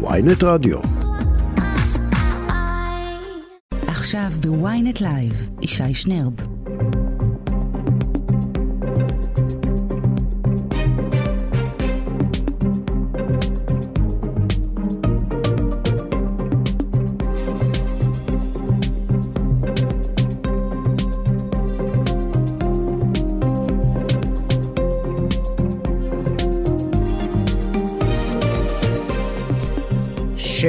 ויינט 0.00 0.42
רדיו. 0.42 0.78
עכשיו 3.86 4.30
בוויינט 4.40 5.00
לייב, 5.00 5.50
ישי 5.62 5.94
שנרב. 5.94 6.47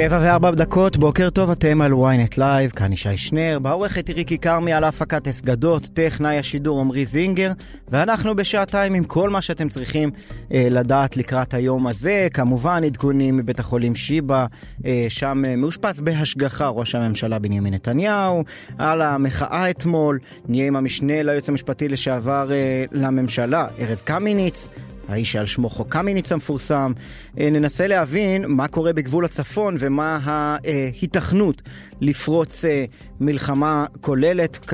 שבע 0.00 0.18
וארבע 0.22 0.50
דקות, 0.50 0.96
בוקר 0.96 1.30
טוב, 1.30 1.50
אתם 1.50 1.80
על 1.80 1.92
ynet 1.92 2.34
live, 2.38 2.76
כאן 2.76 2.92
ישי 2.92 3.16
שנר, 3.16 3.58
בעורכת 3.58 4.10
ריקי 4.10 4.38
כרמי 4.38 4.72
על 4.72 4.84
הפקת 4.84 5.28
אסגדות, 5.28 5.88
טכנאי 5.92 6.38
השידור 6.38 6.80
עמרי 6.80 7.06
זינגר, 7.06 7.52
ואנחנו 7.88 8.36
בשעתיים 8.36 8.94
עם 8.94 9.04
כל 9.04 9.30
מה 9.30 9.42
שאתם 9.42 9.68
צריכים 9.68 10.10
אה, 10.52 10.68
לדעת 10.70 11.16
לקראת 11.16 11.54
היום 11.54 11.86
הזה, 11.86 12.28
כמובן 12.32 12.84
עדכונים 12.84 13.36
מבית 13.36 13.58
החולים 13.58 13.94
שיבא, 13.94 14.46
אה, 14.86 15.06
שם 15.08 15.42
אה, 15.46 15.56
מאושפז 15.56 16.00
בהשגחה 16.00 16.68
ראש 16.68 16.94
הממשלה 16.94 17.38
בנימין 17.38 17.74
נתניהו, 17.74 18.44
על 18.78 19.02
המחאה 19.02 19.70
אתמול, 19.70 20.18
נהיה 20.48 20.66
עם 20.66 20.76
המשנה 20.76 21.22
ליועץ 21.22 21.48
המשפטי 21.48 21.88
לשעבר 21.88 22.52
אה, 22.52 22.84
לממשלה, 22.92 23.66
ארז 23.80 24.02
קמיניץ, 24.02 24.68
האיש 25.10 25.32
שעל 25.32 25.46
שמו 25.46 25.70
חוק 25.70 25.88
קמיניץ 25.88 26.32
המפורסם. 26.32 26.92
אה, 27.38 27.50
ננסה 27.50 27.86
להבין 27.86 28.44
מה 28.48 28.68
קורה 28.68 28.92
בגבול 28.92 29.24
הצפון 29.24 29.76
ומה 29.78 30.18
ההיתכנות 30.24 31.62
לפרוץ 32.00 32.64
אה, 32.64 32.84
מלחמה 33.20 33.84
כוללת 34.00 34.72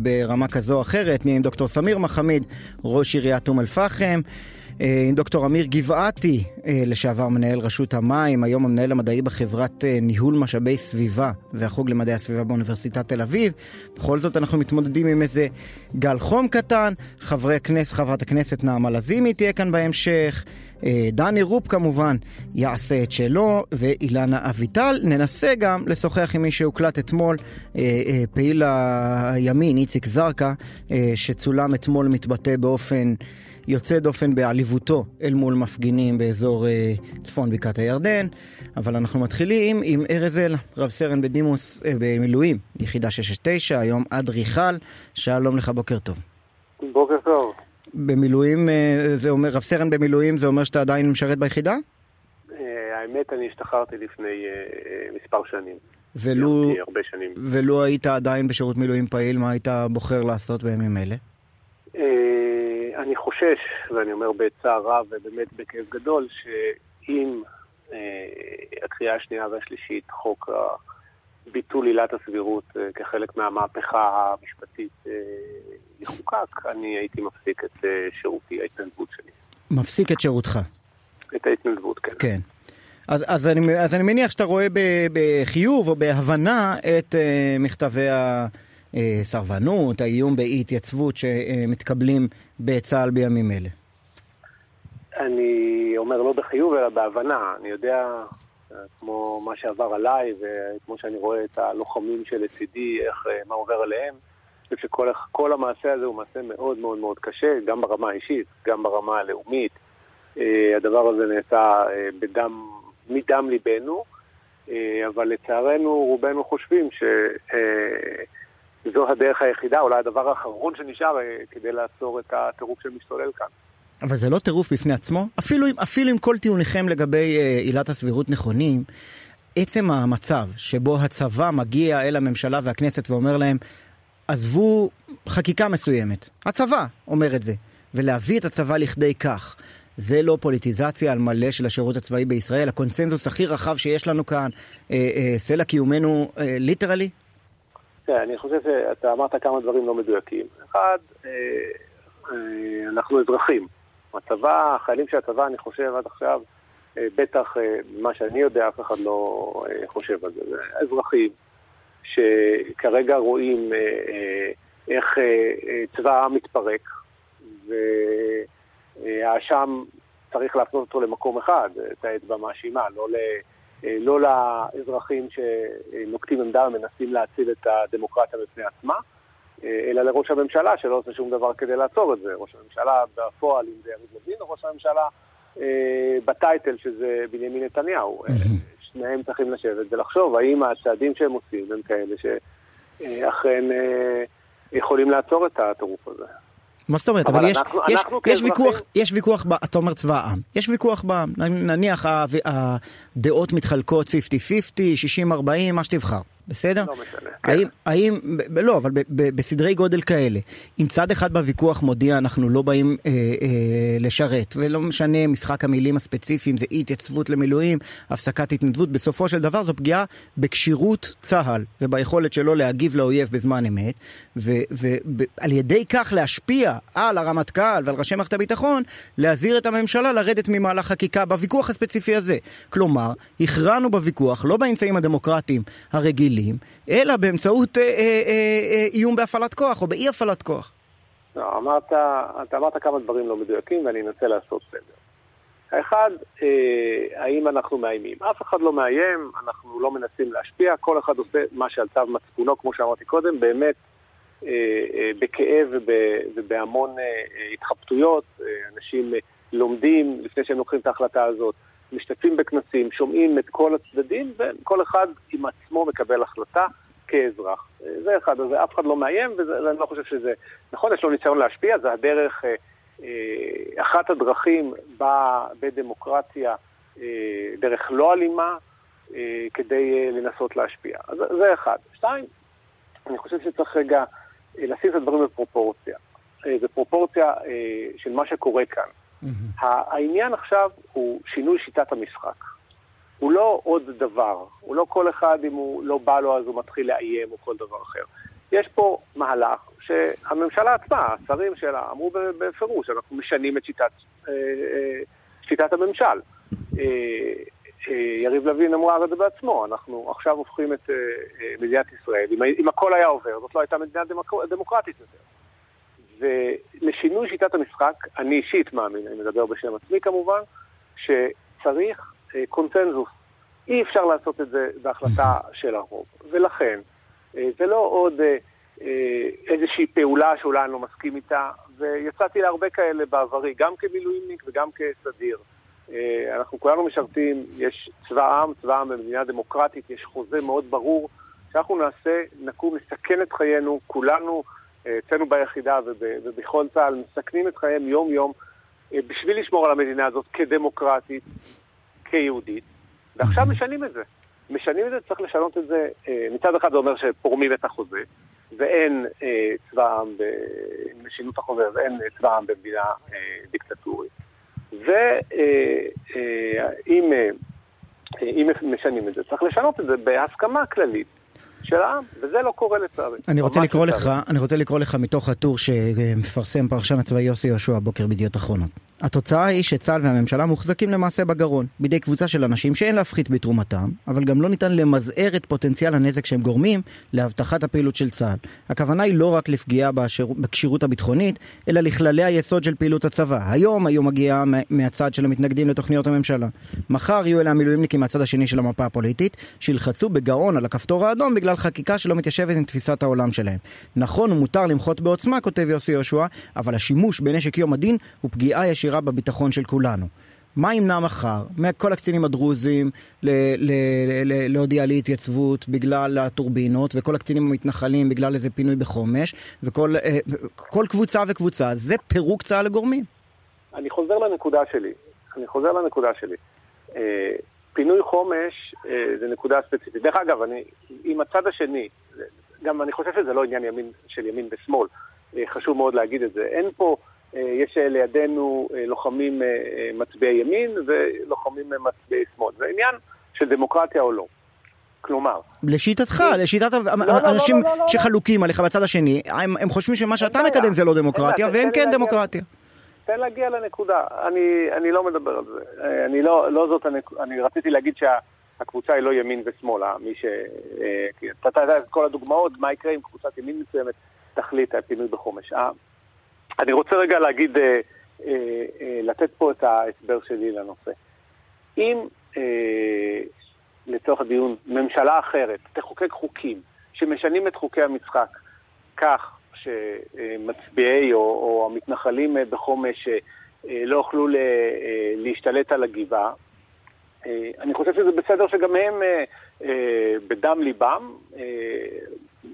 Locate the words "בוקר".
45.68-45.98, 46.92-47.16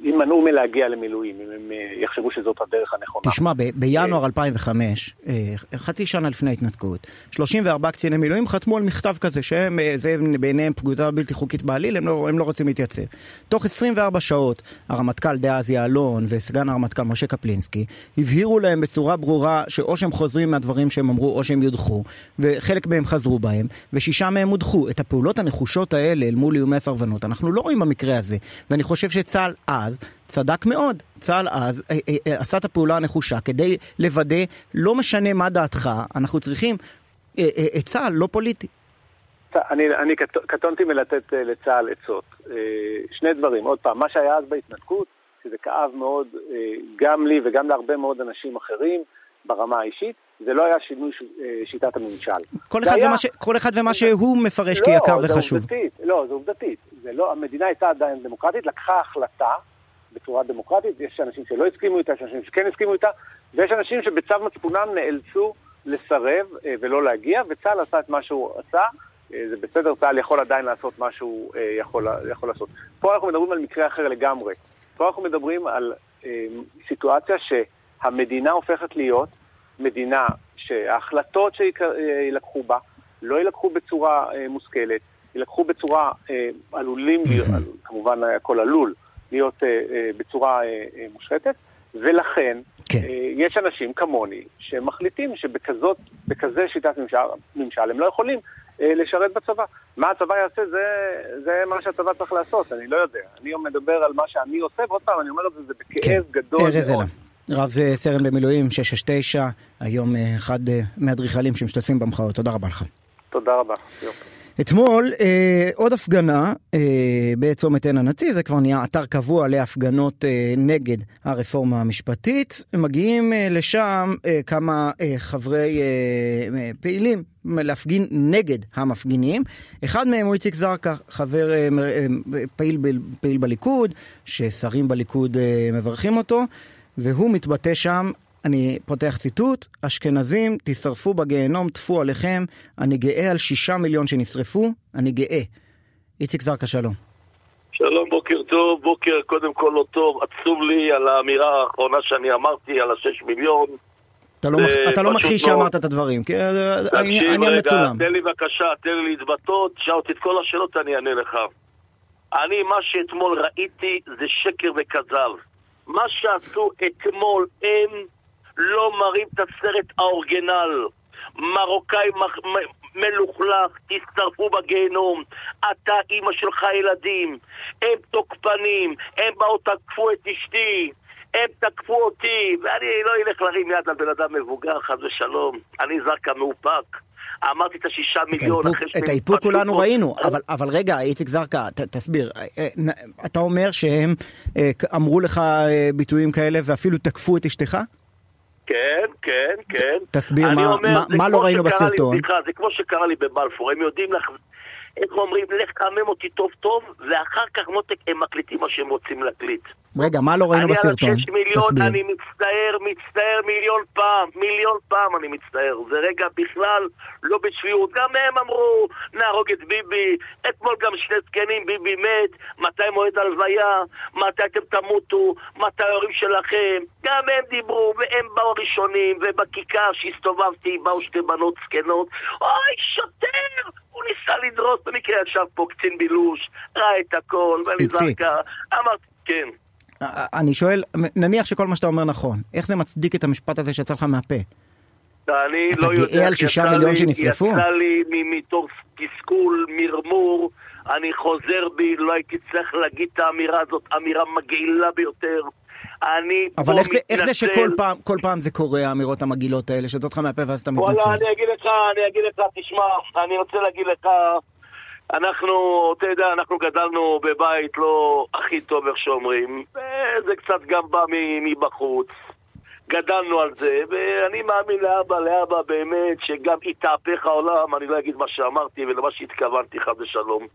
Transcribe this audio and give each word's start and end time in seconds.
יימנעו 0.02 0.42
מלהגיע 0.42 0.88
למילואים, 0.88 1.36
אם 1.40 1.46
הם 1.54 1.72
אה, 1.72 2.02
יחשבו 2.02 2.30
שזאת 2.30 2.56
הדרך 2.60 2.94
הנכונה. 2.94 3.32
תשמע, 3.32 3.52
ב- 3.56 3.70
בינואר 3.74 4.26
2005, 4.26 5.14
אה, 5.26 5.54
חצי 5.76 6.06
שנה 6.06 6.28
לפני 6.28 6.50
ההתנתקות, 6.50 7.06
34 7.30 7.90
קציני 7.90 8.16
מילואים 8.16 8.48
חתמו 8.48 8.76
על 8.76 8.82
מכתב 8.82 9.14
כזה, 9.20 9.42
שהם, 9.42 9.78
אה, 9.78 9.92
זה 9.96 10.16
בעיניהם 10.40 10.72
פקודה 10.72 11.10
בלתי 11.10 11.34
חוקית 11.34 11.62
בעליל, 11.62 11.96
הם 11.96 12.06
לא, 12.06 12.28
הם 12.28 12.38
לא 12.38 12.44
רוצים 12.44 12.66
להתייצב. 12.66 13.02
תוך 13.48 13.64
24 13.64 14.20
שעות, 14.20 14.62
הרמטכ"ל 14.88 15.36
דאז 15.36 15.70
יעלון 15.70 16.24
וסגן 16.28 16.68
הרמטכ"ל 16.68 17.02
משה 17.02 17.26
קפלינסקי 17.26 17.84
הבהירו 18.18 18.60
להם 18.60 18.80
בצורה 18.80 19.16
ברורה 19.16 19.64
שאו 19.68 19.96
שהם 19.96 20.12
חוזרים 20.12 20.50
מהדברים 20.50 20.90
שהם 20.90 21.10
אמרו 21.10 21.38
או 21.38 21.44
שהם 21.44 21.62
יודחו, 21.62 22.04
וחלק 22.38 22.86
מהם 22.86 23.04
חזרו 23.06 23.38
בהם, 23.38 23.66
ושישה 23.92 24.30
מהם 24.30 24.48
הודחו. 24.48 24.88
את 24.90 25.00
הפעולות 25.00 25.38
הנחושות 25.38 25.94
האלה 25.94 26.26
אל 26.26 26.34
מול 26.34 26.56
איומי 26.56 26.76
הסרבנות, 26.76 27.24
אנחנו 27.24 27.52
לא 27.52 27.60
רואים 27.60 27.78
במקרה 27.78 28.18
הזה, 28.18 28.36
ואני 28.70 28.82
חושב 28.82 29.10
שצה"ל 29.10 29.54
אז 29.66 29.83
צדק 30.26 30.66
מאוד. 30.66 31.02
צה"ל 31.20 31.48
אז 31.48 31.82
אה, 31.90 31.96
אה, 32.08 32.14
אה, 32.26 32.40
עשה 32.40 32.56
את 32.56 32.64
הפעולה 32.64 32.96
הנחושה 32.96 33.40
כדי 33.44 33.76
לוודא, 33.98 34.36
לא 34.74 34.94
משנה 34.94 35.34
מה 35.34 35.50
דעתך, 35.50 35.90
אנחנו 36.16 36.40
צריכים 36.40 36.76
אה, 37.38 37.44
אה, 37.58 37.66
את 37.78 37.86
צה"ל 37.86 38.12
לא 38.12 38.28
פוליטי. 38.32 38.66
אני, 39.70 39.84
אני 40.02 40.16
קט, 40.16 40.36
קטונתי 40.46 40.84
מלתת 40.84 41.32
לצה"ל 41.32 41.88
עצות. 41.92 42.24
שני 43.10 43.34
דברים, 43.34 43.64
עוד 43.64 43.78
פעם, 43.78 43.98
מה 43.98 44.08
שהיה 44.08 44.36
אז 44.36 44.44
בהתנתקות, 44.48 45.06
שזה 45.44 45.56
כאב 45.62 45.90
מאוד 45.94 46.26
גם 46.96 47.26
לי 47.26 47.40
וגם 47.44 47.68
להרבה 47.68 47.96
מאוד 47.96 48.20
אנשים 48.20 48.56
אחרים 48.56 49.02
ברמה 49.44 49.80
האישית, 49.80 50.16
זה 50.44 50.52
לא 50.54 50.64
היה 50.64 50.74
שינוי 50.80 51.10
שיטת 51.64 51.96
הממשל. 51.96 52.30
כל 52.68 52.82
אחד, 52.82 52.96
היה... 52.96 53.18
ש, 53.18 53.26
כל 53.26 53.56
אחד 53.56 53.70
ומה 53.74 53.94
שהוא 53.94 54.38
מפרש 54.38 54.80
לא, 54.80 54.84
כיקר 54.84 55.18
וחשוב. 55.22 55.58
עובדתית, 55.58 55.92
לא, 56.04 56.24
זה 56.28 56.34
עובדתית. 56.34 56.78
זה 57.02 57.12
לא, 57.12 57.32
המדינה 57.32 57.66
הייתה 57.66 57.88
עדיין 57.88 58.22
דמוקרטית, 58.22 58.66
לקחה 58.66 59.00
החלטה 59.00 59.54
בצורה 60.24 60.42
דמוקרטית, 60.42 61.00
יש 61.00 61.20
אנשים 61.20 61.44
שלא 61.48 61.66
הסכימו 61.66 61.98
איתה, 61.98 62.12
יש 62.12 62.22
אנשים 62.22 62.44
שכן 62.44 62.66
הסכימו 62.66 62.92
איתה, 62.92 63.08
ויש 63.54 63.72
אנשים 63.72 64.02
שבצו 64.02 64.34
מצפונם 64.46 64.88
נאלצו 64.94 65.54
לסרב 65.86 66.46
אה, 66.66 66.74
ולא 66.80 67.02
להגיע, 67.02 67.42
וצה"ל 67.48 67.80
עשה 67.80 68.00
את 68.00 68.08
מה 68.08 68.22
שהוא 68.22 68.50
עשה. 68.58 68.82
אה, 69.34 69.44
זה 69.48 69.56
בסדר, 69.56 69.94
צה"ל 69.94 70.18
יכול 70.18 70.40
עדיין 70.40 70.64
לעשות 70.64 70.98
מה 70.98 71.12
שהוא 71.12 71.52
אה, 71.56 71.74
יכול, 71.78 72.08
יכול 72.30 72.48
לעשות. 72.48 72.68
פה 73.00 73.14
אנחנו 73.14 73.28
מדברים 73.28 73.52
על 73.52 73.58
מקרה 73.58 73.86
אחר 73.86 74.08
לגמרי. 74.08 74.54
פה 74.96 75.06
אנחנו 75.06 75.22
מדברים 75.22 75.66
על 75.66 75.92
סיטואציה 76.88 77.36
שהמדינה 77.38 78.50
הופכת 78.50 78.96
להיות 78.96 79.28
מדינה 79.78 80.26
שההחלטות 80.56 81.54
שיילקחו 81.54 82.62
בה 82.62 82.78
לא 83.22 83.36
יילקחו 83.36 83.70
בצורה 83.70 84.26
מושכלת, 84.48 85.00
יילקחו 85.34 85.64
בצורה, 85.64 86.12
אה, 86.30 86.48
עלולים, 86.72 87.22
כמובן 87.84 88.24
הכל 88.24 88.60
עלול, 88.60 88.94
להיות 89.34 89.54
אה, 89.62 89.68
אה, 89.68 90.10
בצורה 90.16 90.62
אה, 90.64 90.84
אה, 90.96 91.06
מושחתת, 91.12 91.54
ולכן 91.94 92.58
כן. 92.88 92.98
אה, 92.98 93.32
יש 93.36 93.56
אנשים 93.56 93.92
כמוני 93.92 94.42
שמחליטים 94.58 95.36
שבכזה 95.36 96.68
שיטת 96.68 96.98
ממשל, 96.98 97.16
ממשל 97.56 97.90
הם 97.90 98.00
לא 98.00 98.06
יכולים 98.06 98.38
אה, 98.80 98.94
לשרת 98.94 99.32
בצבא. 99.34 99.64
מה 99.96 100.10
הצבא 100.10 100.34
יעשה, 100.36 100.62
זה, 100.70 100.84
זה 101.44 101.62
מה 101.68 101.82
שהצבא 101.82 102.12
צריך 102.18 102.32
לעשות, 102.32 102.72
אני 102.72 102.86
לא 102.86 102.96
יודע. 102.96 103.20
אני 103.42 103.52
מדבר 103.64 103.92
על 103.92 104.12
מה 104.12 104.22
שאני 104.26 104.58
עושה, 104.58 104.82
ועוד 104.88 105.02
פעם, 105.02 105.20
אני 105.20 105.30
אומר 105.30 105.42
את 105.46 105.52
זה, 105.54 105.62
זה 105.62 105.74
בכאב 105.80 106.24
כן. 106.32 106.40
גדול 106.40 106.60
מאוד. 106.88 107.08
רב 107.50 107.70
סרן 107.94 108.22
במילואים 108.22 108.70
669, 108.70 109.48
היום 109.80 110.16
אה, 110.16 110.36
אחד 110.36 110.68
אה, 110.68 110.80
מהאדריכלים 110.96 111.56
שמשתתפים 111.56 111.98
במחאות. 111.98 112.34
תודה 112.34 112.50
רבה 112.50 112.68
לך. 112.68 112.82
תודה 113.30 113.54
רבה. 113.54 113.74
יופי. 114.02 114.24
אתמול 114.60 115.12
אה, 115.20 115.70
עוד 115.74 115.92
הפגנה 115.92 116.52
אה, 116.74 116.80
בצומת 117.38 117.86
עין 117.86 117.98
הנציב, 117.98 118.34
זה 118.34 118.42
כבר 118.42 118.60
נהיה 118.60 118.84
אתר 118.84 119.06
קבוע 119.06 119.48
להפגנות 119.48 120.24
אה, 120.24 120.54
נגד 120.56 120.96
הרפורמה 121.24 121.80
המשפטית. 121.80 122.64
מגיעים 122.72 123.32
אה, 123.32 123.48
לשם 123.50 124.14
אה, 124.26 124.40
כמה 124.46 124.90
אה, 125.00 125.14
חברי 125.18 125.80
אה, 125.80 126.58
אה, 126.58 126.70
פעילים 126.80 127.22
להפגין 127.44 128.06
נגד 128.10 128.58
המפגינים. 128.74 129.44
אחד 129.84 130.08
מהם 130.08 130.26
הוא 130.26 130.34
איציק 130.34 130.54
זרקא, 130.54 130.94
חבר 131.10 131.52
אה, 131.52 131.68
אה, 131.82 132.06
פעיל, 132.56 132.78
פעיל 133.20 133.38
בליכוד, 133.38 133.94
ששרים 134.24 134.88
בליכוד 134.88 135.36
אה, 135.36 135.70
מברכים 135.72 136.16
אותו, 136.16 136.44
והוא 136.98 137.30
מתבטא 137.30 137.74
שם 137.74 138.10
אני 138.44 138.78
פותח 138.86 139.16
ציטוט, 139.16 139.66
אשכנזים, 139.82 140.58
תשרפו 140.64 141.14
בגיהנום, 141.14 141.68
טפו 141.68 142.00
עליכם, 142.00 142.44
אני 142.78 142.96
גאה 142.96 143.30
על 143.30 143.38
שישה 143.38 143.76
מיליון 143.76 144.06
שנשרפו, 144.06 144.72
אני 144.94 145.12
גאה. 145.12 145.40
איציק 146.20 146.42
זרקא, 146.42 146.66
שלום. 146.66 146.94
שלום, 147.72 148.10
בוקר 148.10 148.42
טוב, 148.42 148.82
בוקר 148.82 149.20
קודם 149.26 149.54
כל 149.54 149.72
לא 149.74 149.84
טוב, 149.90 150.20
עצוב 150.22 150.62
לי 150.62 150.92
על 150.92 151.08
האמירה 151.08 151.62
האחרונה 151.62 151.98
שאני 152.02 152.32
אמרתי 152.32 152.80
על 152.80 152.90
השש 152.90 153.22
מיליון. 153.22 153.66
אתה 154.40 154.50
לא, 154.50 154.58
מח... 154.58 154.70
אתה 154.88 155.02
לא 155.02 155.12
מכחיש 155.12 155.42
לא... 155.42 155.48
שאמרת 155.48 155.76
את 155.76 155.84
הדברים, 155.84 156.24
כי 156.24 156.36
העניין 156.36 157.58
מצולם. 157.58 157.98
תן 157.98 158.12
לי 158.12 158.20
בבקשה, 158.20 158.64
תן 158.82 158.90
לי 158.90 159.16
להתבטאות, 159.16 159.74
תשאל 159.76 159.94
אותי 159.94 160.12
את 160.12 160.18
כל 160.18 160.34
השאלות, 160.42 160.76
אני 160.76 160.96
אענה 160.96 161.14
לך. 161.14 161.36
אני, 162.34 162.62
מה 162.62 162.76
שאתמול 162.80 163.40
ראיתי 163.40 164.00
זה 164.06 164.24
שקר 164.28 164.68
וכזב. 164.76 165.30
מה 165.86 166.02
שעשו 166.08 166.70
אתמול 166.86 167.46
הם 167.62 168.06
לא 168.56 168.92
מראים 168.98 169.28
את 169.34 169.40
הסרט 169.40 169.86
האורגנל. 169.98 170.86
מרוקאי 171.36 172.10
מלוכלך, 172.94 173.78
תצטרפו 173.86 174.50
בגיהנום. 174.50 175.22
אתה, 175.58 175.92
אימא 176.10 176.32
שלך, 176.32 176.62
ילדים. 176.78 177.38
הם 177.82 177.98
תוקפנים, 178.10 178.94
הם 179.16 179.34
באו 179.38 179.58
תקפו 179.58 180.10
את 180.10 180.26
אשתי. 180.26 180.90
הם 181.34 181.46
תקפו 181.58 181.94
אותי, 181.94 182.56
ואני 182.62 182.86
לא 183.04 183.10
אלך 183.26 183.42
להרים 183.42 183.70
יד 183.70 183.88
על 183.88 183.94
בן 183.94 184.08
אדם 184.08 184.34
מבוגר, 184.34 184.80
חס 184.80 184.98
ושלום. 185.06 185.58
אני 185.80 186.00
זרקה 186.00 186.34
מאופק. 186.34 186.96
אמרתי 187.50 187.78
את 187.78 187.86
השישה 187.86 188.20
מיליון 188.30 188.66
אחרי 188.66 188.88
ש... 188.88 188.96
את 188.96 189.08
האיפוק 189.08 189.42
כולנו 189.42 189.78
ראינו, 189.78 190.14
אבל, 190.24 190.40
אבל 190.48 190.68
רגע, 190.68 191.00
איציק 191.00 191.28
זרקא, 191.28 191.68
תסביר. 191.90 192.30
אה, 192.36 192.46
אה, 192.58 192.68
אתה 193.26 193.40
אומר 193.40 193.70
שהם 193.70 194.14
אה, 194.56 194.70
אמרו 194.96 195.20
לך 195.20 195.40
ביטויים 195.94 196.32
כאלה 196.32 196.58
ואפילו 196.64 196.98
תקפו 196.98 197.36
את 197.36 197.46
אשתך? 197.46 197.78
כן, 198.66 199.06
כן, 199.22 199.54
כן. 199.68 199.98
תסביר 200.10 200.50
מה, 200.50 200.72
אומר, 200.72 200.94
מה, 200.94 201.04
מה 201.16 201.28
לא 201.28 201.42
ראינו 201.42 201.62
בסרטון. 201.62 202.14
לי, 202.14 202.20
סליחה, 202.20 202.42
זה 202.46 202.52
כמו 202.52 202.70
שקרה 202.70 203.06
לי 203.06 203.16
בבלפור, 203.16 203.70
הם 203.70 203.82
יודעים 203.82 204.12
לך... 204.12 204.30
איך 204.96 205.12
אומרים, 205.12 205.46
לך 205.50 205.70
תחמם 205.72 206.08
אותי 206.08 206.28
טוב 206.28 206.50
טוב, 206.60 206.82
ואחר 206.98 207.44
כך 207.54 207.68
מותק 207.68 207.96
הם 208.06 208.20
מקליטים 208.20 208.60
מה 208.60 208.66
שהם 208.68 208.88
רוצים 208.88 209.22
להקליט. 209.22 209.62
רגע, 209.98 210.20
מה 210.20 210.36
לא 210.36 210.44
ראינו 210.44 210.68
בסרטון? 210.68 211.10
אני 211.10 211.12
על 211.12 211.18
6 211.18 211.28
מיליון. 211.28 211.82
אני 211.82 212.02
מצטער, 212.02 212.76
מצטער 212.80 213.40
מיליון 213.46 213.82
פעם, 213.92 214.28
מיליון 214.34 214.78
פעם 214.88 215.16
אני 215.16 215.28
מצטער. 215.28 215.76
זה 215.90 215.96
רגע 215.98 216.26
בכלל 216.36 216.88
לא 217.22 217.38
בשפיות. 217.42 217.90
גם 217.92 218.08
הם 218.16 218.38
אמרו, 218.38 218.88
נהרוג 219.14 219.52
את 219.52 219.58
ביבי. 219.68 220.16
אתמול 220.48 220.76
גם 220.80 220.92
שני 220.96 221.16
זקנים, 221.26 221.66
ביבי 221.66 221.96
מת, 221.96 222.30
מתי 222.58 222.90
מועד 222.92 223.18
הלוויה, 223.18 223.82
מתי 224.14 224.42
אתם 224.44 224.60
תמותו, 224.70 225.34
מתי 225.56 225.84
ההורים 225.84 226.12
שלכם. 226.12 226.82
גם 227.06 227.22
הם 227.32 227.44
דיברו, 227.50 227.94
והם 227.98 228.26
באו 228.34 228.52
ראשונים, 228.52 229.18
ובכיכר 229.20 229.90
שהסתובבתי 229.92 230.78
באו 230.82 231.02
שתי 231.02 231.22
בנות 231.22 231.54
זקנות. 231.64 232.08
אוי, 232.40 232.74
שוטר! 232.94 233.70
הוא 233.90 234.02
ניסה 234.04 234.38
לדרוס, 234.46 234.80
במקרה 234.84 235.16
ישב 235.26 235.44
פה 235.54 235.66
קצין 235.70 235.98
בילוש, 235.98 236.50
ראה 236.76 237.00
את 237.00 237.14
הכל, 237.14 237.62
ואני 237.66 237.86
זרקה. 237.86 238.36
אמרתי, 238.74 239.06
כן. 239.24 239.48
אני 240.34 240.54
שואל, 240.54 240.82
נניח 241.16 241.46
שכל 241.46 241.66
מה 241.66 241.76
שאתה 241.76 241.86
אומר 241.86 242.04
נכון, 242.04 242.38
איך 242.54 242.66
זה 242.66 242.76
מצדיק 242.76 243.14
את 243.14 243.24
המשפט 243.24 243.58
הזה 243.58 243.74
שיצא 243.74 243.94
לך 243.94 244.02
מהפה? 244.02 244.34
אני 245.28 245.70
לא 245.82 245.92
יודע, 245.92 246.04
אתה 246.04 246.12
גאה 246.12 246.26
על 246.26 246.34
שישה 246.34 246.64
מיליון 246.70 246.96
שנשרפו? 246.96 247.46
יצא 247.46 247.68
לי 247.68 248.02
מתוך 248.38 248.66
תסכול, 248.94 249.66
מרמור, 249.76 250.50
אני 250.96 251.12
חוזר 251.12 251.68
בי, 251.76 251.96
לא 251.96 252.12
הייתי 252.12 252.36
צריך 252.52 252.74
להגיד 252.74 253.08
את 253.14 253.20
האמירה 253.20 253.60
הזאת, 253.60 253.82
אמירה 253.96 254.22
מגעילה 254.36 254.88
ביותר. 254.96 255.40
אני 256.02 256.48
פה 256.54 256.62
אבל 256.62 256.78
איך 257.10 257.24
זה, 257.24 257.34
שכל 257.34 257.70
פעם, 257.76 257.96
כל 258.04 258.16
פעם 258.22 258.40
זה 258.40 258.50
קורה, 258.50 258.88
האמירות 258.88 259.22
המגעילות 259.22 259.70
האלה, 259.70 259.88
שיוצאות 259.88 260.12
לך 260.12 260.18
מהפה 260.18 260.42
ואז 260.48 260.60
אתה 260.60 260.70
מתנצל? 260.70 260.92
וואלה, 260.92 261.14
אני 261.14 261.32
אגיד 261.32 261.48
לך, 261.54 261.66
אני 261.92 262.06
אגיד 262.08 262.22
לך, 262.28 262.46
תשמע, 262.54 263.22
אני 263.24 263.38
רוצה 263.38 263.56
להגיד 263.62 263.86
לך, 263.86 264.06
אנחנו, 265.12 265.92
אתה 265.98 266.06
יודע, 266.06 266.32
אנחנו 266.32 266.58
גדלנו 266.58 267.20
בבית 267.22 267.78
לא 267.78 268.26
הכי 268.34 268.60
טוב, 268.60 268.86
איך 268.86 268.98
שאומרים. 268.98 269.64
זה 270.26 270.36
קצת 270.36 270.60
גם 270.66 270.82
בא 270.90 271.04
מבחוץ. 271.42 272.08
גדלנו 272.88 273.40
על 273.40 273.54
זה, 273.54 273.82
ואני 273.90 274.42
מאמין 274.42 274.80
לאבא, 274.80 275.18
לאבא 275.18 275.62
באמת, 275.62 276.16
שגם 276.20 276.58
יתהפך 276.62 277.26
העולם, 277.26 277.74
אני 277.74 277.86
לא 277.86 277.98
אגיד 277.98 278.16
מה 278.16 278.28
שאמרתי 278.28 278.86
ולמה 278.86 279.10
שהתכוונתי, 279.10 279.80
חד 279.80 280.00
ושלום. 280.00 280.46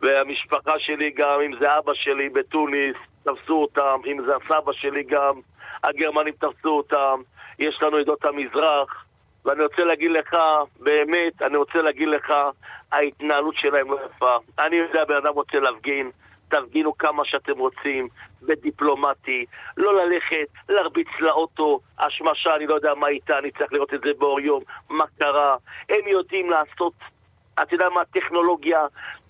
והמשפחה 0.00 0.78
שלי 0.78 1.10
גם, 1.10 1.40
אם 1.40 1.52
זה 1.60 1.78
אבא 1.78 1.94
שלי 1.94 2.28
בתוניס, 2.28 2.96
תפסו 3.24 3.62
אותם, 3.62 4.00
אם 4.06 4.24
זה 4.26 4.32
הסבא 4.36 4.72
שלי 4.72 5.02
גם, 5.02 5.40
הגרמנים 5.84 6.34
תפסו 6.34 6.68
אותם, 6.68 7.20
יש 7.58 7.82
לנו 7.82 7.96
עדות 7.96 8.24
המזרח, 8.24 9.04
ואני 9.44 9.62
רוצה 9.62 9.84
להגיד 9.84 10.10
לך, 10.10 10.36
באמת, 10.80 11.42
אני 11.42 11.56
רוצה 11.56 11.78
להגיד 11.82 12.08
לך, 12.08 12.32
ההתנהלות 12.92 13.54
שלהם 13.54 13.90
לא 13.90 13.98
יפה. 14.06 14.36
אני 14.58 14.76
יודע, 14.76 15.04
בן 15.04 15.14
אדם 15.14 15.34
רוצה 15.34 15.58
להפגין, 15.58 16.10
תפגינו 16.48 16.98
כמה 16.98 17.22
שאתם 17.24 17.58
רוצים, 17.58 18.08
בדיפלומטי, 18.42 19.44
לא 19.76 20.04
ללכת, 20.04 20.48
להרביץ 20.68 21.08
לאוטו, 21.20 21.80
השמשה, 21.98 22.56
אני 22.56 22.66
לא 22.66 22.74
יודע 22.74 22.94
מה 22.94 23.08
איתה, 23.08 23.38
אני 23.38 23.50
צריך 23.50 23.72
לראות 23.72 23.94
את 23.94 24.00
זה 24.04 24.10
באור 24.18 24.40
יום, 24.40 24.62
מה 24.90 25.04
קרה. 25.18 25.56
הם 25.88 26.08
יודעים 26.08 26.50
לעשות, 26.50 26.92
אתה 27.62 27.74
יודע 27.74 27.88
מה, 27.94 28.00
טכנולוגיה, 28.04 28.80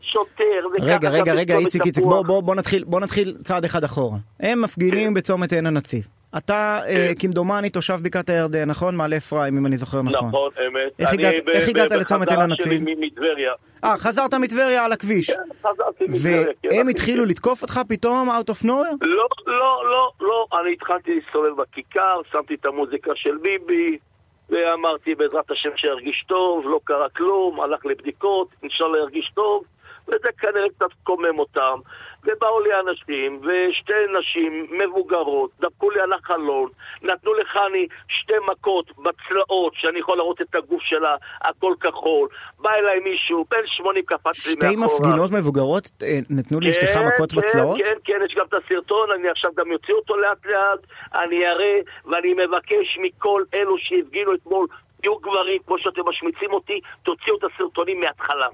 שוטר, 0.01 0.45
רגע, 0.81 1.11
רגע, 1.11 1.33
רגע, 1.33 1.59
איציק, 1.59 1.87
איציק, 1.87 2.05
בוא, 2.05 2.23
בוא, 2.23 2.43
בוא, 2.43 2.55
נתחיל, 2.55 2.85
בוא 2.85 3.01
נתחיל 3.01 3.37
צעד 3.43 3.65
אחד 3.65 3.85
אחורה. 3.85 4.19
הם 4.41 4.63
מפגינים 4.63 5.15
בצומת 5.15 5.53
עין 5.53 5.67
הנציב. 5.67 6.18
אתה, 6.37 6.81
אה. 6.89 7.13
כמדומני, 7.19 7.71
תושב 7.71 7.99
בקעת 8.03 8.31
הירדן, 8.31 8.71
נכון? 8.71 8.97
מעלה 8.97 9.17
אפרים, 9.17 9.57
אם 9.57 9.67
אני 9.67 9.77
זוכר 9.77 10.03
נכון. 10.03 10.29
נכון, 10.29 10.51
אמת. 10.67 10.93
איך, 11.55 11.69
הגעת, 11.69 11.93
לצומת 11.93 12.29
עין 12.29 12.41
הנציב? 12.41 12.83
אה, 13.85 13.97
חזרת 13.97 14.35
מטבריה 14.35 14.85
על 14.85 14.93
הכביש. 14.93 15.31
כן, 15.31 15.41
חזרתי 15.63 16.05
מטבריה. 16.09 16.47
כן, 16.63 16.69
והם 16.73 16.89
התחילו 16.89 17.25
לתקוף 17.25 17.63
אותך 17.63 17.81
פתאום, 17.89 18.31
out 18.31 18.51
of 18.51 18.65
nowhere? 18.65 18.97
לא, 19.01 19.29
לא, 19.47 19.83
לא, 19.91 20.13
לא. 20.21 20.47
אני 20.61 20.73
התחלתי 20.73 21.15
להסתובב 21.15 21.63
בכיכר, 21.63 22.21
שמתי 22.33 22.55
את 22.55 22.67
המוזיקה 22.67 23.11
של 23.15 23.37
ביבי, 23.43 23.99
ואמרתי 24.51 25.15
בעזרת 25.15 25.51
השם 25.51 25.71
שירגיש 25.77 26.25
טוב, 26.29 26.65
לא 26.65 26.81
קרה 26.85 27.09
כלום, 27.09 27.61
הלך 27.61 27.87
לבדיקות, 27.87 28.49
אינשאללה 28.63 28.99
ירגיש 28.99 29.31
טוב. 29.35 29.65
וזה 30.09 30.29
כנראה 30.39 30.69
קצת 30.77 30.93
קומם 31.03 31.39
אותם. 31.39 31.79
ובאו 32.25 32.61
לי 32.61 32.71
אנשים, 32.81 33.41
ושתי 33.43 33.93
נשים 34.19 34.67
מבוגרות, 34.71 35.51
דפקו 35.61 35.91
לי 35.91 36.01
על 36.01 36.13
החלון, 36.13 36.71
נתנו 37.03 37.35
לחני 37.35 37.87
שתי 38.09 38.33
מכות 38.53 38.87
בצלעות, 38.99 39.73
שאני 39.75 39.99
יכול 39.99 40.17
לראות 40.17 40.41
את 40.41 40.55
הגוף 40.55 40.83
שלה, 40.83 41.17
הכל 41.41 41.75
כחול. 41.81 42.29
בא 42.59 42.71
אליי 42.71 43.01
מישהו, 43.01 43.45
בן 43.51 43.67
80 43.67 44.05
קפץ 44.05 44.47
לי 44.47 44.55
מאחורה. 44.55 44.89
שתי 44.89 45.05
מפגינות 45.05 45.31
מבוגרות 45.31 45.91
אה, 46.03 46.19
נתנו 46.31 46.61
לאשתך 46.61 46.95
כן, 46.95 47.07
מכות 47.07 47.33
כן, 47.33 47.39
בצלעות? 47.39 47.79
כן, 47.79 47.95
כן, 48.05 48.19
יש 48.25 48.35
גם 48.35 48.47
את 48.47 48.55
הסרטון, 48.55 49.11
אני 49.11 49.29
עכשיו 49.29 49.51
גם 49.57 49.73
אוציא 49.73 49.95
אותו 49.95 50.17
לאט 50.17 50.47
לאט, 50.47 50.81
אני 51.15 51.47
אראה, 51.47 51.79
ואני 52.05 52.35
מבקש 52.35 52.99
מכל 53.03 53.43
אלו 53.55 53.79
שהפגינו 53.79 54.35
אתמול, 54.35 54.67
תהיו 55.01 55.17
גברים, 55.17 55.63
כמו 55.67 55.79
שאתם 55.79 56.03
משמיצים 56.09 56.53
אותי, 56.53 56.81
תוציאו 57.03 57.37
את 57.39 57.45
הסרטונים 57.45 58.01
מההתחלה. 58.01 58.49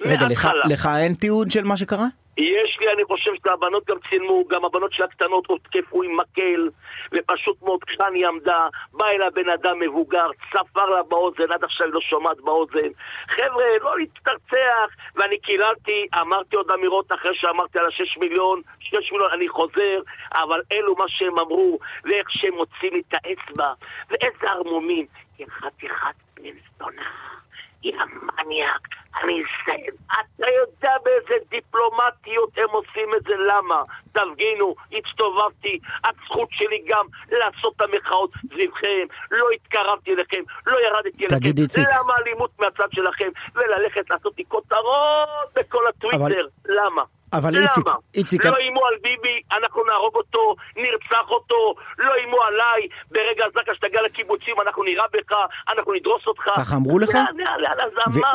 רגע, 0.00 0.26
לך, 0.30 0.48
לך 0.68 0.88
אין 0.98 1.14
תיעוד 1.14 1.50
של 1.50 1.64
מה 1.64 1.76
שקרה? 1.76 2.06
יש 2.38 2.78
לי, 2.80 2.92
אני 2.92 3.04
חושב 3.04 3.30
שהבנות 3.44 3.84
גם 3.86 3.96
צילמו, 4.10 4.44
גם 4.48 4.64
הבנות 4.64 4.92
של 4.92 5.02
הקטנות 5.02 5.46
הותקפו 5.46 6.02
עם 6.02 6.16
מקל, 6.16 6.68
ופשוט 7.12 7.62
מאוד 7.62 7.84
כשאני 7.84 8.26
עמדה, 8.26 8.68
בא 8.92 9.06
אליה 9.06 9.30
בן 9.30 9.48
אדם 9.48 9.78
מבוגר, 9.78 10.30
צפר 10.52 10.84
לה 10.84 11.02
באוזן, 11.02 11.52
עד 11.52 11.64
עכשיו 11.64 11.86
היא 11.86 11.94
לא 11.94 12.00
שומעת 12.00 12.40
באוזן. 12.40 12.88
חבר'ה, 13.28 13.64
לא 13.82 13.98
להתרצח, 13.98 14.88
ואני 15.16 15.38
קיללתי, 15.38 16.06
אמרתי 16.20 16.56
עוד 16.56 16.70
אמירות 16.70 17.12
אחרי 17.12 17.34
שאמרתי 17.34 17.78
על 17.78 17.86
השש 17.86 18.18
מיליון, 18.18 18.62
שש 18.80 19.12
מיליון, 19.12 19.30
אני 19.32 19.48
חוזר, 19.48 20.00
אבל 20.34 20.60
אלו 20.72 20.94
מה 20.96 21.04
שהם 21.08 21.38
אמרו, 21.38 21.78
ואיך 22.04 22.30
שהם 22.30 22.54
מוצאים 22.54 22.92
לי 22.92 23.02
את 23.08 23.14
האצבע, 23.14 23.72
ואיזה 24.10 24.50
ערמומים, 24.50 25.06
כחתיכת 25.38 26.16
בן 26.36 26.54
זונה. 26.78 27.37
יא 27.82 27.92
מניאק, 28.38 28.88
אני 29.22 29.42
אסיים. 29.42 29.92
אתה 30.06 30.46
יודע 30.60 30.92
באיזה 31.04 31.44
דיפלומטיות 31.50 32.58
הם 32.58 32.70
עושים 32.70 33.14
את 33.16 33.22
זה, 33.22 33.34
למה? 33.36 33.82
תפגינו, 34.12 34.74
הצטובבתי, 34.92 35.78
הזכות 36.04 36.48
שלי 36.52 36.84
גם 36.86 37.06
לעשות 37.30 37.72
את 37.76 37.80
המחאות 37.80 38.30
סביבכם, 38.52 39.06
לא 39.30 39.46
התקרבתי 39.54 40.14
אליכם, 40.14 40.42
לא 40.66 40.76
ירדתי 40.86 41.22
אליכם. 41.22 41.36
תגיד 41.36 41.58
איציק. 41.58 41.88
למה 41.98 42.12
אלימות 42.18 42.50
מהצד 42.58 42.88
שלכם, 42.92 43.28
וללכת 43.54 44.10
לעשות 44.10 44.38
לי 44.38 44.44
כותרות 44.48 45.28
בכל 45.54 45.86
הטוויטר, 45.86 46.16
אבל... 46.16 46.48
למה? 46.64 47.02
אבל 47.32 47.56
איציק, 47.56 47.86
איציק... 48.14 48.44
לא 48.44 48.56
איימו 48.56 48.86
על 48.86 48.94
ביבי, 49.02 49.40
אנחנו 49.52 49.84
נהרוג 49.84 50.14
אותו, 50.14 50.56
נרצח 50.76 51.30
אותו, 51.30 51.74
לא 51.98 52.14
איימו 52.14 52.42
עליי, 52.42 52.88
ברגע 53.10 53.44
זקה 53.54 53.74
שתגיע 53.74 54.02
לקיבוצים, 54.02 54.60
אנחנו 54.60 54.82
נירה 54.82 55.04
בך, 55.12 55.36
אנחנו 55.72 55.92
נדרוס 55.92 56.26
אותך. 56.26 56.44
ככה 56.56 56.76
אמרו 56.76 56.98
לך? 56.98 57.18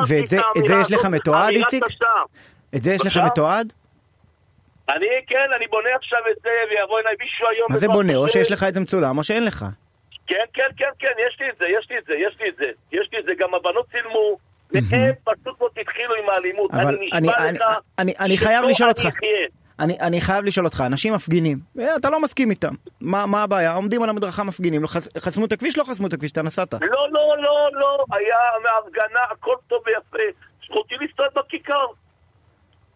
ואת 0.07 0.27
זה 0.27 0.75
יש 0.81 0.91
לך 0.91 1.05
מתועד, 1.05 1.49
איציק? 1.49 1.83
את 2.75 2.81
זה 2.81 2.93
יש 2.93 3.05
לך 3.05 3.17
מתועד? 3.17 3.73
אני, 4.89 5.07
כן, 5.27 5.47
אני 5.57 5.67
בונה 5.67 5.89
עכשיו 5.95 6.19
את 6.31 6.37
זה, 6.43 6.49
ויבוא 6.69 6.99
אליי 6.99 7.15
מישהו 7.19 7.47
היום... 7.47 7.67
מה 7.71 7.77
זה 7.77 7.87
בונה? 7.87 8.15
או 8.15 8.29
שיש 8.29 8.51
לך 8.51 8.63
את 8.63 8.73
זה 8.73 8.79
מצולם, 8.79 9.17
או 9.17 9.23
שאין 9.23 9.45
לך. 9.45 9.65
כן, 10.27 10.45
כן, 10.53 10.69
כן, 10.77 10.89
כן, 10.99 11.11
יש 11.27 11.37
לי 11.39 11.49
את 11.49 11.55
זה, 11.59 11.65
יש 11.67 11.87
לי 11.89 11.97
את 11.97 12.05
זה, 12.05 12.13
יש 12.13 12.35
לי 12.39 12.49
את 12.49 12.55
זה. 12.55 12.71
יש 12.91 13.09
לי 13.13 13.19
את 13.19 13.25
זה, 13.25 13.31
גם 13.37 13.53
הבנות 13.53 13.85
צילמו. 13.91 14.37
והם 14.71 15.13
פשוט 15.23 15.59
מאוד 15.59 15.71
התחילו 15.81 16.15
עם 16.15 16.29
האלימות. 16.29 16.71
אני 17.13 17.27
נשבע 17.27 17.51
לך... 17.51 17.61
אני 17.99 18.37
חייב 18.37 18.63
לשאול 18.63 18.89
אותך. 18.89 19.07
אני, 19.79 19.99
אני 19.99 20.21
חייב 20.21 20.45
לשאול 20.45 20.65
אותך, 20.65 20.83
אנשים 20.85 21.13
מפגינים, 21.13 21.57
אה, 21.79 21.95
אתה 21.95 22.09
לא 22.09 22.19
מסכים 22.19 22.49
איתם, 22.49 22.73
מה, 23.01 23.25
מה 23.25 23.43
הבעיה? 23.43 23.73
עומדים 23.73 24.03
על 24.03 24.09
המדרכה 24.09 24.43
מפגינים, 24.43 24.81
לא 24.81 24.87
חס, 24.87 25.07
חסמו 25.17 25.45
את 25.45 25.51
הכביש? 25.51 25.77
לא 25.77 25.83
חסמו 25.83 26.07
את 26.07 26.13
הכביש, 26.13 26.31
אתה 26.31 26.41
נסעת. 26.41 26.73
לא, 26.73 26.79
לא, 27.11 27.37
לא, 27.37 27.69
לא, 27.73 28.05
היה 28.11 28.37
מהפגנה, 28.63 29.19
הכל 29.31 29.55
טוב 29.67 29.83
ויפה, 29.85 30.23
זכותי 30.65 30.95
להסתובב 31.01 31.29
בכיכר. 31.35 31.85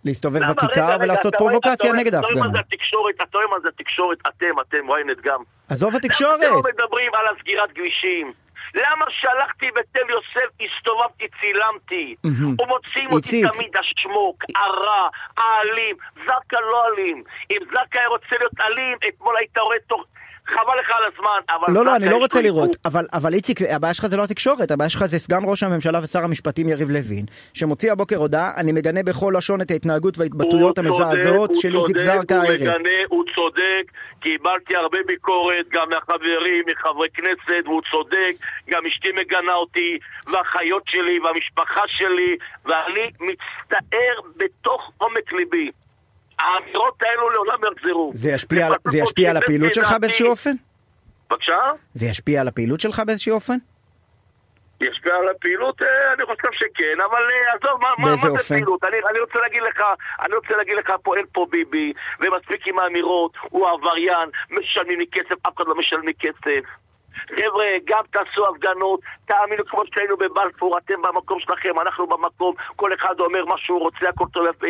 להסתובב 0.06 0.40
בכיכר 0.52 0.98
ולעשות 1.02 1.36
פרובוקציה 1.36 1.94
נגד 1.94 2.16
ההפגנה. 2.16 2.32
אתה 2.32 2.40
רואה 2.40 2.48
מה 2.48 2.52
זה 2.52 2.60
התקשורת, 2.60 3.16
אתה 3.16 3.38
רואה 3.38 3.48
מה 3.48 3.60
זה 3.62 3.68
התקשורת, 3.68 4.18
אתם, 4.22 4.60
אתם, 4.62 4.78
ynet 4.78 5.22
גם. 5.24 5.42
עזוב 5.70 5.96
התקשורת. 5.96 6.40
אתם 6.40 6.50
לא 6.50 6.62
מדברים 6.74 7.12
על 7.14 7.36
הסגירת 7.36 7.72
כבישים. 7.72 8.34
למה 8.76 9.06
שהלכתי 9.10 9.72
בתל 9.72 10.10
יוסף, 10.10 10.50
הסתובבתי, 10.62 11.26
צילמתי? 11.42 12.16
ומוצאים 12.62 13.12
אותי 13.12 13.44
תמיד 13.54 13.78
השמוק, 13.78 14.44
הרע, 14.56 15.08
האלים. 15.38 15.96
זקה 16.26 16.60
לא 16.62 16.88
אלים. 16.88 17.24
אם 17.52 17.58
זקה 17.70 18.00
היה 18.00 18.08
רוצה 18.08 18.36
להיות 18.40 18.60
אלים, 18.62 18.98
אתמול 19.08 19.38
היית 19.38 19.58
רואה 19.58 19.78
תוך... 19.88 20.04
חבל 20.48 20.80
לך 20.80 20.92
על 20.92 21.04
הזמן, 21.14 21.40
אבל... 21.50 21.74
לא, 21.74 21.86
לא, 21.86 21.96
אני 21.96 22.10
לא 22.10 22.18
רוצה 22.18 22.42
לראות, 22.42 22.76
אבל, 22.86 23.06
אבל 23.14 23.34
איציק, 23.34 23.62
הבעיה 23.70 23.94
שלך 23.94 24.08
זה 24.08 24.18
לא 24.18 24.24
התקשורת, 24.24 24.72
הבעיה 24.72 24.90
שלך 24.90 25.06
זה 25.06 25.20
סגן 25.20 25.42
ראש 25.46 25.64
הממשלה 25.64 26.00
ושר 26.04 26.24
המשפטים 26.24 26.70
יריב 26.70 26.90
לוין, 26.90 27.26
שמוציא 27.54 27.92
הבוקר 27.92 28.18
הודעה, 28.18 28.52
אני 28.58 28.72
מגנה 28.72 29.04
בכל 29.04 29.34
לשון 29.38 29.62
את 29.62 29.72
ההתנהגות 29.72 30.18
וההתבטאויות 30.18 30.78
המזעזעות 30.78 31.52
של 31.56 31.76
איציק 31.76 31.98
זרקא 31.98 32.34
הערב. 32.34 32.48
הוא 32.48 32.56
מגנה, 32.56 33.00
הוא 33.08 33.24
צודק, 33.36 33.92
קיבלתי 34.20 34.76
הרבה 34.76 34.98
ביקורת, 35.08 35.66
גם 35.70 35.90
מהחברים, 35.90 36.64
מחברי 36.72 37.08
כנסת, 37.14 37.66
והוא 37.66 37.82
צודק, 37.92 38.34
גם 38.70 38.86
אשתי 38.86 39.10
מגנה 39.12 39.54
אותי, 39.54 39.98
והאחיות 40.32 40.84
שלי, 40.88 41.20
והמשפחה 41.20 41.82
שלי, 41.88 42.38
ואני 42.66 43.12
מצטער 43.20 44.16
בתוך 44.38 44.92
עומק 44.98 45.34
ליבי. 45.34 45.72
האמירות 46.40 47.04
האלו 47.04 47.30
לעולם 47.30 47.58
יחזרו. 47.72 48.12
זה 48.14 48.32
ישפיע, 48.32 48.68
זה 48.88 48.98
ישפיע 48.98 49.30
על 49.30 49.38
הפעילות 49.38 49.74
שלך 49.74 49.96
באיזשהו 50.02 50.30
אופן? 50.30 50.56
בבקשה? 51.30 51.60
זה 51.94 52.06
ישפיע 52.06 52.42
על 52.42 52.48
הפעילות 52.48 52.80
שלך 52.80 53.02
באיזשהו 53.06 53.36
אופן? 53.36 53.58
ישפיע 54.82 55.16
על 55.16 55.30
הפעילות? 55.30 55.82
אה, 55.82 56.14
אני 56.14 56.26
חושב 56.26 56.52
שכן, 56.54 57.02
אבל 57.10 57.24
אה, 57.32 57.54
עזוב, 57.54 57.82
מה, 57.82 57.90
מה, 57.98 58.10
מה 58.10 58.38
זה 58.38 58.48
פעילות? 58.48 58.84
אני, 58.84 58.98
אני 59.10 59.20
רוצה 59.20 59.40
להגיד 59.40 59.62
לך, 59.64 59.84
אני 60.26 60.36
רוצה 60.36 60.58
להגיד 60.58 60.78
לך, 60.78 60.92
פועל 61.04 61.26
פה 61.32 61.46
ביבי, 61.50 61.94
ומספיק 62.20 62.68
עם 62.68 62.80
האמירות, 62.80 63.32
הוא 63.42 63.68
עבריין, 63.68 64.30
משלמים 64.50 65.00
לי 65.00 65.06
כסף, 65.12 65.46
אף 65.48 65.58
אחד 65.58 65.68
לא 65.68 65.76
משלם 65.76 66.06
לי 66.08 66.14
כסף. 66.20 66.66
חבר'ה, 67.36 67.66
גם 67.86 68.04
תעשו 68.12 68.48
הפגנות, 68.48 69.00
תאמינו 69.26 69.66
כמו 69.66 69.82
שהיינו 69.96 70.18
בבלפור, 70.18 70.78
אתם 70.78 71.02
במקום 71.02 71.40
שלכם, 71.40 71.80
אנחנו 71.80 72.08
במקום, 72.08 72.56
כל 72.76 72.94
אחד 72.94 73.20
אומר 73.20 73.46
מה 73.46 73.56
שהוא 73.58 73.80
רוצה, 73.80 74.10
הכל 74.10 74.26
טוב 74.34 74.46
יפה. 74.50 74.68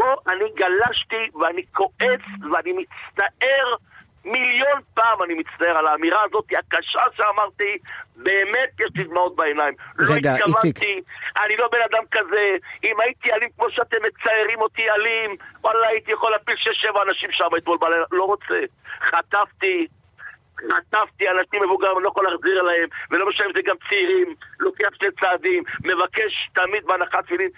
פה 0.00 0.32
אני 0.32 0.44
גלשתי 0.54 1.30
ואני 1.40 1.62
כועס 1.72 2.20
ואני 2.52 2.72
מצטער 2.72 3.76
מיליון 4.24 4.80
פעם 4.94 5.22
אני 5.22 5.34
מצטער 5.34 5.76
על 5.76 5.86
האמירה 5.86 6.22
הזאת 6.24 6.44
הקשה 6.58 7.00
שאמרתי, 7.16 7.78
באמת 8.16 8.70
יש 8.80 8.90
לי 8.94 9.04
דמעות 9.04 9.36
בעיניים. 9.36 9.74
לא 9.98 10.14
רגע, 10.14 10.34
לא 10.46 10.54
איציק. 10.64 10.78
אני 11.44 11.56
לא 11.56 11.68
בן 11.72 11.78
אדם 11.90 12.02
כזה. 12.10 12.56
אם 12.84 13.00
הייתי 13.00 13.32
אלים 13.32 13.48
כמו 13.56 13.70
שאתם 13.70 13.96
מציירים 14.06 14.60
אותי 14.60 14.90
אלים, 14.90 15.36
וואלה 15.60 15.88
הייתי 15.88 16.12
יכול 16.12 16.30
להפיל 16.30 16.56
שש-שבע 16.56 17.02
אנשים 17.02 17.32
שם 17.32 17.48
אתמול 17.56 17.78
בלילה. 17.80 18.04
לא 18.12 18.24
רוצה. 18.24 18.60
חטפתי, 19.02 19.86
חטפתי 20.56 21.28
אנשים 21.28 21.62
מבוגרים, 21.62 21.96
אני 21.96 22.04
לא 22.04 22.08
יכול 22.08 22.24
להחזיר 22.30 22.62
להם, 22.62 22.88
ולא 23.10 23.28
משנה 23.28 23.46
אם 23.46 23.52
זה 23.54 23.62
גם 23.64 23.76
צעירים, 23.88 24.34
לוקח 24.60 24.88
שני 24.94 25.08
צעדים, 25.20 25.62
מבקש 25.84 26.50
תמיד 26.54 26.84
בהנחת 26.84 27.24
תפילין, 27.24 27.50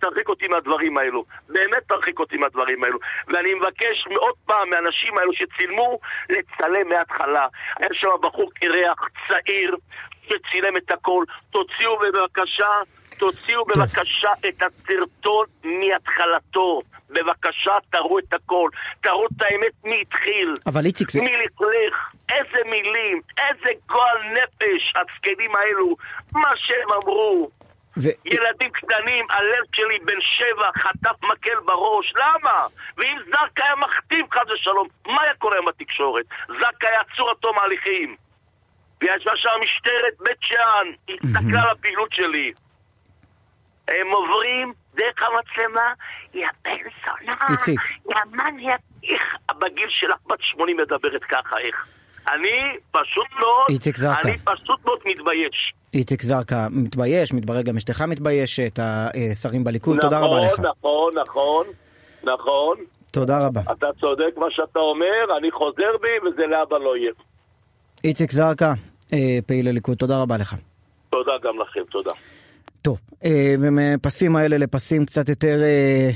תרחיק 0.00 0.28
אותי 0.28 0.48
מהדברים 0.48 0.98
האלו. 0.98 1.24
באמת 1.48 1.82
תרחיק 1.88 2.18
אותי 2.18 2.36
מהדברים 2.36 2.84
האלו. 2.84 2.98
ואני 3.28 3.54
מבקש 3.54 4.06
עוד 4.16 4.34
פעם 4.46 4.70
מהאנשים 4.70 5.18
האלו 5.18 5.32
שצילמו, 5.32 5.98
לצלם 6.30 6.88
מההתחלה. 6.88 7.46
היה 7.76 7.88
שם 7.92 8.08
בחור 8.22 8.50
קרח, 8.54 9.08
צעיר, 9.28 9.76
שצילם 10.22 10.76
את 10.76 10.90
הכל. 10.90 11.24
תוציאו 11.50 11.98
בבקשה, 11.98 12.70
תוציאו 13.18 13.64
בבקשה 13.64 14.30
את 14.48 14.62
הסרטון 14.62 15.46
מהתחלתו. 15.64 16.82
בבקשה, 17.10 17.72
תראו 17.90 18.18
את 18.18 18.34
הכל. 18.34 18.70
תראו 19.00 19.26
את 19.26 19.42
האמת 19.42 19.72
מי 19.84 20.00
התחיל. 20.00 20.54
אבל 20.66 20.84
איציק 20.84 21.10
זה... 21.10 21.20
מי 21.20 21.36
לכלך, 21.36 22.12
איזה 22.32 22.70
מילים, 22.70 23.20
איזה 23.38 23.70
גועל 23.86 24.18
נפש, 24.32 24.92
הזקנים 24.96 25.50
האלו, 25.56 25.96
מה 26.32 26.56
שהם 26.56 26.88
אמרו. 27.02 27.50
ו... 28.02 28.08
ילדים 28.24 28.70
קטנים, 28.70 29.26
הלב 29.30 29.64
שלי 29.72 29.98
בן 29.98 30.20
שבע 30.20 30.70
חטף 30.76 31.22
מקל 31.22 31.60
בראש, 31.64 32.12
למה? 32.16 32.66
ואם 32.96 33.18
זרקא 33.30 33.62
היה 33.64 33.76
מכתיב 33.76 34.26
חס 34.34 34.50
ושלום, 34.54 34.88
מה 35.06 35.22
היה 35.22 35.34
קורה 35.34 35.58
עם 35.58 35.68
התקשורת? 35.68 36.24
זרקא 36.46 36.86
היה 36.86 37.00
עצור 37.00 37.30
עד 37.30 37.36
תום 37.36 37.58
ההליכים. 37.58 38.16
וישבה 39.00 39.32
שם 39.36 39.50
משטרת 39.62 40.14
בית 40.20 40.38
שאן, 40.40 40.86
הסתכלה 41.08 41.62
על 41.62 41.70
הפעילות 41.70 42.12
שלי. 42.12 42.52
הם 43.88 44.10
עוברים 44.10 44.72
דרך 44.94 45.22
המצלמה, 45.22 45.92
יא 46.34 46.48
בן 46.64 46.70
זונה. 47.04 47.36
יא 48.08 48.16
מניאק, 48.32 48.80
איך 49.04 49.36
בגיל 49.58 49.88
שלך 49.88 50.18
בת 50.26 50.42
80 50.42 50.76
מדברת 50.76 51.24
ככה, 51.24 51.58
איך? 51.58 51.86
אני 52.34 52.78
פשוט 52.90 53.26
מאוד, 53.40 53.66
איציק 53.68 53.96
זרקא. 53.96 54.28
אני 54.28 54.38
פשוט 54.38 54.84
מאוד 54.84 54.98
מתבייש. 55.06 55.72
איציק 55.94 56.22
זרקא 56.22 56.66
מתבייש, 56.70 57.32
מתברר 57.32 57.62
גם 57.62 57.76
אשתך 57.76 58.00
מתביישת, 58.00 58.78
השרים 58.78 59.64
בליכוד, 59.64 60.00
תודה 60.00 60.18
רבה 60.18 60.40
לך. 60.40 60.60
נכון, 60.60 61.12
נכון, 61.16 61.66
נכון. 62.22 62.76
תודה 63.12 63.46
רבה. 63.46 63.60
אתה 63.72 63.86
צודק 64.00 64.34
מה 64.36 64.46
שאתה 64.50 64.78
אומר, 64.78 65.38
אני 65.38 65.50
חוזר 65.50 65.96
בי 66.02 66.28
וזה 66.28 66.46
לאבא 66.46 66.78
לא 66.78 66.96
יהיה. 66.96 67.12
איציק 68.04 68.32
זרקא, 68.32 68.72
אה, 69.12 69.38
פעיל 69.46 69.68
הליכוד, 69.68 69.96
תודה 69.96 70.22
רבה 70.22 70.36
לך. 70.36 70.54
תודה 71.10 71.32
גם 71.42 71.60
לכם, 71.60 71.80
תודה. 71.90 72.12
טוב, 72.82 72.98
אה, 73.24 73.54
ומפסים 73.60 74.36
האלה 74.36 74.58
לפסים 74.58 75.06
קצת 75.06 75.28
יותר 75.28 75.62
אה, 75.62 76.10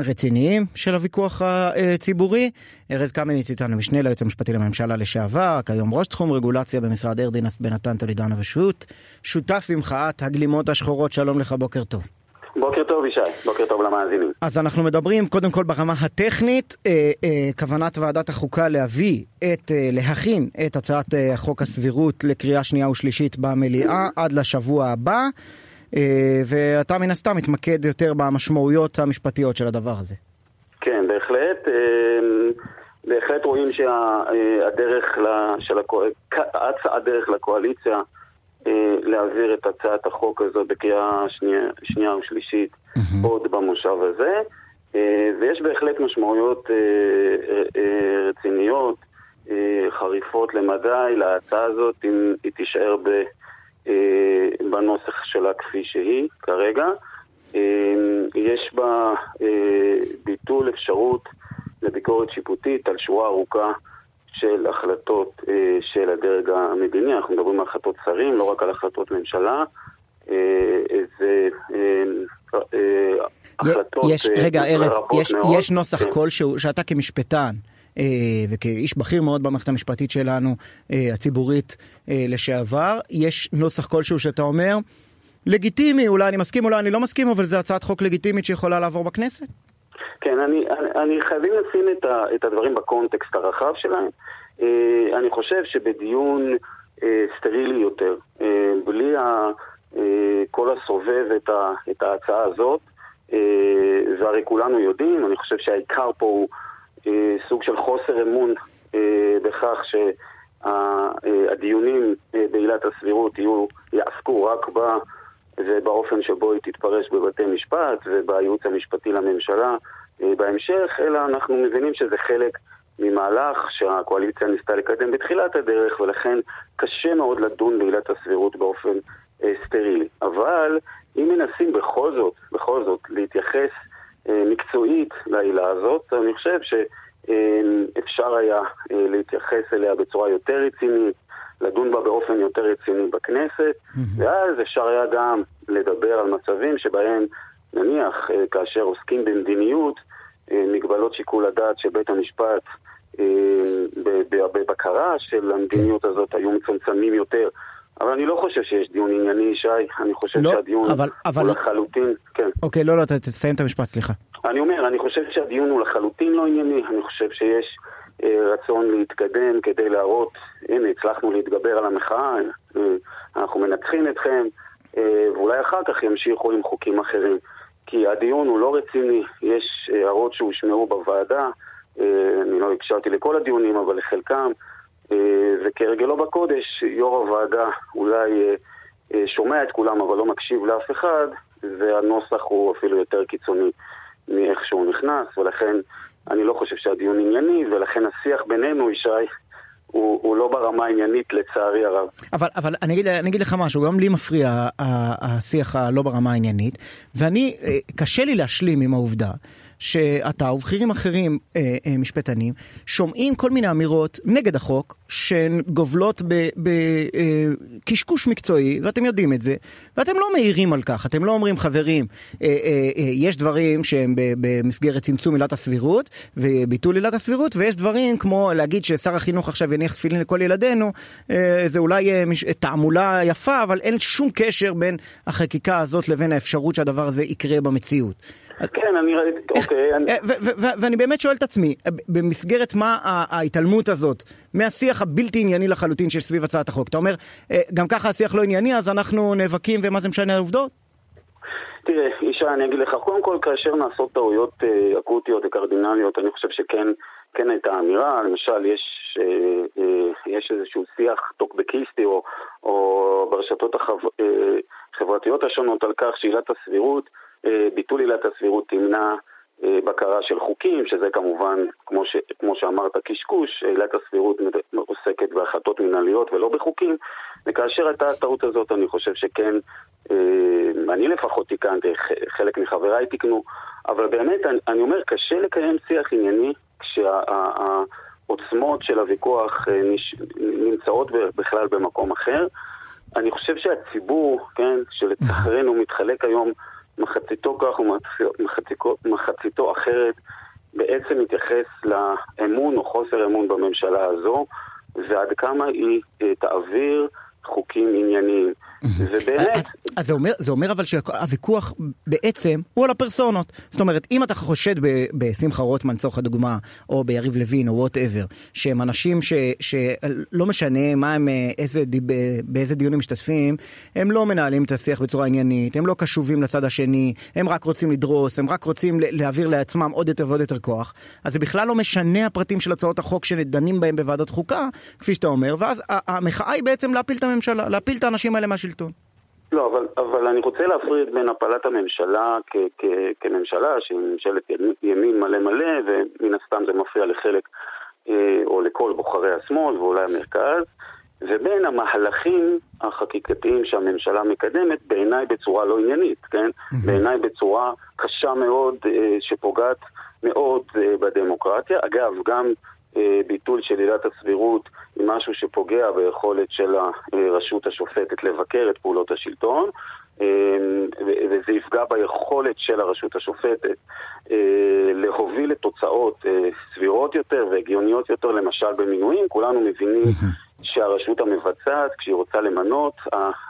רציניים 0.00 0.66
של 0.74 0.94
הוויכוח 0.94 1.42
הציבורי. 1.44 2.50
ארז 2.90 3.12
קמיניץ 3.12 3.50
איתנו, 3.50 3.76
משנה 3.76 4.02
ליועץ 4.02 4.22
המשפטי 4.22 4.52
לממשלה 4.52 4.96
לשעבר, 4.96 5.60
כיום 5.66 5.94
ראש 5.94 6.06
תחום 6.06 6.32
רגולציה 6.32 6.80
במשרד 6.80 7.20
ארדינס 7.20 7.58
בנתן 7.60 7.96
טולידנה 7.96 8.34
ושות', 8.38 8.86
שותף 9.22 9.66
במחאת 9.70 10.22
הגלימות 10.22 10.68
השחורות, 10.68 11.12
שלום 11.12 11.40
לך, 11.40 11.52
בוקר 11.52 11.84
טוב. 11.84 12.02
בוקר 12.56 12.82
טוב 12.88 13.04
ישי, 13.06 13.20
בוקר 13.44 13.64
טוב 13.68 13.82
למאזינים. 13.82 14.32
אז 14.40 14.58
אנחנו 14.58 14.82
מדברים 14.82 15.26
קודם 15.26 15.50
כל 15.50 15.64
ברמה 15.64 15.94
הטכנית, 16.00 16.76
אה, 16.86 17.10
אה, 17.24 17.50
כוונת 17.58 17.98
ועדת 17.98 18.28
החוקה 18.28 18.68
להביא 18.68 19.24
את, 19.38 19.70
אה, 19.70 19.88
להכין 19.92 20.48
את 20.66 20.76
הצעת 20.76 21.14
אה, 21.14 21.36
חוק 21.36 21.62
הסבירות 21.62 22.24
לקריאה 22.24 22.64
שנייה 22.64 22.90
ושלישית 22.90 23.38
במליאה 23.38 24.08
עד 24.16 24.32
לשבוע 24.32 24.86
הבא. 24.86 25.28
אה, 25.96 26.42
ואתה 26.46 26.98
מן 26.98 27.10
הסתם 27.10 27.36
מתמקד 27.36 27.84
יותר 27.84 28.14
במשמעויות 28.14 28.98
המשפטיות 28.98 29.56
של 29.56 29.66
הדבר 29.66 29.94
הזה. 30.00 30.14
כן, 30.80 31.04
בהחלט. 31.08 31.68
אה, 31.68 32.20
בהחלט 33.04 33.44
רואים 33.44 33.72
שהדרך 33.72 35.18
של 35.58 35.74
הדרך 36.84 37.28
לקואליציה 37.28 37.96
אה, 38.66 38.96
להעביר 39.02 39.54
את 39.54 39.66
הצעת 39.66 40.06
החוק 40.06 40.42
הזו 40.42 40.64
בקריאה 40.64 41.24
שנייה, 41.28 41.62
שנייה 41.82 42.16
ושלישית 42.16 42.70
mm-hmm. 42.74 43.26
עוד 43.26 43.50
במושב 43.50 43.96
הזה. 44.02 44.40
ויש 45.40 45.62
בהחלט 45.62 46.00
משמעויות 46.00 46.70
רציניות, 48.28 48.96
חריפות 49.90 50.54
למדי 50.54 51.16
להצעה 51.16 51.64
הזאת, 51.64 51.94
אם 52.04 52.34
היא 52.44 52.52
תישאר 52.56 52.96
ב... 53.02 53.22
אה, 53.88 54.48
בנוסח 54.70 55.24
שלה 55.24 55.54
כפי 55.58 55.84
שהיא 55.84 56.28
כרגע. 56.42 56.86
אה, 57.54 57.60
יש 58.34 58.70
בה 58.74 59.14
אה, 59.42 59.98
ביטול 60.24 60.68
אפשרות 60.68 61.28
לביקורת 61.82 62.30
שיפוטית 62.30 62.88
על 62.88 62.98
שורה 62.98 63.26
ארוכה 63.26 63.72
של 64.26 64.66
החלטות 64.66 65.42
של 65.80 66.10
הדרג 66.10 66.50
המדיני, 66.50 67.14
אנחנו 67.14 67.34
מדברים 67.34 67.60
על 67.60 67.66
החלטות 67.68 67.96
שרים, 68.04 68.34
לא 68.34 68.44
רק 68.44 68.62
על 68.62 68.70
החלטות 68.70 69.10
ממשלה. 69.10 69.64
זה 71.18 71.48
החלטות 73.58 74.04
יש, 74.10 74.26
רגע, 74.36 74.64
ארז, 74.64 74.92
יש, 75.20 75.32
יש 75.58 75.70
נוסח 75.70 76.04
כן. 76.04 76.10
כלשהו 76.10 76.58
שאתה 76.58 76.82
כמשפטן 76.82 77.54
וכאיש 78.50 78.98
בכיר 78.98 79.22
מאוד 79.22 79.42
במערכת 79.42 79.68
המשפטית 79.68 80.10
שלנו, 80.10 80.56
אה, 80.92 81.14
הציבורית 81.14 81.76
אה, 82.08 82.24
לשעבר, 82.28 82.98
יש 83.10 83.48
נוסח 83.52 83.86
כלשהו 83.86 84.18
שאתה 84.18 84.42
אומר, 84.42 84.76
לגיטימי, 85.46 86.08
אולי 86.08 86.28
אני 86.28 86.36
מסכים, 86.36 86.64
אולי 86.64 86.78
אני 86.78 86.90
לא 86.90 87.00
מסכים, 87.00 87.28
אבל 87.28 87.44
זו 87.44 87.56
הצעת 87.56 87.82
חוק 87.82 88.02
לגיטימית 88.02 88.44
שיכולה 88.44 88.80
לעבור 88.80 89.04
בכנסת? 89.04 89.46
כן, 90.20 90.38
אני, 90.38 90.64
אני, 90.78 91.02
אני 91.02 91.22
חייבים 91.22 91.52
לשים 91.52 91.84
את, 91.98 92.04
ה, 92.04 92.24
את 92.34 92.44
הדברים 92.44 92.74
בקונטקסט 92.74 93.34
הרחב 93.34 93.72
שלהם. 93.76 94.08
אני 95.18 95.30
חושב 95.30 95.62
שבדיון 95.64 96.56
סטרילי 97.38 97.80
יותר, 97.80 98.16
בלי 98.84 99.16
ה, 99.16 99.48
כל 100.50 100.76
הסובב 100.76 101.24
את, 101.36 101.48
ה, 101.48 101.72
את 101.90 102.02
ההצעה 102.02 102.44
הזאת, 102.44 102.80
והרי 104.20 104.42
כולנו 104.44 104.80
יודעים, 104.80 105.26
אני 105.26 105.36
חושב 105.36 105.56
שהעיקר 105.58 106.10
פה 106.18 106.26
הוא 106.26 106.48
אה, 106.52 106.71
סוג 107.48 107.62
של 107.62 107.76
חוסר 107.76 108.22
אמון 108.22 108.54
אה, 108.94 109.36
בכך 109.42 109.84
שהדיונים 110.64 112.14
אה, 112.34 112.44
בעילת 112.50 112.84
הסבירות 112.84 113.38
יהיו, 113.38 113.66
יעסקו 113.92 114.44
רק 114.44 114.68
בה 114.68 114.98
ובאופן 115.58 116.22
שבו 116.22 116.52
היא 116.52 116.60
תתפרש 116.62 117.10
בבתי 117.12 117.46
משפט 117.46 117.98
ובייעוץ 118.06 118.66
המשפטי 118.66 119.12
לממשלה 119.12 119.76
בהמשך, 120.20 121.00
אלא 121.00 121.24
אנחנו 121.24 121.56
מבינים 121.56 121.94
שזה 121.94 122.16
חלק 122.18 122.58
ממהלך 122.98 123.70
שהקואליציה 123.70 124.48
ניסתה 124.48 124.74
לקדם 124.74 125.10
בתחילת 125.10 125.56
הדרך, 125.56 126.00
ולכן 126.00 126.38
קשה 126.76 127.14
מאוד 127.14 127.40
לדון 127.40 127.78
בעילת 127.78 128.10
הסבירות 128.10 128.56
באופן 128.56 128.98
אה, 129.44 129.52
סטרילי. 129.66 130.08
אבל 130.22 130.78
אם 131.16 131.28
מנסים 131.28 131.72
בכל 131.72 132.12
זאת, 132.12 132.34
בכל 132.52 132.84
זאת, 132.84 133.00
להתייחס 133.08 133.56
אה, 133.56 133.91
מקצועית 134.28 135.14
לעילה 135.26 135.68
הזאת, 135.68 136.12
אני 136.12 136.34
חושב 136.34 136.58
שאפשר 136.62 138.34
היה 138.34 138.60
אה, 138.92 139.06
להתייחס 139.08 139.72
אליה 139.72 139.94
בצורה 139.94 140.30
יותר 140.30 140.56
רצינית, 140.66 141.16
לדון 141.60 141.92
בה 141.92 142.00
באופן 142.00 142.40
יותר 142.40 142.62
רציני 142.64 143.06
בכנסת, 143.10 143.74
ואז 144.16 144.60
אפשר 144.60 144.86
היה 144.86 145.06
גם 145.12 145.42
לדבר 145.68 146.18
על 146.18 146.30
מצבים 146.30 146.78
שבהם, 146.78 147.26
נניח, 147.74 148.30
אה, 148.30 148.44
כאשר 148.50 148.80
עוסקים 148.80 149.24
במדיניות, 149.24 150.00
מגבלות 150.50 151.14
שיקול 151.14 151.46
הדעת 151.46 151.78
של 151.78 151.88
בית 151.88 152.10
המשפט 152.10 152.62
בבקרה 154.52 155.14
של 155.18 155.52
המדיניות 155.52 156.04
הזאת 156.04 156.34
היו 156.34 156.50
מצומצמים 156.50 157.14
יותר. 157.14 157.48
אבל 158.00 158.10
אני 158.10 158.26
לא 158.26 158.38
חושב 158.40 158.62
שיש 158.62 158.90
דיון 158.92 159.10
ענייני, 159.10 159.42
ישי, 159.42 159.68
אני 160.00 160.14
חושב 160.14 160.38
לא, 160.42 160.50
שהדיון 160.50 160.90
אבל, 160.90 161.08
הוא 161.08 161.14
אבל... 161.26 161.50
לחלוטין, 161.50 162.14
כן. 162.34 162.48
אוקיי, 162.62 162.84
לא, 162.84 162.96
לא, 162.96 163.04
תסיים 163.04 163.54
את 163.54 163.60
המשפט, 163.60 163.84
סליחה. 163.84 164.12
אני 164.44 164.60
אומר, 164.60 164.88
אני 164.88 164.98
חושב 164.98 165.22
שהדיון 165.30 165.70
הוא 165.70 165.80
לחלוטין 165.80 166.32
לא 166.32 166.46
ענייני, 166.46 166.82
אני 166.88 167.02
חושב 167.02 167.30
שיש 167.30 167.76
אה, 168.22 168.52
רצון 168.52 168.90
להתקדם 168.90 169.60
כדי 169.62 169.88
להראות, 169.88 170.32
הנה, 170.68 170.88
הצלחנו 170.88 171.32
להתגבר 171.32 171.78
על 171.78 171.84
המחאה, 171.84 172.36
אה, 172.76 172.82
אנחנו 173.36 173.60
מנצחים 173.60 174.08
אתכם, 174.08 174.46
אה, 174.96 175.26
ואולי 175.34 175.60
אחר 175.60 175.80
כך 175.86 176.02
ימשיכו 176.02 176.52
עם 176.52 176.62
חוקים 176.62 177.00
אחרים. 177.00 177.38
כי 177.86 178.06
הדיון 178.06 178.46
הוא 178.46 178.58
לא 178.58 178.74
רציני, 178.74 179.22
יש 179.42 179.90
הערות 179.94 180.34
שהושמעו 180.34 180.86
בוועדה, 180.86 181.50
אה, 182.00 182.42
אני 182.42 182.60
לא 182.60 182.72
הקשרתי 182.72 183.10
לכל 183.10 183.36
הדיונים, 183.36 183.76
אבל 183.76 183.96
לחלקם. 183.96 184.52
אה, 185.12 185.16
וכהרגלו 185.66 186.16
בקודש, 186.16 186.82
יו"ר 186.82 187.16
הוועדה 187.16 187.68
אולי 187.94 188.30
אה, 188.30 188.54
אה, 189.14 189.24
שומע 189.26 189.62
את 189.62 189.72
כולם 189.72 190.00
אבל 190.00 190.16
לא 190.16 190.26
מקשיב 190.26 190.64
לאף 190.64 190.90
אחד, 190.90 191.26
והנוסח 191.62 192.42
הוא 192.42 192.74
אפילו 192.76 192.96
יותר 192.96 193.24
קיצוני 193.24 193.70
מאיך 194.28 194.64
שהוא 194.66 194.90
נכנס, 194.90 195.38
ולכן 195.38 195.76
אני 196.30 196.44
לא 196.44 196.54
חושב 196.58 196.76
שהדיון 196.76 197.18
ענייני, 197.18 197.64
ולכן 197.66 198.02
השיח 198.06 198.40
בינינו, 198.48 198.90
ישי, 198.90 199.08
הוא, 199.86 200.20
הוא 200.22 200.36
לא 200.36 200.48
ברמה 200.48 200.84
העניינית 200.86 201.32
לצערי 201.32 201.84
הרב. 201.84 202.08
אבל, 202.32 202.48
אבל 202.56 202.74
אני, 202.82 202.94
אגיד, 202.94 203.06
אני 203.06 203.30
אגיד 203.30 203.40
לך 203.40 203.56
משהו, 203.58 203.82
גם 203.82 204.00
לי 204.00 204.08
מפריע 204.08 204.68
השיח 204.78 205.76
הלא 205.76 206.02
ברמה 206.02 206.32
העניינית, 206.32 206.78
ואני, 207.14 207.56
קשה 207.96 208.24
לי 208.24 208.34
להשלים 208.34 208.80
עם 208.80 208.94
העובדה 208.94 209.30
שאתה 209.82 210.52
ובכירים 210.52 210.90
אחרים, 210.90 211.38
אה, 211.56 211.76
אה, 211.86 211.98
משפטנים, 211.98 212.54
שומעים 212.86 213.34
כל 213.34 213.50
מיני 213.50 213.70
אמירות 213.70 214.20
נגד 214.24 214.56
החוק, 214.56 214.96
שהן 215.08 215.60
גובלות 215.68 216.22
בקשקוש 216.56 218.26
אה, 218.26 218.30
מקצועי, 218.30 218.80
ואתם 218.82 219.04
יודעים 219.04 219.32
את 219.32 219.42
זה, 219.42 219.56
ואתם 219.96 220.12
לא 220.14 220.26
מעירים 220.32 220.72
על 220.72 220.82
כך, 220.82 221.06
אתם 221.06 221.24
לא 221.24 221.32
אומרים, 221.32 221.56
חברים, 221.56 222.06
יש 222.96 223.36
דברים 223.36 223.84
שהם 223.84 224.14
במסגרת 224.16 225.02
צמצום 225.02 225.34
עילת 225.34 225.52
הסבירות 225.52 226.10
וביטול 226.36 226.94
עילת 226.94 227.14
הסבירות, 227.14 227.56
ויש 227.56 227.76
דברים 227.76 228.18
כמו 228.18 228.50
להגיד 228.54 228.84
ששר 228.84 229.14
החינוך 229.14 229.48
עכשיו 229.48 229.74
יניח 229.74 229.94
תפילין 229.94 230.20
לכל 230.20 230.42
ילדינו, 230.42 230.92
זה 231.66 231.78
אולי 231.78 232.10
תעמולה 232.60 233.20
יפה, 233.24 233.62
אבל 233.62 233.80
אין 233.80 233.98
שום 233.98 234.30
קשר 234.34 234.74
בין 234.74 234.96
החקיקה 235.26 235.78
הזאת 235.78 236.08
לבין 236.08 236.32
האפשרות 236.32 236.74
שהדבר 236.74 237.06
הזה 237.06 237.24
יקרה 237.24 237.60
במציאות. 237.60 238.14
כן, 238.72 238.96
אני 238.96 239.14
ראיתי, 239.14 239.40
אוקיי. 239.50 239.92
אה, 239.92 240.16
ואני 240.80 240.96
באמת 240.96 241.20
שואל 241.20 241.34
את 241.34 241.42
עצמי, 241.42 241.74
במסגרת 242.08 242.74
מה 242.74 242.98
ההתעלמות 243.30 243.88
הזאת 243.88 244.22
מהשיח 244.54 245.02
הבלתי 245.02 245.40
ענייני 245.40 245.68
לחלוטין 245.68 246.10
של 246.10 246.20
סביב 246.20 246.44
הצעת 246.44 246.68
החוק? 246.68 246.88
אתה 246.88 246.96
אומר, 246.96 247.14
אה, 247.52 247.56
גם 247.74 247.88
ככה 247.88 248.08
השיח 248.08 248.34
לא 248.34 248.42
ענייני, 248.42 248.76
אז 248.76 248.88
אנחנו 248.88 249.34
נאבקים 249.34 249.80
ומה 249.82 250.00
זה 250.00 250.08
משנה 250.08 250.34
העובדות? 250.34 250.70
תראה, 251.84 252.08
ישי, 252.20 252.44
אני 252.44 252.64
אגיד 252.64 252.78
לך, 252.78 252.94
קודם 252.94 253.22
כל, 253.22 253.38
כאשר 253.42 253.74
נעשות 253.74 254.12
טעויות 254.12 254.52
אה, 254.62 254.98
אקוטיות 254.98 255.42
וקרדינליות, 255.44 256.18
אני 256.18 256.30
חושב 256.30 256.48
שכן 256.50 256.86
כן 257.34 257.50
הייתה 257.50 257.78
אמירה, 257.78 258.22
למשל, 258.22 258.66
יש, 258.66 258.82
אה, 259.20 259.82
אה, 259.82 260.10
יש 260.26 260.50
איזשהו 260.50 260.84
שיח 260.96 261.32
טוקבקיסטי 261.36 262.04
או, 262.04 262.22
או 262.62 263.28
ברשתות 263.30 263.74
החברתיות 263.74 265.42
החב, 265.42 265.50
השונות 265.50 265.84
על 265.84 265.92
כך 265.96 266.16
שעילת 266.16 266.50
הסבירות, 266.50 267.04
אה, 267.04 267.21
ביטול 267.74 268.00
עילת 268.00 268.24
הסבירות 268.24 268.68
תמנע 268.68 269.14
אה, 269.64 269.78
בקרה 269.84 270.22
של 270.22 270.40
חוקים, 270.40 270.86
שזה 270.86 271.06
כמובן, 271.12 271.58
כמו, 271.86 272.04
ש, 272.04 272.16
כמו 272.38 272.56
שאמרת, 272.56 272.92
קשקוש, 273.04 273.62
עילת 273.62 273.94
הסבירות 273.94 274.36
עוסקת 274.74 275.32
בהחלטות 275.32 275.80
מנהליות 275.80 276.32
ולא 276.32 276.48
בחוקים, 276.48 276.96
וכאשר 277.46 277.86
הייתה 277.86 278.08
הטעות 278.08 278.44
הזאת, 278.44 278.72
אני 278.72 278.88
חושב 278.88 279.14
שכן, 279.14 279.54
אה, 280.10 280.94
אני 280.94 281.08
לפחות 281.08 281.48
תיקנתי, 281.48 281.92
חלק 282.28 282.58
מחבריי 282.58 283.06
תיקנו, 283.06 283.42
אבל 283.88 284.06
באמת, 284.06 284.46
אני, 284.46 284.58
אני 284.68 284.82
אומר, 284.82 285.02
קשה 285.06 285.40
לקיים 285.40 285.76
שיח 285.88 286.12
ענייני 286.12 286.52
כשהעוצמות 286.80 288.82
של 288.82 288.98
הוויכוח 288.98 289.68
אה, 289.68 289.80
נמצאות 290.40 291.10
בכלל 291.36 291.66
במקום 291.66 292.12
אחר. 292.12 292.46
אני 293.16 293.30
חושב 293.30 293.56
שהציבור, 293.56 294.48
כן, 294.54 294.78
שלצערנו 294.90 295.74
מתחלק 295.74 296.24
היום 296.24 296.52
מחציתו 296.98 297.58
כך 297.58 297.80
ומחציתו 299.04 299.72
אחרת, 299.72 300.14
בעצם 300.74 301.18
מתייחס 301.18 301.66
לאמון 301.84 302.76
או 302.76 302.84
חוסר 302.84 303.26
אמון 303.26 303.48
בממשלה 303.48 304.04
הזו, 304.04 304.46
ועד 305.08 305.28
כמה 305.36 305.64
היא 305.66 306.00
אה, 306.22 306.34
תעביר 306.34 307.08
חוקים 307.44 307.88
ענייניים. 307.88 308.52
ובאמת... 308.98 309.48
אז, 309.96 310.06
זה, 310.06 310.12
אומר, 310.12 310.32
זה 310.38 310.50
אומר 310.50 310.72
אבל 310.72 310.84
שהוויכוח 310.84 311.74
בעצם 312.06 312.60
הוא 312.74 312.84
על 312.84 312.90
הפרסונות. 312.90 313.52
זאת 313.70 313.80
אומרת, 313.80 314.06
אם 314.10 314.22
אתה 314.22 314.34
חושד 314.34 314.74
בשמחה 315.14 315.62
רוטמן, 315.62 315.94
לצורך 315.94 316.18
הדוגמה, 316.18 316.58
או 316.88 317.04
ביריב 317.04 317.36
לוין, 317.36 317.68
או 317.68 317.74
וואטאבר, 317.74 318.24
שהם 318.54 318.82
אנשים 318.82 319.22
ש, 319.22 319.32
שלא 319.60 320.46
משנה 320.46 320.94
מה 320.94 321.14
הם, 321.14 321.28
איזה, 321.58 321.84
באיזה 322.44 322.74
דיונים 322.74 322.98
משתתפים, 322.98 323.56
הם 323.96 324.10
לא 324.10 324.26
מנהלים 324.26 324.64
את 324.64 324.72
השיח 324.72 325.02
בצורה 325.02 325.26
עניינית, 325.26 325.76
הם 325.76 325.86
לא 325.86 325.94
קשובים 325.98 326.42
לצד 326.42 326.64
השני, 326.64 327.14
הם 327.34 327.48
רק 327.48 327.64
רוצים 327.64 327.90
לדרוס, 327.90 328.38
הם 328.38 328.50
רק 328.50 328.64
רוצים 328.64 329.00
להעביר 329.00 329.48
לעצמם 329.48 329.90
עוד 329.90 330.08
יותר 330.08 330.28
ועוד 330.28 330.40
יותר 330.40 330.58
כוח, 330.58 330.94
אז 331.24 331.32
זה 331.32 331.38
בכלל 331.38 331.68
לא 331.68 331.74
משנה 331.74 332.26
הפרטים 332.26 332.60
של 332.60 332.72
הצעות 332.72 332.98
החוק 332.98 333.24
שדנים 333.24 333.80
בהם 333.80 333.96
בוועדת 333.96 334.30
חוקה, 334.30 334.68
כפי 334.98 335.14
שאתה 335.14 335.26
אומר, 335.26 335.56
ואז 335.58 335.82
המחאה 335.88 336.50
היא 336.50 336.62
בעצם 336.62 336.94
להפיל 336.94 337.16
את 337.16 337.22
הממשלה, 337.32 337.68
להפיל 337.68 337.96
את 337.98 338.04
האנשים 338.04 338.34
האלה 338.34 338.46
מהשלטון. 338.46 338.88
השלטון. 338.88 339.12
לא, 339.52 339.66
אבל, 339.66 339.86
אבל 339.96 340.26
אני 340.26 340.40
רוצה 340.40 340.66
להפריד 340.66 341.14
בין 341.14 341.28
הפלת 341.28 341.66
הממשלה 341.66 342.38
כ, 342.46 342.56
כ, 342.78 342.84
כממשלה, 343.20 343.68
שהיא 343.80 343.98
ממשלת 343.98 344.42
ימין 344.82 345.20
מלא 345.20 345.38
מלא, 345.38 345.66
ומן 345.86 346.34
הסתם 346.34 346.62
זה 346.66 346.72
מפריע 346.72 347.06
לחלק 347.06 347.48
אה, 348.08 348.42
או 348.46 348.60
לכל 348.60 348.92
בוחרי 348.96 349.30
השמאל 349.34 349.76
ואולי 349.76 350.04
המרכז, 350.04 350.64
ובין 351.20 351.64
המהלכים 351.64 352.58
החקיקתיים 352.80 353.64
שהממשלה 353.64 354.22
מקדמת, 354.24 354.78
בעיניי 354.86 355.26
בצורה 355.26 355.64
לא 355.64 355.78
עניינית, 355.78 356.24
כן? 356.30 356.46
Mm-hmm. 356.46 356.86
בעיניי 356.86 357.18
בצורה 357.18 357.72
קשה 357.96 358.34
מאוד, 358.34 358.76
אה, 358.86 359.16
שפוגעת 359.20 359.78
מאוד 360.22 360.62
אה, 360.76 360.94
בדמוקרטיה. 361.00 361.78
אגב, 361.84 362.12
גם 362.26 362.52
ביטול 363.26 363.62
של 363.62 363.78
עילת 363.78 364.00
הסבירות 364.04 364.68
היא 364.96 365.06
משהו 365.06 365.34
שפוגע 365.34 365.90
ביכולת 365.90 366.50
של 366.50 366.74
הרשות 367.12 367.66
השופטת 367.66 368.24
לבקר 368.24 368.66
את 368.70 368.78
פעולות 368.78 369.10
השלטון, 369.10 369.70
אה, 370.20 370.26
וזה 371.00 371.52
יפגע 371.52 371.84
ביכולת 371.90 372.58
של 372.58 372.80
הרשות 372.80 373.16
השופטת 373.16 373.76
אה, 374.30 374.90
להוביל 374.94 375.50
לתוצאות 375.50 376.24
סבירות 376.74 377.14
יותר 377.14 377.46
והגיוניות 377.50 378.10
יותר, 378.10 378.28
למשל 378.28 378.72
במינויים. 378.76 379.28
כולנו 379.28 379.60
מבינים 379.60 380.04
שהרשות 380.62 381.20
המבצעת, 381.20 381.90
כשהיא 381.98 382.14
רוצה 382.14 382.40
למנות, 382.40 382.94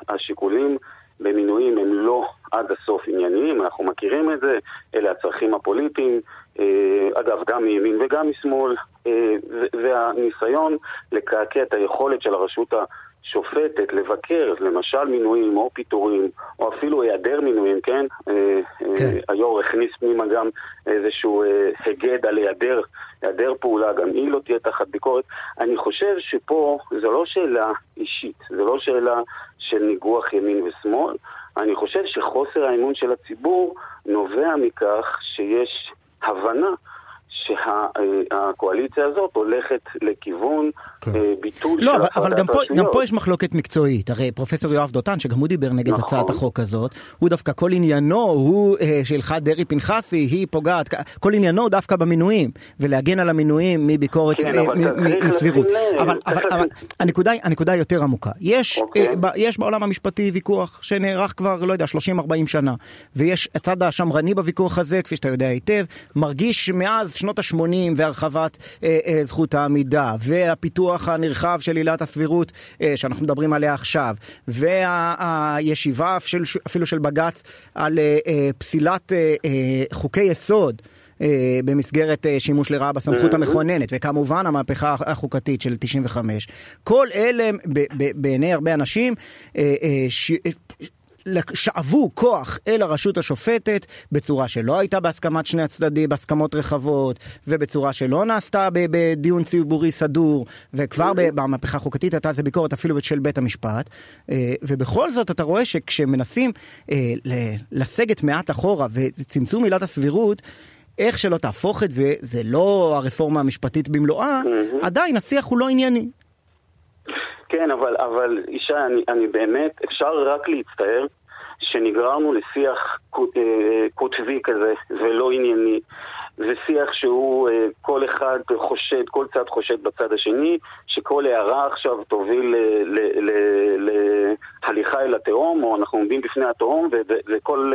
השיקולים 0.09 0.76
במינויים 1.20 1.78
הם 1.78 1.92
לא 1.92 2.24
עד 2.52 2.66
הסוף 2.72 3.02
ענייניים, 3.09 3.62
אנחנו 3.62 3.85
מכירים 3.85 4.33
את 4.33 4.40
זה, 4.40 4.59
אלה 4.94 5.11
הצרכים 5.11 5.55
הפוליטיים, 5.55 6.14
אה, 6.14 6.20
אגב, 7.15 7.38
גם 7.49 7.65
מימין 7.65 7.99
וגם 8.03 8.31
משמאל, 8.31 8.77
אה, 9.07 9.35
והניסיון 9.83 10.77
לקעקע 11.12 11.62
את 11.62 11.75
היכולת 11.75 12.23
של 12.23 12.35
הרשות 12.35 12.75
השופטת 13.23 13.93
לבקר, 13.93 14.55
למשל 14.61 15.05
מינויים 15.05 15.57
או 15.57 15.71
פיטורים, 15.75 16.31
או 16.59 16.75
אפילו 16.75 17.03
היעדר 17.03 17.41
מינויים, 17.41 17.81
כן? 17.81 18.07
אה, 18.29 18.61
כן. 18.97 19.17
היו"ר 19.29 19.61
הכניס 19.61 19.91
פנימה 20.01 20.25
גם 20.27 20.49
איזשהו 20.87 21.45
היגד 21.85 22.27
על 22.27 22.38
היעדר, 22.38 22.81
היעדר 23.23 23.53
פעולה, 23.61 23.93
גם 23.93 24.09
היא 24.09 24.31
לא 24.31 24.41
תהיה 24.45 24.59
תחת 24.59 24.88
ביקורת. 24.88 25.25
אני 25.61 25.77
חושב 25.77 26.15
שפה 26.19 26.79
זו 27.01 27.12
לא 27.12 27.27
שאלה 27.27 27.73
אישית, 27.97 28.37
זו 28.49 28.67
לא 28.67 28.79
שאלה 28.79 29.21
של 29.59 29.83
ניגוח 29.83 30.33
ימין 30.33 30.62
ושמאל. 30.62 31.17
אני 31.57 31.75
חושב 31.75 32.03
שחוסר 32.07 32.65
האמון 32.65 32.95
של 32.95 33.12
הציבור 33.12 33.75
נובע 34.07 34.57
מכך 34.57 35.19
שיש 35.23 35.93
הבנה 36.22 36.70
שהקואליציה 37.46 39.07
הזאת 39.07 39.31
הולכת 39.33 39.81
לכיוון 40.02 40.70
כן. 41.00 41.16
אה, 41.16 41.33
ביטול 41.40 41.81
לא, 41.83 41.92
של 41.92 42.02
הפרדת 42.02 42.38
הרשויות. 42.38 42.70
לא, 42.70 42.74
אבל 42.74 42.76
גם 42.76 42.92
פה 42.92 43.05
יש 43.05 43.12
מחלוקת 43.12 43.55
מקצועית. 43.55 44.11
הרי 44.11 44.33
פרופסור 44.33 44.72
יואב 44.72 44.90
דותן, 44.90 45.18
שגם 45.18 45.38
הוא 45.38 45.48
דיבר 45.48 45.68
נגד 45.72 45.92
נכון. 45.92 46.05
הצעת 46.05 46.31
החוק 46.31 46.61
הזאת, 46.61 46.94
הוא 47.18 47.28
דווקא 47.28 47.52
כל 47.57 47.72
עניינו 47.72 48.20
הוא 48.20 48.76
אה, 48.81 49.00
שהלכת 49.05 49.42
דרעי 49.42 49.64
פנחסי, 49.64 50.16
היא 50.16 50.46
פוגעת, 50.50 50.94
כל 51.20 51.35
עניינו 51.35 51.68
דווקא 51.68 51.96
במינויים, 51.96 52.50
ולהגן 52.81 53.18
על 53.18 53.28
המינויים 53.28 53.87
מביקורת, 53.87 54.37
כן, 54.37 54.59
אה, 54.59 54.74
מסבירות. 55.22 55.66
אבל, 56.00 56.18
אבל, 56.26 56.42
אבל 56.50 56.68
הנקודה, 57.00 57.33
הנקודה 57.42 57.74
יותר 57.74 58.02
עמוקה. 58.02 58.31
יש, 58.40 58.78
אוקיי. 58.78 59.14
יש 59.37 59.59
בעולם 59.59 59.83
המשפטי 59.83 60.31
ויכוח 60.31 60.78
שנערך 60.83 61.35
כבר, 61.37 61.64
לא 61.64 61.72
יודע, 61.72 61.85
30-40 61.85 62.46
שנה, 62.46 62.74
ויש 63.16 63.48
הצד 63.55 63.83
השמרני 63.83 64.35
בוויכוח 64.35 64.78
הזה, 64.78 65.02
כפי 65.02 65.16
שאתה 65.16 65.28
יודע 65.28 65.48
היטב, 65.48 65.85
מרגיש 66.16 66.70
מאז 66.70 67.14
שנות 67.14 67.32
ה-80 67.38 67.92
והרחבת 67.97 68.59
אה, 68.85 68.99
אה, 69.07 69.25
זכות 69.25 69.55
העמידה, 69.55 70.14
והפיתוח 70.21 71.09
הנרחב 71.09 71.61
של 71.61 71.77
עילת 71.77 72.03
הסבירות 72.03 72.53
אה, 72.83 72.92
שאנחנו 72.97 73.25
מדברים 73.25 73.53
עליה 73.53 73.75
עכשיו, 73.75 74.16
והישיבה 74.49 76.16
אפילו, 76.16 76.45
אפילו 76.66 76.87
של 76.87 76.99
בג"ץ 76.99 77.42
על 77.75 77.99
אה, 77.99 78.18
אה, 78.27 78.51
פסילת 78.59 79.12
אה, 79.12 79.35
אה, 79.45 79.85
חוקי 79.92 80.23
יסוד. 80.23 80.83
Uh, 81.12 81.25
במסגרת 81.64 82.27
uh, 82.27 82.29
שימוש 82.40 82.71
לרעה 82.71 82.92
בסמכות 82.92 83.35
המכוננת, 83.35 83.88
וכמובן 83.92 84.47
המהפכה 84.47 84.97
החוקתית 85.01 85.62
של 85.62 85.77
95. 85.77 86.49
כל 86.85 87.07
אלה 87.14 87.51
בעיני 88.14 88.53
הרבה 88.53 88.75
אנשים 88.75 89.14
שאבו 91.54 92.11
כוח 92.14 92.58
אל 92.68 92.82
הרשות 92.82 93.18
השופטת 93.18 93.87
בצורה 94.12 94.48
שלא 94.48 94.78
הייתה 94.78 95.00
בהסכמת 95.00 95.46
שני 95.46 95.62
הצדדים, 95.62 96.08
בהסכמות 96.08 96.54
רחבות, 96.54 97.18
ובצורה 97.48 97.92
שלא 97.92 98.24
נעשתה 98.24 98.68
בדיון 98.72 99.44
ציבורי 99.44 99.92
סדור, 99.92 100.46
וכבר 100.74 101.12
במהפכה 101.14 101.76
החוקתית 101.76 102.14
הייתה 102.14 102.28
איזה 102.28 102.42
ביקורת 102.42 102.72
אפילו 102.72 103.00
של 103.00 103.18
בית 103.18 103.38
המשפט. 103.38 103.90
אה, 104.30 104.54
ובכל 104.62 105.12
זאת 105.12 105.30
אתה 105.30 105.42
רואה 105.42 105.64
שכשמנסים 105.64 106.52
אה, 106.90 107.12
לסגת 107.72 108.22
מעט 108.22 108.50
אחורה 108.50 108.87
וצמצום 108.92 109.64
עילת 109.64 109.82
הסבירות, 109.82 110.42
איך 110.98 111.18
שלא 111.18 111.38
תהפוך 111.38 111.82
את 111.82 111.92
זה, 111.92 112.14
זה 112.20 112.42
לא 112.44 112.94
הרפורמה 112.96 113.40
המשפטית 113.40 113.88
במלואה, 113.88 114.40
עדיין 114.82 115.16
השיח 115.16 115.44
הוא 115.44 115.58
לא 115.58 115.68
ענייני. 115.68 116.08
כן, 117.53 117.71
אבל, 117.71 117.97
אבל 117.99 118.38
ישי, 118.49 118.75
אני, 118.75 119.05
אני 119.09 119.27
באמת, 119.27 119.85
אפשר 119.85 120.23
רק 120.23 120.49
להצטער 120.49 121.07
שנגררנו 121.61 122.33
לשיח 122.33 122.99
אה, 123.37 123.87
קוטבי 123.95 124.41
כזה 124.45 124.75
ולא 124.91 125.31
ענייני. 125.31 125.81
זה 126.37 126.53
שיח 126.67 126.93
שהוא, 126.93 127.49
אה, 127.49 127.67
כל 127.83 128.05
אחד 128.05 128.38
חושד, 128.57 129.09
כל 129.11 129.27
צד 129.35 129.49
חושד 129.49 129.83
בצד 129.83 130.12
השני, 130.12 130.59
שכל 130.87 131.27
הערה 131.27 131.67
עכשיו 131.67 132.05
תוביל 132.05 132.55
להליכה 133.79 135.01
אל 135.01 135.15
התהום, 135.15 135.65
או 135.65 135.77
אנחנו 135.77 135.99
עומדים 135.99 136.21
בפני 136.21 136.45
התהום, 136.45 136.88
וכל 137.29 137.73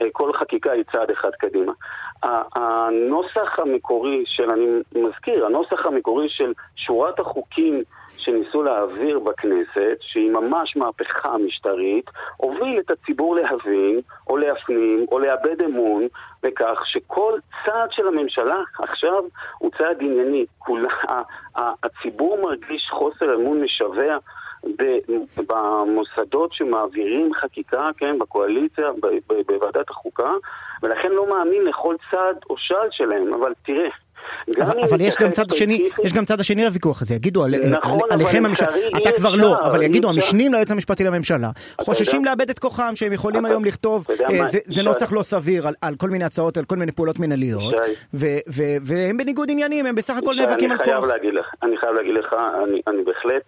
אה, 0.00 0.38
חקיקה 0.38 0.72
היא 0.72 0.84
צעד 0.92 1.10
אחד 1.10 1.30
קדימה. 1.38 1.72
הנוסח 2.56 3.58
המקורי 3.58 4.22
של, 4.26 4.50
אני 4.50 4.66
מזכיר, 4.94 5.46
הנוסח 5.46 5.86
המקורי 5.86 6.28
של 6.28 6.52
שורת 6.76 7.20
החוקים 7.20 7.82
שניסו 8.28 8.62
להעביר 8.62 9.18
בכנסת, 9.18 9.96
שהיא 10.00 10.30
ממש 10.30 10.76
מהפכה 10.76 11.38
משטרית, 11.38 12.10
הוביל 12.36 12.80
את 12.80 12.90
הציבור 12.90 13.36
להבין, 13.36 14.00
או 14.26 14.36
להפנים, 14.36 15.06
או 15.12 15.18
לאבד 15.18 15.62
אמון, 15.62 16.06
בכך 16.42 16.82
שכל 16.84 17.38
צעד 17.64 17.92
של 17.92 18.08
הממשלה 18.08 18.62
עכשיו 18.78 19.22
הוא 19.58 19.70
צעד 19.78 19.96
ענייני. 20.00 20.46
כולה, 20.58 21.22
הציבור 21.56 22.38
מרגיש 22.42 22.88
חוסר 22.90 23.34
אמון 23.34 23.62
משווע 23.62 24.18
במוסדות 25.48 26.52
שמעבירים 26.52 27.34
חקיקה, 27.34 27.90
כן, 27.96 28.18
בקואליציה, 28.18 28.86
בוועדת 29.46 29.90
החוקה, 29.90 30.32
ולכן 30.82 31.12
לא 31.12 31.28
מאמין 31.28 31.64
לכל 31.64 31.94
צעד 32.10 32.36
או 32.50 32.54
שעל 32.58 32.88
שלהם. 32.90 33.34
אבל 33.34 33.52
תראה, 33.62 33.88
אבל, 34.62 34.80
אבל 34.82 35.00
יש 35.00 35.14
גם 35.20 35.30
צד 35.30 35.52
השני, 35.52 35.88
יש 36.04 36.12
גם 36.12 36.24
צד 36.24 36.40
השני 36.40 36.64
לוויכוח 36.64 37.02
הזה, 37.02 37.14
יגידו 37.14 37.44
על, 37.44 37.54
נכון, 37.70 38.00
על, 38.10 38.20
עליכם 38.20 38.46
המשלה, 38.46 38.66
אתה 38.96 39.12
כבר 39.12 39.34
לא, 39.34 39.66
אבל 39.66 39.82
יגידו 39.82 40.08
המשנים 40.08 40.52
ליועץ 40.52 40.70
המשפטי 40.70 41.04
לממשלה, 41.04 41.50
חוששים 41.80 42.24
לאבד 42.24 42.50
את 42.50 42.58
כוחם 42.58 42.92
שהם 42.94 43.12
יכולים 43.12 43.44
היום 43.44 43.64
לכתוב, 43.64 44.06
אה, 44.10 44.46
זה, 44.66 44.82
נוסח 44.82 45.12
לא 45.12 45.22
סביר 45.22 45.66
על, 45.82 45.94
כל 45.96 46.10
מיני 46.10 46.24
הצעות, 46.24 46.56
על 46.56 46.64
כל 46.64 46.76
מיני 46.76 46.92
פעולות 46.92 47.18
מנהליות, 47.18 47.74
והם 48.82 49.16
בניגוד 49.16 49.50
עניינים, 49.50 49.86
הם 49.86 49.94
בסך 49.94 50.16
הכל 50.16 50.34
נאבקים 50.34 50.70
על 50.70 50.76
כוח. 50.76 50.86
אני 51.62 51.76
חייב 51.76 51.94
להגיד 51.94 52.14
לך, 52.14 52.36
אני, 52.64 52.80
אני 52.86 53.04
בהחלט 53.04 53.42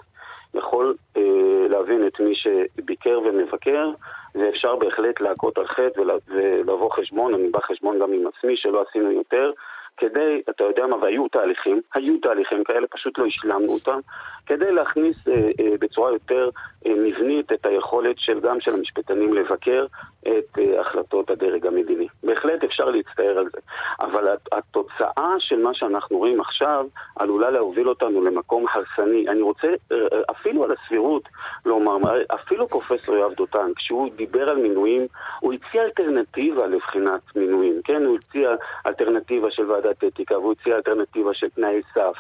יכול 0.55 0.95
אה, 1.17 1.23
להבין 1.69 2.07
את 2.07 2.21
מי 2.21 2.35
שביקר 2.35 3.19
ומבקר, 3.21 3.91
ואפשר 4.35 4.77
בהחלט 4.77 5.21
להכות 5.21 5.59
על 5.59 5.67
חטא 5.67 6.01
ולבוא 6.29 6.91
חשבון, 6.91 7.35
אני 7.35 7.49
בא 7.49 7.59
חשבון 7.61 7.99
גם 7.99 8.13
עם 8.13 8.25
עצמי 8.27 8.57
שלא 8.57 8.85
עשינו 8.89 9.13
יותר. 9.13 9.51
כדי, 10.01 10.43
אתה 10.51 10.65
יודע 10.65 10.87
מה, 10.87 10.97
והיו 10.97 11.29
תהליכים, 11.29 11.81
היו 11.95 12.19
תהליכים 12.23 12.65
כאלה, 12.65 12.87
פשוט 12.91 13.19
לא 13.19 13.27
השלמנו 13.27 13.73
אותם, 13.73 14.01
כדי 14.47 14.73
להכניס 14.73 15.17
אה, 15.29 15.35
אה, 15.35 15.75
בצורה 15.81 16.13
יותר 16.13 16.51
אה, 16.87 16.93
מבנית 16.95 17.53
את 17.53 17.67
היכולת 17.67 18.19
של 18.19 18.41
גם 18.41 18.61
של 18.61 18.75
המשפטנים 18.75 19.35
לבקר 19.35 19.87
את 20.29 20.59
החלטות 20.81 21.31
הדרג 21.31 21.67
המדיני. 21.67 22.07
בהחלט 22.23 22.65
אפשר 22.65 22.85
להצטער 22.85 23.39
על 23.39 23.47
זה, 23.53 23.59
אבל 24.01 24.29
התוצאה 24.53 25.35
של 25.39 25.63
מה 25.63 25.75
שאנחנו 25.75 26.19
רואים 26.19 26.41
עכשיו 26.41 26.87
עלולה 27.17 27.51
להוביל 27.51 27.89
אותנו 27.89 28.25
למקום 28.25 28.67
הרסני. 28.73 29.29
אני 29.29 29.43
רוצה 29.43 29.69
אפילו 30.31 30.65
על 30.65 30.73
הסבירות 30.73 31.23
לומר, 31.65 31.97
אפילו 32.35 32.69
פרופסור 32.69 33.15
יואב 33.17 33.33
דותן, 33.33 33.71
כשהוא 33.77 34.11
דיבר 34.17 34.49
על 34.49 34.57
מינויים, 34.57 35.07
הוא 35.41 35.53
הציע 35.53 35.83
אלטרנטיבה 35.83 36.67
לבחינת 36.67 37.21
מינויים, 37.37 37.81
כן? 37.85 38.05
הוא 38.05 38.17
הציע 38.17 38.55
אלטרנטיבה 38.87 39.51
של 39.51 39.71
ועדת 39.71 40.05
אתיקה, 40.05 40.39
והוא 40.39 40.55
הציע 40.61 40.77
אלטרנטיבה 40.77 41.35
של 41.35 41.49
תנאי 41.49 41.81
סף. 41.95 42.17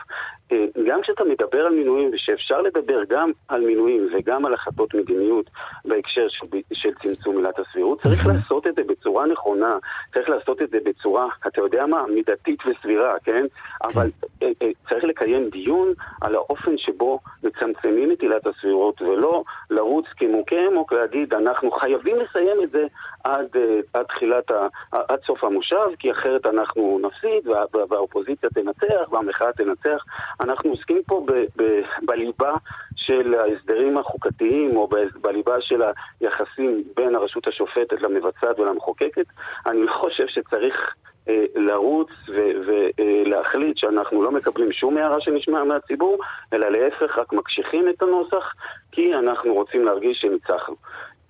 גם 0.86 1.02
כשאתה 1.02 1.24
מדבר 1.24 1.66
על 1.66 1.72
מינויים, 1.74 2.10
ושאפשר 2.20 2.62
לדבר 2.62 3.04
גם 3.08 3.30
על 3.48 3.60
מינויים 3.60 4.08
וגם 4.14 4.46
על 4.46 4.54
החלטות 4.54 4.94
מדיניות 4.94 5.50
בהקשר 5.84 6.28
של, 6.28 6.46
של 6.72 6.90
צמצום 7.02 7.36
עילת 7.36 7.58
הסבירות, 7.58 8.02
צריך 8.02 8.26
לעשות 8.26 8.66
את 8.66 8.74
זה 8.74 8.82
בצורה 8.84 9.26
נכונה, 9.26 9.78
צריך 10.14 10.28
לעשות 10.28 10.62
את 10.62 10.70
זה 10.70 10.78
בצורה, 10.84 11.26
אתה 11.46 11.60
יודע 11.60 11.86
מה, 11.86 12.02
מידתית 12.14 12.60
וסבירה, 12.66 13.12
כן? 13.24 13.46
אבל 13.84 14.10
אה, 14.42 14.50
אה, 14.62 14.70
צריך 14.88 15.04
לקיים 15.04 15.48
דיון 15.50 15.92
על 16.20 16.34
האופן 16.34 16.78
שבו 16.78 17.18
מצמצמים 17.42 18.12
את 18.12 18.20
עילת 18.20 18.46
הסבירות, 18.46 19.02
ולא 19.02 19.42
לרוץ 19.70 20.06
כמוכה 20.16 20.66
אמוק 20.72 20.92
להגיד, 20.92 21.34
אנחנו 21.34 21.70
חייבים 21.70 22.16
לסיים 22.16 22.62
את 22.62 22.70
זה 22.70 22.86
עד, 23.24 23.48
עד 23.94 24.04
תחילת, 24.06 24.50
ה, 24.50 24.66
עד 24.92 25.20
סוף 25.26 25.44
המושב, 25.44 25.88
כי 25.98 26.10
אחרת 26.10 26.46
אנחנו 26.46 27.00
נפסיד 27.02 27.48
וה, 27.48 27.64
והאופוזיציה 27.90 28.50
תנצח 28.50 29.12
והמחאה 29.12 29.52
תנצח. 29.52 30.04
אנחנו 30.40 30.70
עוסקים 30.70 31.02
פה 31.06 31.22
ב, 31.26 31.32
ב, 31.56 31.80
בליבה 32.06 32.52
של 32.96 33.34
ההסדרים 33.34 33.98
החוקתיים 33.98 34.76
או 34.76 34.88
בליבה 35.20 35.60
של 35.60 35.82
היחסים 36.20 36.84
בין 36.96 37.14
הרשות 37.14 37.48
השופטת 37.48 38.02
למבצעת 38.02 38.58
ולמחוקקת. 38.58 39.26
אני 39.66 39.82
לא 39.82 39.92
חושב 39.92 40.26
שצריך 40.26 40.94
אה, 41.28 41.44
לרוץ 41.54 42.08
ולהחליט 42.28 43.76
שאנחנו 43.76 44.22
לא 44.22 44.30
מקבלים 44.30 44.72
שום 44.72 44.96
הערה 44.96 45.20
שנשמעה 45.20 45.64
מהציבור, 45.64 46.18
אלא 46.52 46.68
להפך, 46.68 47.18
רק 47.18 47.32
מקשיחים 47.32 47.88
את 47.88 48.02
הנוסח, 48.02 48.54
כי 48.92 49.14
אנחנו 49.14 49.54
רוצים 49.54 49.84
להרגיש 49.84 50.18
שניצחנו. 50.20 50.74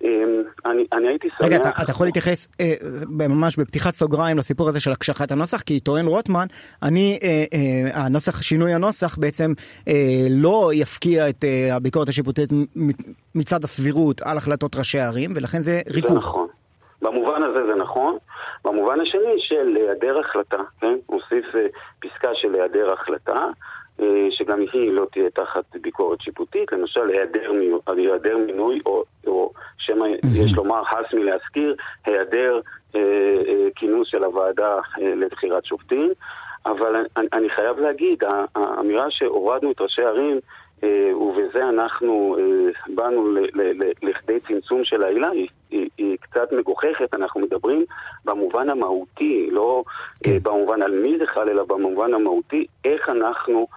אמ, 0.03 0.43
אני, 0.65 0.85
אני 0.93 1.07
הייתי 1.07 1.29
שמח... 1.29 1.41
רגע, 1.41 1.55
אתה, 1.55 1.69
אתה 1.83 1.91
יכול 1.91 2.07
להתייחס 2.07 2.49
אה, 2.59 2.73
ממש 3.09 3.57
בפתיחת 3.59 3.93
סוגריים 3.93 4.37
לסיפור 4.37 4.69
הזה 4.69 4.79
של 4.79 4.91
הקשחת 4.91 5.31
הנוסח, 5.31 5.61
כי 5.61 5.79
טוען 5.79 6.05
רוטמן, 6.05 6.45
אני, 6.83 7.19
אה, 7.23 7.43
אה, 7.53 8.03
הנוסח, 8.03 8.41
שינוי 8.41 8.73
הנוסח 8.73 9.17
בעצם 9.17 9.53
אה, 9.87 9.93
לא 10.29 10.71
יפקיע 10.73 11.29
את 11.29 11.43
אה, 11.43 11.75
הביקורת 11.75 12.09
השיפוטית 12.09 12.49
מצד 13.35 13.63
הסבירות 13.63 14.21
על 14.21 14.37
החלטות 14.37 14.75
ראשי 14.75 14.99
הערים, 14.99 15.33
ולכן 15.35 15.61
זה 15.61 15.81
ריכוך. 15.93 16.11
זה 16.11 16.17
נכון. 16.17 16.47
במובן 17.01 17.43
הזה 17.43 17.65
זה 17.65 17.75
נכון. 17.75 18.17
במובן 18.65 19.01
השני 19.01 19.35
של 19.37 19.75
היעדר 19.75 20.19
החלטה, 20.19 20.57
כן? 20.79 20.95
הוסיף 21.05 21.55
אה, 21.55 21.65
פסקה 21.99 22.29
של 22.33 22.55
היעדר 22.55 22.93
החלטה. 22.93 23.45
אה, 24.01 24.27
שגם 24.31 24.59
היא 24.73 24.91
לא 24.91 25.05
תהיה 25.11 25.29
תחת 25.29 25.63
ביקורת 25.81 26.21
שיפוטית, 26.21 26.71
למשל 26.71 27.09
היעדר, 27.09 27.51
היעדר 27.87 28.37
מינוי, 28.37 28.79
או, 28.85 29.03
או 29.27 29.51
שמא 29.77 30.05
יש 30.35 30.53
לומר, 30.53 30.81
הס 30.89 31.13
מלהזכיר, 31.13 31.75
היעדר 32.05 32.59
אה, 32.95 32.99
אה, 33.47 33.67
כינוס 33.75 34.07
של 34.07 34.23
הוועדה 34.23 34.75
אה, 34.75 35.15
לבחירת 35.15 35.65
שופטים. 35.65 36.11
אבל 36.65 36.95
אני, 37.17 37.27
אני 37.33 37.49
חייב 37.49 37.79
להגיד, 37.79 38.23
האמירה 38.55 39.05
שהורדנו 39.09 39.71
את 39.71 39.81
ראשי 39.81 40.01
הערים 40.01 40.39
אה, 40.83 41.17
ובזה 41.17 41.69
אנחנו 41.69 42.37
אה, 42.39 42.93
באנו 42.95 43.35
לכדי 44.03 44.39
צמצום 44.39 44.83
של 44.83 45.03
העילה, 45.03 45.29
היא, 45.29 45.47
היא, 45.71 45.89
היא 45.97 46.17
קצת 46.21 46.51
מגוחכת, 46.51 47.13
אנחנו 47.13 47.41
מדברים 47.41 47.85
במובן 48.25 48.69
המהותי, 48.69 49.49
לא 49.51 49.83
כן. 50.23 50.37
במובן 50.43 50.81
על 50.81 50.91
מי 50.91 51.17
זה 51.19 51.27
חל, 51.27 51.49
אלא 51.49 51.63
במובן 51.63 52.13
המהותי, 52.13 52.65
איך 52.85 53.09
אנחנו 53.09 53.67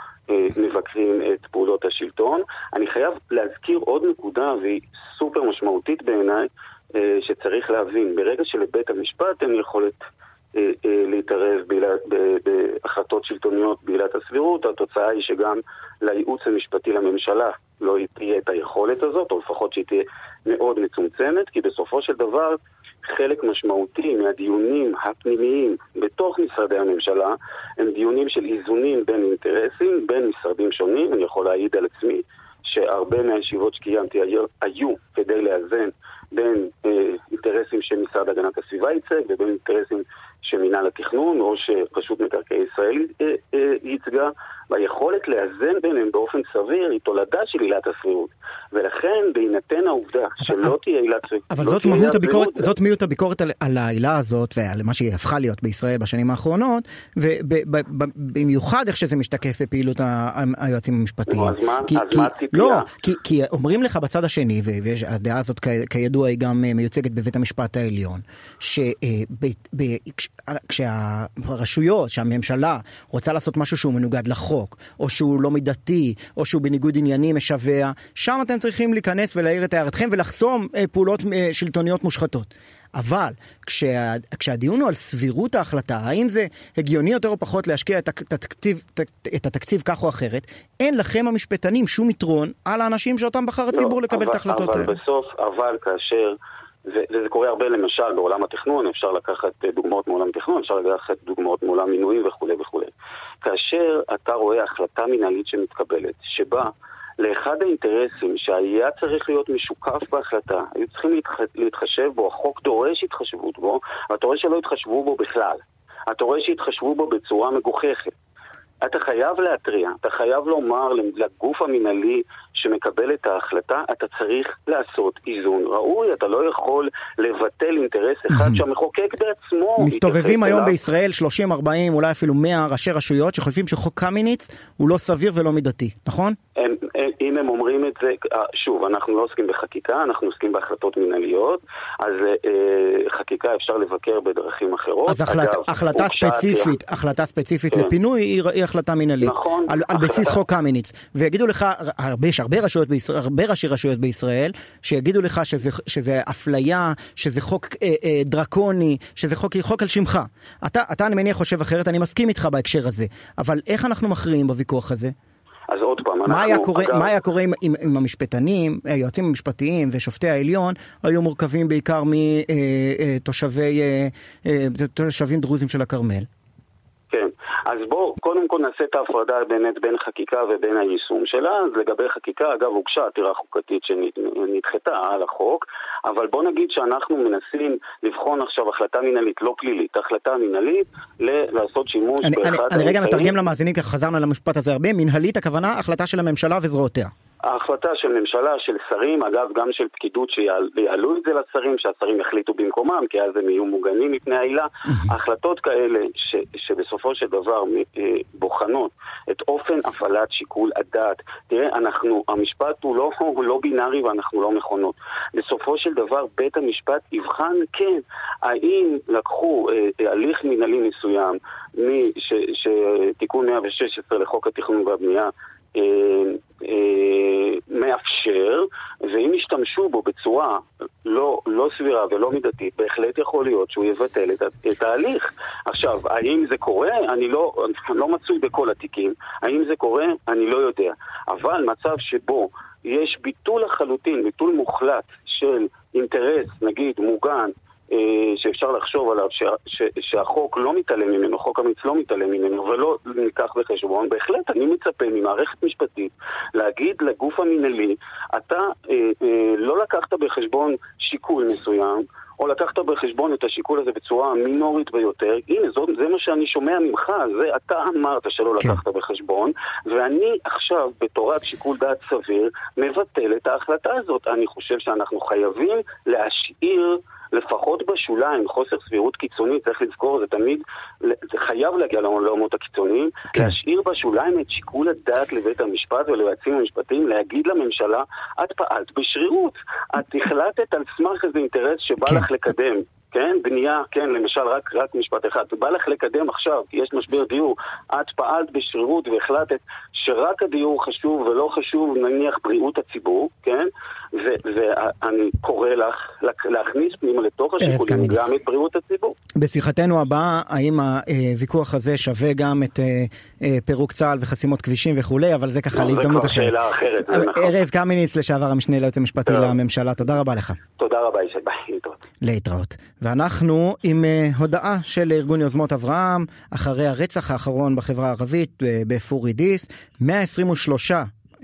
מבקרים 0.57 1.23
את 1.23 1.47
פעולות 1.47 1.85
השלטון. 1.85 2.43
אני 2.75 2.87
חייב 2.87 3.15
להזכיר 3.31 3.79
עוד 3.79 4.03
נקודה, 4.11 4.55
והיא 4.63 4.81
סופר 5.19 5.43
משמעותית 5.43 6.03
בעיניי, 6.03 6.49
שצריך 7.21 7.71
להבין, 7.71 8.17
ברגע 8.17 8.45
שלבית 8.45 8.91
המשפט 8.91 9.43
אין 9.43 9.55
יכולת 9.55 9.95
אה, 10.57 10.71
אה, 10.85 11.05
להתערב 11.07 11.61
בהחלטות 12.45 13.25
שלטוניות 13.25 13.83
בעילת 13.85 14.15
הסבירות, 14.15 14.67
התוצאה 14.67 15.09
היא 15.09 15.23
שגם 15.23 15.61
לייעוץ 16.03 16.41
המשפטי 16.47 16.93
לממשלה 16.93 17.51
לא 17.81 17.97
תהיה 18.15 18.39
את 18.39 18.49
היכולת 18.49 19.03
הזאת, 19.03 19.31
או 19.31 19.39
לפחות 19.39 19.73
שהיא 19.73 19.85
תהיה 19.85 20.03
מאוד 20.47 20.79
מצומצמת, 20.81 21.49
כי 21.51 21.61
בסופו 21.61 22.03
של 22.03 22.13
דבר 22.13 22.55
חלק 23.17 23.45
משמעותי 23.45 24.15
מהדיונים 24.15 24.95
הפנימיים 25.05 25.77
בתוך 25.97 26.39
משרדי 26.39 26.79
הממשלה 26.79 27.35
הם 27.79 27.91
דיונים 27.91 28.29
של 28.29 28.45
איזונים 28.45 29.05
בין 29.07 29.25
אינטרסים, 29.25 30.07
בין 30.07 30.27
משרדים 30.29 30.73
שונים. 30.73 31.13
אני 31.13 31.25
יכול 31.25 31.45
להעיד 31.45 31.77
על 31.77 31.85
עצמי 31.85 32.23
שהרבה 32.63 33.23
מהישיבות 33.23 33.75
שקיימתי 33.75 34.21
היו, 34.21 34.45
היו 34.63 34.95
כדי 35.15 35.43
לאזן 35.43 35.89
בין 36.33 36.69
אה, 36.87 37.11
אינטרסים 37.31 37.83
שמשרד 37.83 38.29
הגנת 38.29 38.59
הסביבה 38.59 38.93
ייצג 38.93 39.21
ובין 39.29 39.49
אינטרסים 39.49 40.03
שמינהל 40.45 40.87
התכנון 40.87 41.41
או 41.41 41.55
שרשות 41.57 42.21
מקרקעי 42.21 42.59
ישראל 42.59 43.07
אה, 43.21 43.27
אה, 43.55 43.73
ייצגה, 43.83 44.29
והיכולת 44.71 45.29
לאזן 45.29 45.81
ביניהם 45.83 46.09
באופן 46.13 46.39
סביר 46.53 46.91
היא 46.91 47.01
תולדה 47.03 47.39
של 47.47 47.61
עילת 47.61 47.87
הסבירות. 47.87 48.31
ולכן, 48.73 49.33
בהינתן 49.35 49.87
העובדה 49.87 50.27
שלא 50.37 50.79
תהיה 50.83 51.01
עילת 51.01 51.27
סבירות... 51.27 51.45
אבל 51.51 51.65
לא 51.65 51.71
זאת 51.71 51.87
מהות 51.87 52.15
הביקורת, 52.15 52.49
זאת 52.59 52.81
מהות 52.81 53.03
הביקורת 53.03 53.41
על, 53.41 53.51
על 53.61 53.79
העילה 53.79 54.19
הזאת 54.19 54.55
ועל 54.57 54.83
מה 54.83 54.95
שהיא 54.95 55.15
הפכה 55.15 55.39
להיות 55.39 55.63
בישראל 55.63 55.99
בשנים 55.99 56.31
האחרונות, 56.31 56.85
ובמיוחד 57.17 58.85
איך 58.87 58.97
שזה 58.97 59.17
משתקף 59.17 59.63
בפעילות 59.63 60.01
היועצים 60.59 60.95
המשפטיים. 60.95 61.43
אז 61.43 61.65
מה, 61.65 61.81
כי, 61.87 61.97
אז 61.97 62.03
כי, 62.11 62.17
מה 62.17 62.27
הציפייה? 62.27 62.49
לא, 62.53 62.75
כי, 63.03 63.13
כי 63.25 63.41
אומרים 63.53 63.83
לך 63.83 63.97
בצד 63.97 64.25
השני, 64.25 64.63
והדעה 64.65 65.39
הזאת 65.39 65.61
כידוע 65.91 66.29
היא 66.29 66.39
גם 66.39 66.65
אה, 66.65 66.75
מיוצגת 66.75 67.11
בבית 67.11 67.37
המשפט 67.37 67.77
העליון, 67.77 68.21
כשהרשויות, 70.69 72.11
שהממשלה 72.11 72.79
רוצה 73.09 73.33
לעשות 73.33 73.57
משהו 73.57 73.77
שהוא 73.77 73.95
מנוגד 73.95 74.29
לחוק, 74.29 74.77
או 75.01 75.09
שהוא 75.09 75.43
לא 75.43 75.51
מידתי, 75.51 76.15
או 76.37 76.45
שהוא 76.45 76.63
בניגוד 76.63 76.99
עניינים 76.99 77.37
משווע, 77.37 77.93
שם 78.15 78.39
אתם 78.43 78.59
צריכים 78.59 78.93
להיכנס 78.93 79.37
ולהעיר 79.37 79.65
את 79.65 79.75
הערתכם 79.75 80.09
ולחסום 80.13 80.69
אה, 80.77 80.87
פעולות 80.87 81.21
אה, 81.33 81.49
שלטוניות 81.53 82.05
מושחתות. 82.05 82.55
אבל 82.95 83.33
כשה, 83.67 84.13
כשהדיון 84.39 84.81
הוא 84.81 84.89
על 84.89 84.95
סבירות 84.95 85.55
ההחלטה, 85.55 85.97
האם 85.97 86.29
זה 86.29 86.47
הגיוני 86.77 87.13
יותר 87.13 87.29
או 87.29 87.37
פחות 87.37 87.67
להשקיע 87.67 87.99
את 87.99 88.09
התקציב, 88.09 88.83
את 89.37 89.47
התקציב 89.47 89.83
כך 89.85 90.03
או 90.03 90.09
אחרת, 90.09 90.47
אין 90.81 90.97
לכם 90.97 91.25
המשפטנים 91.29 91.87
שום 91.87 92.11
יתרון 92.11 92.53
על 92.65 92.81
האנשים 92.81 93.19
שאותם 93.19 93.47
בחר 93.47 93.69
הציבור 93.69 94.01
לא, 94.01 94.03
לקבל 94.03 94.23
אבל, 94.23 94.29
את 94.29 94.35
ההחלטות 94.35 94.69
האלה. 94.69 94.85
אבל 94.85 94.95
בסוף, 94.95 95.27
אבל 95.39 95.77
כאשר... 95.83 96.35
וזה 96.87 97.29
קורה 97.29 97.49
הרבה 97.49 97.69
למשל 97.69 98.13
בעולם 98.15 98.45
התכנון, 98.45 98.87
אפשר 98.87 99.13
לקחת 99.13 99.53
דוגמאות 99.75 100.09
מעולם 100.09 100.29
התכנון, 100.29 100.59
אפשר 100.61 100.75
לקחת 100.75 101.17
דוגמאות 101.23 101.63
מעולם 101.63 101.91
מינויים 101.91 102.27
וכולי 102.27 102.55
וכולי. 102.61 102.87
כאשר 103.41 104.01
אתה 104.15 104.35
רואה 104.35 104.65
החלטה 104.65 105.07
מנהלית 105.07 105.47
שמתקבלת, 105.47 106.15
שבה 106.23 106.65
לאחד 107.19 107.63
האינטרסים 107.63 108.37
שהיה 108.37 108.91
צריך 109.01 109.29
להיות 109.29 109.49
משוקף 109.49 110.11
בהחלטה, 110.11 110.63
היו 110.75 110.89
צריכים 110.89 111.13
להתח... 111.15 111.41
להתחשב 111.55 112.11
בו, 112.15 112.27
החוק 112.27 112.63
דורש 112.63 113.05
התחשבות 113.05 113.59
בו, 113.59 113.81
ואתה 114.11 114.27
רואה 114.27 114.39
שלא 114.39 114.59
התחשבו 114.59 115.05
בו 115.05 115.17
בכלל. 115.17 115.57
אתה 116.11 116.25
רואה 116.25 116.41
שהתחשבו 116.41 116.95
בו 116.95 117.07
בצורה 117.07 117.51
מגוחכת. 117.51 118.13
אתה 118.87 118.99
חייב 119.01 119.41
להתריע, 119.41 119.91
אתה 120.01 120.11
חייב 120.11 120.47
לומר 120.47 120.89
לגוף 120.93 121.63
המינהלי 121.63 122.23
שמקבל 122.55 123.15
את 123.15 123.27
ההחלטה, 123.27 123.83
אתה 123.93 124.07
צריך 124.19 124.47
לעשות 124.69 125.15
איזון 125.27 125.63
ראוי, 125.67 126.13
אתה 126.13 126.27
לא 126.27 126.51
יכול 126.51 126.89
לבטל 127.19 127.77
אינטרס 127.81 128.17
אחד 128.31 128.51
שהמחוקק 128.55 129.15
בעצמו... 129.21 129.77
מסתובבים 129.85 130.43
היום 130.43 130.59
אליו. 130.59 130.71
בישראל 130.73 131.13
30, 131.13 131.53
40, 131.53 131.95
אולי 131.95 132.11
אפילו 132.11 132.35
100 132.35 132.67
ראשי 132.71 132.91
רשויות 132.91 133.35
שחושבים 133.35 133.67
שחוק 133.67 134.01
קמיניץ 134.01 134.51
הוא 134.77 134.89
לא 134.89 134.99
סביר 134.99 135.33
ולא 135.35 135.53
מידתי, 135.53 135.91
נכון? 136.07 136.33
הם, 136.57 136.75
הם, 136.95 137.11
אם 137.21 137.39
הם 137.39 137.49
אומרים 137.49 137.87
את 137.87 137.93
זה, 138.03 138.09
אה, 138.33 138.43
שוב, 138.55 138.85
אנחנו 138.85 139.17
לא 139.17 139.23
עוסקים 139.23 139.47
בחקיקה, 139.47 140.03
אנחנו 140.03 140.27
עוסקים 140.27 140.53
בהחלטות 140.53 140.97
מינהליות, 140.97 141.61
אז 141.99 142.13
אה, 142.47 143.19
חקיקה 143.19 143.55
אפשר 143.55 143.77
לבקר 143.77 144.21
בדרכים 144.21 144.75
אחרות. 144.75 145.11
אז 145.11 145.21
החלט, 145.21 145.55
אגב, 145.55 145.63
החלטה 145.69 146.09
ספציפית, 146.09 146.83
עתיה. 146.83 146.95
החלטה 146.95 147.27
ספציפית 147.27 147.75
כן. 147.75 147.81
לפינוי 147.81 148.23
היא, 148.23 148.43
היא 148.55 148.65
החלטה 148.65 148.95
מינהלית. 148.95 149.29
נכון. 149.29 149.67
על, 149.69 149.83
על 149.89 149.97
בסיס 149.97 150.29
חוק 150.29 150.51
קמיניץ. 150.51 150.93
ויגידו 151.15 151.47
לך, 151.47 151.65
הרבה, 151.99 152.29
יש 152.29 152.41
הרבה, 152.41 152.61
רשויות 152.61 152.89
בישראל, 152.89 153.19
הרבה 153.19 153.43
ראשי 153.47 153.69
רשויות 153.69 153.99
בישראל, 153.99 154.53
שיגידו 154.83 155.23
לך 155.23 155.41
שזה, 155.47 155.71
שזה 155.87 156.21
אפליה, 156.31 156.93
שזה 157.17 157.41
חוק 157.41 157.67
אה, 157.83 157.89
אה, 158.05 158.23
דרקוני, 158.25 158.97
שזה 159.15 159.37
חוק, 159.37 159.57
חוק 159.61 159.83
על 159.83 159.89
שמך. 159.89 160.19
אתה, 160.67 160.83
אתה, 160.93 161.07
אני 161.07 161.15
מניח, 161.15 161.37
חושב 161.37 161.61
אחרת, 161.61 161.89
אני 161.89 161.99
מסכים 161.99 162.29
איתך 162.29 162.49
בהקשר 162.53 162.89
הזה. 162.89 163.07
אבל 163.39 163.61
איך 163.67 163.85
אנחנו 163.85 164.09
מכריעים 164.09 164.47
בוויכוח 164.47 164.93
הזה? 164.93 165.11
אז 165.69 165.81
עוד 165.81 166.01
פעם, 166.05 166.15
אנחנו... 166.21 166.35
מה 166.35 166.43
היה 166.43 166.59
קורה, 166.59 166.85
אגב... 166.85 166.97
מה 166.97 167.07
היה 167.07 167.21
קורה 167.21 167.43
עם, 167.43 167.53
עם, 167.63 167.75
עם 167.81 167.97
המשפטנים, 167.97 168.81
היועצים 168.85 169.25
המשפטיים 169.25 169.89
ושופטי 169.93 170.29
העליון, 170.29 170.75
היו 171.03 171.23
מורכבים 171.23 171.69
בעיקר 171.69 172.03
מתושבי, 172.07 173.81
אה, 173.81 174.09
אה, 174.47 174.67
תושבים 174.95 175.41
דרוזים 175.41 175.69
של 175.69 175.83
הכרמל? 175.83 176.25
אז 177.67 177.79
בואו 177.89 178.15
קודם 178.21 178.49
כל 178.49 178.59
נעשה 178.59 178.85
את 178.85 178.95
ההפרדה 178.95 179.35
באמת 179.49 179.75
בין 179.81 179.97
חקיקה 180.07 180.41
ובין 180.45 180.77
היישום 180.77 181.23
שלה. 181.27 181.51
אז 181.51 181.71
לגבי 181.81 182.09
חקיקה, 182.15 182.55
אגב, 182.55 182.69
הוגשה 182.69 183.07
עתירה 183.07 183.35
חוקתית 183.35 183.85
שנדחתה 183.85 184.97
על 185.11 185.23
החוק, 185.23 185.67
אבל 186.05 186.27
בואו 186.27 186.51
נגיד 186.51 186.71
שאנחנו 186.71 187.17
מנסים 187.17 187.79
לבחון 188.03 188.43
עכשיו 188.43 188.69
החלטה 188.69 189.01
מינהלית, 189.01 189.43
לא 189.43 189.55
פלילית, 189.59 189.97
החלטה 189.97 190.37
מינהלית 190.37 190.87
לעשות 191.53 191.89
שימוש 191.89 192.21
אני, 192.25 192.37
באחד... 192.37 192.73
אני, 192.73 192.83
אני 192.83 192.89
רגע 192.91 193.01
מתרגם 193.01 193.37
למאזינים, 193.37 193.75
כי 193.75 193.83
חזרנו 193.83 194.19
למשפט 194.19 194.57
הזה 194.57 194.73
הרבה, 194.73 194.89
מנהלית 194.93 195.37
הכוונה 195.37 195.79
החלטה 195.79 196.07
של 196.07 196.21
הממשלה 196.21 196.59
וזרועותיה. 196.63 197.07
ההחלטה 197.45 197.89
של 197.95 198.09
ממשלה, 198.09 198.59
של 198.59 198.77
שרים, 198.89 199.23
אגב 199.23 199.49
גם 199.55 199.69
של 199.73 199.89
פקידות 199.93 200.31
שיעלו 200.31 201.17
את 201.17 201.23
זה 201.27 201.33
לשרים, 201.33 201.79
שהשרים 201.79 202.21
יחליטו 202.21 202.55
במקומם, 202.55 203.05
כי 203.11 203.23
אז 203.23 203.37
הם 203.37 203.51
יהיו 203.51 203.65
מוגנים 203.65 204.13
מפני 204.13 204.37
העילה. 204.37 204.67
החלטות 205.11 205.61
כאלה 205.61 206.01
ש, 206.15 206.37
שבסופו 206.57 207.15
של 207.15 207.27
דבר 207.27 207.65
אה, 207.97 208.03
בוחנות 208.35 208.91
את 209.31 209.43
אופן 209.49 209.79
הפעלת 209.85 210.33
שיקול 210.33 210.71
הדעת. 210.77 211.23
תראה, 211.49 211.69
אנחנו, 211.69 212.25
המשפט 212.29 212.85
הוא 212.85 212.97
לא, 212.97 213.11
הוא 213.19 213.45
לא 213.45 213.59
בינארי 213.63 214.03
ואנחנו 214.03 214.43
לא 214.43 214.53
מכונות. 214.53 214.95
בסופו 215.35 215.79
של 215.79 215.95
דבר 215.95 216.27
בית 216.37 216.57
המשפט 216.57 217.03
יבחן, 217.13 217.57
כן, 217.73 217.99
האם 218.43 218.99
לקחו 219.09 219.69
אה, 219.71 220.11
הליך 220.13 220.45
מנהלי 220.45 220.89
מסוים, 220.89 221.39
שתיקון 222.53 223.47
116 223.47 224.19
לחוק 224.19 224.47
התכנון 224.47 224.87
והבנייה 224.87 225.29
אה, 225.77 225.83
אה, 226.69 227.55
מאפשר, 227.69 228.65
ואם 229.01 229.33
ישתמשו 229.35 229.89
בו 229.89 230.03
בצורה 230.03 230.59
לא, 231.05 231.41
לא 231.47 231.69
סבירה 231.79 232.05
ולא 232.11 232.31
מידתית, 232.31 232.77
בהחלט 232.77 233.19
יכול 233.19 233.45
להיות 233.45 233.71
שהוא 233.71 233.85
יבטל 233.85 234.31
את, 234.31 234.43
את 234.73 234.83
ההליך. 234.83 235.33
עכשיו, 235.67 236.01
האם 236.05 236.47
זה 236.51 236.57
קורה? 236.57 236.99
אני 237.09 237.29
לא, 237.29 237.55
לא 237.89 238.09
מצוי 238.09 238.39
בכל 238.39 238.71
התיקים. 238.71 239.15
האם 239.43 239.65
זה 239.69 239.77
קורה? 239.77 240.07
אני 240.29 240.47
לא 240.47 240.57
יודע. 240.57 240.93
אבל 241.29 241.65
מצב 241.65 241.95
שבו 241.99 242.51
יש 242.85 243.19
ביטול 243.21 243.65
לחלוטין, 243.65 244.25
ביטול 244.25 244.55
מוחלט 244.55 245.05
של 245.25 245.67
אינטרס, 245.95 246.47
נגיד, 246.63 246.95
מוגן, 246.99 247.51
שאפשר 248.37 248.73
לחשוב 248.73 249.11
עליו, 249.11 249.27
ש, 249.31 249.43
ש, 249.67 249.83
שהחוק 250.01 250.59
לא 250.59 250.75
מתעלם 250.79 251.11
ממנו, 251.11 251.39
חוק 251.39 251.59
אמיץ 251.61 251.79
לא 251.85 251.97
מתעלם 251.97 252.31
ממנו, 252.31 252.65
ולא 252.65 252.99
ניקח 253.17 253.53
בחשבון, 253.57 254.09
בהחלט 254.09 254.51
אני 254.51 254.67
מצפה 254.67 255.05
ממערכת 255.13 255.63
משפטית 255.63 256.13
להגיד 256.55 256.97
לגוף 257.03 257.41
המינהלי, 257.41 257.97
אתה 258.37 258.59
אה, 258.91 259.11
אה, 259.23 259.55
לא 259.57 259.79
לקחת 259.83 260.15
בחשבון 260.15 260.75
שיקול 260.99 261.45
מסוים, 261.45 262.05
או 262.39 262.47
לקחת 262.47 262.79
בחשבון 262.79 263.35
את 263.35 263.45
השיקול 263.45 263.81
הזה 263.81 263.93
בצורה 263.93 264.35
מינורית 264.35 264.91
ביותר, 264.91 265.37
הנה, 265.49 265.71
זאת, 265.71 265.89
זה 265.97 266.09
מה 266.09 266.19
שאני 266.19 266.47
שומע 266.47 266.79
ממך, 266.79 267.13
זה 267.41 267.57
אתה 267.57 267.85
אמרת 267.89 268.23
שלא 268.29 268.55
כן. 268.61 268.69
לקחת 268.69 268.89
בחשבון, 268.89 269.53
ואני 269.87 270.39
עכשיו, 270.45 270.91
בתורת 271.01 271.45
שיקול 271.45 271.77
דעת 271.77 271.99
סביר, 272.11 272.51
מבטל 272.77 273.33
את 273.37 273.47
ההחלטה 273.47 273.91
הזאת. 273.95 274.29
אני 274.29 274.47
חושב 274.47 274.79
שאנחנו 274.79 275.21
חייבים 275.21 275.79
להשאיר... 276.07 276.99
לפחות 277.35 277.83
בשוליים, 277.87 278.49
חוסר 278.49 278.77
סבירות 278.89 279.17
קיצוני, 279.17 279.61
צריך 279.61 279.83
לזכור, 279.83 280.21
זה 280.21 280.27
תמיד, 280.27 280.63
זה 281.01 281.39
חייב 281.47 281.75
להגיע 281.75 282.01
לעולמות 282.01 282.55
הקיצוניים, 282.55 283.11
כן. 283.33 283.43
להשאיר 283.43 283.83
בשוליים 283.83 284.41
את 284.41 284.51
שיקול 284.51 284.89
הדעת 284.89 285.33
לבית 285.33 285.61
המשפט 285.61 286.09
וליועצים 286.09 286.55
המשפטיים, 286.55 287.09
להגיד 287.09 287.47
לממשלה, 287.47 288.03
את 288.45 288.53
פעלת 288.53 288.99
בשרירות, 288.99 289.55
את 289.99 290.05
החלטת 290.15 290.75
על 290.75 290.83
סמך 290.97 291.25
איזה 291.25 291.39
אינטרס 291.39 291.81
שבא 291.81 292.07
כן. 292.07 292.17
לך 292.17 292.31
לקדם. 292.31 292.77
כן, 293.15 293.37
בנייה, 293.43 293.83
כן, 293.91 294.11
למשל, 294.11 294.41
רק, 294.41 294.75
רק 294.75 294.95
משפט 294.95 295.27
אחד. 295.27 295.45
בא 295.59 295.71
לך 295.71 295.89
לקדם 295.89 296.31
עכשיו, 296.31 296.63
כי 296.71 296.77
יש 296.77 296.89
משבר 296.93 297.25
דיור, 297.25 297.57
את 297.87 298.11
פעלת 298.17 298.53
בשרירות 298.53 299.09
והחלטת 299.09 299.61
שרק 299.93 300.43
הדיור 300.43 300.85
חשוב 300.85 301.21
ולא 301.21 301.49
חשוב, 301.55 301.97
נניח, 301.97 302.39
בריאות 302.45 302.79
הציבור, 302.79 303.31
כן? 303.43 303.67
ואני 304.13 305.31
קורא 305.41 305.69
לך 305.69 305.95
להכניס 306.45 306.93
פנימה 307.01 307.23
לתוך 307.23 307.55
השיקולים 307.55 308.07
גם 308.07 308.35
את 308.35 308.41
בריאות 308.47 308.77
הציבור. 308.77 309.15
בשיחתנו 309.37 310.01
הבאה, 310.01 310.43
האם 310.49 310.81
הוויכוח 310.81 311.75
הזה 311.75 311.97
שווה 311.97 312.33
גם 312.33 312.63
את 312.63 312.81
אה, 312.81 313.05
אה, 313.43 313.59
פירוק 313.65 313.93
צה"ל 313.93 314.19
וחסימות 314.21 314.63
כבישים 314.63 314.95
וכולי, 314.99 315.35
אבל 315.35 315.51
זה 315.51 315.63
ככה 315.63 315.85
להזדמנות 315.85 316.25
אחרת. 316.25 316.55
נכון. 317.11 317.43
ארז 317.45 317.71
קמיניץ, 317.71 318.17
לשעבר 318.17 318.47
המשנה 318.47 318.79
ליועץ 318.79 318.97
המשפטי 318.97 319.33
לממשלה, 319.33 319.95
תודה 319.95 320.21
רבה 320.21 320.35
לך. 320.35 320.53
תודה 320.77 321.01
רבה, 321.01 321.23
ישי, 321.23 321.39
ביי, 321.45 321.79
להתראות. 322.23 322.77
ואנחנו 323.03 323.75
עם 323.83 324.05
הודעה 324.39 324.79
של 324.83 325.13
ארגון 325.13 325.41
יוזמות 325.41 325.73
אברהם, 325.73 326.25
אחרי 326.51 326.87
הרצח 326.87 327.31
האחרון 327.31 327.77
בחברה 327.77 328.07
הערבית 328.09 328.63
בפורי 328.87 329.33
דיס, 329.33 329.69
123 330.01 330.93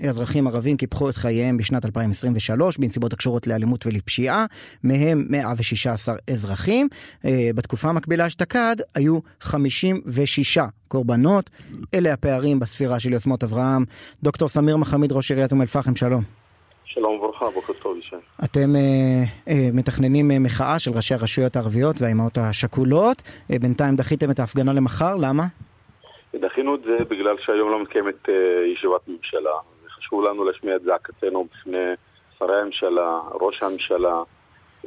אזרחים 0.09 0.47
ערבים 0.47 0.77
קיפחו 0.77 1.09
את 1.09 1.15
חייהם 1.15 1.57
בשנת 1.57 1.85
2023 1.85 2.77
בנסיבות 2.77 3.13
הקשורות 3.13 3.47
לאלימות 3.47 3.85
ולפשיעה, 3.87 4.45
מהם 4.83 5.25
116 5.29 6.15
אזרחים. 6.29 6.87
Uh, 6.91 7.27
בתקופה 7.55 7.89
המקבילה 7.89 8.27
אשתקד 8.27 8.75
היו 8.95 9.19
56 9.41 10.57
קורבנות. 10.87 11.49
אלה 11.93 12.13
הפערים 12.13 12.59
בספירה 12.59 12.99
של 12.99 13.13
יוזמות 13.13 13.43
אברהם. 13.43 13.85
דוקטור 14.23 14.49
סמיר 14.49 14.77
מחמיד, 14.77 15.11
ראש 15.11 15.31
עיריית 15.31 15.51
אום 15.51 15.61
אל-פחם, 15.61 15.95
שלום. 15.95 16.23
שלום 16.85 17.15
וברכה, 17.15 17.45
בוקר 17.49 17.73
טוב 17.73 17.97
ישי. 17.97 18.15
אתם 18.43 18.75
אה, 18.75 19.23
אה, 19.47 19.69
מתכננים 19.73 20.31
אה, 20.31 20.39
מחאה 20.39 20.79
של 20.79 20.91
ראשי 20.91 21.13
הרשויות 21.13 21.55
הערביות 21.55 21.95
והאימהות 22.01 22.37
השכולות. 22.37 23.23
אה, 23.51 23.59
בינתיים 23.59 23.95
דחיתם 23.95 24.31
את 24.31 24.39
ההפגנה 24.39 24.73
למחר, 24.73 25.15
למה? 25.15 25.43
דחינו 26.35 26.75
את 26.75 26.81
זה 26.83 26.97
בגלל 27.09 27.35
שהיום 27.45 27.69
לא 27.69 27.81
מתקיימת 27.81 28.29
אה, 28.29 28.33
ישיבת 28.73 29.01
ממשלה. 29.07 29.51
וחשוב 30.11 30.23
לנו 30.23 30.43
להשמיע 30.43 30.75
את 30.75 30.81
זעקתנו 30.81 31.43
בפני 31.43 31.93
שרי 32.39 32.61
הממשלה, 32.61 33.19
ראש 33.31 33.63
הממשלה, 33.63 34.23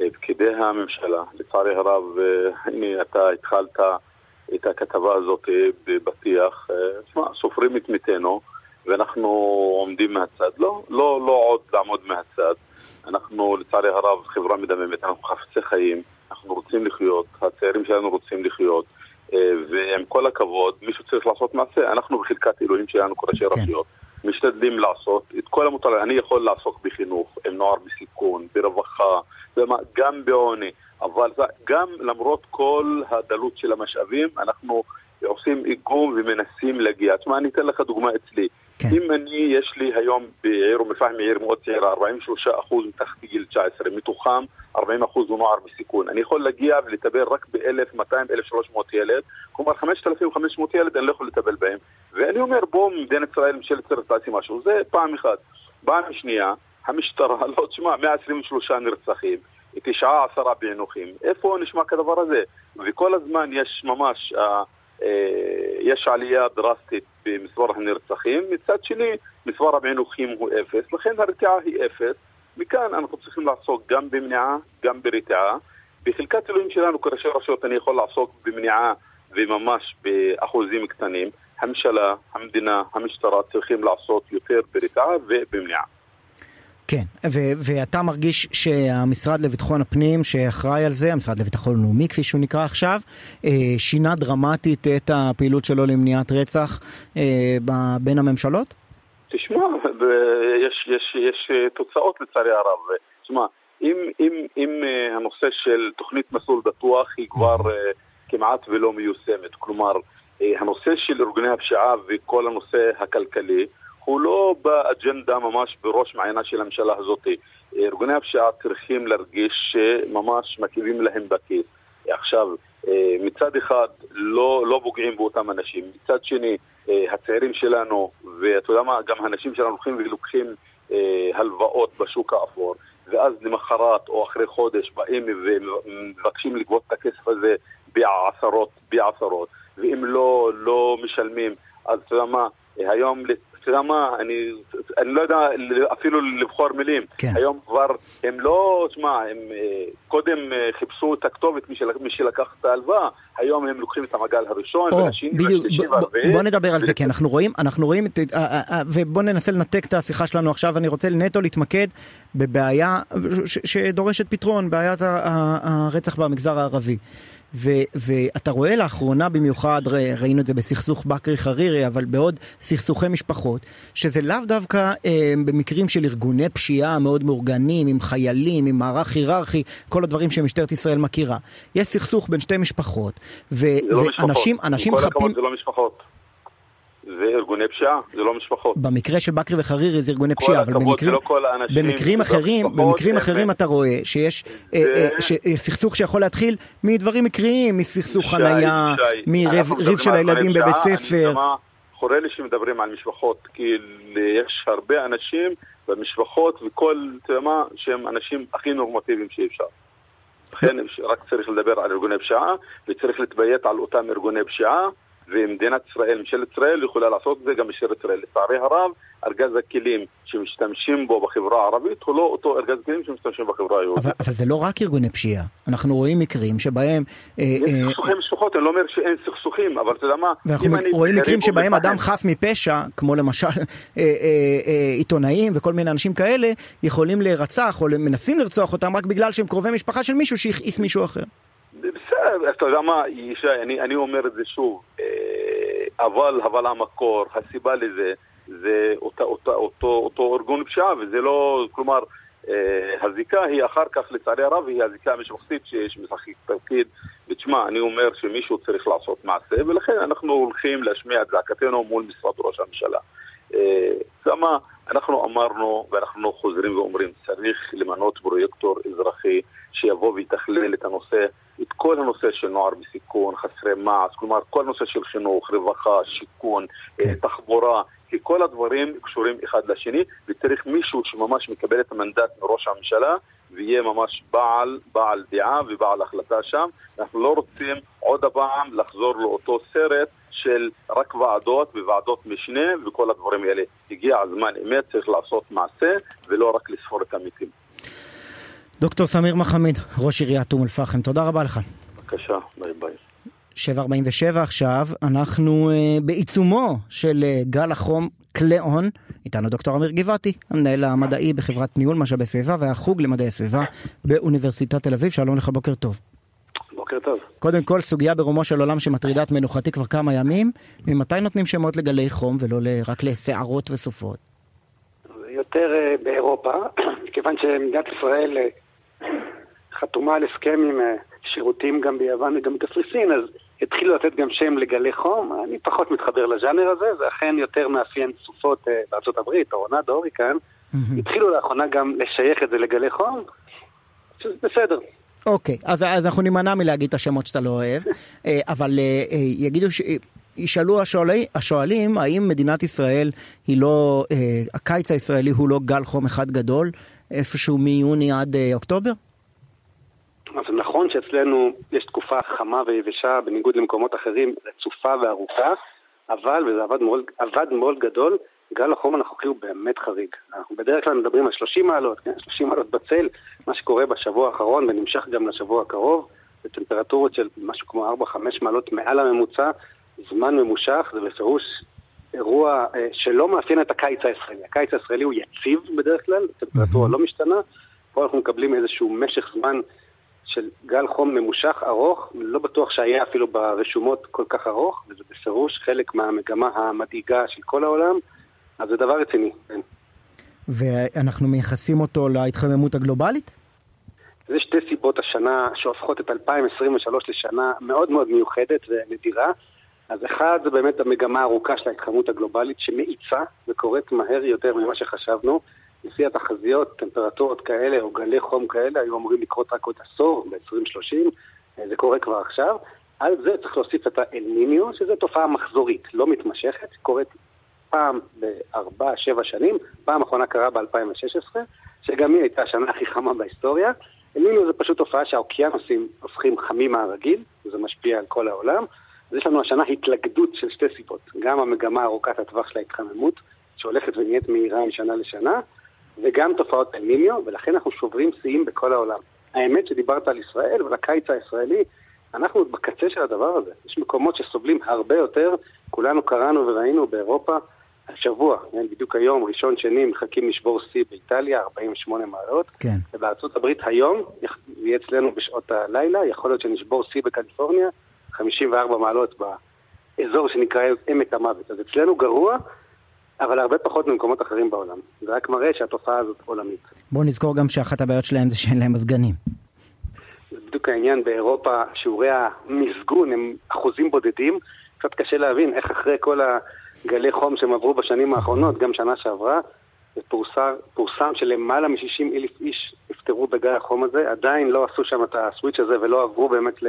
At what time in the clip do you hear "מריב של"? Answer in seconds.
199.27-200.11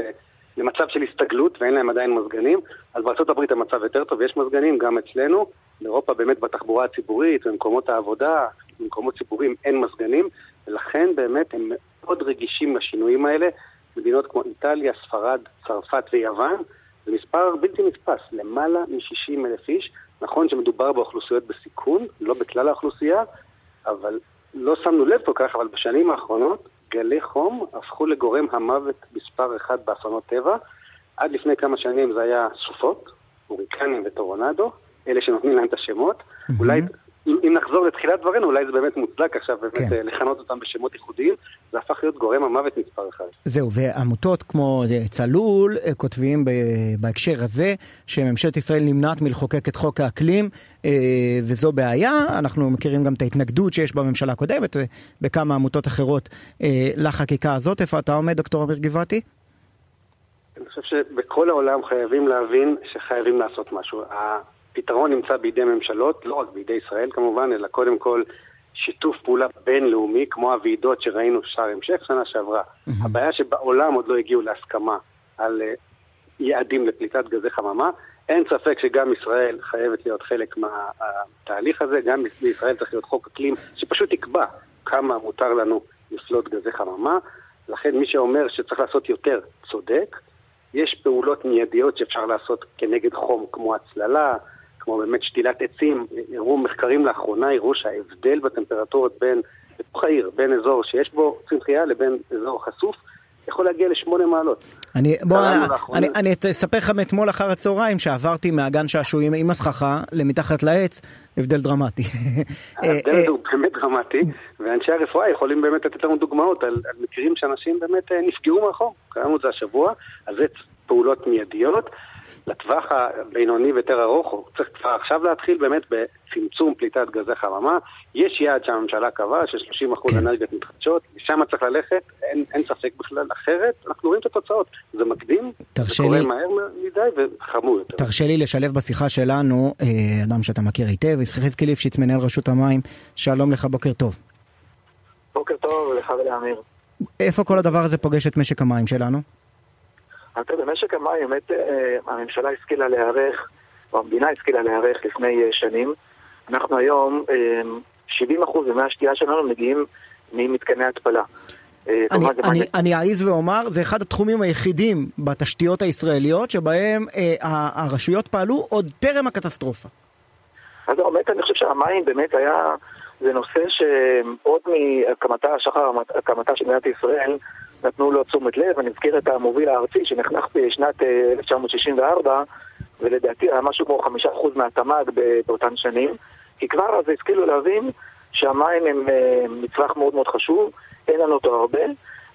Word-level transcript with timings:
למצב 0.57 0.89
של 0.89 1.03
הסתגלות 1.03 1.63
ואין 1.63 1.75
להם 1.75 1.91
עדיין 1.91 2.15
מזגנים. 2.15 2.61
אז 2.95 3.05
בארה"ב 3.05 3.53
המצב 3.53 3.83
יותר 3.83 4.05
טוב, 4.05 4.23
יש 4.23 4.37
מזגנים 4.37 4.79
גם 4.79 4.99
אצלנו. 4.99 5.47
באירופה 5.81 6.15
באמת 6.15 6.41
בתחבורה 6.41 6.85
הציבורית, 6.85 7.47
במקומות 7.47 7.89
העבודה, 7.89 8.47
במקומות 8.81 9.19
ציבוריים 9.19 9.55
אין 9.65 9.81
מזגנים, 9.81 10.29
ולכן 10.67 11.09
באמת 11.15 11.55
הם 11.55 11.73
מאוד 12.05 12.23
רגישים 12.23 12.77
לשינויים 12.77 13.27
האלה. 13.27 13.49
מדינות 13.97 14.27
כמו 14.27 14.43
איטליה, 14.43 14.93
ספרד, 15.07 15.41
צרפת 15.67 16.05
ויוון, 16.13 16.63
זה 17.07 17.13
מספר 17.13 17.57
בלתי 17.57 17.83
נתפס, 17.83 18.21
למעלה 18.33 18.79
מ-60 18.89 19.47
אלף 19.47 19.69
איש. 19.69 19.93
נכון 20.23 20.49
שמדובר 20.49 20.93
באוכלוסיות 20.93 21.47
בסיכון, 21.47 22.07
לא 22.21 22.35
בכלל 22.41 22.69
האוכלוסייה, 22.69 23.25
אבל 23.87 24.19
לא 24.55 24.77
שמנו 24.85 25.07
לב 25.07 25.21
כל 25.25 25.33
כך, 25.35 25.55
אבל 25.55 25.69
בשנים 25.69 26.11
האחרונות 26.11 26.69
גלי 26.91 27.21
חום 27.21 27.67
הפכו 27.73 28.07
לגורם 28.07 28.47
המוות 28.53 28.97
מספר 29.15 29.57
אחד 29.57 29.79
באסונות 29.85 30.27
טבע. 30.27 30.57
עד 31.17 31.31
לפני 31.33 31.57
כמה 31.57 31.77
שנים 31.77 32.13
זה 32.13 32.21
היה 32.21 32.49
סופות, 32.67 33.11
הוריקנים 33.47 34.03
וטורונדו, 34.07 34.73
אלה 35.09 35.21
שנותנים 35.21 35.57
להם 35.57 35.65
את 35.65 35.75
השמות. 35.75 36.23
Mm-hmm. 36.23 36.53
אולי, 36.59 36.81
אם, 37.27 37.39
אם 37.45 37.55
נחזור 37.55 37.87
לתחילת 37.87 38.21
דברינו, 38.21 38.47
אולי 38.47 38.67
זה 38.67 38.73
באמת 38.73 38.97
מוצדק 38.97 39.37
עכשיו 39.37 39.57
באמת 39.63 39.75
כן. 39.75 40.07
לכנות 40.07 40.39
אותם 40.39 40.59
בשמות 40.61 40.95
ייחודיים, 40.95 41.35
זה 41.73 41.79
הפך 41.79 41.99
להיות 42.03 42.19
גורם 42.19 42.43
המוות 42.43 42.79
מספר 42.79 43.09
אחד. 43.09 43.25
זהו, 43.45 43.69
ועמותות 43.73 44.43
כמו 44.43 44.85
צלול 45.11 45.77
כותבים 45.97 46.45
בהקשר 46.99 47.43
הזה 47.43 47.75
שממשלת 48.07 48.57
ישראל 48.57 48.83
נמנעת 48.83 49.23
מלחוקק 49.23 49.69
את 49.69 49.77
חוק 49.77 50.01
האקלים, 50.01 50.49
וזו 51.43 51.73
בעיה. 51.73 52.39
אנחנו 52.39 52.71
מכירים 52.71 53.05
גם 53.05 53.15
את 53.15 53.23
ההתנגדות 53.23 53.73
שיש 53.75 53.95
בממשלה 53.95 54.33
הקודמת 54.33 54.77
בכמה 55.21 55.55
עמותות 55.55 55.87
אחרות 55.87 56.29
לחקיקה 56.97 57.55
הזאת. 57.55 57.81
איפה 57.81 57.99
אתה 57.99 58.15
עומד, 58.15 58.37
דוקטור 58.37 58.65
אמיר 58.65 58.79
גבעתי? 58.79 59.21
אני 60.57 60.67
חושב 60.67 60.81
שבכל 60.83 61.51
העולם 61.51 61.85
חייבים 61.85 62.29
להבין 62.29 62.77
שחייבים 62.93 63.39
לעשות 63.39 63.73
משהו. 63.73 64.03
הפתרון 64.79 65.13
נמצא 65.13 65.37
בידי 65.37 65.65
ממשלות, 65.65 66.27
לא 66.27 66.35
רק 66.35 66.49
בידי 66.55 66.73
ישראל 66.73 67.11
כמובן, 67.13 67.53
אלא 67.53 67.69
קודם 67.69 67.99
כל 67.99 68.23
שיתוף 68.75 69.17
פעולה 69.23 69.47
בינלאומי, 69.65 70.27
כמו 70.31 70.53
הוועידות 70.53 71.03
שראינו 71.03 71.41
שער 71.45 71.69
המשך 71.69 72.05
שנה 72.07 72.25
שעברה. 72.25 72.63
Mm-hmm. 72.63 72.91
הבעיה 73.05 73.33
שבעולם 73.33 73.95
עוד 73.95 74.09
לא 74.09 74.17
הגיעו 74.17 74.43
להסכמה 74.43 74.99
על 75.39 75.63
uh, 75.63 75.81
יעדים 76.41 76.87
לפליטת 76.87 77.29
גזי 77.29 77.51
חממה. 77.51 77.91
אין 78.29 78.45
ספק 78.51 78.79
שגם 78.81 79.13
ישראל 79.13 79.59
חייבת 79.61 80.07
להיות 80.07 80.23
חלק 80.23 80.57
מהתהליך 80.57 81.83
הזה, 81.83 82.01
גם 82.01 82.23
בישראל 82.43 82.77
צריך 82.77 82.93
להיות 82.93 83.05
חוק 83.05 83.29
אקלים 83.33 83.55
שפשוט 83.77 84.13
יקבע 84.13 84.47
כמה 84.85 85.19
מותר 85.19 85.55
לנו 85.55 85.81
לפלוט 86.11 86.49
גזי 86.49 86.73
חממה. 86.73 87.19
לכן 87.69 87.97
מי 87.99 88.07
שאומר 88.07 88.49
שצריך 88.49 88.81
לעשות 88.81 89.09
יותר, 89.09 89.41
צודק. 89.71 90.17
יש 90.75 91.01
פעולות 91.03 91.45
מיידיות 91.45 91.99
שאפשר 91.99 92.27
לעשות 92.27 92.65
כנגד 92.79 93.15
חום, 93.15 93.47
כמו 93.53 93.75
הצללה, 93.75 94.35
כמו 94.87 94.99
באמת 94.99 95.23
שתילת 95.23 95.63
עצים. 95.63 96.07
הראו 96.35 96.59
מחקרים 96.59 97.07
לאחרונה, 97.07 97.47
הראו 97.53 97.75
שההבדל 97.75 98.39
בטמפרטורות 98.39 99.13
בין, 99.21 99.41
בתוך 99.79 100.05
העיר, 100.05 100.31
בין 100.37 100.53
אזור 100.53 100.85
שיש 100.85 101.11
בו 101.15 101.39
צמחייה 101.49 101.85
לבין 101.85 102.19
אזור 102.31 102.65
חשוף, 102.65 102.97
יכול 103.49 103.65
להגיע 103.65 103.89
לשמונה 103.89 104.27
מעלות. 104.27 104.65
אני, 104.97 105.17
בוא, 105.23 105.39
אני, 105.95 106.09
אני 106.15 106.33
אספר 106.51 106.79
לך 106.79 106.91
מאתמול 106.91 107.31
אחר 107.31 107.51
הצהריים 107.51 107.99
שעברתי 107.99 108.51
מהגן 108.51 108.89
שעשועים 108.89 109.35
עם 109.35 109.51
הסככה 109.51 110.01
למתחת 110.13 110.63
לעץ, 110.63 111.01
הבדל 111.37 111.61
דרמטי. 111.61 112.03
ההבדל 112.83 113.11
הזה 113.11 113.29
הוא 113.29 113.39
באמת 113.53 113.73
דרמטי, 113.73 114.21
ואנשי 114.61 114.93
הרפואה 114.93 115.31
יכולים 115.31 115.63
באמת 115.63 115.85
לתת 115.85 116.05
לנו 116.05 116.17
דוגמאות 116.17 116.63
על, 116.63 116.75
על 116.75 116.95
מקרים 117.03 117.33
שאנשים 117.37 117.81
באמת 117.81 118.13
נפגעו 118.29 118.67
מהחום. 118.67 118.93
קראנו 119.09 119.37
את 119.37 119.41
זה 119.41 119.49
השבוע, 119.49 119.93
אז 120.27 120.37
זה 120.37 120.45
פעולות 120.87 121.27
מיידיות. 121.27 121.91
לטווח 122.47 122.85
הבינוני 122.91 123.73
ויותר 123.73 124.03
ארוך, 124.03 124.31
הוא 124.31 124.45
צריך 124.57 124.69
כבר 124.75 124.91
עכשיו 124.91 125.23
להתחיל 125.25 125.59
באמת 125.59 125.83
בצמצום 125.91 126.75
פליטת 126.75 127.11
גזי 127.11 127.35
חממה. 127.35 127.79
יש 128.15 128.41
יעד 128.41 128.65
שהממשלה 128.65 129.11
קבעה 129.11 129.47
של 129.47 129.59
30% 129.59 130.11
כן. 130.11 130.19
אנרגיות 130.19 130.53
מתחדשות, 130.53 131.03
לשם 131.17 131.41
צריך 131.51 131.63
ללכת, 131.63 132.03
אין, 132.23 132.43
אין 132.55 132.63
ספק 132.63 132.93
בכלל, 132.99 133.27
אחרת 133.33 133.75
אנחנו 133.89 134.09
רואים 134.09 134.21
את 134.21 134.27
התוצאות. 134.27 134.67
זה 134.93 135.05
מקדים, 135.05 135.53
זה 135.77 136.03
קורה 136.03 136.19
לי... 136.19 136.27
מהר 136.27 136.49
מדי 136.85 137.23
וחמור 137.41 137.79
יותר. 137.79 137.97
תרשה 137.97 138.27
לי 138.27 138.37
לשלב 138.37 138.73
בשיחה 138.73 139.09
שלנו 139.09 139.75
אה, 139.81 139.87
אדם 140.25 140.43
שאתה 140.43 140.61
מכיר 140.63 140.87
היטב, 140.87 141.21
יחזקאל 141.21 141.67
ליפשיץ, 141.67 141.99
מנהל 141.99 142.21
רשות 142.21 142.49
המים, 142.49 142.81
שלום 143.17 143.53
לך, 143.53 143.65
בוקר 143.65 143.93
טוב. 143.93 144.17
בוקר 145.35 145.55
טוב 145.57 145.95
לך 145.99 146.11
ולאמיר. 146.11 146.63
איפה 147.21 147.45
כל 147.45 147.59
הדבר 147.59 147.79
הזה 147.85 147.99
פוגש 147.99 148.27
את 148.27 148.37
משק 148.37 148.63
המים 148.63 148.87
שלנו? 148.87 149.23
אתה 150.41 150.57
במשק 150.57 150.95
המים, 150.95 151.29
באמת 151.29 151.51
אה, 151.51 151.97
הממשלה 152.07 152.51
השכילה 152.51 152.89
להיערך, 152.89 153.49
או 153.93 153.99
המדינה 153.99 154.31
השכילה 154.31 154.63
להיערך 154.63 154.97
לפני 155.05 155.43
אה, 155.43 155.49
שנים. 155.53 155.95
אנחנו 156.49 156.79
היום, 156.79 157.25
70% 158.09 158.23
ממי 158.67 158.83
השתייה 158.83 159.15
שלנו 159.15 159.43
מגיעים 159.43 159.85
ממתקני 160.33 160.85
התפלה. 160.85 161.23
אני, 161.89 162.27
אני, 162.45 162.61
אני 162.75 162.95
אעז 162.95 163.29
ואומר, 163.29 163.69
זה 163.69 163.83
אחד 163.83 164.03
התחומים 164.03 164.43
היחידים 164.43 165.09
בתשתיות 165.19 165.83
הישראליות 165.83 166.51
שבהם 166.51 167.07
אה, 167.17 167.35
הרשויות 167.75 168.29
פעלו 168.29 168.67
עוד 168.71 168.91
טרם 169.01 169.27
הקטסטרופה. 169.27 169.89
אז 170.89 170.97
באמת 170.97 171.31
אני 171.31 171.43
חושב 171.43 171.55
שהמים 171.55 172.05
באמת 172.05 172.35
היה, 172.35 172.75
זה 173.21 173.33
נושא 173.33 173.61
שעוד 173.69 174.61
מהקמתה, 174.67 175.49
שחר 175.59 175.91
הקמתה 176.15 176.53
של 176.57 176.65
מדינת 176.65 176.87
ישראל, 176.87 177.37
נתנו 177.87 178.11
לו 178.11 178.25
תשומת 178.25 178.57
לב, 178.57 178.79
אני 178.79 178.91
אזכיר 178.91 179.19
את 179.19 179.29
המוביל 179.29 179.69
הארצי 179.69 180.05
שנחנך 180.05 180.47
בשנת 180.55 181.03
1964, 181.03 182.31
אה, 182.31 182.43
ולדעתי 183.01 183.51
היה 183.51 183.61
משהו 183.61 183.87
כמו 183.87 183.99
חמישה 183.99 184.29
אחוז 184.33 184.57
מהתמ"ג 184.57 185.05
באותן 185.47 185.77
שנים, 185.77 186.11
כי 186.59 186.69
כבר 186.69 186.99
אז 186.99 187.09
השכילו 187.09 187.47
להבין 187.47 187.91
שהמים 188.33 188.87
הם 188.87 189.09
אה, 189.09 189.45
מצרך 189.49 189.97
מאוד 189.97 190.15
מאוד 190.15 190.29
חשוב, 190.29 190.71
אין 191.09 191.21
לנו 191.21 191.35
אותו 191.35 191.61
הרבה, 191.61 191.81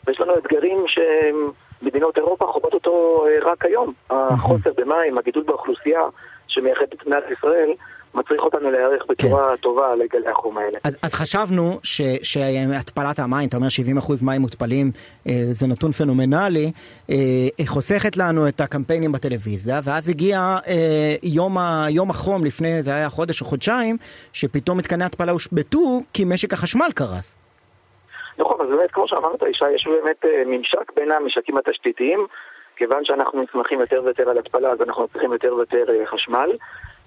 ויש 0.07 0.21
לנו 0.21 0.37
אתגרים 0.37 0.85
שמדינות 0.87 2.17
אירופה 2.17 2.45
חוות 2.45 2.73
אותו 2.73 3.25
אה, 3.27 3.51
רק 3.51 3.65
היום. 3.65 3.93
החוסר 4.09 4.71
במים, 4.77 5.17
הגידול 5.17 5.43
באוכלוסייה 5.43 6.01
שמייחד 6.47 6.85
את 6.93 7.05
מדינת 7.05 7.23
ישראל, 7.31 7.73
מצריך 8.14 8.41
אותנו 8.41 8.72
להיערך 8.72 9.05
בצורה 9.09 9.49
כן. 9.49 9.55
טובה 9.55 9.95
לגלי 9.95 10.28
החום 10.28 10.57
האלה. 10.57 10.80
אז, 10.84 10.97
אז 11.03 11.14
חשבנו 11.14 11.80
ש, 11.84 12.01
שהתפלת 12.24 13.20
המים, 13.20 13.49
אתה 13.49 13.57
אומר 13.57 13.68
70% 13.99 14.26
מים 14.26 14.41
מותפלים, 14.41 14.91
אה, 15.28 15.34
זה 15.51 15.68
נתון 15.68 15.91
פנומנלי, 15.91 16.72
אה, 17.09 17.16
חוסכת 17.66 18.18
לנו 18.18 18.47
את 18.47 18.62
הקמפיינים 18.62 19.12
בטלוויזיה, 19.12 19.80
ואז 19.84 20.09
הגיע 20.09 20.57
אה, 20.68 21.16
יום, 21.24 21.57
ה, 21.57 21.86
יום 21.89 22.09
החום 22.09 22.45
לפני, 22.45 22.84
זה 22.84 22.91
היה 22.91 23.09
חודש 23.09 23.41
או 23.41 23.45
חודשיים, 23.45 23.97
שפתאום 24.34 24.78
מתקני 24.78 25.03
התפלה 25.03 25.32
הושבתו 25.32 26.01
כי 26.14 26.26
משק 26.26 26.53
החשמל 26.53 26.89
קרס. 26.95 27.38
נכון, 28.38 28.62
אז 28.62 28.68
באמת, 28.68 28.91
כמו 28.91 29.07
שאמרת, 29.07 29.41
ישי, 29.49 29.72
יש 29.76 29.88
באמת 29.88 30.26
אה, 30.26 30.43
ממשק 30.45 30.91
בין 30.95 31.12
המשקים 31.12 31.57
התשתיתיים. 31.57 32.28
כיוון 32.76 33.05
שאנחנו 33.05 33.43
נסמכים 33.43 33.80
יותר 33.80 34.01
ויותר 34.03 34.30
על 34.30 34.38
התפלה, 34.38 34.70
אז 34.72 34.82
אנחנו 34.82 35.07
צריכים 35.07 35.34
יותר 35.34 35.55
ויותר 35.55 35.86
אה, 35.89 36.05
חשמל. 36.05 36.49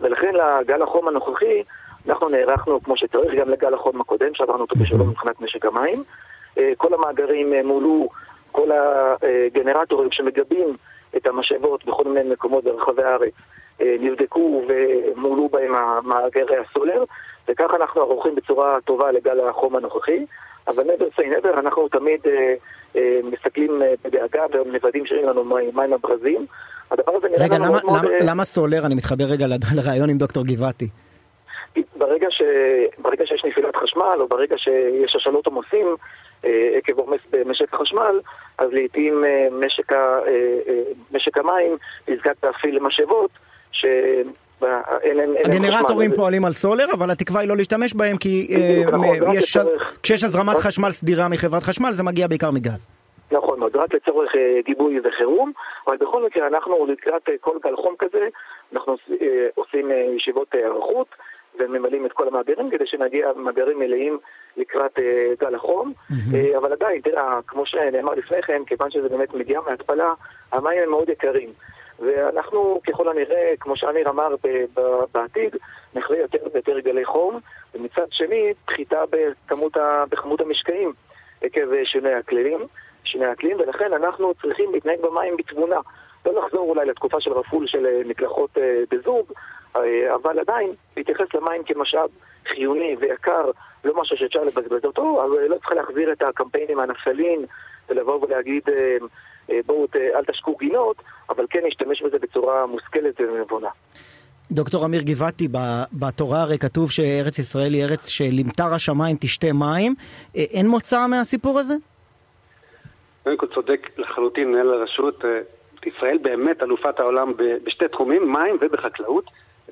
ולכן 0.00 0.32
לגל 0.34 0.82
החום 0.82 1.08
הנוכחי, 1.08 1.62
אנחנו 2.08 2.28
נערכנו 2.28 2.82
כמו 2.82 2.96
שצריך 2.96 3.34
גם 3.34 3.48
לגל 3.48 3.74
החום 3.74 4.00
הקודם, 4.00 4.34
שעברנו 4.34 4.60
אותו 4.60 4.76
בשלום 4.76 5.08
מבחינת 5.08 5.40
משק 5.40 5.64
המים. 5.64 6.02
אה, 6.58 6.72
כל 6.76 6.94
המאגרים 6.94 7.52
אה, 7.54 7.62
מולאו, 7.62 8.08
כל 8.52 8.68
הגנרטורים 8.72 10.12
שמגבים 10.12 10.76
את 11.16 11.26
המשאבות 11.26 11.84
בכל 11.84 12.04
מיני 12.04 12.30
מקומות 12.30 12.64
ברחבי 12.64 13.02
הארץ 13.02 13.32
אה, 13.80 13.96
נבדקו 14.00 14.62
ומולאו 14.68 15.48
בהם 15.48 15.72
מאגרי 16.04 16.56
הסולר, 16.56 17.04
וכך 17.48 17.70
אנחנו 17.74 18.00
ערוכים 18.00 18.34
בצורה 18.34 18.78
טובה 18.84 19.12
לגל 19.12 19.48
החום 19.48 19.76
הנוכחי. 19.76 20.26
אבל 20.68 20.84
נבר 20.84 21.06
סי 21.16 21.28
נבר, 21.28 21.58
אנחנו 21.58 21.88
תמיד 21.88 22.20
מסתכלים 23.22 23.82
בדאגה 24.04 24.42
ומוודאים 24.52 25.06
שאין 25.06 25.26
לנו 25.26 25.44
מים 25.74 25.92
הברזים. 25.92 26.46
הדבר 26.90 27.12
הזה 27.16 27.28
נראה 27.28 27.44
רגע, 27.44 27.58
לנו 27.58 27.64
למה, 27.64 27.80
מאוד... 27.84 28.04
רגע, 28.04 28.24
למה 28.24 28.44
סולר? 28.44 28.86
אני 28.86 28.94
מתחבר 28.94 29.24
רגע 29.24 29.46
לרעיון 29.76 30.10
עם 30.10 30.18
דוקטור 30.18 30.44
גבעתי. 30.44 30.88
ברגע, 31.96 32.26
ש... 32.30 32.42
ברגע 32.98 33.26
שיש 33.26 33.44
נפילת 33.44 33.76
חשמל, 33.76 34.16
או 34.20 34.28
ברגע 34.28 34.58
שיש 34.58 35.16
השאלות 35.16 35.46
עומסים 35.46 35.96
אה, 36.44 36.68
עקב 36.76 36.98
עומס 36.98 37.20
במשק 37.30 37.74
החשמל, 37.74 38.20
אז 38.58 38.68
לעיתים 38.72 39.24
אה, 39.24 39.46
משק, 39.66 39.92
ה... 39.92 40.18
אה, 40.26 40.82
משק 41.12 41.38
המים 41.38 41.76
נזקק 42.08 42.34
להפעיל 42.44 42.78
משאבות, 42.78 43.30
ש... 43.72 43.86
הגנרטורים 45.44 46.14
פועלים 46.14 46.44
על 46.44 46.52
סולר, 46.52 46.84
אבל 46.92 47.10
התקווה 47.10 47.40
היא 47.40 47.48
לא 47.48 47.56
להשתמש 47.56 47.94
בהם 47.94 48.16
כי 48.16 48.56
נכון, 48.86 49.16
כשיש 50.02 50.24
הזרמת 50.24 50.56
חשמל 50.56 50.90
סדירה 50.90 51.28
מחברת 51.28 51.62
חשמל 51.62 51.92
זה 51.92 52.02
מגיע 52.02 52.26
בעיקר 52.26 52.50
מגז. 52.50 52.86
נכון 53.32 53.60
מאוד, 53.60 53.76
רק 53.76 53.94
לצורך 53.94 54.34
אה, 54.36 54.60
גיבוי 54.64 55.00
וחירום, 55.04 55.52
אבל 55.86 55.96
בכל 55.96 56.24
מקרה 56.26 56.46
אנחנו 56.46 56.86
לקראת 56.86 57.28
אה, 57.28 57.34
כל 57.40 57.58
גל 57.64 57.76
חום 57.76 57.94
כזה, 57.98 58.28
אנחנו 58.72 58.96
אה, 59.22 59.46
עושים 59.54 59.90
ישיבות 60.16 60.54
היערכות 60.54 61.08
וממלאים 61.58 62.06
את 62.06 62.12
כל 62.12 62.28
המאגרים 62.28 62.70
כדי 62.70 62.86
שנגיע 62.86 63.32
מאגרים 63.36 63.78
מלאים 63.78 64.18
לקראת 64.56 64.98
גל 65.40 65.54
החום, 65.54 65.92
mm-hmm. 66.10 66.56
אבל 66.56 66.72
עדיין, 66.72 67.00
תראה, 67.00 67.40
כמו 67.46 67.66
שנאמר 67.66 68.14
לפני 68.14 68.42
כן, 68.42 68.62
כיוון 68.66 68.90
שזה 68.90 69.08
באמת 69.08 69.34
מגיע 69.34 69.60
מהתפלה, 69.60 70.14
המים 70.52 70.82
הם 70.82 70.90
מאוד 70.90 71.08
יקרים. 71.08 71.52
ואנחנו 71.98 72.80
ככל 72.86 73.08
הנראה, 73.08 73.52
כמו 73.60 73.76
שאמיר 73.76 74.10
אמר 74.10 74.34
בעתיד, 75.14 75.56
נחווה 75.94 76.18
יותר 76.18 76.38
ויותר 76.52 76.78
גלי 76.78 77.04
חום, 77.04 77.40
ומצד 77.74 78.06
שני, 78.10 78.52
פחיתה 78.66 79.04
בכמות, 79.10 79.76
בכמות 80.10 80.40
המשקעים 80.40 80.92
עקב 81.42 81.84
שינוי 81.84 82.14
הכללים. 82.14 82.58
שני 83.04 83.24
האקלים, 83.24 83.56
ולכן 83.60 83.92
אנחנו 83.92 84.32
צריכים 84.42 84.72
להתנהג 84.72 84.98
במים 85.00 85.36
בתבונה. 85.36 85.80
לא 86.26 86.44
לחזור 86.44 86.70
אולי 86.70 86.86
לתקופה 86.86 87.20
של 87.20 87.32
רפול 87.32 87.66
של 87.66 87.86
אה, 87.86 88.00
מקלחות 88.06 88.58
אה, 88.58 88.82
בזוג, 88.90 89.32
אה, 89.76 90.14
אבל 90.14 90.38
עדיין 90.38 90.72
להתייחס 90.96 91.26
למים 91.34 91.62
כמשאב 91.66 92.08
חיוני 92.48 92.96
ויקר, 93.00 93.50
לא 93.84 94.00
משהו 94.00 94.16
שאפשר 94.16 94.42
לבזבז 94.42 94.84
אותו, 94.84 95.24
אבל 95.24 95.46
לא 95.48 95.56
צריך 95.56 95.72
להחזיר 95.72 96.12
את 96.12 96.22
הקמפיינים 96.22 96.80
הנפליים 96.80 97.46
ולבוא 97.88 98.24
ולהגיד 98.24 98.62
בואו 99.66 99.86
אל 99.94 100.24
תשקו 100.24 100.56
גינות, 100.56 100.96
אבל 101.28 101.46
כן 101.50 101.60
להשתמש 101.64 102.02
בזה 102.02 102.18
בצורה 102.18 102.66
מושכלת 102.66 103.20
ונבונה. 103.20 103.68
דוקטור 104.50 104.84
אמיר 104.84 105.02
גבעתי, 105.02 105.48
בתורה 105.92 106.40
הרי 106.40 106.58
כתוב 106.58 106.90
שארץ 106.90 107.38
ישראל 107.38 107.74
היא 107.74 107.84
ארץ 107.84 108.06
שלמטר 108.06 108.74
השמיים 108.74 109.16
תשתה 109.20 109.52
מים. 109.52 109.94
אין 110.34 110.68
מוצא 110.68 111.06
מהסיפור 111.06 111.58
הזה? 111.58 111.74
קודם 113.24 113.36
כל 113.36 113.46
צודק 113.46 113.90
לחלוטין 113.98 114.52
מנהל 114.52 114.72
הרשות. 114.72 115.24
אה, 115.24 115.40
ישראל 115.86 116.18
באמת 116.18 116.62
אלופת 116.62 117.00
העולם 117.00 117.32
בשתי 117.64 117.88
תחומים, 117.88 118.32
מים 118.32 118.58
ובחקלאות. 118.60 119.24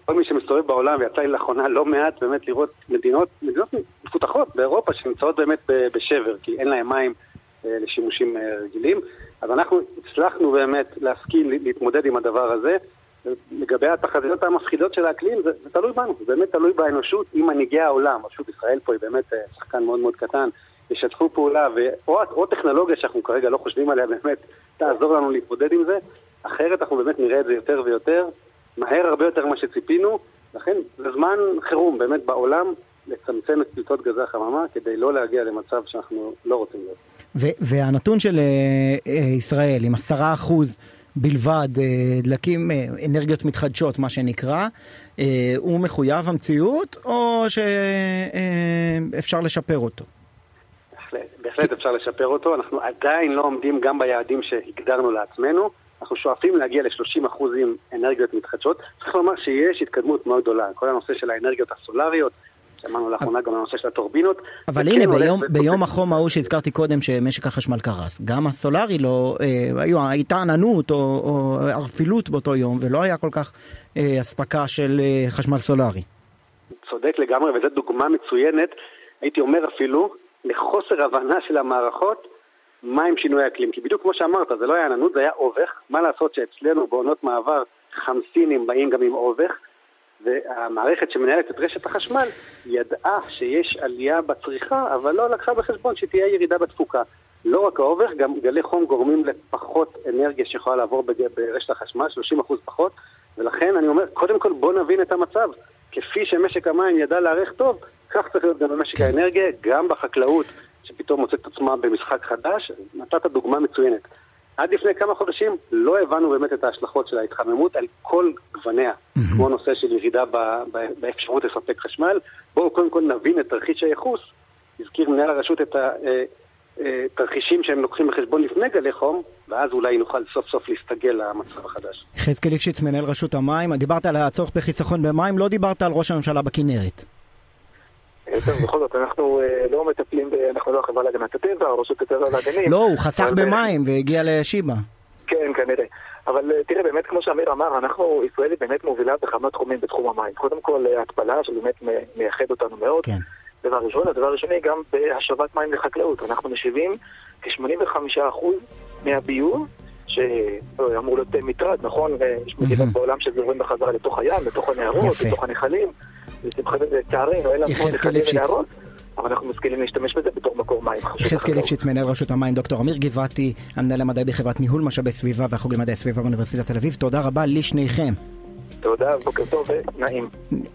כל 0.05 0.15
מי 0.15 0.25
שמסתובב 0.25 0.67
בעולם, 0.67 1.01
ויצא 1.01 1.21
לי 1.21 1.29
לאחרונה 1.29 1.69
לא 1.69 1.85
מעט 1.85 2.23
באמת 2.23 2.49
לראות 2.49 2.71
מדינות, 2.89 3.29
מדינות 3.43 3.69
מפותחות 4.05 4.57
באירופה 4.57 4.93
שנמצאות 4.93 5.37
באמת 5.37 5.59
בשבר, 5.69 6.37
כי 6.43 6.59
אין 6.59 6.69
להם 6.69 6.89
מים 6.89 7.15
אה, 7.65 7.79
לשימושים 7.81 8.37
אה, 8.37 8.43
רגילים. 8.65 9.01
אז 9.41 9.51
אנחנו 9.51 9.81
הצלחנו 9.99 10.51
באמת 10.51 10.87
להשכיל 10.97 11.59
להתמודד 11.63 12.07
עם 12.07 12.17
הדבר 12.17 12.53
הזה. 12.53 12.77
לגבי 13.53 13.89
התחזיות 13.89 14.45
המפחידות 14.45 14.95
של 14.95 15.07
האקלים, 15.07 15.43
זה, 15.43 15.51
זה 15.63 15.71
תלוי 15.71 15.93
בנו, 15.93 16.15
זה 16.19 16.25
באמת 16.27 16.53
תלוי 16.53 16.73
באנושות 16.73 17.27
עם 17.35 17.47
מנהיגי 17.47 17.81
העולם. 17.81 18.21
רשות 18.27 18.49
ישראל 18.49 18.79
פה 18.85 18.93
היא 18.93 19.01
באמת 19.01 19.25
שחקן 19.57 19.85
מאוד 19.85 20.01
מאוד 20.01 20.17
קטן. 20.17 20.49
ישתפו 20.91 21.29
פעולה, 21.29 21.67
או, 22.09 22.21
או 22.31 22.47
טכנולוגיה 22.47 22.97
שאנחנו 22.97 23.23
כרגע 23.23 23.51
לא 23.51 23.59
חושבים 23.59 23.91
עליה 23.91 24.07
באמת 24.07 24.39
תעזור 24.77 25.17
לנו 25.17 25.31
להתמודד 25.31 25.73
עם 25.73 25.85
זה, 25.87 25.99
אחרת 26.43 26.83
אנחנו 26.83 26.97
באמת 26.97 27.19
נראה 27.19 27.41
את 27.41 27.47
זה 27.47 27.53
יותר 27.53 27.83
ויותר, 27.85 28.27
מהר 28.77 29.07
הרבה 29.07 29.25
יותר 29.25 29.47
ממה 29.47 29.57
שציפינו, 29.57 30.19
לכן 30.55 30.77
זה 30.99 31.13
זמן 31.13 31.37
חירום 31.69 31.99
באמת 31.99 32.25
בעולם 32.25 32.67
לצמצם 33.07 33.63
את 33.63 33.67
פליטות 33.75 34.03
גזי 34.03 34.21
החממה 34.21 34.65
כדי 34.75 34.97
לא 34.97 35.15
להגיע 35.15 35.45
למצב 35.45 35.83
שאנחנו 35.87 36.35
לא 36.45 36.57
רוצים 36.57 36.81
להיות. 36.81 37.57
והנתון 37.61 38.21
של 38.21 38.39
uh, 38.39 39.09
ישראל 39.11 39.85
עם 39.85 39.95
עשרה 39.95 40.35
אחוז 40.35 40.79
בלבד 41.17 41.69
uh, 41.77 41.81
דלקים, 42.23 42.71
אנרגיות 43.09 43.45
מתחדשות 43.45 43.99
מה 43.99 44.09
שנקרא, 44.09 44.69
הוא 45.57 45.81
מחויב 45.81 46.29
המציאות 46.29 46.97
או 47.05 47.45
שאפשר 49.13 49.41
לשפר 49.41 49.79
אותו? 49.79 50.05
בהחלט 51.43 51.73
אפשר 51.73 51.93
לשפר 51.93 52.27
אותו. 52.27 52.55
אנחנו 52.55 52.81
עדיין 52.81 53.33
לא 53.33 53.43
עומדים 53.43 53.81
גם 53.81 53.99
ביעדים 53.99 54.43
שהגדרנו 54.43 55.11
לעצמנו. 55.11 55.71
אנחנו 56.03 56.17
שואפים 56.17 56.57
להגיע 56.57 56.83
ל-30% 56.83 57.43
אנרגיות 57.93 58.35
מתחדשות. 58.35 58.79
צריך 58.99 59.15
לומר 59.15 59.37
שיש 59.37 59.83
התקדמות 59.83 60.27
מאוד 60.27 60.43
גדולה. 60.43 60.67
כל 60.75 60.89
הנושא 60.89 61.15
של 61.15 61.31
האנרגיות 61.31 61.69
הסולריות, 61.73 62.33
שמענו 62.83 63.11
לאחרונה 63.11 63.41
גם 63.41 63.55
הנושא 63.55 63.77
של 63.77 63.89
הטורבינות. 63.89 64.43
אבל 64.69 64.89
הנה, 64.89 65.07
ביום, 65.07 65.41
ביום 65.49 65.83
החום 65.83 66.13
ההוא 66.13 66.29
שהזכרתי 66.29 66.71
קודם 66.71 67.01
שמשק 67.01 67.47
החשמל 67.47 67.81
קרס, 67.81 68.21
גם 68.25 68.47
הסולארי 68.47 68.99
לא, 68.99 69.37
אה, 69.41 69.83
היו, 69.83 70.09
הייתה 70.09 70.37
עננות 70.37 70.91
או, 70.91 70.97
או 70.97 71.59
ערפילות 71.69 72.31
באותו 72.31 72.57
יום, 72.57 72.79
ולא 72.81 73.03
היה 73.03 73.17
כל 73.17 73.31
כך 73.33 73.53
אה, 73.97 74.21
אספקה 74.21 74.67
של 74.67 75.01
אה, 75.01 75.31
חשמל 75.31 75.59
סולארי. 75.59 76.03
צודק 76.91 77.19
לגמרי, 77.19 77.51
וזו 77.51 77.69
דוגמה 77.69 78.09
מצוינת, 78.09 78.71
הייתי 79.21 79.41
אומר 79.41 79.59
אפילו, 79.75 80.15
לחוסר 80.45 81.05
הבנה 81.05 81.41
של 81.41 81.57
המערכות 81.57 82.27
מה 82.83 83.05
עם 83.05 83.17
שינוי 83.17 83.47
אקלים. 83.47 83.71
כי 83.73 83.81
בדיוק 83.81 84.03
כמו 84.03 84.15
שאמרת, 84.15 84.49
זה 84.59 84.67
לא 84.67 84.75
היה 84.75 84.87
עננות, 84.87 85.13
זה 85.13 85.21
היה 85.21 85.31
אובך. 85.37 85.81
מה 85.91 86.01
לעשות 86.01 86.35
שאצלנו 86.35 86.87
בעונות 86.87 87.25
מעבר 87.25 87.63
חמסינים 87.93 88.67
באים 88.67 88.91
גם 88.91 89.03
עם 89.03 89.15
אובך, 89.15 89.53
והמערכת 90.25 91.11
שמנהלת 91.11 91.51
את 91.51 91.59
רשת 91.59 91.87
החשמל 91.87 92.29
ידעה 92.67 93.19
שיש 93.29 93.77
עלייה 93.77 94.21
בצריכה, 94.21 94.95
אבל 94.95 95.13
לא 95.13 95.31
לקחה 95.31 95.55
בחשבון 95.55 95.97
שתהיה 95.97 96.27
ירידה 96.27 96.59
בתפוקה. 96.59 97.03
לא 97.45 97.67
רק 97.67 97.81
האובך, 97.81 98.13
גם 98.17 98.41
גלי 98.41 98.63
חום 98.63 98.85
גורמים 98.85 99.25
לפחות 99.25 99.97
אנרגיה 100.09 100.45
שיכולה 100.45 100.77
לעבור 100.77 101.05
ברשת 101.37 101.71
החשמל, 101.71 102.07
30% 102.41 102.55
פחות, 102.65 102.93
ולכן 103.39 103.77
אני 103.77 103.89
אומר, 103.89 104.07
קודם 104.13 104.39
כל 104.39 104.53
בוא 104.53 104.73
נבין 104.73 105.03
את 105.03 105.13
המצב. 105.13 105.49
כפי 105.93 106.27
שמשק 106.27 106.67
המים 106.67 106.99
ידע 106.99 107.21
להיערך 107.21 107.53
טוב, 107.53 107.79
כך 108.11 108.29
צריך 108.33 108.45
להיות 108.45 108.59
גם 108.59 108.69
במשק 108.69 108.97
כן. 108.97 109.05
האנרגיה, 109.05 109.45
גם 109.61 109.89
בחקלאות, 109.89 110.47
שפתאום 110.83 111.21
מוצאת 111.21 111.47
עצמה 111.47 111.77
במשחק 111.77 112.25
חדש. 112.25 112.73
נתת 112.95 113.27
דוגמה 113.27 113.61
מצוינת. 113.61 114.01
עד 114.57 114.75
לפני 114.75 114.95
כמה 114.95 115.15
חודשים 115.15 115.57
לא 115.73 115.99
הבנו 115.99 116.31
באמת 116.31 116.53
את 116.53 116.65
ההשלכות 116.65 117.09
של 117.09 117.19
ההתחממות 117.19 117.77
על 117.77 117.87
כל 118.03 118.33
גווניה, 118.53 118.93
mm-hmm. 118.93 119.21
כמו 119.35 119.47
הנושא 119.47 119.75
של 119.75 119.93
ירידה 119.93 120.25
באפשרות 121.01 121.45
לספק 121.45 121.81
חשמל. 121.81 122.21
בואו 122.55 122.71
קודם 122.71 122.91
כל 122.91 123.03
נבין 123.03 123.41
את 123.41 123.49
תרחיש 123.49 123.83
הייחוס. 123.83 124.21
הזכיר 124.81 125.11
מנהל 125.11 125.31
הרשות 125.31 125.61
את 125.61 125.77
אה, 126.81 127.05
שהם 127.63 127.79
לוקחים 127.79 128.07
בחשבון 128.07 128.43
לפני 128.43 128.69
גלי 128.69 128.93
חום, 128.93 129.23
ואז 129.49 129.71
אולי 129.73 129.99
נוכל 129.99 130.23
סוף 130.33 130.49
סוף 130.49 130.69
להסתגל 130.69 131.11
למצב 131.11 131.67
החדש. 131.67 132.05
חזקאל 132.19 132.51
ליפשיץ, 132.51 132.83
מנהל 132.83 133.05
רשות 133.05 133.35
המים, 133.35 133.75
דיברת 133.75 134.07
על 134.07 134.17
הצורך 134.17 134.51
בחיסכון 134.57 135.03
במים, 135.03 135.39
לא 135.39 135.49
דיברת 135.49 135.83
על 135.83 135.93
ראש 135.93 136.11
הממשלה 136.11 136.43
בכנרת. 136.43 137.05
בכל 138.63 138.79
זאת, 138.79 138.97
אנחנו 138.97 139.41
אה, 139.41 139.67
לא 139.71 139.85
מטפלים, 139.85 140.31
אנחנו 140.57 140.73
לא 140.73 140.81
החברה 140.81 141.03
להגנת 141.03 141.35
הטבע, 141.35 141.67
או 141.67 141.81
רשות 141.81 142.03
הטבע 142.03 142.27
והגנים. 142.33 142.71
לא, 142.71 142.77
הוא 142.77 142.99
חסך 142.99 143.31
במים 143.37 143.85
והגיע 143.87 144.23
לשיבא. 144.25 144.75
כן, 145.27 145.53
כנראה. 145.57 145.85
אבל 146.27 146.53
אה, 146.53 146.65
תראה, 146.65 146.83
באמת, 146.83 147.07
כמו 147.07 147.23
שאמיר 147.23 147.53
אמר, 147.53 147.79
אנחנו, 147.79 148.23
ישראל 148.33 148.51
היא 148.51 148.59
באמת 148.61 148.85
מובילה 148.85 149.13
בכמה 149.23 149.51
תחומים 149.51 149.81
בתחום 149.81 150.09
המים. 150.09 150.35
קודם 150.35 150.61
כל, 150.61 150.87
אה, 150.87 151.03
התפלה, 151.03 151.45
שבאמת 151.45 151.75
מייחד 152.17 152.45
אותנו 152.51 152.77
מאוד. 152.77 153.05
כן. 153.05 153.19
דבר 153.65 153.79
ראשון. 153.85 154.09
הדבר 154.09 154.33
השני, 154.35 154.61
גם 154.63 154.77
בהשבת 154.93 155.57
מים 155.57 155.73
לחקלאות. 155.73 156.23
אנחנו 156.23 156.51
משיבים 156.51 156.97
כ-85% 157.43 158.47
מהביוב 159.05 159.67
שאמור 160.07 161.17
להיות 161.17 161.29
מטרד, 161.43 161.79
נכון? 161.83 162.11
יש 162.47 162.57
מדינות 162.59 162.89
בעולם 162.89 163.17
שזורמים 163.21 163.59
בחזרה 163.59 163.93
לתוך 163.93 164.19
הים, 164.19 164.45
לתוך 164.47 164.69
הנהרות, 164.69 165.21
לתוך 165.27 165.45
הנחלים. 165.45 165.89
לצערנו, 166.93 167.53
אין 167.53 167.61
לנו 167.61 167.73
נחלים 167.95 168.23
ונהרות. 168.33 168.67
אבל 169.19 169.31
אנחנו 169.31 169.49
משכילים 169.49 169.81
להשתמש 169.81 170.15
בזה 170.15 170.31
בתור 170.35 170.57
מקור 170.57 170.83
מים. 170.83 171.01
יחזקאל 171.21 171.55
ליפשיץ, 171.55 171.85
מנהל 171.85 172.05
רשות 172.05 172.31
המים, 172.31 172.55
דוקטור 172.55 172.81
אמיר 172.81 172.97
גבעתי, 172.97 173.53
המנהל 173.77 174.01
המדעי 174.01 174.25
בחברת 174.25 174.61
ניהול 174.61 174.83
משאבי 174.83 175.13
סביבה 175.13 175.47
והחוג 175.51 175.75
למדעי 175.75 175.97
סביבה 175.97 176.23
באוניברסיטת 176.23 176.67
תל 176.67 176.77
אביב. 176.77 176.95
תודה 176.95 177.21
רבה 177.21 177.47
לשניכם. 177.47 178.13
תודה, 178.83 179.11
בוקר 179.25 179.43
טוב 179.51 179.67
ונעים. 179.97 180.29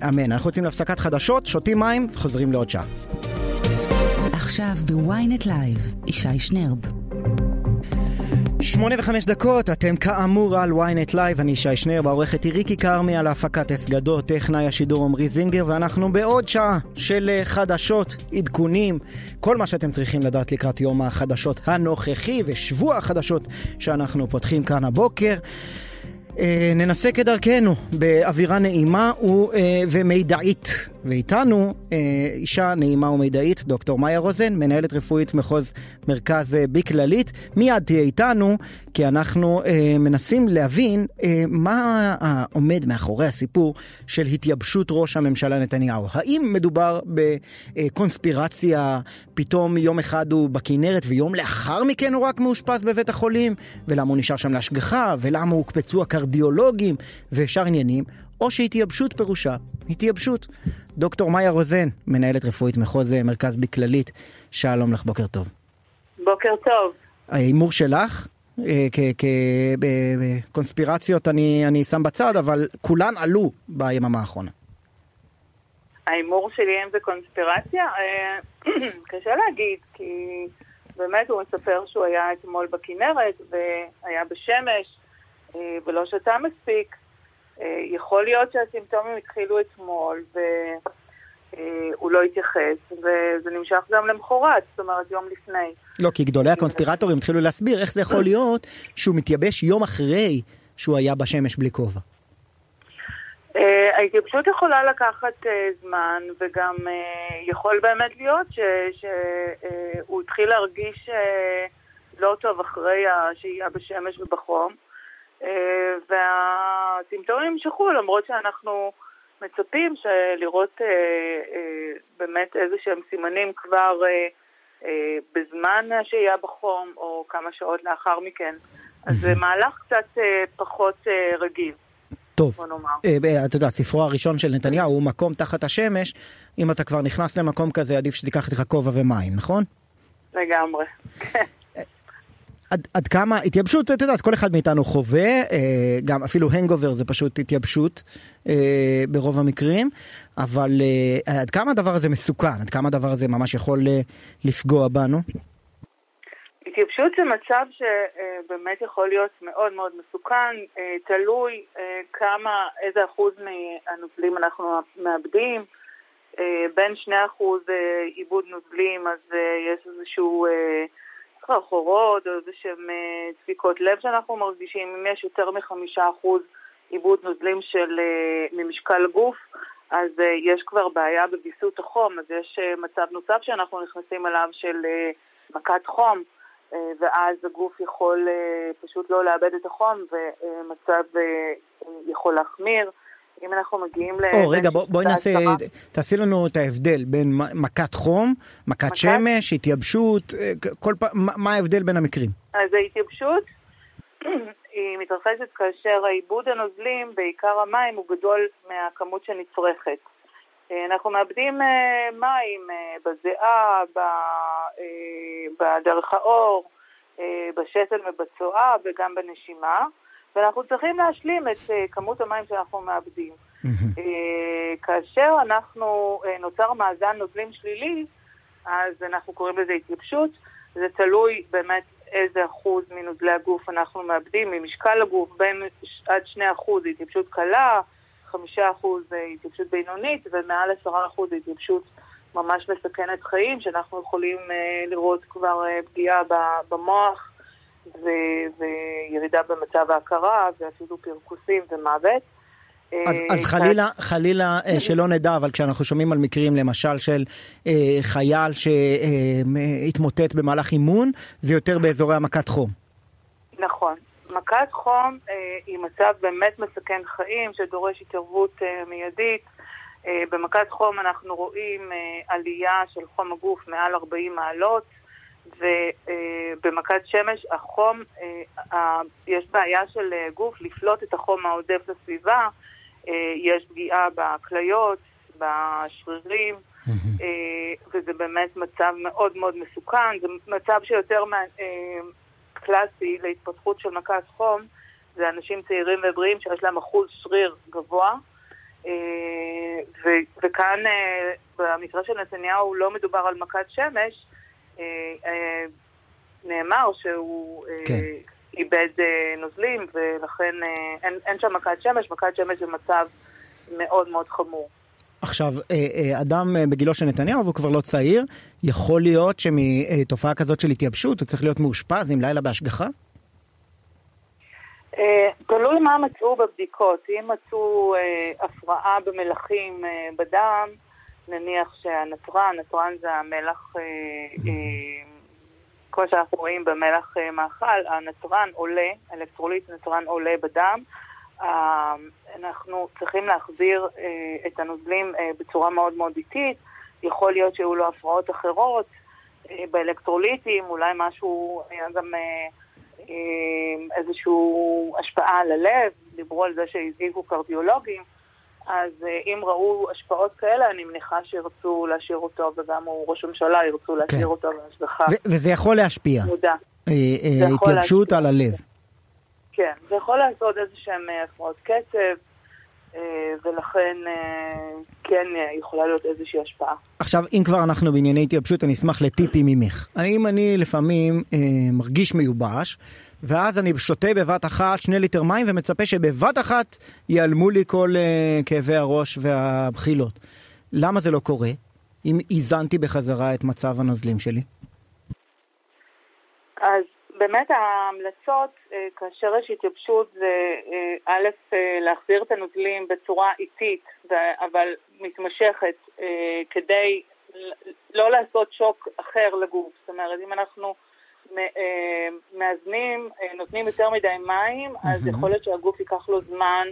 אמן. 0.08 0.32
אנחנו 0.32 0.47
יוצאים 0.49 0.66
להפסקת 0.66 0.99
חדשות, 0.99 1.45
שותים 1.45 1.80
מים, 1.80 2.08
חוזרים 2.16 2.51
לעוד 2.51 2.70
שעה. 2.70 2.84
עכשיו 4.34 4.74
ב 4.86 4.97
ynet 4.97 5.45
live, 5.45 5.95
ישי 6.08 6.39
שנרב. 6.39 6.78
שמונה 8.62 8.95
וחמש 8.99 9.26
דקות, 9.26 9.70
אתם 9.70 9.95
כאמור 9.95 10.58
על 10.58 10.72
ynet 10.72 11.14
live, 11.14 11.39
אני 11.39 11.51
ישי 11.51 11.76
שנרב, 11.75 12.01
העורכת 12.01 12.43
היא 12.43 12.53
ריקי 12.53 12.78
כרמי 12.78 13.18
על 13.18 13.28
ההפקת 13.28 13.72
אסגדות, 13.72 14.28
טכנאי 14.28 14.68
השידור 14.68 15.05
עמרי 15.05 15.30
זינגר, 15.30 15.64
ואנחנו 15.68 16.14
בעוד 16.14 16.49
שעה 16.49 16.80
של 16.95 17.30
אה, 17.30 17.45
חדשות, 17.45 18.16
עדכונים, 18.34 18.99
כל 19.39 19.58
מה 19.58 19.68
שאתם 19.68 19.91
צריכים 19.91 20.22
לדעת 20.22 20.51
לקראת 20.51 20.82
יום 20.82 21.01
החדשות 21.01 21.62
הנוכחי 21.66 22.43
ושבוע 22.45 22.97
החדשות 22.97 23.47
שאנחנו 23.80 24.30
פותחים 24.30 24.64
כאן 24.64 24.84
הבוקר. 24.84 25.34
אה, 26.39 26.73
ננסה 26.75 27.11
כדרכנו 27.11 27.75
באווירה 27.93 28.59
נעימה 28.59 29.11
אה, 29.53 29.81
ומידעית. 29.89 30.89
ואיתנו 31.08 31.74
אה, 31.93 31.97
אישה 32.34 32.74
נעימה 32.76 33.10
ומידעית, 33.10 33.64
דוקטור 33.64 33.99
מאיה 33.99 34.20
רוזן, 34.20 34.55
מנהלת 34.55 34.93
רפואית 34.93 35.34
מחוז 35.34 35.74
מרכז 36.08 36.55
אה, 36.55 36.68
בי 36.68 36.84
כללית. 36.84 37.32
מיד 37.55 37.84
תהיה 37.84 38.01
איתנו, 38.01 38.58
כי 38.93 39.08
אנחנו 39.08 39.62
אה, 39.66 39.95
מנסים 39.99 40.47
להבין 40.47 41.05
אה, 41.24 41.43
מה 41.47 42.16
עומד 42.53 42.86
מאחורי 42.86 43.28
הסיפור 43.28 43.74
של 44.08 44.26
התייבשות 44.26 44.88
ראש 44.91 45.18
הממשלה 45.18 45.60
נתניהו. 45.60 46.08
האם 46.12 46.49
מדובר 46.53 46.99
בקונספירציה, 47.76 48.99
פתאום 49.34 49.78
יום 49.78 49.99
אחד 49.99 50.32
הוא 50.32 50.49
בכנרת 50.49 51.03
ויום 51.08 51.36
לאחר 51.36 51.84
מכן 51.84 52.14
הוא 52.14 52.24
רק 52.24 52.39
מאושפז 52.39 52.84
בבית 52.84 53.10
החולים, 53.10 53.55
ולמה 53.88 54.10
הוא 54.10 54.18
נשאר 54.18 54.36
שם 54.36 54.53
להשגחה, 54.53 55.16
ולמה 55.20 55.55
הוקפצו 55.55 56.01
הקרדיולוגים 56.01 56.95
ושאר 57.32 57.66
עניינים, 57.66 58.03
או 58.41 58.51
שהתייבשות 58.51 59.17
פירושה 59.17 59.55
התייבשות. 59.89 60.47
דוקטור 60.97 61.31
מאיה 61.31 61.49
רוזן, 61.49 61.88
מנהלת 62.07 62.45
רפואית 62.45 62.77
מחוז 62.77 63.13
אה, 63.13 63.23
מרכז 63.23 63.57
בי 63.57 63.67
כללית, 63.67 64.11
שלום 64.51 64.93
לך, 64.93 65.03
בוקר 65.03 65.27
טוב. 65.27 65.47
בוקר 66.23 66.55
טוב. 66.55 66.93
ההימור 67.29 67.71
שלך, 67.71 68.27
אה, 68.59 68.88
בקונספירציות 69.79 71.27
אני, 71.27 71.63
אני 71.67 71.83
שם 71.83 72.03
בצד, 72.03 72.35
אבל 72.35 72.67
כולן 72.81 73.13
עלו 73.17 73.51
ביממה 73.67 74.19
האחרונה. 74.19 74.51
ההימור 76.07 76.49
שלי 76.55 76.83
אם 76.83 76.89
זה 76.91 76.99
קונספירציה? 76.99 77.83
אה, 77.83 78.39
קשה 79.09 79.35
להגיד, 79.35 79.79
כי 79.93 80.45
באמת 80.97 81.29
הוא 81.29 81.41
מספר 81.41 81.83
שהוא 81.85 82.05
היה 82.05 82.33
אתמול 82.33 82.67
בכנרת 82.71 83.41
והיה 83.49 84.23
בשמש 84.25 84.97
ולא 85.85 86.05
שתה 86.05 86.35
מספיק. 86.43 86.95
אה, 87.62 87.80
יכול 87.91 88.24
להיות 88.24 88.51
שהסימפטומים 88.51 89.18
התחילו 89.18 89.60
אתמול 89.60 90.24
והוא 90.34 92.12
לא 92.12 92.22
התייחס, 92.22 92.78
וזה 92.91 93.49
נמשך 93.51 93.80
גם 93.91 94.08
למחרת, 94.08 94.64
זאת 94.70 94.80
אומרת 94.80 95.12
יום 95.12 95.26
לפני. 95.32 95.74
לא, 95.99 96.10
כי 96.14 96.24
גדולי 96.24 96.49
הקונספירטורים 96.49 97.18
התחילו 97.18 97.39
להסביר 97.39 97.82
איך 97.82 97.93
זה 97.93 98.01
יכול 98.01 98.24
להיות 98.24 98.68
שהוא 98.95 99.16
מתייבש 99.16 99.64
יום 99.64 99.84
אחרי 99.84 100.41
שהוא 100.78 100.97
היה 100.97 101.16
בשמש 101.16 101.55
בלי 101.55 101.72
כובע. 101.72 101.99
אה, 103.55 103.89
ההתייבשות 103.97 104.47
יכולה 104.47 104.84
לקחת 104.84 105.45
אה, 105.45 105.70
זמן, 105.82 106.24
וגם 106.39 106.76
יכול 107.47 107.80
באמת 107.84 108.18
להיות 108.18 108.47
שהוא 108.91 110.22
התחיל 110.22 110.49
להרגיש 110.49 111.10
לא 112.20 112.36
טוב 112.41 112.60
אחרי 112.60 113.03
השהייה 113.08 113.70
בשמש 113.70 114.20
ובחום. 114.20 114.76
אה, 115.43 115.93
והסימפטומים 116.09 117.53
נמשכו, 117.53 117.91
למרות 117.91 118.25
שאנחנו 118.25 118.91
מצפים 119.41 119.93
לראות 120.38 120.81
אה, 120.81 120.85
אה, 120.85 121.93
באמת 122.19 122.55
איזה 122.55 122.75
שהם 122.83 122.99
סימנים 123.09 123.51
כבר 123.55 123.99
בזמן 125.35 125.89
השהייה 126.01 126.38
בחום, 126.43 126.93
או 126.97 127.25
כמה 127.29 127.49
שעות 127.53 127.83
לאחר 127.83 128.19
מכן. 128.19 128.55
אז 129.05 129.15
זה 129.19 129.35
מהלך 129.35 129.79
קצת 129.85 130.21
פחות 130.55 131.07
רגיל. 131.39 131.73
טוב, 132.35 132.59
את 133.45 133.53
יודעת, 133.53 133.73
ספרו 133.73 134.03
הראשון 134.03 134.38
של 134.38 134.47
נתניהו 134.47 134.91
הוא 134.91 135.03
מקום 135.03 135.33
תחת 135.33 135.63
השמש, 135.63 136.13
אם 136.59 136.71
אתה 136.71 136.83
כבר 136.83 137.01
נכנס 137.01 137.38
למקום 137.38 137.71
כזה 137.71 137.97
עדיף 137.97 138.15
שתיקח 138.15 138.47
איתך 138.47 138.63
כובע 138.67 138.91
ומים, 138.93 139.35
נכון? 139.35 139.63
לגמרי. 140.33 140.85
עד, 142.72 142.88
עד 142.93 143.07
כמה 143.07 143.38
התייבשות, 143.45 143.91
את 143.91 144.01
יודעת, 144.01 144.22
כל 144.22 144.34
אחד 144.34 144.51
מאיתנו 144.51 144.84
חווה, 144.84 145.30
אה, 145.51 145.97
גם 146.05 146.24
אפילו 146.24 146.47
הנגובר 146.51 146.93
זה 146.93 147.05
פשוט 147.05 147.39
התייבשות 147.39 148.03
אה, 148.49 149.03
ברוב 149.09 149.39
המקרים, 149.39 149.89
אבל 150.38 150.70
אה, 150.82 151.41
עד 151.41 151.49
כמה 151.49 151.72
הדבר 151.72 151.91
הזה 151.91 152.09
מסוכן, 152.09 152.57
עד 152.61 152.70
כמה 152.70 152.88
הדבר 152.88 153.07
הזה 153.07 153.28
ממש 153.28 153.53
יכול 153.53 153.80
לפגוע 154.45 154.88
בנו? 154.88 155.18
התייבשות 156.68 157.11
זה 157.18 157.24
מצב 157.24 157.65
שבאמת 157.78 158.82
יכול 158.82 159.09
להיות 159.09 159.32
מאוד 159.41 159.74
מאוד 159.74 159.91
מסוכן, 159.99 160.55
תלוי 161.07 161.65
כמה, 162.13 162.68
איזה 162.82 163.05
אחוז 163.05 163.34
מהנוזלים 163.38 164.38
אנחנו 164.38 164.80
מאבדים. 165.03 165.65
בין 166.76 166.93
2% 167.07 167.11
עיבוד 168.15 168.45
נוזלים, 168.47 169.07
אז 169.07 169.20
יש 169.68 169.88
איזשהו 169.88 170.45
סחרחורות 171.47 172.27
או 172.27 172.31
איזה 172.31 172.51
שהם 172.61 172.89
אה, 172.89 173.29
דפיקות 173.43 173.81
לב 173.81 173.99
שאנחנו 173.99 174.35
מרגישים, 174.35 174.95
אם 174.95 175.07
יש 175.13 175.23
יותר 175.23 175.51
מחמישה 175.51 176.09
אחוז 176.09 176.41
עיבוד 176.89 177.19
נוזלים 177.23 177.61
של, 177.61 177.99
אה, 177.99 178.45
ממשקל 178.51 179.07
גוף, 179.13 179.35
אז 179.89 180.09
אה, 180.19 180.33
יש 180.43 180.61
כבר 180.65 180.89
בעיה 180.89 181.27
בוויסות 181.27 181.79
החום, 181.79 182.19
אז 182.19 182.25
יש 182.31 182.59
מצב 182.77 183.05
נוסף 183.11 183.37
שאנחנו 183.41 183.81
נכנסים 183.81 184.27
אליו 184.27 184.49
של 184.51 184.85
מכת 185.55 185.85
חום, 185.85 186.23
ואז 186.71 187.35
הגוף 187.43 187.79
יכול 187.79 188.27
פשוט 188.81 189.09
לא 189.09 189.25
לאבד 189.25 189.53
את 189.53 189.65
החום 189.65 189.97
ומצב 190.11 191.03
יכול 192.07 192.33
להחמיר. 192.33 192.91
אם 193.43 193.53
אנחנו 193.53 193.77
מגיעים 193.77 194.19
ל... 194.19 194.25
או, 194.33 194.49
רגע, 194.49 194.69
בוא, 194.69 194.85
בואי 194.89 195.05
נעשה, 195.05 195.29
תעשי 195.91 196.17
לנו 196.17 196.47
את 196.47 196.57
ההבדל 196.57 197.05
בין 197.05 197.27
מכת 197.53 197.93
חום, 197.93 198.33
מכת 198.67 198.83
מכת 198.83 198.95
שמש, 198.95 199.53
התייבשות, 199.53 200.23
אה, 200.39 200.51
כל 200.79 200.93
פעם, 200.99 201.09
מה 201.38 201.53
ההבדל 201.53 201.83
בין 201.83 201.97
המקרים? 201.97 202.29
אז 202.53 202.73
ההתייבשות 202.73 203.43
היא 204.73 204.97
מתרחשת 204.97 205.49
כאשר 205.55 206.05
העיבוד 206.05 206.49
הנוזלים, 206.49 207.11
בעיקר 207.15 207.59
המים, 207.59 207.95
הוא 207.95 208.05
גדול 208.09 208.47
מהכמות 208.69 209.23
שנצרכת. 209.23 209.99
אנחנו 210.85 211.09
מאבדים 211.09 211.57
מים 212.19 212.67
בזיעה, 213.05 213.83
בדרך 215.59 216.13
האור, 216.13 216.69
בשתן 217.55 217.95
ובצואה 218.07 218.75
וגם 218.85 219.15
בנשימה, 219.15 219.85
ואנחנו 220.38 220.63
צריכים 220.63 220.97
להשלים 220.97 221.47
את 221.47 221.57
כמות 221.91 222.21
המים 222.21 222.45
שאנחנו 222.49 222.81
מאבדים. 222.81 223.33
כאשר 224.83 225.38
אנחנו, 225.41 226.21
נוצר 226.39 226.73
מאזן 226.73 227.15
נוזלים 227.17 227.53
שלילי, 227.53 228.05
אז 228.65 229.03
אנחנו 229.03 229.33
קוראים 229.33 229.57
לזה 229.57 229.73
התייבשות. 229.73 230.29
זה 230.73 230.88
תלוי 230.95 231.43
באמת 231.51 231.83
איזה 232.11 232.45
אחוז 232.45 232.85
מנוזלי 232.91 233.31
הגוף 233.31 233.69
אנחנו 233.69 234.03
מאבדים, 234.03 234.51
ממשקל 234.51 235.01
הגוף, 235.01 235.29
בין 235.38 235.63
עד 236.07 236.21
2% 236.35 236.39
זה 236.83 236.89
התייבשות 236.89 237.29
קלה, 237.29 237.81
5% 238.31 238.38
זה 239.09 239.27
התייבשות 239.33 239.67
בינונית, 239.67 240.27
ומעל 240.31 240.69
10% 240.85 240.89
זה 241.29 241.35
התייבשות 241.35 241.83
ממש 242.35 242.69
מסכנת 242.69 243.23
חיים, 243.23 243.61
שאנחנו 243.61 244.01
יכולים 244.01 244.38
uh, 244.38 244.89
לראות 244.89 245.25
כבר 245.29 245.63
uh, 245.63 245.89
פגיעה 245.89 246.21
במוח 246.69 247.31
ו- 248.03 248.63
וירידה 249.11 249.39
במצב 249.49 249.91
ההכרה, 249.91 250.49
ואפילו 250.59 250.97
פרכוסים 250.97 251.63
ומוות. 251.71 252.23
אז, 252.91 253.15
אה, 253.15 253.35
אז 253.35 253.45
חלילה, 253.45 253.88
חלילה 253.99 254.59
אה, 254.65 254.79
שלא 254.79 255.07
נדע, 255.07 255.35
אבל 255.35 255.51
כשאנחנו 255.51 255.85
שומעים 255.85 256.11
על 256.11 256.17
מקרים 256.17 256.55
למשל 256.55 256.97
של 256.97 257.23
אה, 257.67 257.97
חייל 258.01 258.51
שהתמוטט 258.53 260.35
במהלך 260.35 260.71
אימון, 260.71 261.11
זה 261.41 261.53
יותר 261.53 261.79
באזורי 261.79 262.15
המכת 262.15 262.49
חום. 262.49 262.69
נכון. 263.59 263.95
מכת 264.29 264.71
חום 264.71 265.17
אה, 265.29 265.33
היא 265.65 265.77
מצב 265.79 266.13
באמת 266.21 266.59
מסכן 266.59 267.01
חיים, 267.05 267.51
שדורש 267.53 268.01
התערבות 268.01 268.51
אה, 268.61 268.83
מיידית. 268.88 269.41
אה, 270.07 270.23
במכת 270.31 270.69
חום 270.69 270.99
אנחנו 270.99 271.35
רואים 271.35 271.91
אה, 271.91 271.97
עלייה 272.35 272.81
של 272.93 273.01
חום 273.15 273.31
הגוף 273.31 273.67
מעל 273.67 273.95
40 273.95 274.35
מעלות, 274.35 274.83
ובמכת 275.57 277.01
שמש 277.05 277.45
החום, 277.51 278.03
אה, 278.73 279.01
יש 279.27 279.45
בעיה 279.51 279.87
של 279.87 280.13
אה, 280.13 280.27
גוף 280.33 280.61
לפלוט 280.61 281.03
את 281.03 281.13
החום 281.13 281.45
העודף 281.45 281.81
לסביבה. 281.87 282.47
אה, 283.07 283.33
יש 283.35 283.65
פגיעה 283.69 284.07
בכליות, 284.15 284.99
בשרירים, 285.37 286.55
וזה 287.93 288.13
באמת 288.13 288.57
מצב 288.57 288.93
מאוד 288.97 289.37
מאוד 289.37 289.55
מסוכן. 289.57 290.19
זה 290.21 290.27
מצב 290.47 290.79
שיותר 290.83 291.23
אה, 291.33 291.99
קלאסי 292.53 293.17
להתפתחות 293.23 293.79
של 293.79 293.89
מכת 293.89 294.23
חום, 294.27 294.61
זה 295.15 295.29
אנשים 295.29 295.61
צעירים 295.61 295.99
ובריאים 296.09 296.39
שיש 296.39 296.63
להם 296.63 296.77
אחוז 296.77 297.09
שריר 297.11 297.55
גבוה. 297.69 298.15
וכאן 300.43 300.79
במקרה 301.57 302.03
של 302.03 302.21
נתניהו 302.21 302.75
לא 302.75 302.91
מדובר 302.91 303.19
על 303.19 303.35
מכת 303.35 303.65
שמש, 303.67 304.25
נאמר 306.43 306.91
שהוא 307.01 307.65
כן. 307.86 308.03
איבד 308.57 308.88
אה, 308.99 309.05
נוזלים, 309.38 309.86
ולכן 309.93 310.55
אה, 310.63 310.95
אין, 311.03 311.19
אין 311.25 311.39
שם 311.39 311.47
מכת 311.55 311.82
שמש, 311.82 312.11
מכת 312.11 312.36
שמש 312.36 312.59
זה 312.59 312.65
מצב 312.65 313.05
מאוד 313.78 314.09
מאוד 314.09 314.28
חמור. 314.28 314.69
עכשיו, 315.21 315.53
אה, 315.71 316.21
אדם 316.21 316.55
בגילו 316.69 316.93
של 316.93 317.05
נתניהו, 317.05 317.43
והוא 317.43 317.53
כבר 317.53 317.69
לא 317.69 317.82
צעיר, 317.82 318.23
יכול 318.63 319.01
להיות 319.01 319.39
שמתופעה 319.39 320.36
כזאת 320.36 320.59
של 320.59 320.69
התייבשות 320.69 321.19
הוא 321.19 321.28
צריך 321.28 321.43
להיות 321.43 321.59
מאושפז 321.59 322.11
עם 322.11 322.21
לילה 322.21 322.41
בהשגחה? 322.41 322.86
תלוי 325.47 325.80
מה 325.80 325.97
מצאו 325.97 326.36
בבדיקות. 326.36 326.99
אם 327.09 327.30
מצאו 327.32 327.95
הפרעה 328.39 328.97
במלחים 329.05 329.84
בדם, 330.17 330.69
נניח 331.28 331.75
שהנתרן, 331.82 332.55
נתרן 332.59 332.93
זה 333.01 333.13
המלח 333.13 333.73
כמו 335.97 336.07
שאנחנו 336.09 336.38
רואים 336.38 336.65
במלח 336.65 337.13
אה, 337.17 337.32
מאכל, 337.32 337.88
הנתרן 337.88 338.49
עולה, 338.53 338.89
אלקטרוליט 339.13 339.69
נתרן 339.69 340.03
עולה 340.05 340.34
בדם. 340.43 340.80
אה, 341.41 341.95
אנחנו 342.36 342.88
צריכים 342.99 343.25
להחזיר 343.25 343.88
אה, 343.97 344.47
את 344.47 344.59
הנוזלים 344.59 345.13
בצורה 345.39 345.69
מאוד 345.69 345.93
מאוד 345.93 346.13
איטית. 346.17 346.57
יכול 347.03 347.34
להיות 347.34 347.55
שהיו 347.55 347.75
לו 347.75 347.88
הפרעות 347.88 348.30
אחרות 348.30 348.86
באלקטרוליטים, 349.71 350.65
אולי 350.69 350.91
משהו, 350.95 351.63
היה 351.69 351.86
גם 351.93 352.11
איזושהי 353.95 354.34
השפעה 354.99 355.39
על 355.39 355.51
הלב, 355.51 355.91
דיברו 356.15 356.43
על 356.43 356.53
זה 356.53 356.67
שהזעיקו 356.67 357.23
קרדיולוגים. 357.23 358.03
אז 358.68 358.91
אה, 359.03 359.20
אם 359.26 359.39
ראו 359.45 359.88
השפעות 359.91 360.32
כאלה, 360.38 360.72
אני 360.72 360.84
מניחה 360.84 361.15
שירצו 361.24 361.88
להשאיר 361.88 362.18
אותו, 362.18 362.51
וגם 362.57 362.84
ראש 363.07 363.24
הממשלה 363.24 363.59
ירצו 363.68 363.95
להשאיר 363.95 364.20
כן. 364.20 364.26
אותו 364.26 364.49
בהשגחה. 364.63 365.05
וזה 365.26 365.49
יכול 365.49 365.76
להשפיע. 365.76 366.24
מודע. 366.26 366.53
אה, 366.88 366.93
אה, 366.93 367.47
התייבשות 367.55 368.11
על 368.11 368.26
הלב. 368.26 368.53
כן, 369.51 369.72
זה 369.89 369.95
יכול 369.95 370.18
לעשות 370.18 370.57
איזה 370.57 370.74
שהם 370.76 371.01
הפרעות 371.24 371.55
קצב, 371.63 371.99
ולכן 373.45 373.97
כן 375.03 375.26
יכולה 375.59 375.86
להיות 375.86 376.05
איזושהי 376.05 376.39
השפעה. 376.41 376.76
עכשיו, 376.99 377.24
אם 377.34 377.41
כבר 377.45 377.63
אנחנו 377.63 377.91
בענייני 377.91 378.24
התייבשות, 378.24 378.63
אני 378.63 378.74
אשמח 378.74 379.01
לטיפים 379.01 379.45
ממך. 379.45 379.88
אם 380.05 380.28
אני 380.28 380.57
לפעמים 380.57 381.24
מרגיש 381.74 382.15
מיובש, 382.15 382.78
ואז 383.24 383.59
אני 383.59 383.72
שותה 383.78 384.07
בבת 384.15 384.45
אחת 384.45 384.80
שני 384.80 384.99
ליטר 384.99 385.24
מים 385.24 385.45
ומצפה 385.49 385.86
שבבת 385.86 386.38
אחת 386.38 386.78
ייעלמו 387.09 387.49
לי 387.49 387.63
כל 387.68 387.89
uh, 387.93 388.43
כאבי 388.45 388.76
הראש 388.76 389.18
והבחילות. 389.22 390.13
למה 390.74 390.99
זה 390.99 391.11
לא 391.11 391.20
קורה? 391.20 391.49
אם 392.05 392.18
איזנתי 392.32 392.78
בחזרה 392.78 393.34
את 393.34 393.43
מצב 393.43 393.80
הנוזלים 393.80 394.20
שלי? 394.20 394.41
אז 396.61 396.84
באמת 397.18 397.51
ההמלצות, 397.51 398.49
אה, 398.74 398.88
כאשר 398.95 399.34
יש 399.39 399.51
התייבשות, 399.51 400.11
זה 400.13 400.55
אה, 400.72 401.15
א', 401.15 401.55
להחזיר 401.82 402.24
את 402.24 402.32
הנוזלים 402.32 402.88
בצורה 402.88 403.32
איטית, 403.39 403.86
אבל 404.39 404.68
מתמשכת, 404.99 405.76
כדי 406.49 407.01
לא 407.93 408.11
לעשות 408.11 408.53
שוק 408.53 408.88
אחר 408.97 409.36
לגוף. 409.41 409.74
זאת 409.80 409.89
אומרת, 409.89 410.20
אם 410.24 410.34
אנחנו... 410.34 410.76
אה, 411.38 412.07
מאזנים, 412.34 413.09
אה, 413.21 413.28
נותנים 413.38 413.67
יותר 413.67 413.89
מדי 413.89 414.17
מים, 414.28 414.73
אז 414.84 415.07
יכול 415.07 415.30
להיות 415.30 415.43
שהגוף 415.43 415.80
ייקח 415.80 416.09
לו 416.09 416.21
זמן 416.21 416.67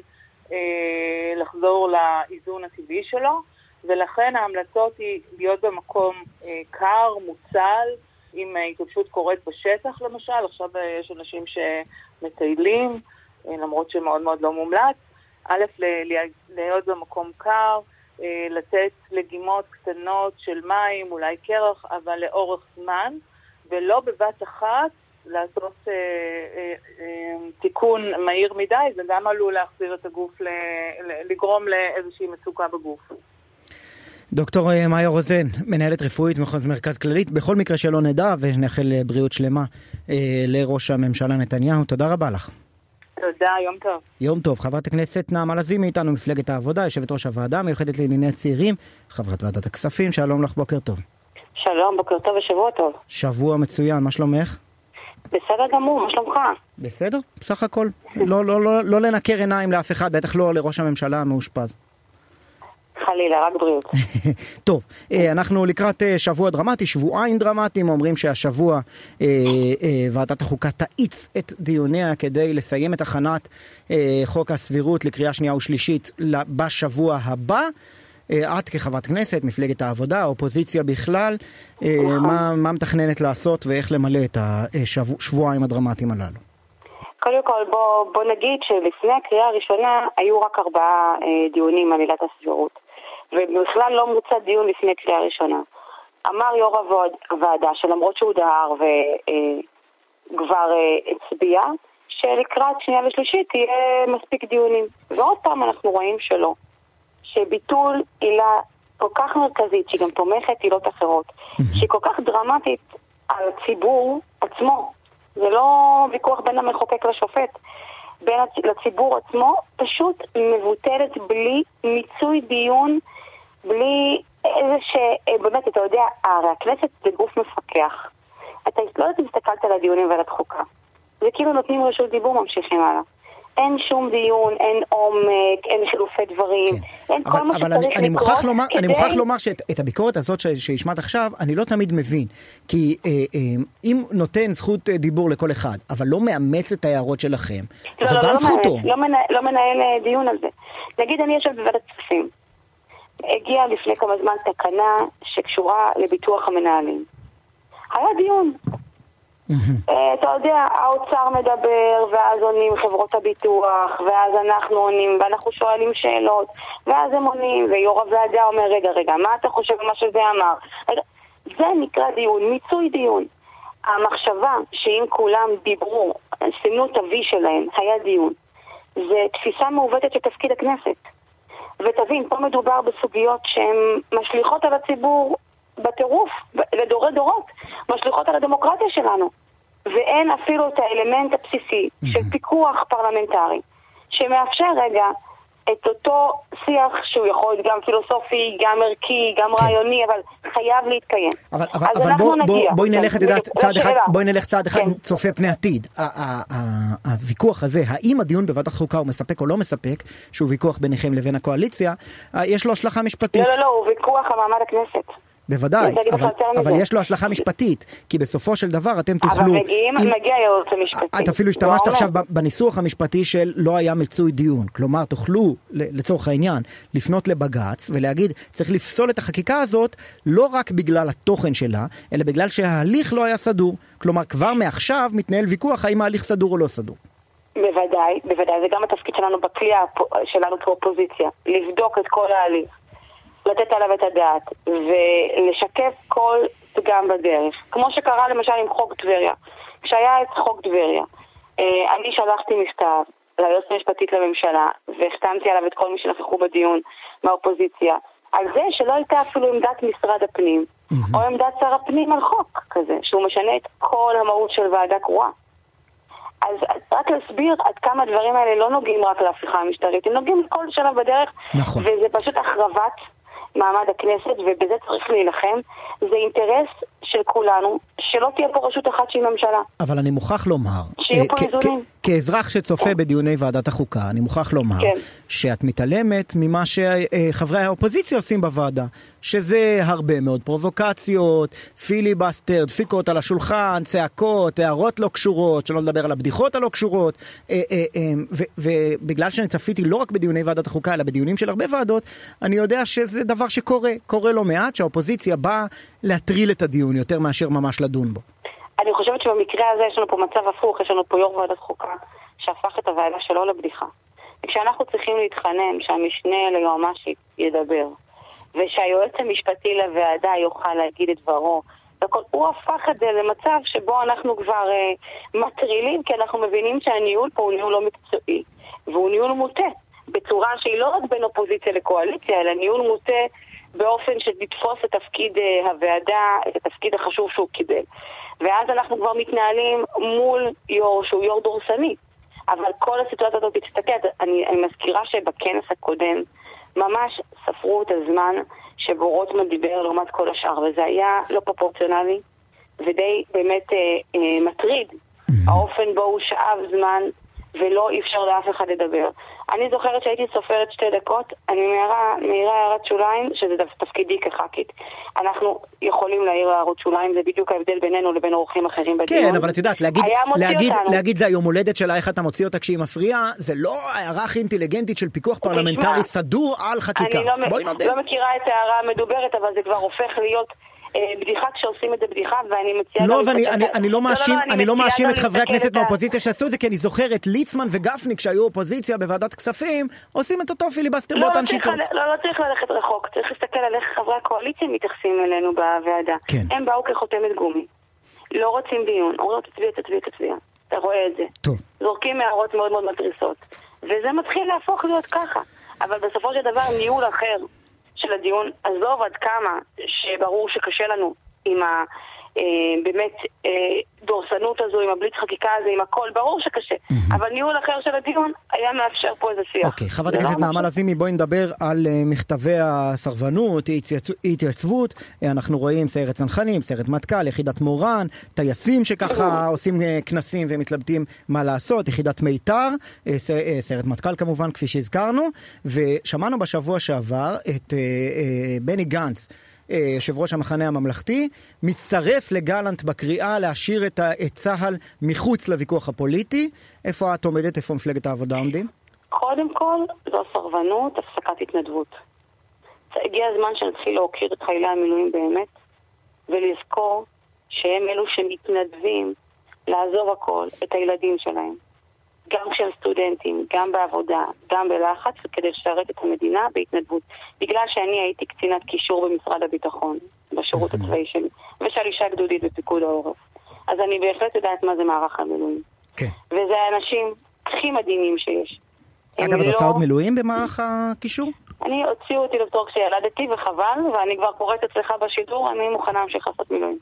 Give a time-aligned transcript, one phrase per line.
[0.51, 3.41] אה, לחזור לאיזון הטבעי שלו,
[3.84, 6.24] ולכן ההמלצות היא להיות במקום
[6.72, 7.88] קר, מוצל,
[8.34, 12.99] אם התייבשות קורית בשטח למשל, עכשיו יש אנשים שמטיילים,
[13.45, 14.95] למרות שמאוד מאוד לא מומלץ.
[15.43, 15.64] א',
[16.49, 17.80] להיות במקום קר,
[18.49, 23.14] לתת לגימות קטנות של מים, אולי קרח, אבל לאורך זמן.
[23.72, 24.91] ולא בבת אחת
[25.26, 30.47] לעשות אה, אה, אה, תיקון מהיר מדי, זה גם עלול להחזיר את הגוף, ל,
[31.30, 33.11] לגרום לאיזושהי מצוקה בגוף.
[34.34, 39.01] דוקטור אה, מאיה רוזן, מנהלת רפואית מחוז מרכז כללית, בכל מקרה שלא נדע ונאחל אה,
[39.05, 39.63] בריאות שלמה
[40.09, 42.49] אה, לראש הממשלה נתניהו, תודה רבה לך.
[43.16, 44.01] תודה, יום טוב.
[44.22, 44.59] יום טוב.
[44.59, 48.76] חברת הכנסת נעמה לזימי איתנו, מפלגת העבודה, יושבת ראש הוועדה המיוחדת לענייני צעירים,
[49.09, 50.99] חברת ועדת הכספים, שלום לך, בוקר טוב.
[51.56, 52.93] שלום, בוקר טוב ושבוע טוב.
[53.08, 54.58] שבוע מצוין, מה שלומך?
[55.28, 56.39] בסדר גמור, מה שלומך?
[56.78, 57.88] בסדר, בסך הכל.
[58.16, 61.74] לא, לא, לא, לא לנקר עיניים לאף אחד, בטח לא לראש הממשלה המאושפז.
[63.06, 63.86] חלילה, רק בריאות.
[64.64, 64.82] טוב,
[65.12, 68.80] אה, אנחנו לקראת אה, שבוע דרמטי, שבועיים דרמטיים, אומרים שהשבוע
[69.22, 69.28] אה,
[70.12, 73.47] ועדת החוקה תאיץ את דיוניה כדי לסיים את הכנת
[74.26, 76.12] חוק הסבירות לקריאה שנייה ושלישית
[76.47, 77.62] בשבוע הבא.
[78.32, 81.38] אה, את כחברת כנסת, מפלגת העבודה, האופוזיציה בכלל,
[81.84, 81.89] אה,
[82.21, 86.39] מה, מה מתכננת לעשות ואיך למלא את השבועיים הדרמטיים הללו?
[87.19, 92.19] קודם כל בוא, בוא נגיד שלפני הקריאה הראשונה היו רק ארבעה אה, דיונים על עילת
[92.23, 92.80] הסבירות.
[93.34, 95.59] ובכלל לא מוצע דיון לפני קריאה ראשונה.
[96.30, 98.73] אמר יו"ר הוועד- הוועדה שלמרות שהוא דהר
[100.32, 100.69] וכבר
[101.11, 101.61] הצביע,
[102.07, 103.67] שלקראת שנייה ושלישית יהיה
[104.07, 104.86] מספיק דיונים.
[105.11, 106.53] ועוד פעם אנחנו רואים שלא.
[107.36, 108.60] שביטול עילה
[108.98, 111.26] כל כך מרכזית, שהיא גם תומכת עילות אחרות,
[111.74, 112.80] שהיא כל כך דרמטית
[113.30, 114.92] על הציבור עצמו,
[115.36, 117.60] זה לא ויכוח בין המחוקק לשופט,
[118.22, 123.00] בין הצ- לציבור עצמו, פשוט מבוטלת בלי מיצוי דיון,
[123.64, 124.96] בלי איזה ש...
[125.30, 128.10] אה, באמת, אתה יודע, הרי הכנסת זה גוף מפקח.
[128.68, 130.64] אתה לא יודעת אם הסתכלת על הדיונים ועל החוקה.
[131.22, 133.02] זה כאילו נותנים רשות דיבור, ממשיכים הלאה.
[133.58, 136.76] אין שום דיון, אין עומק, אין חילופי דברים,
[137.10, 139.38] אין כל אבל, מה אבל שצריך אני, אני לקרות מוכרח לומר, אני כדי- מוכרח לומר
[139.38, 142.26] שאת את הביקורת הזאת שהשמעת עכשיו, אני לא תמיד מבין.
[142.68, 143.39] כי אה, אה,
[143.84, 147.64] אם נותן זכות אה, דיבור לכל אחד, אבל לא מאמץ את ההערות שלכם,
[148.01, 148.78] לא, זו לא, גם לא, זכותו.
[148.84, 150.47] לא, מנהל, לא מנהל אה, דיון על זה.
[150.99, 152.30] נגיד אני יושבת בוועדת כספים.
[153.24, 157.06] הגיעה לפני כמה זמן תקנה שקשורה לביטוח המנהלים.
[157.93, 158.53] היה דיון.
[159.89, 166.48] אה, אתה יודע, האוצר מדבר, ואז עונים חברות הביטוח, ואז אנחנו עונים, ואנחנו שואלים שאלות,
[166.88, 170.54] ואז הם עונים, ויו"ר הוועדה אומר, רגע, רגע, מה אתה חושב מה שזה אמר?
[171.58, 173.26] זה נקרא דיון, מיצוי דיון.
[173.86, 176.14] המחשבה שאם כולם דיברו,
[176.62, 178.34] סימנו את ה-V שלהם, היה דיון.
[178.96, 180.98] זה תפיסה מעוותת של תפקיד הכנסת.
[181.80, 183.76] ותבין, פה מדובר בסוגיות שהן
[184.14, 185.38] משליכות על הציבור
[185.78, 186.30] בטירוף,
[186.73, 187.45] לדורי דורות,
[187.89, 189.30] משליכות על הדמוקרטיה שלנו.
[189.86, 193.61] ואין אפילו את האלמנט הבסיסי של פיקוח פרלמנטרי,
[194.09, 195.05] שמאפשר רגע
[195.71, 196.34] את אותו
[196.65, 200.19] שיח שהוא יכול להיות גם פילוסופי, גם ערכי, גם רעיוני, אבל
[200.53, 201.32] חייב להתקיים.
[201.53, 202.71] אבל, אבל, אז אבל אנחנו בוא, בוא, נגיע.
[202.76, 203.91] בואי נלך, את כן, יודעת, צעד אחד.
[204.07, 204.93] בואי נלך צעד אחד כן.
[204.93, 205.88] צופה פני עתיד.
[207.05, 211.36] הוויכוח הזה, האם הדיון בוועדת חוקה הוא מספק או לא מספק, שהוא ויכוח ביניכם לבין
[211.36, 211.93] הקואליציה,
[212.36, 213.43] אה, יש לו השלכה משפטית.
[213.43, 215.24] לא, לא, לא, הוא ויכוח על מעמד הכנסת.
[215.50, 216.28] בוודאי, אבל,
[216.58, 216.72] אבל.
[216.76, 219.54] יש לו השלכה משפטית, כי בסופו של דבר אתם אבל תוכלו...
[219.54, 221.24] מגיעים, אם- מגיע הייעוץ המשפטי.
[221.24, 224.68] את אפילו השתמשת ואומר, עכשיו בניסוח המשפטי של לא היה מצוי דיון.
[224.68, 231.10] כלומר, תוכלו, לצורך העניין, לפנות לבג"ץ ולהגיד, צריך לפסול את החקיקה הזאת לא רק בגלל
[231.10, 233.76] התוכן שלה, אלא בגלל שההליך לא היה סדור.
[234.02, 236.96] כלומר, כבר מעכשיו מתנהל ויכוח האם ההליך סדור או לא סדור.
[237.56, 239.70] בוודאי, בוודאי, זה גם התפקיד שלנו בכלי
[240.26, 242.70] שלנו כאופוזיציה, לבדוק את כל ההליך,
[243.46, 246.38] לתת עליו את הדעת, ולשקף כל
[246.74, 247.56] פגם בדרך.
[247.72, 249.34] כמו שקרה למשל עם חוק טבריה.
[249.82, 251.04] כשהיה את חוק טבריה,
[251.60, 253.04] אה, אני שלחתי מכתב
[253.39, 256.80] ליועצת המשפטית לממשלה, והחתמתי עליו את כל מי שנכחו בדיון
[257.24, 257.96] מהאופוזיציה,
[258.32, 260.66] על זה שלא הייתה אפילו עמדת משרד הפנים,
[261.14, 265.30] או עמדת שר הפנים על חוק כזה, שהוא משנה את כל המהות של ועדה קרואה.
[266.41, 266.56] אז
[266.91, 270.96] רק להסביר עד כמה הדברים האלה לא נוגעים רק להפיכה המשטרית, הם נוגעים לכל שלב
[270.96, 271.84] בדרך, נכון.
[271.84, 272.93] וזה פשוט החרבת
[273.56, 275.60] מעמד הכנסת, ובזה צריך להילחם.
[275.99, 276.70] זה אינטרס
[277.06, 279.62] של כולנו, שלא תהיה פה רשות אחת שהיא ממשלה.
[279.80, 281.84] אבל אני מוכרח לומר, שיהיו אה, פה איזונים.
[282.03, 284.93] כאזרח שצופה בדיוני ועדת החוקה, אני מוכרח לומר כן.
[285.28, 288.86] שאת מתעלמת ממה שחברי האופוזיציה עושים בוועדה,
[289.22, 296.12] שזה הרבה מאוד פרובוקציות, פיליבסטר, דפיקות על השולחן, צעקות, הערות לא קשורות, שלא לדבר על
[296.12, 297.18] הבדיחות הלא קשורות,
[297.49, 298.14] אה, אה,
[298.58, 302.03] ובגלל שאני צפיתי לא רק בדיוני ועדת החוקה, אלא בדיונים של הרבה ועדות,
[302.41, 305.66] אני יודע שזה דבר שקורה, קורה לא מעט, שהאופוזיציה באה
[306.03, 308.22] להטריל את הדיון יותר מאשר ממש לדון בו.
[308.82, 311.93] אני חושבת שבמקרה הזה יש לנו פה מצב הפוך, יש לנו פה יו"ר ועדת חוקה
[312.38, 313.86] שהפך את הוועדה שלו לבדיחה.
[314.46, 317.88] וכשאנחנו צריכים להתחנן שהמשנה ליועמ"שית ידבר,
[318.56, 321.62] ושהיועץ המשפטי לוועדה יוכל להגיד את דברו,
[322.02, 324.93] והכל, הוא הפך את זה למצב שבו אנחנו כבר אה,
[325.41, 328.43] מטרילים, כי אנחנו מבינים שהניהול פה הוא ניהול לא מקצועי,
[328.88, 329.68] והוא ניהול מוטה,
[330.08, 333.22] בצורה שהיא לא רק בין אופוזיציה לקואליציה, אלא ניהול מוטה
[333.78, 337.84] באופן שתתפוס את תפקיד אה, הוועדה, את התפקיד החשוב שהוא קיבל.
[338.39, 341.95] ואז אנחנו כבר מתנהלים מול יו"ר שהוא יו"ר דורסני.
[342.49, 346.23] אבל כל הסיטואציה הזאת, תסתכל, אני, אני מזכירה שבכנס הקודם
[346.76, 348.36] ממש ספרו את הזמן
[348.78, 352.19] שבו רוטמן דיבר לעומת כל השאר, וזה היה לא פרופורציונלי
[352.80, 353.78] ודי באמת אה,
[354.15, 354.88] אה, מטריד,
[355.47, 357.01] האופן בו הוא שאב זמן
[357.60, 359.10] ולא אפשר לאף אחד לדבר.
[359.53, 364.72] אני זוכרת שהייתי סופרת שתי דקות, אני מעירה, מעירה הערת שוליים, שזה תפקידי כח"כית.
[365.18, 369.32] אנחנו יכולים להעיר הערות שוליים, זה בדיוק ההבדל בינינו לבין אורחים אחרים בדיון.
[369.32, 370.03] כן, אבל את יודעת, להגיד,
[370.36, 370.91] להגיד, אותנו.
[370.91, 374.40] להגיד זה היום הולדת שלה, איך אתה מוציא אותה כשהיא מפריעה, זה לא הערה הכי
[374.40, 377.19] אינטליגנטית של פיקוח פרלמנטרי סדור על חקיקה.
[377.19, 377.36] אני לא.
[377.86, 380.48] לא מכירה את ההערה המדוברת, אבל זה כבר הופך להיות
[381.22, 383.07] בדיחה כשעושים את זה בדיחה, ואני מציעה...
[383.07, 386.51] לא, ואני אני, אני לא מאשים, אני לא מאשים את חברי הכנסת מהאופוזיציה שעשו את
[386.51, 391.15] זה, כי אני זוכר את ליצמן וגפני, כשהיו אופוזיציה בוועדת כספים, עושים את אותו פיליבסטר
[391.15, 391.73] לא, באותן לא שיטות.
[391.91, 396.15] לא, לא צריך ללכת רחוק, צריך להסתכל על איך חברי הקואליציה מתייחסים אלינו בוועדה.
[396.27, 396.45] כן.
[396.51, 397.65] הם באו כחותמת גומי.
[398.34, 400.35] לא רוצים דיון, אומרים תצביע, תצביע, תצביע.
[400.67, 401.23] אתה רואה את זה.
[401.41, 401.61] טוב.
[401.80, 403.38] זורקים הערות מאוד מאוד מתריסות.
[403.84, 405.39] וזה מתחיל להפוך להיות ככה.
[405.81, 407.38] אבל בסופו של דבר ניהול אחר
[407.95, 411.13] של הדיון, עזוב עד כמה שברור שקשה לנו
[411.45, 411.84] עם ה...
[412.38, 412.44] אה,
[412.84, 413.52] באמת אה,
[414.03, 416.76] דורסנות הזו, עם הבליץ חקיקה הזה, עם הכל, ברור שקשה.
[417.12, 419.66] אבל ניהול אחר של הדיון היה מאפשר פה איזה שיח.
[419.66, 420.62] אוקיי, חברת לא הכנסת נעמה.
[420.62, 423.70] לזימי, בואי נדבר על אה, מכתבי הסרבנות,
[424.26, 424.94] התייצבות.
[425.24, 431.88] אנחנו רואים סיירת צנחנים, סיירת מטכ"ל, יחידת מורן, טייסים שככה עושים כנסים ומתלבטים מה לעשות,
[431.88, 432.70] יחידת מיתר,
[433.62, 435.30] סיירת מטכ"ל כמובן, כפי שהזכרנו,
[435.66, 437.74] ושמענו בשבוע שעבר את
[438.62, 439.28] בני גנץ.
[439.72, 441.30] אה, יושב ראש המחנה הממלכתי,
[441.64, 444.00] מצטרף לגלנט בקריאה להשאיר את,
[444.34, 446.50] צה"ל מחוץ לוויכוח הפוליטי.
[446.86, 447.58] איפה את עומדת?
[447.58, 448.68] איפה מפלגת העבודה עומדים?
[449.10, 449.80] קודם כל,
[450.12, 451.96] זו סרבנות, הפסקת התנדבות.
[453.06, 455.48] הגיע הזמן שנתחיל להוקיר את חיילי המילואים באמת,
[456.30, 457.06] ולזכור
[457.50, 459.14] שהם אלו שמתנדבים
[459.68, 461.65] לעזוב הכל, את הילדים שלהם.
[462.34, 467.02] גם כשהם סטודנטים, גם בעבודה, גם בלחץ, כדי לשרת את המדינה בהתנדבות.
[467.41, 469.97] בגלל שאני הייתי קצינת קישור במשרד הביטחון,
[470.34, 471.30] בשירות הצבאי שלי,
[471.61, 473.18] ושלישה גדודית בפיקוד העורף.
[473.68, 475.61] אז אני בהחלט יודעת מה זה מערך המילואים.
[475.97, 476.07] כן.
[476.31, 477.14] וזה האנשים
[477.45, 478.60] הכי מדהימים שיש.
[479.22, 481.31] אגב, את לא- עושה עוד מילואים במערך הקישור?
[481.65, 486.52] אני, הוציאו אותי לבדוק כשילדתי, וחבל, ואני כבר קוראת אצלך בשידור, אני מוכנה להמשיך לעשות
[486.52, 486.80] מילואים.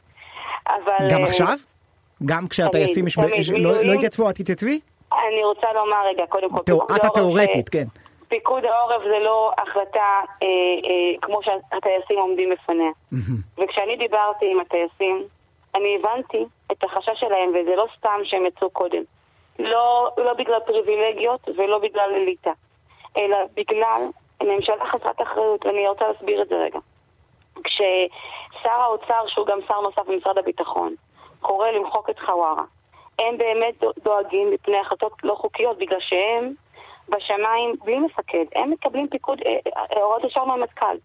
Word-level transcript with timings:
אבל... 0.67 1.07
גם 1.09 1.21
אה, 1.21 1.25
עכשיו? 1.25 1.57
גם 2.25 2.47
כשהטייסים 2.47 3.05
לא-. 3.57 3.83
לא 3.83 3.93
התייצבו, 3.93 4.29
את 4.29 4.35
תתייצבי? 4.35 4.79
אני 5.27 5.43
רוצה 5.43 5.73
לומר 5.73 6.07
רגע, 6.07 6.27
קודם 6.27 6.49
כל... 6.49 6.63
פיקוד 6.65 6.91
את 6.95 7.05
התיאורטית, 7.05 7.67
אה, 7.67 7.71
כן. 7.71 7.87
פיקוד 8.27 8.65
העורף 8.65 9.03
זה 9.03 9.19
לא 9.19 9.51
החלטה 9.57 10.21
אה, 10.43 10.47
אה, 10.89 11.19
כמו 11.21 11.39
שהטייסים 11.43 12.19
עומדים 12.19 12.49
בפניה. 12.49 12.91
וכשאני 13.57 13.97
דיברתי 13.97 14.51
עם 14.51 14.59
הטייסים, 14.59 15.23
אני 15.75 15.97
הבנתי 15.99 16.45
את 16.71 16.83
החשש 16.83 17.19
שלהם, 17.19 17.49
וזה 17.49 17.75
לא 17.75 17.85
סתם 17.97 18.19
שהם 18.23 18.45
יצאו 18.45 18.69
קודם. 18.69 19.03
לא, 19.59 20.09
לא 20.17 20.33
בגלל 20.33 20.59
פריבילגיות 20.65 21.49
ולא 21.57 21.79
בגלל 21.79 22.09
אליטה, 22.15 22.51
אלא 23.17 23.37
בגלל 23.53 24.01
ממשלה 24.43 24.85
חסרת 24.85 25.21
אחריות, 25.21 25.65
ואני 25.65 25.87
רוצה 25.87 26.05
להסביר 26.07 26.41
את 26.41 26.47
זה 26.47 26.55
רגע. 26.55 26.79
כששר 27.63 28.71
האוצר, 28.71 29.27
שהוא 29.27 29.47
גם 29.47 29.59
שר 29.67 29.81
נוסף 29.81 30.05
במשרד 30.07 30.37
הביטחון, 30.37 30.95
קורא 31.41 31.69
למחוק 31.69 32.09
את 32.09 32.19
חווארה, 32.19 32.63
הם 33.19 33.37
באמת 33.37 33.73
דו- 33.81 33.91
דואגים 34.03 34.51
מפני 34.51 34.77
החלטות 34.77 35.13
לא 35.23 35.35
חוקיות, 35.35 35.77
בגלל 35.77 35.99
שהם 35.99 36.53
בשמיים 37.09 37.75
בלי 37.83 37.99
מפקד, 37.99 38.45
הם 38.55 38.71
מקבלים 38.71 39.07
פיקוד, 39.07 39.41
אה, 39.45 39.57
אה, 39.77 40.03
הוראות 40.03 40.23
ישר 40.23 40.45
מהמטכ"ל. 40.45 40.97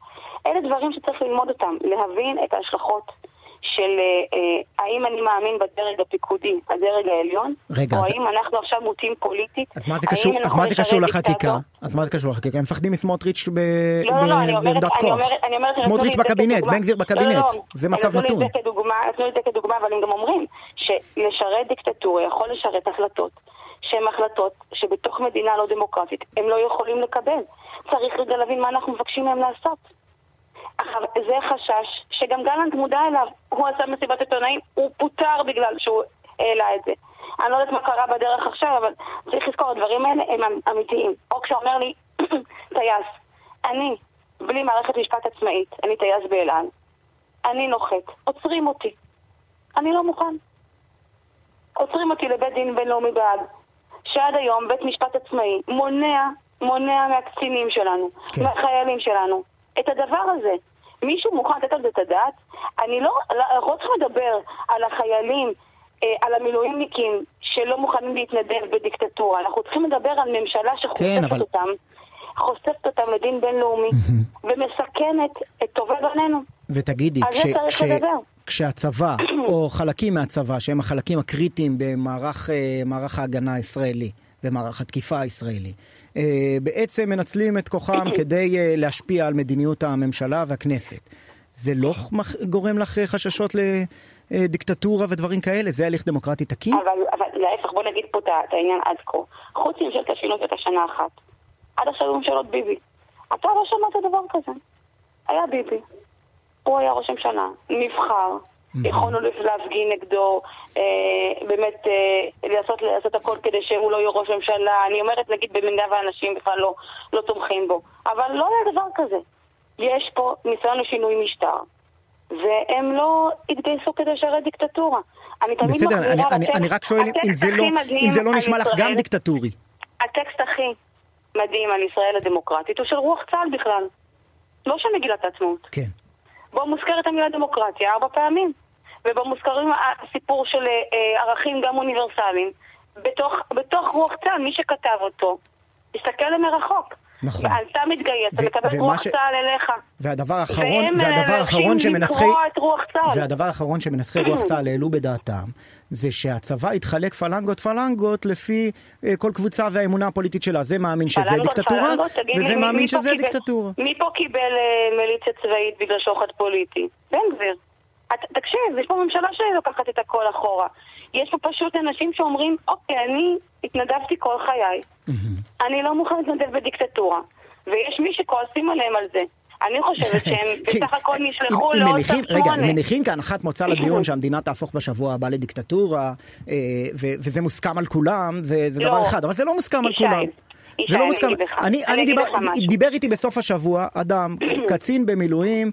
אלה 0.47 0.61
דברים 0.61 0.93
שצריך 0.93 1.23
ללמוד 1.23 1.49
אותם, 1.49 1.77
להבין 1.81 2.39
את 2.45 2.55
ההשלכות 2.55 3.13
של 3.61 3.99
אה, 3.99 4.39
אה, 4.39 4.78
האם 4.89 5.07
אני 5.07 5.21
מאמין 5.21 5.55
בדרג 5.59 6.01
הפיקודי, 6.01 6.55
הדרג 6.71 7.09
העליון, 7.09 7.55
רגע, 7.71 7.97
או 7.97 8.03
אז- 8.05 8.11
האם 8.11 8.27
אנחנו 8.27 8.59
עכשיו 8.59 8.81
מוטים 8.83 9.15
פוליטית. 9.19 9.69
אז 9.77 9.89
מה 9.89 9.99
זה 9.99 10.07
קשור- 10.07 10.33
אז 10.45 10.55
מה 10.55 10.69
זה 10.69 10.75
קשור? 10.75 11.01
לחקיקה? 11.01 11.57
אז 11.83 11.95
מה 11.95 12.05
זה 12.05 12.11
קשור 12.11 12.31
לחקיקה? 12.31 12.59
הם 12.59 12.63
מפחדים 12.63 12.93
מסמוטריץ' 12.93 13.49
ב- 13.55 13.59
לא, 14.05 14.17
לא, 14.21 14.27
לא, 14.29 14.35
אני 14.35 14.53
ב- 14.53 14.57
אומרת, 14.57 14.85
אני. 15.01 15.11
אומרת, 15.11 15.45
אני 15.45 15.57
אומרת, 15.57 15.79
סמוטריץ' 15.81 16.17
זה 16.17 16.23
בקבינט. 16.23 16.65
בן 16.65 16.81
גביר 16.81 16.95
לא, 16.95 17.01
בקבינט. 17.01 17.35
לא, 17.35 17.41
לא. 17.41 17.63
זה 17.75 17.87
הם 17.87 17.93
מצב 17.95 18.09
נתנו 18.09 18.21
לי 18.21 18.27
נתון. 18.27 18.39
זה 18.39 18.61
כדוגמה, 18.61 18.95
נתנו 19.09 19.25
לי 19.25 19.31
את 19.31 19.35
זה 19.35 19.51
כדוגמה, 19.51 19.75
אבל 19.77 19.93
הם 19.93 20.01
גם 20.03 20.11
אומרים 20.13 20.47
שלשרת 20.77 21.69
דיקטטורה 21.69 22.23
יכול 22.23 22.49
לשרת 22.53 22.89
החלטות 22.89 23.31
שהן 23.81 24.03
החלטות 24.09 24.53
שבתוך 24.75 25.21
מדינה 25.21 25.57
לא 25.57 25.67
דמוקרטית 25.67 26.25
הם 26.37 26.49
לא 26.49 26.57
יכולים 26.67 27.01
לקבל. 27.03 27.41
צריך 27.91 28.15
רגע 28.19 28.37
להבין 28.37 28.61
מה 28.61 28.69
אנחנו 28.69 28.93
מבקשים 28.93 29.25
מהם 29.25 29.39
לעשות. 29.39 29.79
עכשיו, 30.79 31.03
זה 31.27 31.35
חשש 31.49 32.05
שגם 32.11 32.43
גלנט 32.43 32.75
מודע 32.75 33.01
אליו. 33.09 33.27
הוא 33.49 33.67
עשה 33.69 33.87
מסיבת 33.87 34.21
עיתונאים, 34.21 34.61
הוא 34.75 34.91
פוטר 34.97 35.43
בגלל 35.47 35.75
שהוא 35.79 36.03
העלה 36.39 36.75
את 36.75 36.81
זה. 36.85 36.93
אני 37.41 37.51
לא 37.51 37.57
יודעת 37.57 37.73
מה 37.73 37.81
קרה 37.81 38.07
בדרך 38.07 38.47
עכשיו, 38.47 38.77
אבל 38.79 38.93
צריך 39.31 39.49
לזכור, 39.49 39.71
הדברים 39.71 40.07
האלה 40.07 40.23
הם 40.29 40.45
אמ- 40.45 40.61
אמיתיים. 40.71 41.15
או 41.31 41.41
כשאומר 41.41 41.79
לי 41.79 41.93
טייס, 42.79 43.07
אני, 43.65 43.97
בלי 44.41 44.63
מערכת 44.63 44.97
משפט 44.97 45.27
עצמאית, 45.27 45.69
אני 45.85 45.97
טייס 45.97 46.31
באל 46.31 46.51
על, 46.51 46.67
אני 47.47 47.67
נוחת, 47.69 47.97
עוצרים 48.25 48.67
אותי. 48.67 48.95
אני 49.77 49.93
לא 49.93 50.05
מוכן. 50.05 50.35
עוצרים 51.77 52.11
אותי 52.11 52.29
לבית 52.29 52.55
דין 52.55 52.75
בינלאומי 52.77 53.13
בהאג, 53.13 53.41
שעד 54.05 54.35
היום 54.35 54.69
בית 54.69 54.83
משפט 54.83 55.17
עצמאי 55.17 55.61
מונע, 55.69 56.29
מונע 56.61 57.09
מהקצינים 57.09 57.71
שלנו, 57.71 58.11
כן. 58.33 58.43
מהחיילים 58.43 59.01
שלנו, 59.01 59.43
את 59.81 59.89
הדבר 59.89 60.25
הזה. 60.39 60.53
מישהו 61.03 61.35
מוכן 61.35 61.55
לתת 61.63 61.73
על 61.73 61.83
זה 61.83 61.89
את 61.89 61.99
הדעת? 61.99 62.35
אני 62.85 63.01
לא, 63.01 63.13
אנחנו 63.55 63.71
לא 63.71 63.77
צריכים 63.77 63.93
לדבר 64.01 64.39
על 64.69 64.83
החיילים, 64.85 65.53
אה, 66.05 66.09
על 66.23 66.35
המילואימניקים 66.35 67.13
שלא 67.41 67.81
מוכנים 67.81 68.15
להתנדב 68.15 68.63
בדיקטטורה. 68.73 69.41
אנחנו 69.41 69.63
צריכים 69.63 69.85
לדבר 69.85 70.11
על 70.11 70.29
ממשלה 70.41 70.73
שחושפת 70.77 70.99
כן, 70.99 71.25
אבל- 71.25 71.41
אותם, 71.41 71.67
חושפת 72.37 72.87
אותם 72.87 73.03
לדין 73.15 73.41
בינלאומי, 73.41 73.89
ומסכנת 74.45 75.31
את 75.65 75.69
טובי 75.73 75.95
בנינו. 76.03 76.39
ותגידי, 76.71 77.21
כש- 77.33 77.47
כש-. 77.69 77.83
כשהצבא, 78.47 79.17
או 79.47 79.69
חלקים 79.69 80.15
מהצבא, 80.15 80.59
שהם 80.59 80.81
החלקים 80.81 81.19
הקריטיים 81.19 81.75
במערך 81.79 82.51
אה, 82.51 82.55
מערך 82.87 83.19
ההגנה 83.19 83.55
הישראלי 83.55 84.11
ומערך 84.45 84.81
התקיפה 84.81 85.21
הישראלי, 85.21 85.73
בעצם 86.63 87.09
מנצלים 87.09 87.59
את 87.59 87.69
כוחם 87.69 88.05
כדי 88.19 88.59
אה, 88.59 88.75
להשפיע 88.77 89.27
על 89.27 89.35
מדיניות 89.35 89.83
הממשלה 89.83 90.45
והכנסת. 90.49 91.11
זה 91.55 91.73
לא 91.77 91.95
גורם 92.51 92.79
לך 92.79 92.99
אה, 92.99 93.07
חששות 93.07 93.55
לדיקטטורה 94.31 95.07
ודברים 95.09 95.41
כאלה? 95.41 95.71
זה 95.71 95.87
הליך 95.87 96.07
דמוקרטי 96.07 96.45
תקין? 96.45 96.75
אבל, 96.75 97.03
אבל 97.13 97.27
להפך, 97.35 97.73
בוא 97.73 97.83
נגיד 97.83 98.05
פה 98.11 98.19
את 98.19 98.53
העניין 98.53 98.81
עד 98.85 98.97
כה. 99.07 99.19
חוץ 99.55 99.77
מממשלת 99.81 100.11
השינוי 100.11 100.39
זאת 100.41 100.53
השנה 100.53 100.85
אחת. 100.85 101.11
עד 101.77 101.89
עכשיו 101.89 102.07
היו 102.07 102.17
ממשלות 102.17 102.47
ביבי. 102.51 102.77
אתה 103.35 103.49
לא 103.49 103.63
שמעת 103.65 104.05
דבר 104.11 104.21
כזה. 104.31 104.53
היה 105.29 105.47
ביבי. 105.47 105.81
הוא 106.63 106.79
היה 106.79 106.93
ראש 106.93 107.11
ממשלה, 107.11 107.49
נבחר. 107.71 108.37
יכולנו 108.85 109.19
להפגין 109.21 109.89
נגדו, 109.93 110.43
אה, 110.77 110.83
באמת 111.49 111.87
אה, 111.87 112.49
לעשות, 112.49 112.83
לעשות 112.83 113.15
הכל 113.15 113.37
כדי 113.43 113.63
שהוא 113.63 113.93
לא 113.93 113.97
יהיה 113.97 114.09
ראש 114.09 114.31
ממשלה. 114.31 114.73
אני 114.87 115.01
אומרת, 115.01 115.31
נגיד, 115.31 115.53
במידה 115.53 115.83
והאנשים 115.91 116.35
בכלל 116.35 116.59
לא, 116.59 116.75
לא 117.13 117.21
תומכים 117.21 117.69
בו. 117.69 117.81
אבל 118.07 118.33
לא 118.35 118.47
היה 118.49 118.73
דבר 118.73 118.85
כזה. 118.95 119.17
יש 119.79 120.11
פה 120.15 120.35
ניסיון 120.45 120.79
לשינוי 120.79 121.25
משטר. 121.25 121.57
והם 122.31 122.93
לא 122.97 123.31
התגייסו 123.51 123.95
כדי 123.95 124.13
לשרת 124.13 124.45
דיקטטורה. 124.45 125.01
אני 125.45 125.57
תמיד 125.57 125.71
בסדר, 125.71 125.87
מחזירה 125.89 126.13
אני- 126.13 126.23
אני- 126.33 126.53
אני 126.55 126.69
רק 126.69 126.85
שואל 126.85 127.01
אם 127.27 127.35
זה 127.35 127.47
לא- 127.57 127.65
אם 128.03 128.11
זה 128.11 128.23
לא 128.23 128.35
נשמע 128.35 128.59
לך 128.59 128.69
גם 128.77 128.95
דיקטטורי. 128.95 129.51
הטקסט 130.01 130.41
הכי 130.41 130.73
מדהים 131.35 131.71
על 131.71 131.83
ישראל 131.83 132.17
הדמוקרטית 132.17 132.79
הוא 132.79 132.87
של 132.87 132.97
רוח 132.97 133.19
צה"ל 133.31 133.49
בכלל. 133.53 133.85
לא 134.67 134.79
של 134.79 134.89
מגילת 134.97 135.25
העצמאות. 135.25 135.67
כן. 135.73 135.87
בו 136.53 136.67
מוזכרת 136.67 137.07
המילה 137.07 137.29
דמוקרטיה 137.29 137.93
ארבע 137.93 138.09
פעמים. 138.09 138.53
ובו 139.09 139.25
מוזכרים 139.25 139.69
הסיפור 140.03 140.47
של 140.47 140.59
אה, 140.67 141.23
ערכים 141.31 141.61
גם 141.67 141.77
אוניברסליים. 141.79 142.51
בתוך, 142.97 143.33
בתוך 143.55 143.89
רוח 143.89 144.13
צה"ל, 144.25 144.43
מי 144.43 144.53
שכתב 144.53 144.99
אותו, 145.01 145.39
הסתכל 145.95 146.25
למרחוק. 146.35 146.95
נכון. 147.23 147.51
אתה 147.71 147.81
מתגייס, 147.89 148.35
אתה 148.35 148.43
מקבל 148.43 148.79
רוח 148.79 149.03
ש- 149.03 149.09
צה"ל 149.09 149.35
אליך. 149.35 149.71
והדבר 150.01 150.35
האחרון, 150.35 151.01
והדבר 151.01 151.35
האחרון 151.35 151.79
שמנסחי... 151.79 152.15
לקרוע 152.25 152.47
את 152.53 152.59
רוח 152.59 152.81
צה"ל. 152.93 153.19
והדבר 153.21 153.45
האחרון 153.45 153.81
שמנסחי 153.81 154.21
רוח 154.23 154.43
צה"ל 154.49 154.69
העלו 154.69 154.91
בדעתם, 154.91 155.45
זה 155.91 156.13
שהצבא 156.13 156.75
יתחלק 156.75 157.15
פלנגות 157.15 157.61
פלנגות 157.61 158.27
לפי 158.27 158.71
אה, 159.05 159.17
כל 159.17 159.31
קבוצה 159.35 159.69
והאמונה 159.73 160.07
הפוליטית 160.07 160.43
שלה. 160.43 160.63
זה 160.63 160.79
מאמין 160.79 161.09
שזה 161.09 161.25
פלנגות, 161.31 161.47
דיקטטורה, 161.57 161.81
פלנגות, 161.81 162.11
תגיד 162.11 162.37
וזה 162.37 162.49
מי- 162.49 162.61
מאמין 162.61 162.81
מי 162.83 162.89
שזה 162.89 163.11
קיבל- 163.11 163.23
דיקטטורה. 163.23 163.71
מי 163.79 163.95
פה 163.99 164.11
קיבל 164.15 164.39
אה, 164.39 164.97
מיליציה 164.97 165.33
צבאית 165.43 165.75
בגלל 165.81 165.99
שוחד 165.99 166.27
פוליטי? 166.37 166.89
בן 167.13 167.19
גביר. 167.35 167.55
את- 168.15 168.33
תקשיב, 168.35 168.79
יש 168.81 168.87
פה 168.87 168.95
ממשלה 169.05 169.29
שלוקחת 169.33 169.89
את 169.89 169.99
הכל 169.99 170.23
אחורה. 170.31 170.67
יש 171.15 171.31
פה 171.31 171.39
פשוט 171.51 171.77
אנשים 171.77 172.11
שאומרים, 172.15 172.57
אוקיי, 172.69 172.97
אני 173.09 173.35
התנדבתי 173.65 174.15
כל 174.19 174.35
חיי. 174.47 174.81
אני 175.67 175.83
לא 175.83 175.95
מוכן 175.95 176.15
להתנדב 176.19 176.57
בדיקטטורה. 176.57 177.21
ויש 177.67 178.01
מי 178.01 178.13
שכועסים 178.13 178.71
עליהם 178.71 178.97
על 178.97 179.05
זה. 179.13 179.19
אני 179.69 179.83
חושבת 179.83 180.25
שהם 180.29 180.49
כי- 180.71 180.79
בסך 180.81 180.95
הכל 180.95 181.17
נשלחו 181.21 181.71
לעוד 181.75 181.93
מניחים- 181.93 182.25
צו 182.25 182.35
רגע. 182.35 182.55
אם 182.55 182.61
מניחים 182.61 183.05
כהנחת 183.05 183.45
מוצא 183.45 183.67
לדיון 183.67 184.05
שהמדינה 184.05 184.41
תהפוך 184.41 184.71
בשבוע 184.75 185.15
הבא 185.15 185.29
לדיקטטורה, 185.29 186.13
אה, 186.49 186.55
וזה 186.95 187.41
מוסכם 187.43 187.79
על 187.79 187.87
כולם, 187.87 188.39
זה 188.43 188.71
זה 188.71 188.81
לא. 188.81 188.89
דבר 188.89 189.03
אחד, 189.03 189.25
אבל 189.25 189.35
זה 189.35 189.45
לא 189.45 189.55
מוסכם 189.55 189.87
על 189.87 189.93
כולם. 189.93 190.23
זה 190.89 190.99
לא 190.99 191.07
מוסכם. 191.07 191.27
אני, 191.27 191.37
אני 191.61 191.85
אני 191.95 192.05
דיבר. 192.05 192.23
דיבר 192.69 192.89
איתי 192.93 193.09
בסוף 193.09 193.39
השבוע 193.39 193.87
אדם, 193.95 194.37
קצין 194.69 195.07
במילואים, 195.07 195.71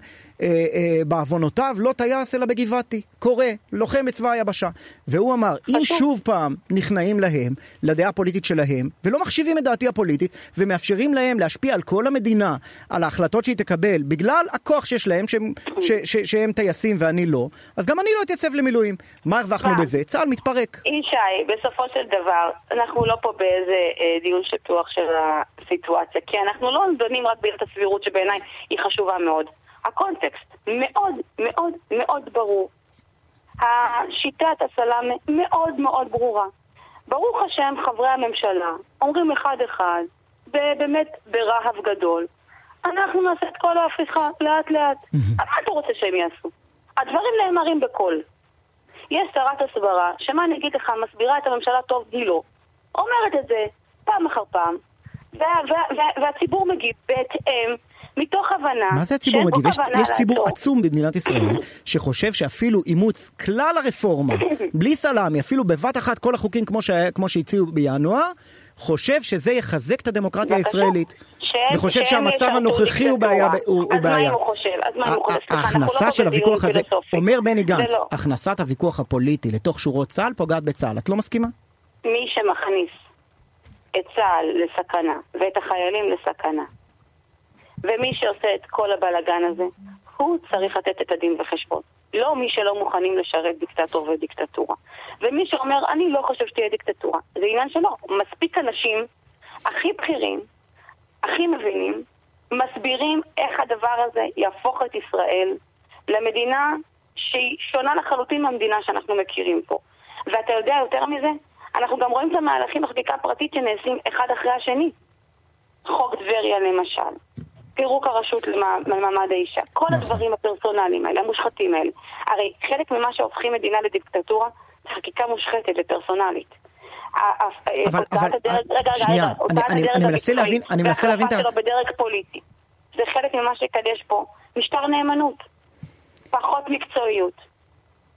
בעוונותיו 1.06 1.76
לא 1.78 1.92
טייס 1.92 2.34
אלא 2.34 2.46
בגבעתי, 2.46 3.02
קורא, 3.18 3.44
לוחם 3.72 4.06
בצבא 4.06 4.30
היבשה. 4.30 4.68
והוא 5.08 5.34
אמר, 5.34 5.54
אם. 5.68 5.84
שוב 5.84 6.20
פעם 6.24 6.54
נכנעים 6.70 7.20
להם, 7.20 7.54
לדעה 7.82 8.08
הפוליטית 8.08 8.44
שלהם, 8.44 8.88
ולא 9.04 9.20
מחשיבים 9.20 9.58
את 9.58 9.64
דעתי 9.64 9.88
הפוליטית, 9.88 10.52
ומאפשרים 10.58 11.14
להם 11.14 11.38
להשפיע 11.38 11.74
על 11.74 11.82
כל 11.82 12.06
המדינה, 12.06 12.56
על 12.90 13.02
ההחלטות 13.02 13.44
שהיא 13.44 13.56
תקבל, 13.56 14.02
בגלל 14.02 14.46
הכוח 14.52 14.84
שיש 14.84 15.08
להם, 15.08 15.28
שהם, 15.28 15.52
ש, 15.80 15.92
ש, 16.04 16.16
שהם 16.16 16.52
טייסים 16.52 16.96
ואני 16.98 17.26
לא, 17.26 17.48
אז 17.76 17.86
גם 17.86 18.00
אני 18.00 18.08
לא 18.18 18.22
אתייצב 18.22 18.54
למילואים. 18.54 18.94
מה 19.24 19.38
הרווחנו? 19.38 19.72
בזה? 19.82 20.04
צה"ל 20.04 20.28
מתפרק. 20.28 20.76
ישי, 20.86 21.44
בסופו 21.48 21.82
של 21.94 22.06
דבר, 22.08 22.50
אנחנו 22.72 23.06
לא 23.06 23.16
פה 23.22 23.32
באיזה 23.38 23.78
אה, 24.00 24.18
דיון 24.22 24.42
שטוח 24.44 24.88
של 24.90 25.06
הסיטואציה, 25.58 26.20
כי 26.26 26.36
אנחנו 26.38 26.70
לא 26.70 26.86
דנים 26.98 27.26
רק 27.26 27.38
בעילת 27.40 27.62
הסבירות 27.62 28.02
שבעיניי 28.02 28.38
היא 28.70 28.78
חשובה 28.84 29.18
מאוד. 29.18 29.46
הקונטקסט 29.86 30.56
מאוד 30.66 31.14
מאוד 31.38 31.72
מאוד 31.90 32.28
ברור. 32.32 32.70
השיטת 33.60 34.62
הסלאמה 34.62 35.14
מאוד 35.28 35.80
מאוד 35.80 36.08
ברורה. 36.10 36.46
ברוך 37.08 37.42
השם, 37.46 37.74
חברי 37.84 38.08
הממשלה 38.08 38.70
אומרים 39.00 39.32
אחד 39.32 39.56
אחד, 39.64 40.02
ב- 40.50 40.78
באמת 40.78 41.08
ברהב 41.30 41.74
גדול, 41.84 42.26
אנחנו 42.84 43.22
נעשה 43.22 43.48
את 43.48 43.56
כל 43.60 43.78
ההפיכה 43.78 44.28
לאט 44.40 44.70
לאט. 44.70 44.98
מה 45.12 45.44
אתה 45.62 45.70
רוצה 45.70 45.88
שהם 45.94 46.14
יעשו? 46.14 46.48
הדברים 46.96 47.32
נאמרים 47.44 47.80
בקול. 47.80 48.22
יש 49.10 49.28
שרת 49.34 49.62
הסברה, 49.70 50.12
שמה 50.18 50.44
אני 50.44 50.56
אגיד 50.56 50.74
לך, 50.76 50.92
מסבירה 51.04 51.38
את 51.38 51.46
הממשלה 51.46 51.82
טוב, 51.82 52.04
היא 52.12 52.26
לא. 52.26 52.42
אומרת 52.94 53.34
את 53.40 53.46
זה 53.48 53.64
פעם 54.04 54.26
אחר 54.26 54.42
פעם, 54.50 54.76
וה, 55.32 55.46
וה, 55.68 55.82
וה, 55.96 56.22
והציבור 56.22 56.66
מגיב 56.66 56.94
בהתאם, 57.08 57.76
מתוך 58.16 58.52
הבנה 58.52 58.90
מה 58.92 59.04
זה 59.04 59.14
הציבור 59.14 59.44
מגיב? 59.44 59.66
יש, 59.66 59.78
יש 60.00 60.10
ציבור 60.10 60.36
לעצור. 60.36 60.48
עצום 60.48 60.82
במדינת 60.82 61.16
ישראל 61.16 61.56
שחושב 61.84 62.32
שאפילו 62.32 62.82
אימוץ 62.86 63.30
כלל 63.44 63.74
הרפורמה, 63.84 64.34
בלי 64.74 64.96
סלאמי, 64.96 65.40
אפילו 65.40 65.64
בבת 65.64 65.96
אחת 65.96 66.18
כל 66.18 66.34
החוקים 66.34 66.64
כמו, 66.64 66.82
שהיה, 66.82 67.10
כמו 67.10 67.28
שהציעו 67.28 67.66
בינואר, 67.66 68.30
חושב 68.76 69.22
שזה 69.22 69.52
יחזק 69.52 70.00
את 70.00 70.08
הדמוקרטיה. 70.08 70.56
הישראלית. 70.56 71.14
וחושב 71.74 72.04
שהמצב 72.04 72.46
הנוכחי 72.46 73.08
הוא 73.08 73.18
בעיה. 73.18 73.46
אז 73.46 74.02
מה. 74.02 74.18
אם 74.18 74.30
הוא 74.30 74.44
חושב? 74.44 74.70
אז 74.84 74.96
מה 74.96 75.06
אם 75.08 75.12
הוא 75.12 75.24
חושב? 75.24 75.38
לא 75.50 75.56
ההכנסה 75.56 76.04
פה 76.04 76.10
של 76.10 76.26
הוויכוח 76.26 76.64
הזה. 76.64 76.80
אומר 77.12 77.40
בני 77.44 77.62
גנץ, 77.62 77.90
לא. 77.90 78.08
הכנסת 78.12 78.60
הוויכוח 78.60 79.00
הפוליטי 79.00 79.50
לתוך 79.50 79.80
שורות 79.80 80.08
צה"ל 80.08 80.32
פוגעת 80.36 80.62
בצה"ל. 80.62 80.98
את 80.98 81.08
לא 81.08 81.16
מסכימה? 81.16 81.48
מי 82.04 82.26
שמכניס 82.28 82.90
את 83.90 84.04
צה"ל 84.16 84.46
לסכנה 84.64 85.16
ואת 85.34 85.56
החיילים 85.56 86.04
לסכנה, 86.12 86.62
ומי 87.84 88.14
שעושה 88.14 88.54
את 88.54 88.66
כל 88.70 88.92
הבלגן 88.92 89.42
הזה, 89.50 89.64
הוא 90.16 90.38
צריך 90.50 90.76
לתת 90.76 91.02
את 91.02 91.12
הדין 91.12 91.36
וחשבון. 91.38 91.82
לא 92.14 92.36
מי 92.36 92.48
שלא 92.50 92.78
מוכנים 92.78 93.18
לשרת 93.18 93.58
דיקטטור 93.58 94.08
ודיקטטורה. 94.08 94.74
ומי 95.20 95.46
שאומר, 95.46 95.78
אני 95.92 96.10
לא 96.10 96.22
חושב 96.22 96.46
שתהיה 96.46 96.68
דיקטטורה, 96.68 97.20
זה 97.34 97.46
עניין 97.46 97.68
שלו. 97.68 97.88
מספיק 98.08 98.58
אנשים 98.58 99.06
הכי 99.64 99.92
בכירים, 99.92 100.40
הכי 101.22 101.46
מבינים, 101.46 102.02
מסבירים 102.52 103.20
איך 103.38 103.60
הדבר 103.60 104.06
הזה 104.06 104.26
יהפוך 104.36 104.82
את 104.82 104.94
ישראל 104.94 105.56
למדינה 106.08 106.74
שהיא 107.16 107.56
שונה 107.58 107.94
לחלוטין 107.94 108.42
מהמדינה 108.42 108.76
שאנחנו 108.82 109.14
מכירים 109.14 109.62
פה. 109.66 109.78
ואתה 110.26 110.52
יודע 110.52 110.74
יותר 110.80 111.06
מזה? 111.06 111.30
אנחנו 111.76 111.98
גם 111.98 112.10
רואים 112.10 112.30
את 112.30 112.36
המהלכים 112.36 112.82
בחקיקה 112.82 113.18
פרטית 113.18 113.54
שנעשים 113.54 113.98
אחד 114.08 114.26
אחרי 114.32 114.50
השני. 114.50 114.90
חוק 115.86 116.14
טבריה 116.14 116.58
למשל, 116.58 117.16
פירוק 117.76 118.06
הרשות 118.06 118.46
למע- 118.46 118.78
למעמד 118.86 119.26
האישה, 119.30 119.60
כל 119.72 119.86
הדברים 119.94 120.32
הפרסונליים 120.32 121.06
האלה, 121.06 121.20
המושחתים 121.20 121.74
האלה. 121.74 121.90
הרי 122.26 122.52
חלק 122.68 122.90
ממה 122.90 123.12
שהופכים 123.12 123.52
מדינה 123.52 123.78
לדיקטטורה 123.84 124.48
זה 124.82 124.88
חקיקה 124.96 125.26
מושחתת 125.26 125.74
ופרסונלית. 125.80 126.48
ה- 127.14 127.44
ה- 127.44 127.48
אבל- 127.88 128.04
אבל- 128.12 128.30
שנייה, 128.94 129.28
אני- 129.70 130.04
מנסה 130.06 130.34
להבין- 130.34 130.62
אני 130.70 130.82
מנסה 130.82 131.08
להבין 131.08 131.26
את 131.26 131.32
ה- 131.32 131.50
בדרג 131.50 131.90
פוליטי. 131.96 132.40
זה 132.96 133.02
חלק 133.12 133.34
ממה 133.34 133.56
שקדש 133.56 134.02
פה. 134.06 134.24
משטר 134.56 134.86
נאמנות, 134.86 135.34
פחות 136.30 136.68
מקצועיות, 136.68 137.32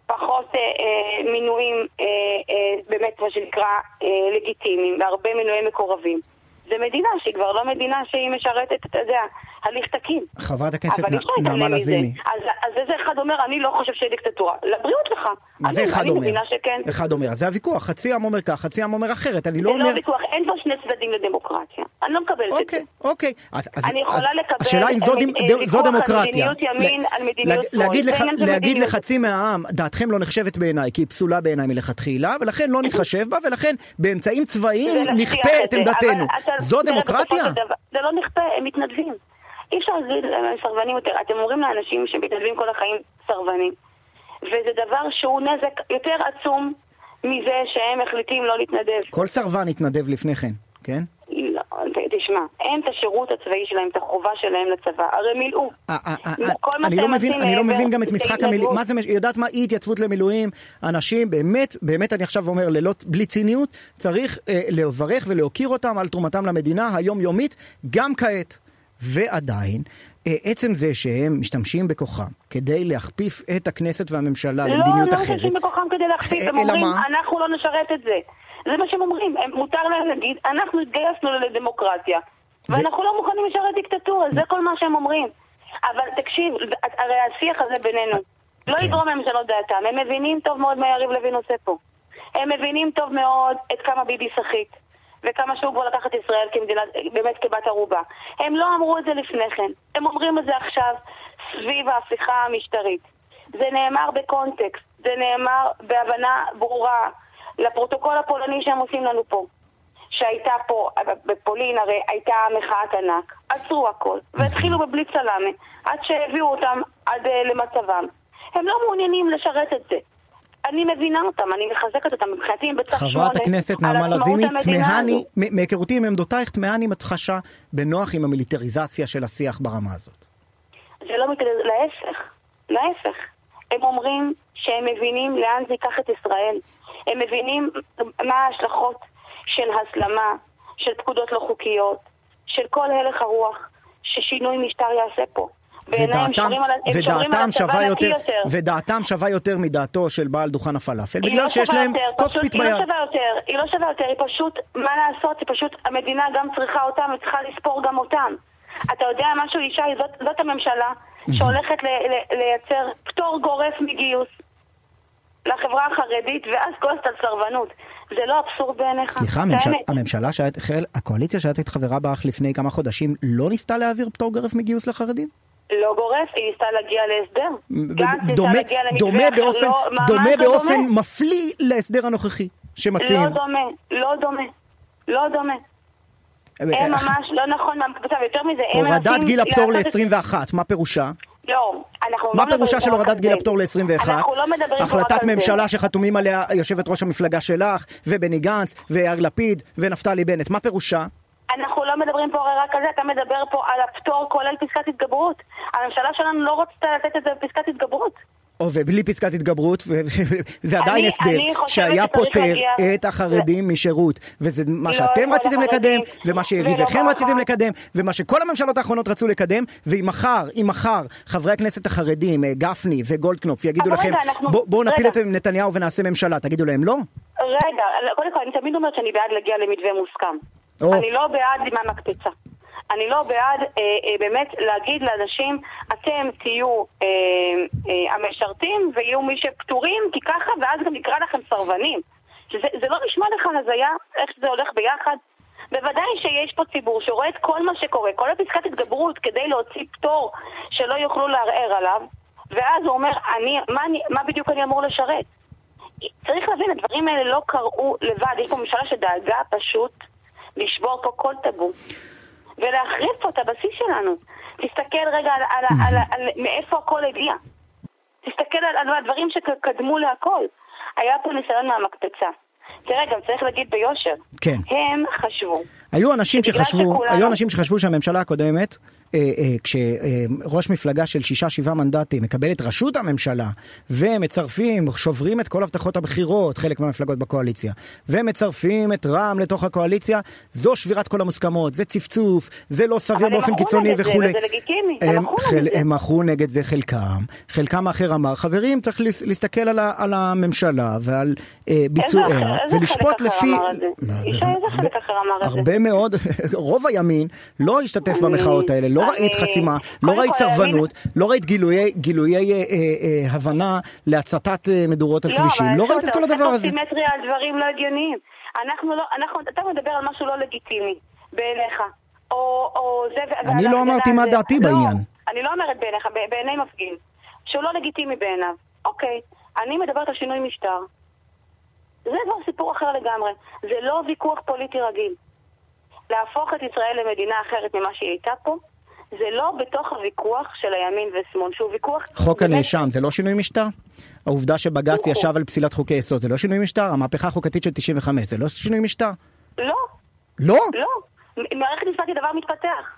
פחות 0.07 0.45
אה, 0.56 0.60
אה, 0.60 1.31
מינויים 1.31 1.76
אה, 1.99 2.06
אה, 2.49 2.81
באמת 2.90 3.19
מה 3.22 3.31
שנקרא 3.31 3.64
אה, 4.03 4.07
לגיטימיים, 4.36 4.98
והרבה 4.99 5.34
מינויי 5.34 5.61
מקורבים. 5.68 6.19
זה 6.69 6.75
מדינה 6.87 7.09
שהיא 7.23 7.33
כבר 7.33 7.51
לא 7.51 7.65
מדינה 7.65 7.97
שהיא 8.11 8.29
משרתת, 8.29 8.85
אתה 8.85 8.99
יודע, 8.99 9.19
הליך 9.63 9.87
תקין. 9.87 10.23
חברת 10.37 10.73
הכנסת 10.73 11.03
נ- 11.09 11.43
נעמה. 11.43 11.69
לזימי. 11.69 12.13
אז, 12.25 12.41
אז 12.67 12.77
איזה 12.81 12.93
אחד 13.05 13.17
אומר, 13.19 13.35
אני 13.45 13.59
לא 13.59 13.73
חושב 13.77 13.93
שיהיה 13.93 14.09
דיקטטורה. 14.09 14.53
לבריאות 14.63 15.09
לך. 15.11 15.29
זה 15.73 15.81
אני- 15.81 15.89
אחד 15.89 16.01
אני 16.01 16.09
אומר? 16.09 16.21
מבינה 16.21 16.41
שכן. 16.45 16.81
אחד 16.89 17.11
אומר, 17.11 17.33
זה 17.33 17.47
הוויכוח, 17.47 17.83
חצי 17.85 18.13
עם 18.13 18.25
אומר 18.25 18.41
כך, 18.41 18.59
חצי 18.61 18.81
עם 18.81 18.93
אומר 18.93 19.11
אחרת, 19.11 19.47
אני 19.47 19.57
זה 19.57 19.63
לא 19.63 19.69
אומר... 19.69 19.83
לא 19.83 19.89
ויכוח, 19.95 20.21
אין 20.33 20.43
פה 20.47 20.53
שני 20.63 20.73
צדדים 20.83 21.11
לדמוקרטיה. 21.11 21.83
אני 22.03 22.13
לא 22.13 22.21
מקבלת 22.21 22.39
את 22.47 22.53
זה. 22.53 22.59
אוקיי, 22.59 22.83
אוקיי. 23.03 23.33
אני 23.89 24.01
יכולה 24.01 24.33
לקבל 24.33 24.57
השאלה 24.61 24.89
אם 24.89 24.99
זו, 24.99 25.13
אה, 25.13 25.19
דימ- 25.19 25.35
אה, 25.41 25.47
זו 25.47 25.57
ויכוח 25.59 25.85
על 25.85 25.91
דמוקרטיה. 25.91 26.21
מדיניות 26.51 26.57
ימין, 26.61 27.03
על 27.11 27.23
מדיניות 27.23 27.65
שמאל. 27.71 27.85
להגיד, 28.47 28.77
זה. 28.77 28.83
לחצי 28.83 29.17
מהעם, 29.17 29.63
דעתכם 29.71 30.11
לא 30.11 30.19
נחשבת 30.19 30.57
בעיניי, 30.57 30.91
כי 30.91 31.01
היא 31.01 31.07
פסולה 31.07 31.41
בעיניי 31.41 31.67
מלכתחילה, 31.67 32.35
ולכן 32.41 32.69
לא 32.69 32.81
נתחשב 32.85 33.29
בה, 33.29 33.37
ולכן 33.43 33.75
באמצעים 33.99 34.45
צבאיים 34.45 35.05
זה 35.05 35.11
נכפה 35.11 35.49
את 35.63 35.71
זה. 35.71 35.77
עמדתנו. 35.77 36.25
זו 36.60 36.80
זה 36.86 36.91
דמוקרטיה? 36.91 37.44
זה 37.91 37.99
לא 38.02 38.11
נכפה, 38.11 38.41
הם 38.57 38.64
מתנדבים. 38.64 39.14
אי 39.72 39.77
אפשר 39.77 39.94
להגיד 39.98 40.26
להם 40.31 40.45
הם 40.45 40.56
סרבנים 40.64 40.95
יותר. 40.95 41.11
אתם 41.22 41.34
אומרים 41.34 41.60
לאנשים 41.60 42.07
שמתנדבים 42.07 42.56
כל 42.56 42.69
החיים 42.69 42.98
סרבנים. 43.27 43.73
וזה 44.41 44.72
דבר 44.88 45.10
שהוא 45.11 45.41
נזק 45.41 45.80
יותר 45.90 46.15
עצום 46.26 46.73
מזה 47.23 47.61
שהם 47.73 47.99
מחליטים 48.07 48.44
לא 48.44 48.57
להתנדב. 48.57 49.02
כל 49.10 49.27
סרבן 49.27 49.68
התנדב 49.68 50.10
לפני 50.10 50.36
כן, 50.36 50.52
כן? 50.84 50.99
לא, 51.73 51.77
ת- 51.77 52.13
תשמע, 52.17 52.39
הם 52.59 52.81
את 52.83 52.89
השירות 52.89 53.31
הצבאי 53.31 53.63
שלהם, 53.65 53.87
את 53.91 53.97
החובה 53.97 54.29
שלהם 54.35 54.67
לצבא, 54.73 55.03
הרי 55.11 55.39
מילאו. 55.39 55.69
אה, 55.89 55.97
אה, 56.07 56.15
אה, 56.25 56.33
אני 56.85 56.95
לא 56.95 57.07
מבין, 57.07 57.33
אני 57.33 57.55
לא 57.55 57.63
מבין 57.63 57.89
גם 57.89 58.03
את 58.03 58.11
משחק. 58.11 58.43
המילים, 58.43 58.69
מה 58.75 58.83
זה, 58.83 58.93
יודעת 59.07 59.37
מה 59.37 59.47
אי 59.47 59.63
התייצבות 59.63 59.99
למילואים, 59.99 60.49
אנשים 60.83 61.29
באמת, 61.29 61.75
באמת 61.81 62.13
אני 62.13 62.23
עכשיו 62.23 62.47
אומר 62.47 62.69
בלי 63.05 63.25
ציניות, 63.25 63.77
צריך 63.97 64.39
לברך 64.69 65.25
ולהוקיר 65.27 65.67
אותם 65.67 65.97
על 65.97 66.07
תרומתם 66.07 66.45
למדינה 66.45 66.95
היומיומית, 66.95 67.55
גם 67.89 68.15
כעת. 68.15 68.57
ועדיין, 69.01 69.81
עצם 70.25 70.73
זה 70.73 70.95
שהם 70.95 71.39
משתמשים 71.39 71.87
בכוחם 71.87 72.31
כדי 72.49 72.85
להכפיף 72.85 73.41
את 73.57 73.67
הכנסת 73.67 74.11
והממשלה 74.11 74.67
למדיניות 74.67 74.87
לא, 75.11 75.17
לא 75.17 75.23
אחרת, 75.23 75.29
משתמשים 75.29 75.53
בכוחם 75.53 75.81
כדי 75.91 76.07
להכפיף, 76.07 76.47
הם 76.47 76.57
אומרים, 76.57 76.81
מה? 76.81 77.01
אנחנו 77.07 77.39
לא 77.39 77.47
נשרת 77.55 77.91
את 77.93 78.01
זה. 78.03 78.19
זה 78.65 78.77
מה 78.77 78.88
שהם 78.88 79.02
אומרים, 79.02 79.38
הם, 79.38 79.52
מותר 79.53 79.84
להם 79.84 80.07
להגיד, 80.07 80.38
אנחנו 80.45 80.80
התגייסנו 80.80 81.31
לדמוקרטיה, 81.31 82.19
ואנחנו 82.69 83.03
לא 83.03 83.18
מוכנים 83.18 83.45
לשרת 83.45 83.76
דיקטטורה, 83.76 84.27
זה 84.31 84.41
כל 84.48 84.61
מה 84.61 84.72
שהם 84.77 84.95
אומרים. 84.95 85.27
אבל 85.84 86.06
תקשיב, 86.15 86.53
הרי 86.98 87.15
השיח 87.19 87.61
הזה 87.61 87.73
בינינו 87.84 88.18
לא 88.68 88.77
כן. 88.77 88.86
יגרום 88.86 89.07
להם 89.07 89.19
לשנות 89.19 89.48
דעתם, 89.48 89.86
הם 89.90 89.99
מבינים 89.99 90.40
טוב 90.40 90.57
מאוד 90.57 90.77
מה 90.77 90.88
יריב 90.88 91.11
לוין 91.11 91.36
עושה 91.36 91.53
פה. 91.64 91.77
הם 92.36 92.49
מבינים 92.49 92.91
טוב 92.91 93.14
מאוד 93.14 93.57
את 93.73 93.81
כמה 93.81 94.03
ביבי 94.03 94.30
סחיט, 94.36 94.69
וכמה 95.23 95.56
שהוא 95.56 95.73
כבר 95.73 95.88
לקח 95.88 96.06
את 96.06 96.14
ישראל 96.14 96.48
כמדינה, 96.52 96.81
באמת 97.14 97.38
כבת 97.38 97.68
ערובה. 97.68 98.02
הם 98.40 98.56
לא 98.56 98.76
אמרו 98.76 98.98
את 98.98 99.03
זה 99.06 99.14
לפני 99.14 99.49
כן, 99.56 99.72
הם 99.95 100.06
אומרים 100.06 100.40
את 100.40 100.45
זה 100.45 100.57
עכשיו 100.57 100.95
סביב 101.52 101.90
ההפיכה 101.90 102.34
המשטרית. 102.45 103.02
זה 103.52 103.65
נאמר 103.72 104.11
בקונטקסט, 104.11 104.84
זה 104.98 105.14
נאמר 105.18 105.72
בהבנה 105.80 106.45
ברורה 106.60 107.10
לפרוטוקול 107.60 108.18
הפולני 108.18 108.61
שהם 108.61 108.77
עושים 108.77 109.03
לנו 109.03 109.23
פה. 109.30 109.45
שהייתה 110.10 110.52
פה, 110.68 110.90
בפולין 111.26 111.77
הרי 111.77 112.02
הייתה 112.10 112.34
מחאת 112.57 112.94
ענק, 112.94 113.34
עצרו 113.49 113.88
הכל, 113.88 114.19
והתחילו 114.34 114.80
בבלי 114.80 115.03
סלאמה, 115.11 115.49
עד 115.86 115.99
שהביאו 116.03 116.45
אותם 116.45 116.81
עד 117.06 117.26
uh, 117.26 117.30
למצבם. 117.52 118.06
הם 118.53 118.65
לא 118.65 118.76
מעוניינים 118.86 119.30
לשרת 119.30 119.73
את 119.73 119.81
זה. 119.90 119.95
אני 120.69 120.86
מבינה 120.95 121.22
אותם, 121.22 121.44
אני 121.56 121.64
מחזקת 121.72 122.11
אותם, 122.11 122.26
מבחינתי 122.34 122.69
הם 122.69 122.76
בצו 122.76 122.98
שמונה 122.98 123.14
חברת 123.14 123.36
הכנסת 123.36 123.81
נעמה 123.81 124.07
לזימי, 124.07 124.44
תמהני, 124.60 125.23
מהיכרותי 125.52 125.98
עם 125.98 126.06
עמדותייך, 126.06 126.49
תמהני 126.49 126.86
אם 126.86 126.91
את 126.91 127.02
חשה 127.02 127.40
בנוח 127.73 128.15
עם 128.15 128.23
המיליטריזציה 128.23 129.07
של 129.07 129.23
השיח 129.23 129.60
ברמה 129.60 129.94
הזאת. 129.95 130.26
זה 130.99 131.18
לא 131.18 131.31
מתקדם, 131.31 131.48
להפך, 131.64 132.19
להפך. 132.69 133.18
הם 133.72 133.84
אומרים 133.84 134.34
שהם 134.53 134.86
מבינים 134.86 135.38
לאן 135.38 135.64
זה 135.68 135.73
ייקח 135.73 135.99
את 135.99 136.10
ישראל. 136.10 136.57
הם 137.07 137.19
מבינים 137.19 137.69
מה 138.23 138.35
ההשלכות 138.35 138.97
של 139.45 139.69
הסלמה, 139.81 140.34
של 140.77 140.91
פקודות 140.97 141.31
לא 141.31 141.39
חוקיות, 141.47 141.99
של 142.45 142.63
כל 142.69 142.91
הלך 142.91 143.21
הרוח 143.21 143.69
ששינוי 144.03 144.57
משטר 144.57 144.85
יעשה 144.97 145.23
פה. 145.34 145.47
ודעתם, 145.88 146.49
ודעתם 146.93 147.51
שווה 147.51 147.84
יותר, 147.85 148.05
יותר. 148.05 148.41
ודעתם 148.51 149.03
שווה 149.03 149.30
יותר 149.30 149.57
מדעתו 149.57 150.09
של 150.09 150.27
בעל 150.27 150.49
דוכן 150.49 150.76
הפלאפל, 150.76 151.19
היא 151.23 151.31
בגלל 151.31 151.43
לא 151.43 151.49
שיש 151.49 151.69
להם 151.69 151.95
יותר, 151.95 152.11
קוקפיט 152.17 152.41
פשוט, 152.41 152.53
היא 152.53 152.61
לא 152.63 152.77
ביד. 152.77 152.85
שווה 152.85 152.97
יותר, 153.01 153.39
היא 153.47 153.57
לא 153.57 153.67
שווה 153.67 153.88
יותר, 153.88 154.05
היא 154.05 154.15
פשוט, 154.27 154.59
מה 154.76 154.91
לעשות, 154.97 155.39
היא 155.39 155.47
פשוט, 155.47 155.76
המדינה 155.85 156.26
גם 156.34 156.47
צריכה 156.55 156.84
אותם 156.84 157.11
וצריכה 157.15 157.38
לספור 157.41 157.81
גם 157.84 157.97
אותם. 157.97 158.34
אתה 158.93 159.05
יודע 159.09 159.27
משהו, 159.45 159.59
ישי, 159.59 159.81
זאת, 159.97 160.09
זאת 160.19 160.39
הממשלה 160.39 160.91
שהולכת 161.31 161.84
ל, 161.84 161.88
ל, 161.88 162.38
לייצר 162.38 162.91
פטור 163.03 163.39
גורף 163.41 163.73
מגיוס 163.81 164.27
לחברה 165.45 165.86
החרדית, 165.91 166.44
ואז 166.53 166.74
כועסת 166.82 167.06
על 167.06 167.14
סרבנות. 167.22 167.70
זה 168.10 168.26
לא 168.28 168.40
אבסורד 168.40 168.78
בעיניך? 168.78 169.11
סליחה, 169.11 169.41
הממשל. 169.41 169.72
הממשלה 169.88 170.32
שאת, 170.32 170.57
חל- 170.60 170.86
הקואליציה 170.95 171.40
שאת 171.40 171.57
היית 171.57 171.70
חברה 171.70 171.99
בה 171.99 172.14
אך 172.14 172.26
לפני 172.26 172.53
כמה 172.53 172.70
חודשים 172.70 173.16
לא 173.24 173.49
ניסתה 173.49 173.78
להעביר 173.78 174.10
פטור 174.14 174.34
גורף 174.34 174.53
מגיוס 174.53 174.88
לחרדים? 174.88 175.28
לא 175.82 175.94
גורף, 175.98 176.30
היא 176.36 176.45
ניסתה 176.52 176.66
להגיע 176.74 177.02
להסדר. 177.07 177.49
דומה, 178.36 178.53
להגיע 178.53 178.80
למתווה 178.91 178.99
דומה 179.11 179.28
אחר, 179.28 179.36
באופן, 179.36 179.66
לא, 179.91 180.06
דומה 180.07 180.30
לא 180.30 180.36
באופן 180.45 180.68
דומה. 180.74 180.99
מפליא 181.02 181.52
להסדר 181.60 182.06
הנוכחי 182.06 182.48
שמציעים. 182.76 183.24
לא 183.24 183.30
דומה, 183.30 183.60
לא 183.91 184.14
דומה, 184.22 184.44
לא 185.07 185.22
דומה. 185.34 185.53
הם 186.60 186.70
ממש 186.91 187.28
לא 187.32 187.45
נכון 187.48 187.78
ויותר 188.22 188.44
מזה, 188.44 188.61
הם 188.74 188.86
אה, 188.86 188.90
הורדת 188.90 189.07
מנסים 189.07 189.26
גיל 189.26 189.40
הפטור 189.40 189.72
לעשות 189.72 189.95
את- 189.95 190.11
ל-21, 190.11 190.36
מה 190.53 190.64
פירושה? 190.64 191.11
לא, 191.49 191.73
אנחנו 192.09 192.30
מה 192.34 192.45
לא 192.45 192.51
פירושה 192.51 192.80
של 192.80 192.91
הורדת 192.91 193.19
גיל. 193.19 193.34
הפטור 193.34 193.57
ל-21? 193.57 194.09
אנחנו 194.09 194.35
לא 194.35 194.47
מדברים 194.47 194.67
פה 194.69 194.76
רק 194.76 194.81
על 194.81 194.99
החלטת 194.99 195.21
זה. 195.21 195.35
ממשלה 195.35 195.67
שחתומים 195.67 196.15
עליה 196.15 196.43
יושבת 196.53 196.89
ראש 196.89 197.03
המפלגה 197.03 197.41
שלך, 197.41 197.85
ובני 198.07 198.39
גנץ, 198.39 198.76
ויאיר 198.89 199.19
לפיד, 199.19 199.63
ונפתלי 199.77 200.26
בנט, 200.26 200.49
מה 200.49 200.59
פירושה? 200.59 201.05
אנחנו 201.57 201.85
לא 201.85 201.97
מדברים 201.99 202.31
פה 202.31 202.38
הרי 202.39 202.59
רק 202.63 202.76
על 202.76 202.81
זה, 202.84 202.89
אתה 202.89 203.03
מדבר 203.03 203.43
פה 203.51 203.63
על 203.67 203.81
הפטור 203.81 204.27
כולל 204.30 204.55
פסקת 204.59 204.88
התגברות. 204.88 205.35
הממשלה 205.73 206.09
שלנו 206.13 206.43
לא 206.43 206.61
רצתה 206.61 206.88
לתת 206.95 207.15
את 207.15 207.23
זה 207.23 207.30
בפסקת 207.41 207.67
התגברות. 207.67 208.13
או 208.60 208.69
ובלי 208.73 209.03
פסקת 209.03 209.34
התגברות, 209.34 209.84
וזה 209.88 210.80
עדיין 210.80 210.98
אני- 210.98 211.07
הסדר 211.07 211.30
אני 211.30 211.53
שהיה 211.68 212.06
להגיע- 212.07 212.95
את 212.95 213.06
החרדים 213.06 213.69
משירות, 213.69 214.19
וזה 214.41 214.64
מה 214.68 214.90
לא 214.90 214.95
שאתם 214.95 215.30
כל 215.30 215.36
רציתם 215.36 215.61
לקדם, 215.61 215.99
ומה 216.26 216.44
שיריביכם 216.44 216.86
ככה. 216.99 217.10
רציתם 217.10 217.38
לקדם, 217.38 217.69
ומה 217.95 218.14
שכל 218.14 218.41
הממשלות 218.41 218.77
האחרונות 218.77 219.07
רצו 219.07 219.27
לקדם, 219.27 219.64
ואם 219.88 220.06
מחר, 220.06 220.44
אם 220.61 220.65
מחר 220.68 221.02
חברי 221.26 221.52
הכנסת 221.53 221.86
החרדים, 221.86 222.44
אה, 222.44 222.53
גפני 222.53 223.02
וגולדקנופ, 223.07 223.65
יגידו 223.65 223.90
לכם, 223.90 224.07
רגע, 224.07 224.18
אנחנו- 224.23 224.52
"בוא- 224.52 224.64
בואו 224.68 224.84
נפיל. 224.84 225.07
את 225.07 225.18
נתניהו 225.18 225.73
ונעשה 225.73 226.03
ממשלה, 226.03 226.40
תגידו 226.40 226.65
להם 226.65 226.84
לא? 226.84 226.95
רגע, 227.41 227.84
קודם 228.15 228.34
כל, 228.34 228.40
אני 228.44 228.52
תמיד 228.61 228.76
אומרת 228.76 228.95
שאני 228.95 229.11
בעד 229.11 229.31
להגיע 229.34 229.56
למתווה 229.57 229.90
מוסכם. 229.99 230.38
או. 230.81 230.94
אני 230.94 231.11
לא 231.11 231.27
בעד 231.27 231.68
עם 231.72 231.77
המקפצה. 231.90 232.30
אני 232.91 233.10
לא 233.10 233.24
בעד 233.24 233.61
אה, 233.61 233.66
אה, 233.78 234.16
באמת 234.20 234.48
להגיד 234.60 235.02
לאנשים, 235.02 235.61
אתם 235.94 236.30
תהיו 236.40 236.84
אה, 237.03 237.07
אה, 237.90 238.16
המשרתים 238.16 238.91
ויהיו 238.95 239.22
מי 239.22 239.38
שפטורים, 239.38 240.03
כי 240.14 240.20
ככה, 240.20 240.52
ואז 240.61 240.80
גם 240.86 240.94
נקרא 240.94 241.20
לכם 241.20 241.40
סרבנים. 241.49 242.02
שזה, 242.49 242.68
זה 242.82 242.88
לא 242.90 242.98
נשמע 243.06 243.26
לך 243.36 243.48
הזיה, 243.60 243.90
איך 244.18 244.30
זה 244.41 244.48
הולך 244.49 244.68
ביחד? 244.76 245.18
בוודאי 245.72 246.16
שיש 246.16 246.53
פה 246.53 246.64
ציבור 246.66 247.02
שרואה 247.02 247.30
את 247.30 247.38
כל 247.41 247.66
מה 247.66 247.72
שקורה, 247.76 248.11
כל 248.16 248.32
הפסקת 248.32 248.66
התגברות 248.66 249.20
כדי 249.20 249.48
להוציא 249.48 249.84
פטור 249.91 250.32
שלא 250.70 250.94
יוכלו 250.94 251.28
לערער 251.28 251.74
עליו, 251.78 252.02
ואז 252.52 252.84
הוא 252.84 252.94
אומר, 252.94 253.11
אני, 253.38 253.60
מה, 253.70 253.86
אני, 253.86 254.02
מה 254.10 254.24
בדיוק 254.24 254.49
אני 254.49 254.64
אמור 254.64 254.82
לשרת? 254.82 255.26
צריך 256.28 256.49
להבין, 256.49 256.72
הדברים 256.72 257.07
האלה 257.07 257.24
לא 257.24 257.41
קרו 257.45 257.95
לבד, 258.02 258.36
יש 258.38 258.49
פה 258.49 258.56
ממשלה 258.57 258.86
שדאגה 258.86 259.38
פשוט 259.49 259.91
לשבור 260.57 260.99
פה 261.03 261.11
כל 261.16 261.34
טאבו 261.44 261.72
ולהחריב 262.61 263.10
פה 263.22 263.30
את 263.30 263.40
הבסיס 263.40 263.72
שלנו. 263.77 264.15
תסתכל 264.61 265.07
רגע 265.14 265.31
על, 265.34 265.41
על, 265.57 265.65
על, 265.88 265.95
על, 265.95 266.03
על 266.11 266.30
מאיפה 266.44 266.77
הכל 266.77 267.06
הגיע. 267.06 267.34
תסתכל 268.26 268.57
על, 268.57 268.88
על 268.90 268.98
הדברים 268.98 269.27
שקדמו 269.30 269.98
להכל. 269.98 270.44
היה 270.98 271.14
פה 271.23 271.30
ניסיון 271.34 271.68
מהמקפצה. 271.68 272.27
תראה, 272.86 273.06
גם 273.11 273.19
צריך 273.27 273.44
להגיד 273.44 273.69
ביושר. 273.69 274.14
כן. 274.41 274.56
הם 274.69 275.03
חשבו. 275.11 275.61
היו 275.91 276.14
אנשים 276.14 276.44
שחשבו, 276.44 276.65
שכולנו- 276.94 277.03
היו 277.14 277.27
אנשים 277.27 277.49
שחשבו 277.49 277.80
שהממשלה 277.80 278.19
הקודמת, 278.22 278.77
כשראש 279.64 280.69
מפלגה 280.69 281.06
של 281.06 281.22
שישה 281.22 281.49
שבעה 281.49 281.73
מנדטים 281.73 282.23
מקבל 282.23 282.52
את 282.52 282.61
ראשות 282.61 282.95
הממשלה 282.95 283.49
ומצרפים, 283.90 284.88
שוברים 284.95 285.40
את 285.40 285.48
כל 285.48 285.64
הבטחות 285.64 285.98
הבחירות, 285.98 286.57
חלק 286.57 286.80
מהמפלגות 286.80 287.19
בקואליציה, 287.19 287.73
ומצרפים 288.10 288.94
את 288.94 289.06
רע"מ 289.06 289.40
לתוך 289.40 289.64
הקואליציה, 289.64 290.19
זו 290.53 290.76
שבירת 290.76 291.07
כל 291.07 291.22
המוסכמות, 291.22 291.76
זה 291.76 291.86
צפצוף, 291.86 292.49
זה 292.69 292.88
לא 292.88 292.99
סביר 292.99 293.18
אבל 293.18 293.26
הם 293.26 293.31
באופן 293.31 293.52
מכרו 293.52 293.65
קיצוני 293.65 293.90
נגד 293.90 294.03
זה, 294.03 294.10
וכולי. 294.10 294.30
וזה 294.30 294.38
לגיטימי, 294.44 294.98
הם 295.02 295.10
הם, 295.10 295.23
מכרו 295.23 295.34
נגד 295.53 295.69
זה. 295.72 295.80
הם 295.80 296.30
נגד 296.30 296.49
זה 296.49 296.64
חלקם, 296.64 297.23
חלקם 297.49 297.88
האחר 297.88 298.15
אמר, 298.15 298.36
חברים, 298.36 298.81
צריך 298.81 299.02
להסתכל 299.02 299.61
על, 299.61 299.80
ה, 299.80 299.94
על 299.98 300.14
הממשלה 300.14 300.98
ועל 301.02 301.36
אה, 301.69 301.86
ביצועיה, 301.91 302.57
איזה 302.64 302.77
ולשפוט 302.77 303.22
לפי... 303.22 303.53
איזה 304.02 304.68
חלק 304.69 304.95
אחר 304.95 305.14
אמר 305.26 305.48
את 305.48 305.52
זה? 305.52 305.60
הרבה 305.60 305.80
מאוד, 305.80 306.15
רוב 306.53 306.88
הימין 306.88 307.27
לא 307.60 307.81
השתתף 307.81 308.22
במחאות 308.22 308.69
האלה, 308.69 308.88
לא 309.01 309.11
אני- 309.11 309.19
ראית 309.19 309.35
חסימה, 309.35 309.77
לא 310.03 310.11
ראית 310.19 310.34
סרבנות, 310.34 310.89
לא 311.15 311.30
ראית 311.30 311.45
גילויי, 311.45 311.91
גילויי 311.91 312.53
אה, 312.53 312.57
אה, 312.57 312.63
אה, 313.30 313.35
הבנה 313.35 313.80
להצתת 314.07 314.69
אה, 314.69 314.85
מדורות 314.88 315.26
על 315.26 315.38
כבישים, 315.38 315.65
לא 315.77 315.85
ראית 315.89 316.03
את 316.03 316.13
כל 316.13 316.23
הדבר 316.23 316.43
הזה. 316.43 316.67
אתה 316.67 316.76
עושה 316.77 316.89
סימטריה 316.89 317.07
על 317.13 317.27
דברים 317.27 317.57
לא 317.57 317.65
הגיוניים. 317.65 318.17
אנחנו 318.65 318.95
לא, 318.95 319.03
אנחנו, 319.17 319.39
אתה 319.49 319.61
מדבר 319.73 319.91
על 319.91 320.05
משהו 320.09 320.26
לא 320.26 320.38
לגיטימי 320.38 320.95
בעיניך. 321.34 321.81
או, 322.31 322.71
או 322.76 323.05
זה... 323.15 323.23
אני 323.41 323.63
לא 323.63 323.81
אמרתי 323.81 324.11
מה. 324.11 324.26
דעתי 324.26 324.59
לא, 324.59 324.69
בעניין. 324.69 324.97
אני 325.31 325.43
לא 325.43 325.49
אומרת 325.53 325.80
בעיניך, 325.80 326.07
בעיני 326.30 326.55
מפגין. 326.57 326.95
שהוא 327.45 327.63
לא 327.63 327.73
לגיטימי 327.73 328.15
בעיניו. 328.15 328.53
אוקיי, 328.85 329.21
אני 329.63 329.77
מדברת 329.77 330.09
על 330.09 330.15
שינוי 330.15 330.39
משטר. 330.39 330.80
זה 332.03 332.17
כבר 332.26 332.35
סיפור 332.45 332.71
אחר 332.71 332.91
לגמרי. 332.91 333.31
זה 333.61 333.76
לא 333.81 334.01
ויכוח 334.07 334.39
פוליטי 334.45 334.81
רגיל. 334.81 335.13
להפוך 336.09 336.53
את 336.53 336.59
ישראל 336.63 336.99
למדינה 337.05 337.35
אחרת 337.47 337.76
ממה 337.76 337.89
שהיא 337.93 338.09
הייתה 338.09 338.31
פה, 338.43 338.57
זה 339.11 339.26
לא 339.31 339.52
בתוך 339.60 339.91
הוויכוח 339.94 340.48
של 340.61 340.68
הימין 340.73 341.10
ושמאל, 341.10 341.52
שהוא 341.53 341.72
ויכוח... 341.72 342.03
חוק 342.15 342.41
באמת- 342.44 342.53
הנאשם 342.53 342.88
זה 342.91 343.02
לא 343.02 343.11
שינוי 343.11 343.34
משטר? 343.34 343.65
העובדה 344.26 344.57
שבג"ץ 344.57 345.06
הוא 345.06 345.11
ישב 345.11 345.31
על 345.36 345.44
פסילת 345.44 345.73
חוקי 345.73 345.94
יסוד 345.94 346.22
זה 346.22 346.27
לא 346.27 346.38
שינוי 346.38 346.60
משטר? 346.60 346.84
המהפכה 346.94 347.27
החוקתית 347.27 347.64
של 347.64 347.72
95 347.73 348.27
זה 348.27 348.38
לא 348.38 348.49
שינוי 348.49 348.80
משטר? 348.80 349.10
לא, 349.57 349.73
לא? 350.40 350.57
לא. 350.73 350.88
מערכת 351.38 351.88
משפט 351.91 352.03
היא 352.07 352.15
דבר 352.15 352.34
מתפתח. 352.36 352.98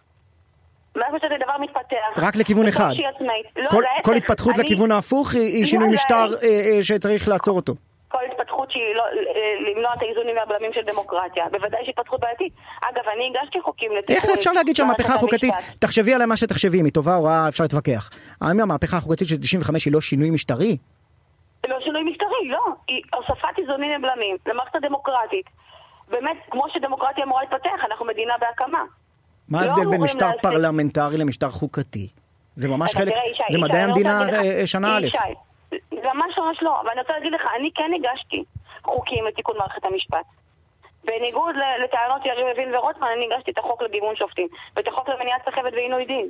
מערכת 0.95 1.13
משפט 1.13 1.31
היא 1.31 1.39
דבר 1.39 1.57
מתפתח. 1.61 1.97
רק 2.17 2.35
לכיוון 2.35 2.67
אחד. 2.67 2.91
עצמאית. 3.15 3.45
לא, 3.55 3.69
כל- 3.69 3.83
כל 4.03 4.15
התפתחות 4.15 4.55
אני- 4.55 4.63
לכיוון 4.63 4.91
ההפוך 4.91 5.33
היא 5.33 5.41
היא 5.41 5.61
לא, 5.61 5.67
שינוי 5.67 5.87
לא, 5.87 5.93
משטר 5.93 6.35
אה, 6.43 6.47
אה, 6.77 6.83
שצריך 6.83 7.27
לעצור 7.27 7.55
אותו. 7.55 7.73
כל 8.11 8.17
התפתחות 8.31 8.71
שהיא 8.71 8.95
לא, 8.95 9.03
אה, 9.03 9.11
למנוע 9.71 9.93
את 9.97 10.01
האיזונים 10.01 10.35
והבלמים 10.37 10.71
של 10.73 10.81
דמוקרטיה. 10.81 11.45
בוודאי 11.51 11.79
שהיא 11.83 11.93
התפתחות 11.97 12.19
בעייתית. 12.19 12.53
אגב, 12.89 13.03
אני 13.15 13.31
הגשתי 13.33 13.61
חוקים 13.61 13.91
לתיקון... 13.97 14.15
איך 14.15 14.37
אפשר 14.37 14.51
להגיד 14.51 14.75
שהמהפכה 14.75 15.07
מערכת 15.07 15.23
החוקתית. 15.23 15.53
תחשבי 15.79 16.13
עליה 16.13 16.27
מה 16.27 16.37
שתחשבי, 16.37 16.79
אם 16.79 16.85
היא 16.85 16.93
טובה 16.93 17.15
או 17.15 17.23
רעה 17.23 17.47
אפשר 17.49 17.63
להתווכח. 17.63 18.09
האם 18.41 18.59
המהפכה 18.59 18.97
החוקתית 18.97 19.27
של 19.27 19.37
95 19.37 19.85
היא 19.85 19.93
לא 19.93 20.01
שינוי 20.01 20.29
משטרי? 20.29 20.77
לא 21.69 21.77
שינוי 21.83 22.03
משטרי, 22.03 22.47
לא. 22.47 22.59
היא 22.87 23.01
הוספת 23.15 23.59
איזונים 23.59 23.91
ובלמים 23.99 24.35
למערכת 24.47 24.75
הדמוקרטית. 24.75 25.45
באמת, 26.09 26.37
כמו 26.51 26.63
שדמוקרטיה 26.73 27.23
אמורה 27.23 27.41
להתפתח, 27.41 27.85
אנחנו 27.91 28.05
מדינה 28.05 28.33
בהקמה. 28.39 28.83
מה 29.49 29.61
לא 29.61 29.65
ההבדל 29.65 29.75
בין 29.75 29.83
אמורים 29.87 30.03
משטר 30.03 30.25
להעסיק- 30.25 30.41
פרלמנטרי 30.41 31.17
למשטר 31.17 31.49
חוקתי? 31.49 32.07
זה 32.55 32.67
ממש 32.67 32.95
חלק, 32.95 33.13
תראה, 33.13 33.23
זה 33.51 33.57
מדעי 33.57 33.67
רוצה 33.67 33.83
המדינה 33.83 34.21
לך- 34.27 34.33
אה, 34.45 34.67
שנה 34.67 34.97
א'. 34.97 35.07
ממש 36.03 36.37
ממש 36.37 36.57
לא, 36.61 36.81
אבל 36.81 36.89
אני 36.89 37.01
רוצה 37.01 37.13
להגיד 37.13 37.33
לך, 37.33 37.41
אני 37.59 37.69
כן 37.75 37.91
הגשתי 37.95 38.43
חוקים 38.83 39.25
לתיקון 39.25 39.57
מערכת 39.57 39.85
המשפט. 39.85 40.25
בניגוד 41.05 41.55
לטענות 41.83 42.25
יריב 42.25 42.47
לוין 42.47 42.75
ורוטמן, 42.75 43.07
אני 43.15 43.27
הגשתי 43.31 43.51
את 43.51 43.57
החוק 43.57 43.81
לגיוון 43.81 44.15
שופטים, 44.15 44.47
ואת 44.75 44.87
החוק 44.87 45.09
למניעת 45.09 45.41
סחבת 45.45 45.73
ועינוי 45.73 46.05
דין. 46.05 46.29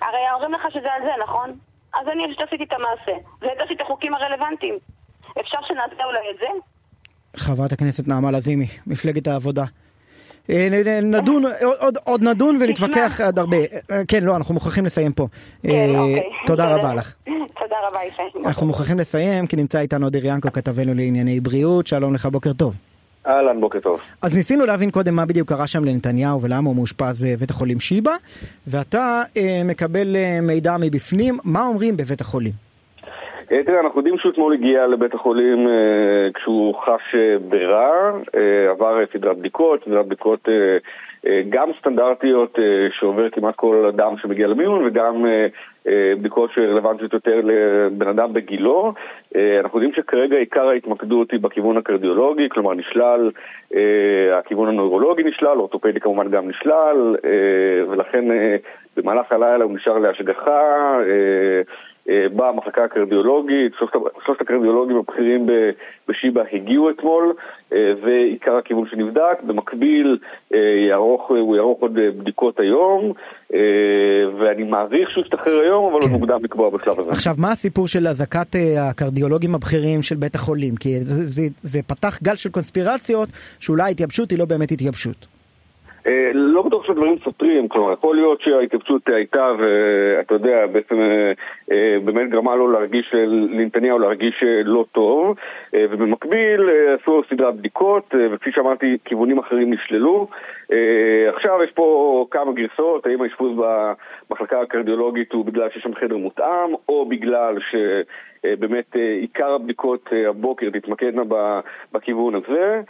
הרי 0.00 0.18
אומרים 0.34 0.52
לך 0.52 0.62
שזה 0.72 0.92
על 0.92 1.02
זה, 1.02 1.10
נכון? 1.22 1.58
אז 1.94 2.08
אני 2.08 2.22
פשוט 2.28 2.42
עשיתי 2.42 2.64
את 2.64 2.72
המעשה, 2.72 3.12
והגשתי 3.40 3.74
את 3.74 3.80
החוקים 3.80 4.14
הרלוונטיים. 4.14 4.78
אפשר 5.40 5.58
שנעשה 5.62 6.04
אולי 6.04 6.30
את 6.30 6.36
זה? 6.40 6.46
חברת 7.36 7.72
הכנסת 7.72 8.08
נעמה 8.08 8.30
לזימי, 8.30 8.66
מפלגת 8.86 9.26
העבודה, 9.26 9.64
נדון, 11.02 11.42
עוד, 11.78 11.98
עוד 12.04 12.22
נדון 12.22 12.58
ונתווכח 12.60 13.20
עד 13.20 13.38
הרבה. 13.38 13.56
אה, 13.90 14.02
כן, 14.08 14.24
לא, 14.24 14.36
אנחנו 14.36 14.54
מוכרחים 14.54 14.86
לסיים 14.86 15.12
פה. 15.12 15.26
כן, 15.62 15.90
אוקיי. 15.96 16.22
תודה 16.46 16.66
רבה 16.74 16.94
לך. 16.94 17.14
תודה 17.60 17.76
רבה, 17.88 17.98
ישי. 18.08 18.46
אנחנו 18.46 18.66
מוכרחים 18.66 18.98
לסיים, 18.98 19.46
כי 19.46 19.56
נמצא 19.56 19.78
איתנו 19.78 20.06
אודר 20.06 20.26
ינקו, 20.26 20.52
כתבנו 20.52 20.94
לענייני 20.94 21.40
בריאות. 21.40 21.86
שלום 21.86 22.14
לך, 22.14 22.26
בוקר 22.26 22.52
טוב. 22.52 22.74
אהלן, 23.26 23.60
בוקר 23.60 23.80
טוב. 23.80 24.00
אז 24.22 24.34
ניסינו 24.34 24.66
להבין 24.66 24.90
קודם 24.90 25.14
מה 25.16 25.26
בדיוק 25.26 25.48
קרה 25.48 25.66
שם 25.66 25.84
לנתניהו 25.84 26.42
ולמה 26.42 26.68
הוא 26.68 26.76
מאושפז 26.76 27.22
בבית 27.22 27.50
החולים 27.50 27.80
שיבא, 27.80 28.12
ואתה 28.66 29.22
אה, 29.36 29.62
מקבל 29.64 30.16
אה, 30.16 30.38
מידע 30.42 30.76
מבפנים, 30.80 31.38
מה 31.44 31.66
אומרים 31.66 31.96
בבית 31.96 32.20
החולים? 32.20 32.67
אה, 33.52 33.62
תראה, 33.64 33.80
אנחנו 33.80 33.98
יודעים 34.00 34.18
שהוא 34.18 34.32
אתמול 34.32 34.52
הגיע 34.52 34.86
לבית 34.86 35.14
החולים 35.14 35.68
אה, 35.68 36.32
כשהוא 36.34 36.74
חש 36.74 37.14
אה, 37.14 37.36
ברע, 37.48 38.10
עבר 38.70 39.04
סדרת 39.12 39.38
בדיקות, 39.38 39.84
סדרת 39.84 40.06
בדיקות 40.06 40.48
גם 41.48 41.68
סטנדרטיות 41.80 42.58
שעובר 42.98 43.30
כמעט 43.30 43.54
כל 43.56 43.86
אדם 43.88 44.14
שמגיע 44.22 44.46
למיון 44.46 44.84
וגם 44.86 45.26
בדיקות 46.18 46.50
שרלוונטיות 46.54 47.12
יותר 47.12 47.40
לבן 47.44 48.08
אדם 48.08 48.32
בגילו. 48.32 48.92
אנחנו 49.60 49.78
יודעים 49.78 49.92
שכרגע 49.96 50.36
עיקר 50.36 50.68
ההתמקדות 50.68 51.30
היא 51.30 51.40
בכיוון 51.40 51.76
הקרדיולוגי, 51.76 52.48
כלומר 52.48 52.74
נשלל, 52.74 53.30
הכיוון 54.38 54.68
הנוירולוגי 54.68 55.22
נשלל, 55.22 55.58
אורתופדי 55.58 56.00
כמובן 56.00 56.30
גם 56.30 56.48
נשלל, 56.48 57.16
ולכן 57.88 58.24
במהלך 58.96 59.32
הלילה 59.32 59.64
הוא 59.64 59.74
נשאר 59.74 59.98
להשגחה. 59.98 60.98
אה, 62.08 62.18
אה, 62.18 62.28
במחלקה 62.52 62.84
הקרדיולוגית, 62.84 63.72
שלושת, 63.78 63.92
שלושת 64.24 64.40
הקרדיולוגים 64.40 64.96
הבכירים 64.96 65.46
בשיבא 66.08 66.42
הגיעו 66.52 66.90
אתמול, 66.90 67.34
אה, 67.72 67.92
ועיקר 68.02 68.56
הכיוון 68.56 68.86
שנבדק. 68.90 69.42
במקביל 69.42 70.18
אה, 70.54 70.58
יערוך, 70.88 71.28
הוא 71.28 71.56
יערוך 71.56 71.80
עוד 71.80 71.92
בדיקות 71.94 72.60
היום, 72.60 73.12
ואני 74.38 74.64
מעריך 74.64 75.10
שהוא 75.10 75.24
ישתחרר 75.24 75.60
היום, 75.60 75.92
אבל 75.92 76.02
כן. 76.02 76.08
עוד 76.10 76.20
מוקדם 76.20 76.44
לקבוע 76.44 76.70
בשלב 76.70 77.00
הזה. 77.00 77.10
עכשיו, 77.10 77.34
מה 77.38 77.52
הסיפור 77.52 77.88
של 77.88 78.06
אזעקת 78.06 78.56
הקרדיולוגים 78.80 79.54
הבכירים 79.54 80.02
של 80.02 80.14
בית 80.14 80.34
החולים? 80.34 80.76
כי 80.76 81.00
זה, 81.00 81.26
זה, 81.26 81.42
זה 81.62 81.82
פתח 81.82 82.18
גל 82.22 82.36
של 82.36 82.50
קונספירציות, 82.50 83.28
שאולי 83.60 83.90
התייבשות 83.90 84.30
היא 84.30 84.38
לא 84.38 84.44
באמת 84.44 84.72
התייבשות. 84.72 85.37
אה, 86.06 86.30
לא 86.34 86.62
בטוח 86.62 86.86
שהדברים 86.86 87.16
סותרים, 87.24 87.68
כלומר, 87.68 87.92
יכול 87.92 88.16
להיות 88.16 88.40
שההתייבשות 88.40 89.08
הייתה, 89.08 89.52
ואתה 89.58 90.34
יודע, 90.34 90.66
בעצם 90.66 91.00
אה, 91.00 91.32
אה, 91.72 91.96
באמת 92.04 92.30
גרמה 92.30 92.56
לו 92.56 92.70
להרגיש, 92.70 93.14
לנתניהו 93.28 93.98
להרגיש 93.98 94.44
לא 94.64 94.84
טוב, 94.92 95.36
ובמקביל 95.72 96.70
עשו 96.94 97.22
סדרת 97.30 97.56
בדיקות, 97.56 98.14
וכפי 98.32 98.52
שאמרתי, 98.52 98.96
כיוונים 99.04 99.38
אחרים 99.38 99.72
נשללו. 99.72 100.28
עכשיו 101.34 101.62
יש 101.64 101.70
פה 101.70 102.26
כמה 102.30 102.52
גרסאות, 102.52 103.06
האם 103.06 103.22
האשפוז 103.22 103.52
במחלקה 104.30 104.60
הקרדיולוגית 104.60 105.32
הוא 105.32 105.44
בגלל 105.44 105.70
שיש 105.70 105.82
שם 105.82 105.94
חדר 105.94 106.16
מותאם, 106.16 106.74
או 106.88 107.06
בגלל 107.06 107.54
ש... 107.70 107.74
אה, 108.48 108.56
באמת 108.56 108.96
אה, 108.96 109.16
עיקר 109.20 109.52
הבדיקות 109.52 110.08
אה, 110.12 110.28
הבוקר 110.28 110.70
תתמקדנה 110.70 111.22
בכיוון 111.92 112.34
הזה. 112.34 112.80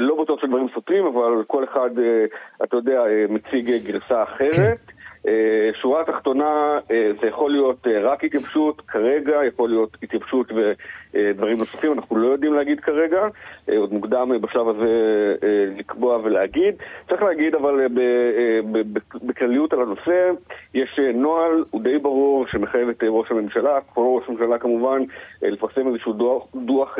לא 0.00 0.22
בטוח 0.22 0.40
שדברים 0.40 0.66
סותרים, 0.74 1.06
אבל 1.06 1.44
כל 1.46 1.64
אחד, 1.64 1.90
אתה 2.64 2.76
יודע, 2.76 3.02
מציג 3.28 3.70
גרסה 3.84 4.22
אחרת. 4.22 4.78
כן. 4.86 4.98
שורה 5.80 6.00
התחתונה, 6.00 6.78
זה 7.20 7.26
יכול 7.26 7.50
להיות 7.50 7.86
רק 8.02 8.24
התייבשות, 8.24 8.80
כרגע 8.80 9.44
יכול 9.46 9.68
להיות 9.70 9.96
התייבשות 10.02 10.52
ודברים 11.14 11.58
נוספים, 11.58 11.92
אנחנו 11.92 12.16
לא 12.16 12.28
יודעים 12.28 12.54
להגיד 12.54 12.80
כרגע, 12.80 13.28
עוד 13.76 13.92
מוקדם 13.92 14.30
בשלב 14.40 14.68
הזה 14.68 15.34
לקבוע 15.78 16.18
ולהגיד. 16.24 16.74
צריך 17.08 17.22
להגיד 17.22 17.54
אבל 17.54 17.86
בכלליות 19.22 19.72
על 19.72 19.82
הנושא, 19.82 20.30
יש 20.74 21.00
נוהל, 21.14 21.64
הוא 21.70 21.82
די 21.82 21.98
ברור, 21.98 22.46
שמחייב 22.46 22.88
את 22.88 23.04
ראש 23.08 23.30
הממשלה, 23.30 23.78
כל 23.94 24.00
ראש 24.00 24.28
הממשלה 24.28 24.58
כמובן, 24.58 25.02
לפרסם 25.42 25.88
איזשהו 25.88 26.12
דוח, 26.12 26.46
דוח 26.54 26.98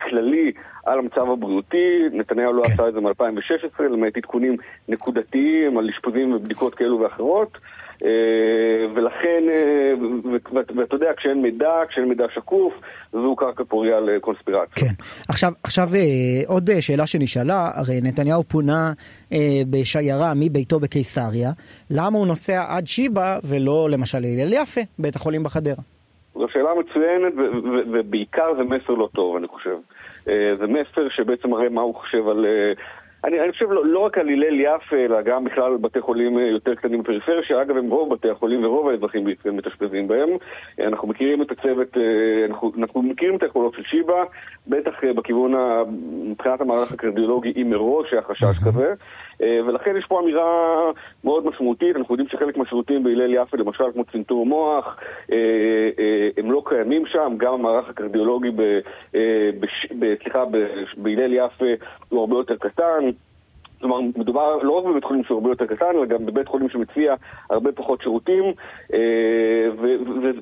כללי 0.00 0.52
על 0.86 0.98
המצב 0.98 1.30
הבריאותי, 1.30 2.02
נתניהו 2.12 2.52
לא 2.52 2.62
כן. 2.62 2.72
עשה 2.72 2.88
את 2.88 2.94
זה 2.94 3.00
מ-2016, 3.00 3.82
למעט 3.82 4.16
עדכונים 4.16 4.56
נקודתיים 4.88 5.78
על 5.78 5.88
אשפוזים 5.88 6.32
ובדיקות 6.32 6.74
כאלו 6.74 7.00
ואחרות. 7.00 7.58
אה, 8.04 8.86
ולכן, 8.94 9.42
אה, 9.50 9.92
ואתה 10.76 10.94
יודע, 10.94 11.10
כשאין 11.16 11.42
מידע, 11.42 11.72
כשאין 11.88 12.08
מידע 12.08 12.24
שקוף, 12.34 12.74
זו 13.12 13.36
קרקע 13.36 13.64
פוריה 13.64 14.00
לקונספירציה. 14.00 14.74
כן. 14.74 14.94
עכשיו, 15.28 15.52
עכשיו 15.64 15.88
אה, 15.94 16.00
עוד 16.46 16.70
שאלה 16.80 17.06
שנשאלה, 17.06 17.70
הרי 17.74 18.00
נתניהו 18.02 18.44
פונה 18.44 18.92
בשיירה 19.70 20.32
מביתו 20.36 20.80
בקיסריה, 20.80 21.50
למה 21.90 22.18
הוא 22.18 22.26
נוסע 22.26 22.64
עד 22.68 22.86
שיבא 22.86 23.38
ולא 23.44 23.88
למשל 23.90 24.18
להלל 24.20 24.52
יפה, 24.52 24.80
בית 24.98 25.16
החולים 25.16 25.42
בחדרה? 25.42 25.82
זו 26.34 26.46
שאלה 26.52 26.70
מצוינת, 26.78 27.32
ובעיקר 27.92 28.54
זה 28.56 28.62
מסר 28.62 28.92
לא 28.92 29.08
טוב, 29.14 29.36
אני 29.36 29.48
חושב. 29.48 29.76
זה 30.58 30.66
מסר 30.66 31.08
שבעצם 31.08 31.50
מראה 31.50 31.68
מה 31.68 31.80
הוא 31.80 31.94
חושב 31.94 32.28
על... 32.28 32.46
אה, 33.24 33.28
אני, 33.28 33.40
אני 33.40 33.52
חושב 33.52 33.70
לא, 33.70 33.86
לא 33.86 33.98
רק 33.98 34.18
על 34.18 34.28
הלל 34.28 34.60
יפה, 34.60 34.96
אלא 34.96 35.22
גם 35.22 35.44
בכלל 35.44 35.76
בתי 35.76 36.00
חולים 36.00 36.38
אה, 36.38 36.42
יותר 36.42 36.74
קטנים 36.74 37.02
בפריפריה, 37.02 37.42
שאגב 37.42 37.76
הם 37.76 37.90
רוב 37.90 38.14
בתי 38.14 38.30
החולים 38.30 38.64
ורוב 38.64 38.88
האזרחים 38.88 39.24
בישראל 39.24 39.54
מתאשפזים 39.54 40.08
בהם. 40.08 40.28
אנחנו 40.80 41.08
מכירים 41.08 41.42
את 41.42 41.50
הצוות, 41.50 41.96
אנחנו, 42.48 42.72
אנחנו 42.78 43.02
מכירים 43.02 43.36
את 43.36 43.42
היכולות 43.42 43.74
של 43.74 43.82
שיבא, 43.82 44.24
בטח 44.66 44.92
בכיוון, 45.16 45.54
מבחינת 46.30 46.60
המערך 46.60 46.92
הקרדיולוגי, 46.92 47.52
אם 47.56 47.70
מראש 47.70 48.12
היה 48.12 48.22
חשש 48.22 48.58
כזה. 48.64 48.94
אה, 49.42 49.60
ולכן 49.66 49.96
יש 49.96 50.06
פה 50.06 50.20
אמירה 50.20 50.90
מאוד 51.24 51.46
משמעותית, 51.46 51.96
אנחנו 51.96 52.14
יודעים 52.14 52.28
שחלק 52.28 52.56
מהשירותים 52.56 53.02
בהלל 53.02 53.34
יפה, 53.34 53.56
למשל 53.56 53.84
כמו 53.92 54.04
צנתור 54.04 54.46
מוח, 54.46 54.98
אה, 55.32 55.36
אה, 55.98 56.28
הם 56.36 56.52
לא 56.52 56.62
קיימים 56.66 57.06
שם, 57.06 57.34
גם 57.36 57.52
המערך 57.54 57.88
הקרדיולוגי, 57.88 58.50
בהלל 60.96 61.32
יפה 61.32 61.64
הוא 62.08 62.20
הרבה 62.20 62.36
יותר 62.36 62.56
קטן. 62.56 63.10
כלומר, 63.80 64.00
מדובר 64.16 64.56
לא 64.62 64.72
רק 64.72 64.84
בבית 64.84 65.04
חולים 65.04 65.24
שהוא 65.24 65.38
הרבה 65.38 65.50
יותר 65.50 65.66
קטן, 65.66 65.86
אלא 65.94 66.04
גם 66.04 66.26
בבית 66.26 66.48
חולים 66.48 66.68
שמציע 66.68 67.14
הרבה 67.50 67.72
פחות 67.72 68.02
שירותים, 68.02 68.44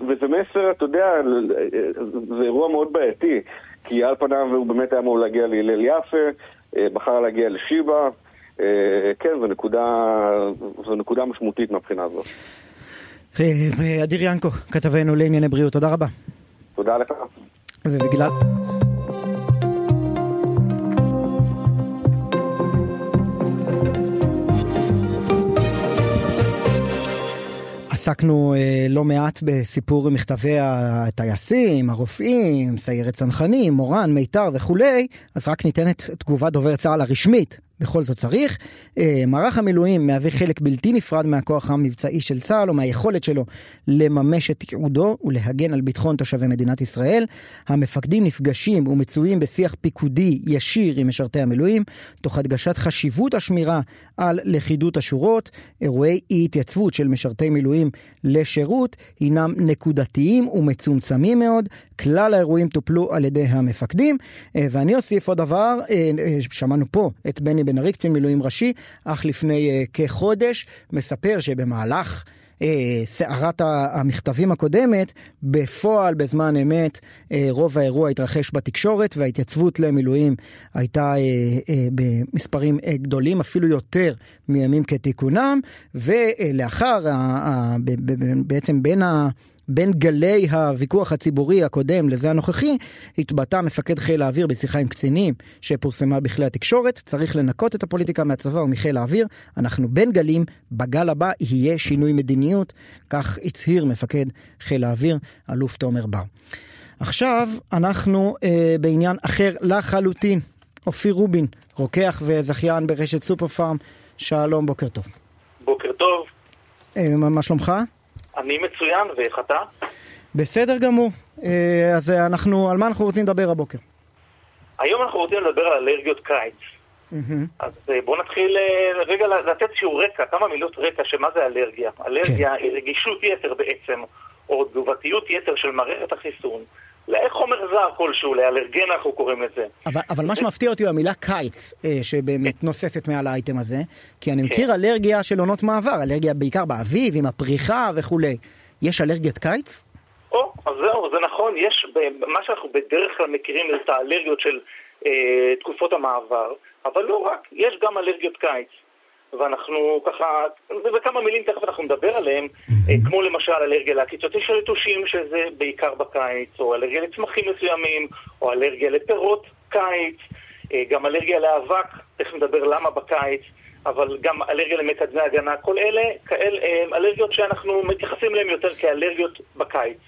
וזה 0.06 0.26
מסר, 0.28 0.70
אתה 0.70 0.84
יודע, 0.84 1.06
זה 2.28 2.42
אירוע 2.42 2.68
מאוד 2.68 2.92
בעייתי, 2.92 3.40
כי 3.84 4.04
על 4.04 4.16
פניו 4.16 4.46
הוא 4.54 4.66
באמת 4.66 4.92
היה 4.92 5.00
אמור 5.00 5.18
להגיע 5.18 5.46
להלל 5.46 5.80
יפה, 5.80 6.26
בחר 6.92 7.20
להגיע 7.20 7.48
לשיבא. 7.48 8.08
אה, 8.60 9.12
כן, 9.20 9.30
זו 9.40 9.46
נקודה, 9.46 9.84
זו 10.86 10.94
נקודה 10.94 11.24
משמעותית 11.24 11.70
מהבחינה 11.70 12.04
הזאת. 12.04 12.26
אה, 13.40 14.04
אדיר 14.04 14.22
ינקו, 14.22 14.50
כתבנו 14.50 15.14
לענייני 15.14 15.48
בריאות, 15.48 15.72
תודה 15.72 15.92
רבה. 15.92 16.06
תודה 16.74 16.98
לך. 16.98 17.12
ובגלל... 17.84 18.30
עסקנו 27.90 28.54
אה, 28.54 28.86
לא 28.88 29.04
מעט 29.04 29.42
בסיפור 29.42 30.10
מכתבי 30.10 30.56
הטייסים, 30.60 31.90
הרופאים, 31.90 32.78
סיירת 32.78 33.14
צנחנים, 33.14 33.72
מורן, 33.72 34.10
מיתר 34.14 34.48
וכולי, 34.54 35.06
אז 35.34 35.48
רק 35.48 35.64
ניתן 35.64 35.90
את 35.90 36.02
תגובת 36.18 36.52
דובר 36.52 36.76
צה"ל 36.76 37.00
הרשמית 37.00 37.60
בכל 37.80 38.02
זאת 38.02 38.16
צריך. 38.16 38.58
אה, 38.98 39.22
מערך 39.26 39.58
המילואים 39.58 40.06
מהווה 40.06 40.30
חלק 40.30 40.60
בלתי 40.60 40.92
נפרד 40.92 41.26
מהכוח 41.26 41.70
המבצעי 41.70 42.20
של 42.20 42.40
צה"ל 42.40 42.68
או 42.68 42.74
מהיכולת 42.74 43.24
שלו 43.24 43.46
לממש 43.88 44.50
את 44.50 44.72
ייעודו 44.72 45.16
ולהגן 45.24 45.72
על 45.72 45.80
ביטחון 45.80 46.16
תושבי 46.16 46.46
מדינת 46.46 46.80
ישראל. 46.80 47.24
המפקדים 47.68 48.24
נפגשים 48.24 48.86
ומצויים 48.86 49.40
בשיח 49.40 49.74
פיקודי 49.80 50.40
ישיר 50.46 50.94
עם 50.96 51.08
משרתי 51.08 51.40
המילואים, 51.40 51.84
תוך 52.22 52.38
הדגשת 52.38 52.76
חשיבות 52.76 53.34
השמירה 53.34 53.80
על 54.16 54.40
לכידות 54.44 54.96
השורות. 54.96 55.50
אירועי 55.80 56.20
אי 56.30 56.44
התייצבות 56.44 56.94
של 56.94 57.08
משרתי 57.08 57.50
מילואים 57.50 57.90
לשירות 58.24 58.96
הינם 59.20 59.54
נקודתיים 59.56 60.48
ומצומצמים 60.48 61.38
מאוד. 61.38 61.68
כלל 62.00 62.34
האירועים 62.34 62.68
טופלו 62.68 63.12
על 63.12 63.24
ידי 63.24 63.44
המפקדים. 63.44 64.16
אה, 64.56 64.66
ואני 64.70 64.94
אוסיף 64.94 65.28
עוד 65.28 65.38
דבר, 65.38 65.78
אה, 65.90 66.38
שמענו 66.50 66.84
פה 66.90 67.10
את 67.28 67.40
בני 67.40 67.64
בן 67.70 67.78
ארי, 67.78 67.92
קצין 67.92 68.12
מילואים 68.12 68.42
ראשי, 68.42 68.72
אך 69.04 69.24
לפני 69.24 69.84
uh, 69.84 69.90
כחודש, 69.92 70.66
מספר 70.92 71.40
שבמהלך 71.40 72.24
uh, 72.24 72.62
סערת 73.04 73.60
המכתבים 73.64 74.52
הקודמת, 74.52 75.12
בפועל, 75.42 76.14
בזמן 76.14 76.56
אמת, 76.56 76.98
uh, 76.98 77.34
רוב 77.50 77.78
האירוע 77.78 78.08
התרחש 78.08 78.50
בתקשורת, 78.54 79.16
וההתייצבות 79.16 79.80
למילואים 79.80 80.36
הייתה 80.74 81.14
במספרים 81.94 82.78
גדולים, 82.94 83.40
אפילו 83.40 83.68
יותר 83.68 84.14
מימים 84.48 84.84
כתיקונם, 84.84 85.60
ולאחר, 85.94 87.04
בעצם 88.46 88.82
בין 88.82 89.02
ה... 89.02 89.28
בין 89.70 89.90
גלי 89.92 90.48
הוויכוח 90.50 91.12
הציבורי 91.12 91.64
הקודם 91.64 92.08
לזה 92.08 92.30
הנוכחי, 92.30 92.76
התבטא 93.18 93.60
מפקד 93.60 93.98
חיל 93.98 94.22
האוויר 94.22 94.46
בשיחה 94.46 94.78
עם 94.78 94.88
קצינים 94.88 95.34
שפורסמה 95.60 96.20
בכלי 96.20 96.44
התקשורת, 96.44 97.02
צריך 97.06 97.36
לנקות 97.36 97.74
את 97.74 97.82
הפוליטיקה 97.82 98.24
מהצבא 98.24 98.58
ומחיל 98.58 98.96
האוויר, 98.96 99.26
אנחנו 99.56 99.88
בין 99.88 100.12
גלים, 100.12 100.44
בגל 100.72 101.08
הבא 101.08 101.30
יהיה 101.40 101.78
שינוי 101.78 102.12
מדיניות, 102.12 102.72
כך 103.10 103.38
הצהיר 103.44 103.84
מפקד 103.84 104.26
חיל 104.60 104.84
האוויר, 104.84 105.18
אלוף 105.50 105.76
תומר 105.76 106.06
בר. 106.06 106.22
עכשיו 107.00 107.48
אנחנו 107.72 108.34
אה, 108.44 108.76
בעניין 108.80 109.16
אחר 109.22 109.54
לחלוטין. 109.60 110.40
אופיר 110.86 111.14
רובין, 111.14 111.46
רוקח 111.76 112.22
וזכיין 112.24 112.86
ברשת 112.86 113.22
סופר 113.22 113.48
פארם, 113.48 113.76
שלום, 114.18 114.66
בוקר 114.66 114.88
טוב. 114.88 115.04
בוקר 115.64 115.88
טוב. 115.98 116.26
אה, 116.96 117.16
מה 117.16 117.42
שלומך? 117.42 117.72
אני 118.38 118.58
מצוין, 118.58 119.08
ואיך 119.16 119.38
אתה? 119.38 119.58
בסדר 120.34 120.78
גמור. 120.78 121.10
אה, 121.44 121.92
אז 121.96 122.10
אה, 122.10 122.26
אנחנו, 122.26 122.70
על 122.70 122.76
מה 122.76 122.86
אנחנו 122.86 123.04
רוצים 123.04 123.22
לדבר 123.22 123.50
הבוקר? 123.50 123.78
היום 124.78 125.02
אנחנו 125.02 125.18
רוצים 125.18 125.38
לדבר 125.38 125.62
על 125.62 125.72
אלרגיות 125.72 126.20
קיץ. 126.20 126.54
אז 127.58 127.72
בואו 128.04 128.22
נתחיל 128.22 128.56
רגע 129.06 129.26
לתת 129.26 129.62
איזשהו 129.62 129.96
רקע, 129.96 130.26
כמה 130.26 130.48
מילות 130.48 130.78
רקע 130.78 131.02
שמה 131.04 131.28
זה 131.34 131.46
אלרגיה. 131.46 131.90
אלרגיה 132.06 132.56
כן. 132.56 132.64
היא 132.64 132.72
רגישות 132.72 133.22
יתר 133.22 133.54
בעצם, 133.54 134.02
או 134.48 134.64
תגובתיות 134.64 135.30
יתר 135.30 135.56
של 135.56 135.70
מערכת 135.70 136.12
החיסון. 136.12 136.64
לחומר 137.10 137.68
זר 137.70 137.88
כלשהו, 137.96 138.34
לאלרגן 138.34 138.90
אנחנו 138.94 139.12
קוראים 139.12 139.42
לזה. 139.42 139.66
אבל, 139.86 140.00
אבל 140.10 140.24
מה 140.26 140.36
שמפתיע 140.36 140.70
אותי 140.70 140.82
הוא 140.82 140.90
המילה 140.90 141.14
קיץ, 141.14 141.74
אה, 141.84 141.90
שבאמת 142.02 142.54
כן. 142.60 142.66
נוססת 142.66 143.08
מעל 143.08 143.26
האייטם 143.26 143.58
הזה, 143.60 143.76
כי 144.20 144.32
אני 144.32 144.42
מכיר 144.42 144.66
כן. 144.66 144.72
אלרגיה 144.72 145.22
של 145.22 145.38
עונות 145.40 145.62
מעבר, 145.62 146.02
אלרגיה 146.02 146.34
בעיקר 146.34 146.64
באביב, 146.64 147.14
עם 147.16 147.26
הפריחה 147.26 147.90
וכולי. 147.96 148.36
יש 148.82 149.00
אלרגיית 149.00 149.38
קיץ? 149.38 149.84
או, 150.32 150.52
אז 150.66 150.74
זהו, 150.84 151.10
זה 151.10 151.16
נכון, 151.22 151.54
יש, 151.56 151.86
מה 152.26 152.38
שאנחנו 152.42 152.68
בדרך 152.68 153.16
כלל 153.16 153.26
מכירים 153.26 153.66
זה 153.70 153.76
את 153.84 153.90
האלרגיות 153.90 154.40
של 154.40 154.60
אה, 155.06 155.52
תקופות 155.60 155.92
המעבר, 155.92 156.52
אבל 156.84 157.02
לא 157.02 157.16
רק, 157.16 157.48
יש 157.52 157.74
גם 157.82 157.98
אלרגיות 157.98 158.36
קיץ. 158.36 158.68
ואנחנו 159.38 160.00
ככה, 160.06 160.26
וכמה 160.96 161.20
מילים 161.20 161.42
תכף 161.42 161.64
אנחנו 161.64 161.82
נדבר 161.82 162.16
עליהם, 162.16 162.46
אה, 162.88 162.94
כמו 163.04 163.22
למשל 163.22 163.52
אלרגיה 163.52 163.94
לעקיצות 163.94 164.32
של 164.32 164.58
יתושים, 164.62 165.06
שזה 165.06 165.42
בעיקר 165.58 165.94
בקיץ, 165.94 166.48
או 166.58 166.74
אלרגיה 166.74 167.00
לצמחים 167.00 167.44
מסוימים, 167.56 168.08
או 168.42 168.52
אלרגיה 168.52 168.90
לפירות 168.90 169.46
קיץ, 169.68 170.16
אה, 170.72 170.82
גם 170.90 171.06
אלרגיה 171.06 171.38
לאבק, 171.38 171.86
תכף 172.16 172.34
נדבר 172.34 172.64
למה 172.64 172.90
בקיץ, 172.90 173.40
אבל 173.86 174.18
גם 174.20 174.42
אלרגיה 174.42 174.76
למקדמי 174.76 175.20
הגנה, 175.20 175.56
כל 175.56 175.78
אלה 175.78 176.02
כאל, 176.26 176.58
אה, 176.62 176.96
אלרגיות 176.96 177.32
שאנחנו 177.32 177.82
מתייחסים 177.82 178.32
אליהן 178.34 178.48
יותר 178.48 178.74
כאלרגיות 178.74 179.40
בקיץ. 179.56 179.98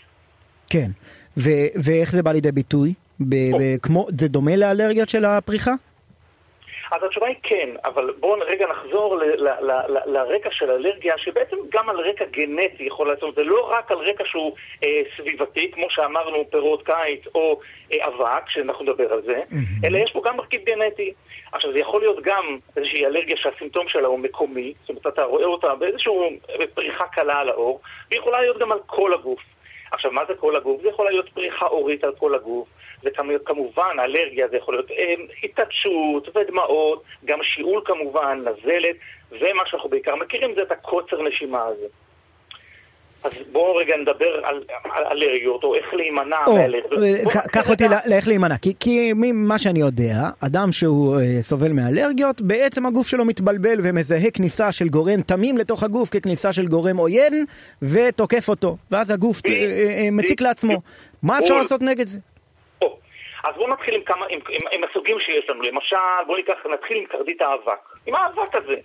כן, 0.70 0.88
ו- 1.36 1.68
ואיך 1.84 2.12
זה 2.12 2.22
בא 2.22 2.32
לידי 2.32 2.52
ביטוי? 2.52 2.94
ב- 3.20 3.34
ב- 3.58 3.76
כמו, 3.82 4.06
זה 4.18 4.28
דומה 4.28 4.56
לאלרגיות 4.56 5.08
של 5.08 5.24
הפריחה? 5.24 5.72
אז 6.92 7.02
התשובה 7.02 7.26
היא 7.26 7.36
כן, 7.42 7.68
אבל 7.84 8.14
בואו 8.20 8.40
רגע 8.46 8.66
נחזור 8.66 9.18
לרקע 10.06 10.50
של 10.52 10.70
אלרגיה, 10.70 11.18
שבעצם 11.18 11.56
גם 11.68 11.88
על 11.88 12.00
רקע 12.00 12.24
גנטי 12.24 12.84
יכול 12.84 13.08
לעשות, 13.08 13.34
זה 13.34 13.42
לא 13.42 13.70
רק 13.70 13.90
על 13.92 13.98
רקע 13.98 14.24
שהוא 14.26 14.56
אה, 14.84 15.02
סביבתי, 15.16 15.70
כמו 15.70 15.86
שאמרנו, 15.90 16.50
פירות 16.50 16.86
קיץ 16.86 17.26
או 17.34 17.60
אה, 17.92 18.06
אבק, 18.06 18.48
שאנחנו 18.48 18.84
נדבר 18.84 19.12
על 19.12 19.22
זה, 19.22 19.40
mm-hmm. 19.50 19.86
אלא 19.86 19.98
יש 19.98 20.10
פה 20.12 20.22
גם 20.24 20.36
מרכיב 20.36 20.64
גנטי. 20.64 21.12
עכשיו, 21.52 21.72
זה 21.72 21.78
יכול 21.78 22.00
להיות 22.00 22.22
גם 22.22 22.58
איזושהי 22.76 23.06
אלרגיה 23.06 23.36
שהסימפטום 23.36 23.88
שלה 23.88 24.08
הוא 24.08 24.18
מקומי, 24.18 24.72
זאת 24.80 24.88
אומרת, 24.88 25.06
אתה 25.06 25.22
רואה 25.22 25.44
אותה 25.44 25.74
באיזושהי 25.74 26.12
פריחה 26.74 27.06
קלה 27.06 27.38
על 27.38 27.48
האור, 27.48 27.80
והיא 28.10 28.20
יכולה 28.20 28.40
להיות 28.40 28.58
גם 28.58 28.72
על 28.72 28.78
כל 28.86 29.12
הגוף. 29.14 29.40
עכשיו, 29.92 30.12
מה 30.12 30.22
זה 30.28 30.34
כל 30.34 30.56
הגוף? 30.56 30.82
זה 30.82 30.88
יכול 30.88 31.10
להיות 31.10 31.28
פריחה 31.28 31.66
אורית 31.66 32.04
על 32.04 32.12
כל 32.18 32.34
הגוף. 32.34 32.68
וכמובן, 33.04 33.96
אלרגיה 33.98 34.48
זה 34.48 34.56
יכול 34.56 34.74
להיות 34.74 34.90
אה, 34.90 35.14
התעטשות 35.44 36.36
ודמעות, 36.36 37.02
גם 37.24 37.38
שיעול 37.42 37.82
כמובן, 37.84 38.38
נזלת, 38.38 38.96
ומה 39.30 39.62
שאנחנו 39.66 39.90
בעיקר 39.90 40.16
מכירים 40.16 40.54
זה 40.54 40.62
את 40.62 40.72
הקוצר 40.72 41.22
נשימה 41.22 41.62
הזה. 41.64 41.86
אז 43.24 43.32
בואו 43.52 43.76
רגע 43.76 43.96
נדבר 43.96 44.40
על, 44.44 44.64
על 44.84 45.04
אלרגיות, 45.10 45.64
או 45.64 45.74
איך 45.74 45.94
להימנע 45.94 46.36
מאלרגיות. 46.48 47.32
קח 47.52 47.70
אותי 47.70 47.84
לאיך 48.06 48.28
להימנע, 48.28 48.56
כי, 48.56 48.72
כי 48.80 49.12
ממה 49.16 49.58
שאני 49.58 49.80
יודע, 49.80 50.14
אדם 50.40 50.72
שהוא 50.72 51.20
אה, 51.20 51.42
סובל 51.42 51.72
מאלרגיות, 51.72 52.40
בעצם 52.40 52.86
הגוף 52.86 53.06
שלו 53.06 53.24
מתבלבל 53.24 53.78
ומזהה 53.82 54.30
כניסה 54.30 54.72
של 54.72 54.88
גורם 54.88 55.20
תמים 55.20 55.58
לתוך 55.58 55.82
הגוף 55.82 56.10
ככניסה 56.10 56.52
של 56.52 56.66
גורם 56.66 56.96
עוין, 56.96 57.44
ותוקף 57.82 58.48
אותו, 58.48 58.76
ואז 58.90 59.10
הגוף 59.10 59.40
אה, 59.46 59.52
אה, 59.52 60.08
מציק 60.12 60.40
לעצמו. 60.40 60.82
מה 61.22 61.38
אפשר 61.38 61.56
לעשות 61.56 61.82
נגד 61.82 62.06
זה? 62.06 62.18
אז 63.44 63.54
בואו 63.56 63.68
נתחיל 63.68 63.94
עם, 63.94 64.02
כמה, 64.02 64.26
עם, 64.28 64.40
עם, 64.48 64.60
עם 64.72 64.84
הסוגים 64.84 65.20
שיש 65.20 65.50
לנו. 65.50 65.62
למשל, 65.62 65.96
בואו 66.26 66.36
ניקח, 66.36 66.66
נתחיל 66.72 66.96
עם 66.96 67.06
קרדית 67.06 67.42
האבק. 67.42 67.80
עם 68.06 68.14
האבק 68.14 68.54
הזה. 68.54 68.76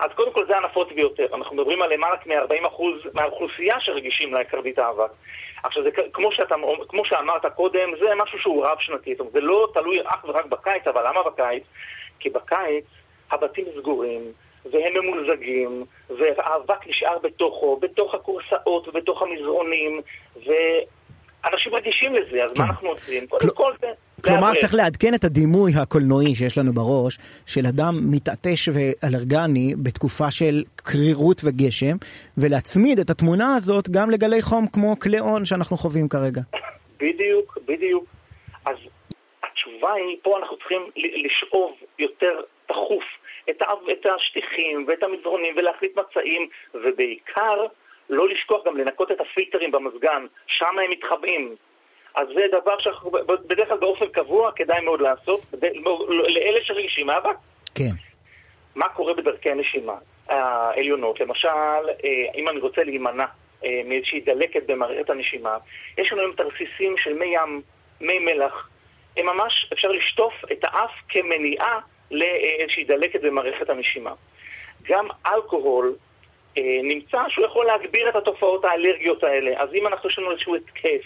אז 0.00 0.10
קודם 0.14 0.32
כל 0.32 0.46
זה 0.46 0.56
הנפוץ 0.56 0.88
ביותר. 0.92 1.26
אנחנו 1.34 1.56
מדברים 1.56 1.82
על 1.82 1.92
למעלה 1.92 2.16
מ-40% 2.26 2.82
מהאוכלוסייה 3.14 3.80
שרגישים 3.80 4.34
לקרדית 4.34 4.78
האבק. 4.78 5.10
עכשיו, 5.62 5.82
זה, 5.82 5.90
כמו, 6.12 6.32
שאתה, 6.32 6.54
כמו 6.88 7.04
שאמרת 7.04 7.46
קודם, 7.46 7.90
זה 8.00 8.14
משהו 8.16 8.38
שהוא 8.38 8.66
רב-שנתי. 8.66 9.14
זאת 9.14 9.20
אומרת, 9.20 9.32
זה 9.32 9.40
לא 9.40 9.68
תלוי 9.74 10.00
אך 10.04 10.24
ורק 10.24 10.46
בקיץ, 10.46 10.86
אבל 10.86 11.08
למה 11.08 11.22
בקיץ? 11.22 11.62
כי 12.20 12.30
בקיץ 12.30 12.84
הבתים 13.30 13.64
סגורים, 13.78 14.22
והם 14.70 14.92
ממולזגים, 14.94 15.84
והאבק 16.10 16.86
נשאר 16.86 17.18
בתוכו, 17.18 17.76
בתוך 17.76 18.14
הכורסאות 18.14 18.88
ובתוך 18.88 19.22
המזרונים, 19.22 20.00
ו... 20.46 20.52
אנשים 21.52 21.74
רגישים 21.74 22.14
לזה, 22.14 22.44
אז 22.44 22.50
מה 22.58 22.64
כן. 22.64 22.70
אנחנו 22.70 22.88
עושים? 22.88 23.26
קודם 23.26 23.50
כל 23.54 23.72
זה... 23.80 23.86
כלומר, 24.24 24.52
צריך 24.60 24.74
לעדכן 24.74 25.14
את 25.14 25.24
הדימוי 25.24 25.72
הקולנועי 25.82 26.34
שיש 26.34 26.58
לנו 26.58 26.72
בראש, 26.72 27.18
של 27.46 27.66
אדם 27.66 27.94
מתעטש 28.10 28.68
ואלרגני 28.74 29.74
בתקופה 29.82 30.30
של 30.30 30.62
קרירות 30.76 31.40
וגשם, 31.44 31.96
ולהצמיד 32.38 32.98
את 32.98 33.10
התמונה 33.10 33.54
הזאת 33.56 33.88
גם 33.88 34.10
לגלי 34.10 34.42
חום 34.42 34.66
כמו 34.72 34.96
קליאון 34.98 35.44
שאנחנו 35.44 35.76
חווים 35.76 36.08
כרגע. 36.08 36.40
בדיוק, 37.00 37.58
בדיוק. 37.66 38.04
אז 38.64 38.76
התשובה 39.42 39.92
היא, 39.92 40.16
פה 40.22 40.38
אנחנו 40.38 40.56
צריכים 40.56 40.82
לשאוב 40.96 41.72
יותר 41.98 42.40
תכוף 42.66 43.04
את 43.50 44.06
השטיחים 44.16 44.84
ואת 44.88 45.02
המזרונים 45.02 45.54
ולהחליט 45.56 45.98
מצעים, 45.98 46.48
ובעיקר 46.74 47.66
לא 48.10 48.28
לשכוח 48.28 48.66
גם 48.66 48.76
לנקות 48.76 49.10
את 49.10 49.20
הפילטרים 49.20 49.70
במזגן, 49.70 50.26
שם 50.46 50.78
הם 50.84 50.90
מתחבאים. 50.90 51.56
אז 52.16 52.28
זה 52.34 52.46
דבר 52.62 52.78
שבדרך 52.78 53.68
כלל 53.68 53.78
באופן 53.78 54.06
קבוע 54.06 54.52
כדאי 54.52 54.80
מאוד 54.80 55.00
לעשות, 55.00 55.40
לאלה 56.28 56.58
שרגישים 56.62 57.06
מאבק. 57.06 57.36
כן. 57.74 57.90
מה 58.74 58.88
קורה 58.88 59.14
בדרכי 59.14 59.50
הנשימה 59.50 59.94
העליונות? 60.28 61.20
למשל, 61.20 61.48
אה, 61.48 62.10
אם 62.34 62.48
אני 62.48 62.60
רוצה 62.60 62.84
להימנע 62.84 63.24
אה, 63.64 63.80
מאיזושהי 63.84 64.20
דלקת 64.20 64.62
במערכת 64.66 65.10
הנשימה, 65.10 65.56
יש 65.98 66.12
לנו 66.12 66.20
היום 66.20 66.32
תרסיסים 66.32 66.94
של 66.98 67.12
מי 67.12 67.26
ים, 67.26 67.62
מי 68.00 68.18
מלח. 68.18 68.68
הם 69.16 69.26
ממש, 69.26 69.70
אפשר 69.72 69.88
לשטוף 69.88 70.34
את 70.52 70.64
האף 70.64 70.90
כמניעה 71.08 71.78
לאיזושהי 72.10 72.84
דלקת 72.84 73.20
במערכת 73.22 73.70
הנשימה. 73.70 74.12
גם 74.88 75.08
אלכוהול 75.26 75.94
אה, 76.58 76.62
נמצא 76.82 77.18
שהוא 77.28 77.46
יכול 77.46 77.66
להגביר 77.66 78.08
את 78.08 78.16
התופעות 78.16 78.64
האלרגיות 78.64 79.24
האלה. 79.24 79.62
אז 79.62 79.68
אם 79.74 79.86
אנחנו 79.86 80.08
יש 80.10 80.18
לנו 80.18 80.30
איזשהו 80.30 80.56
התקף, 80.56 81.02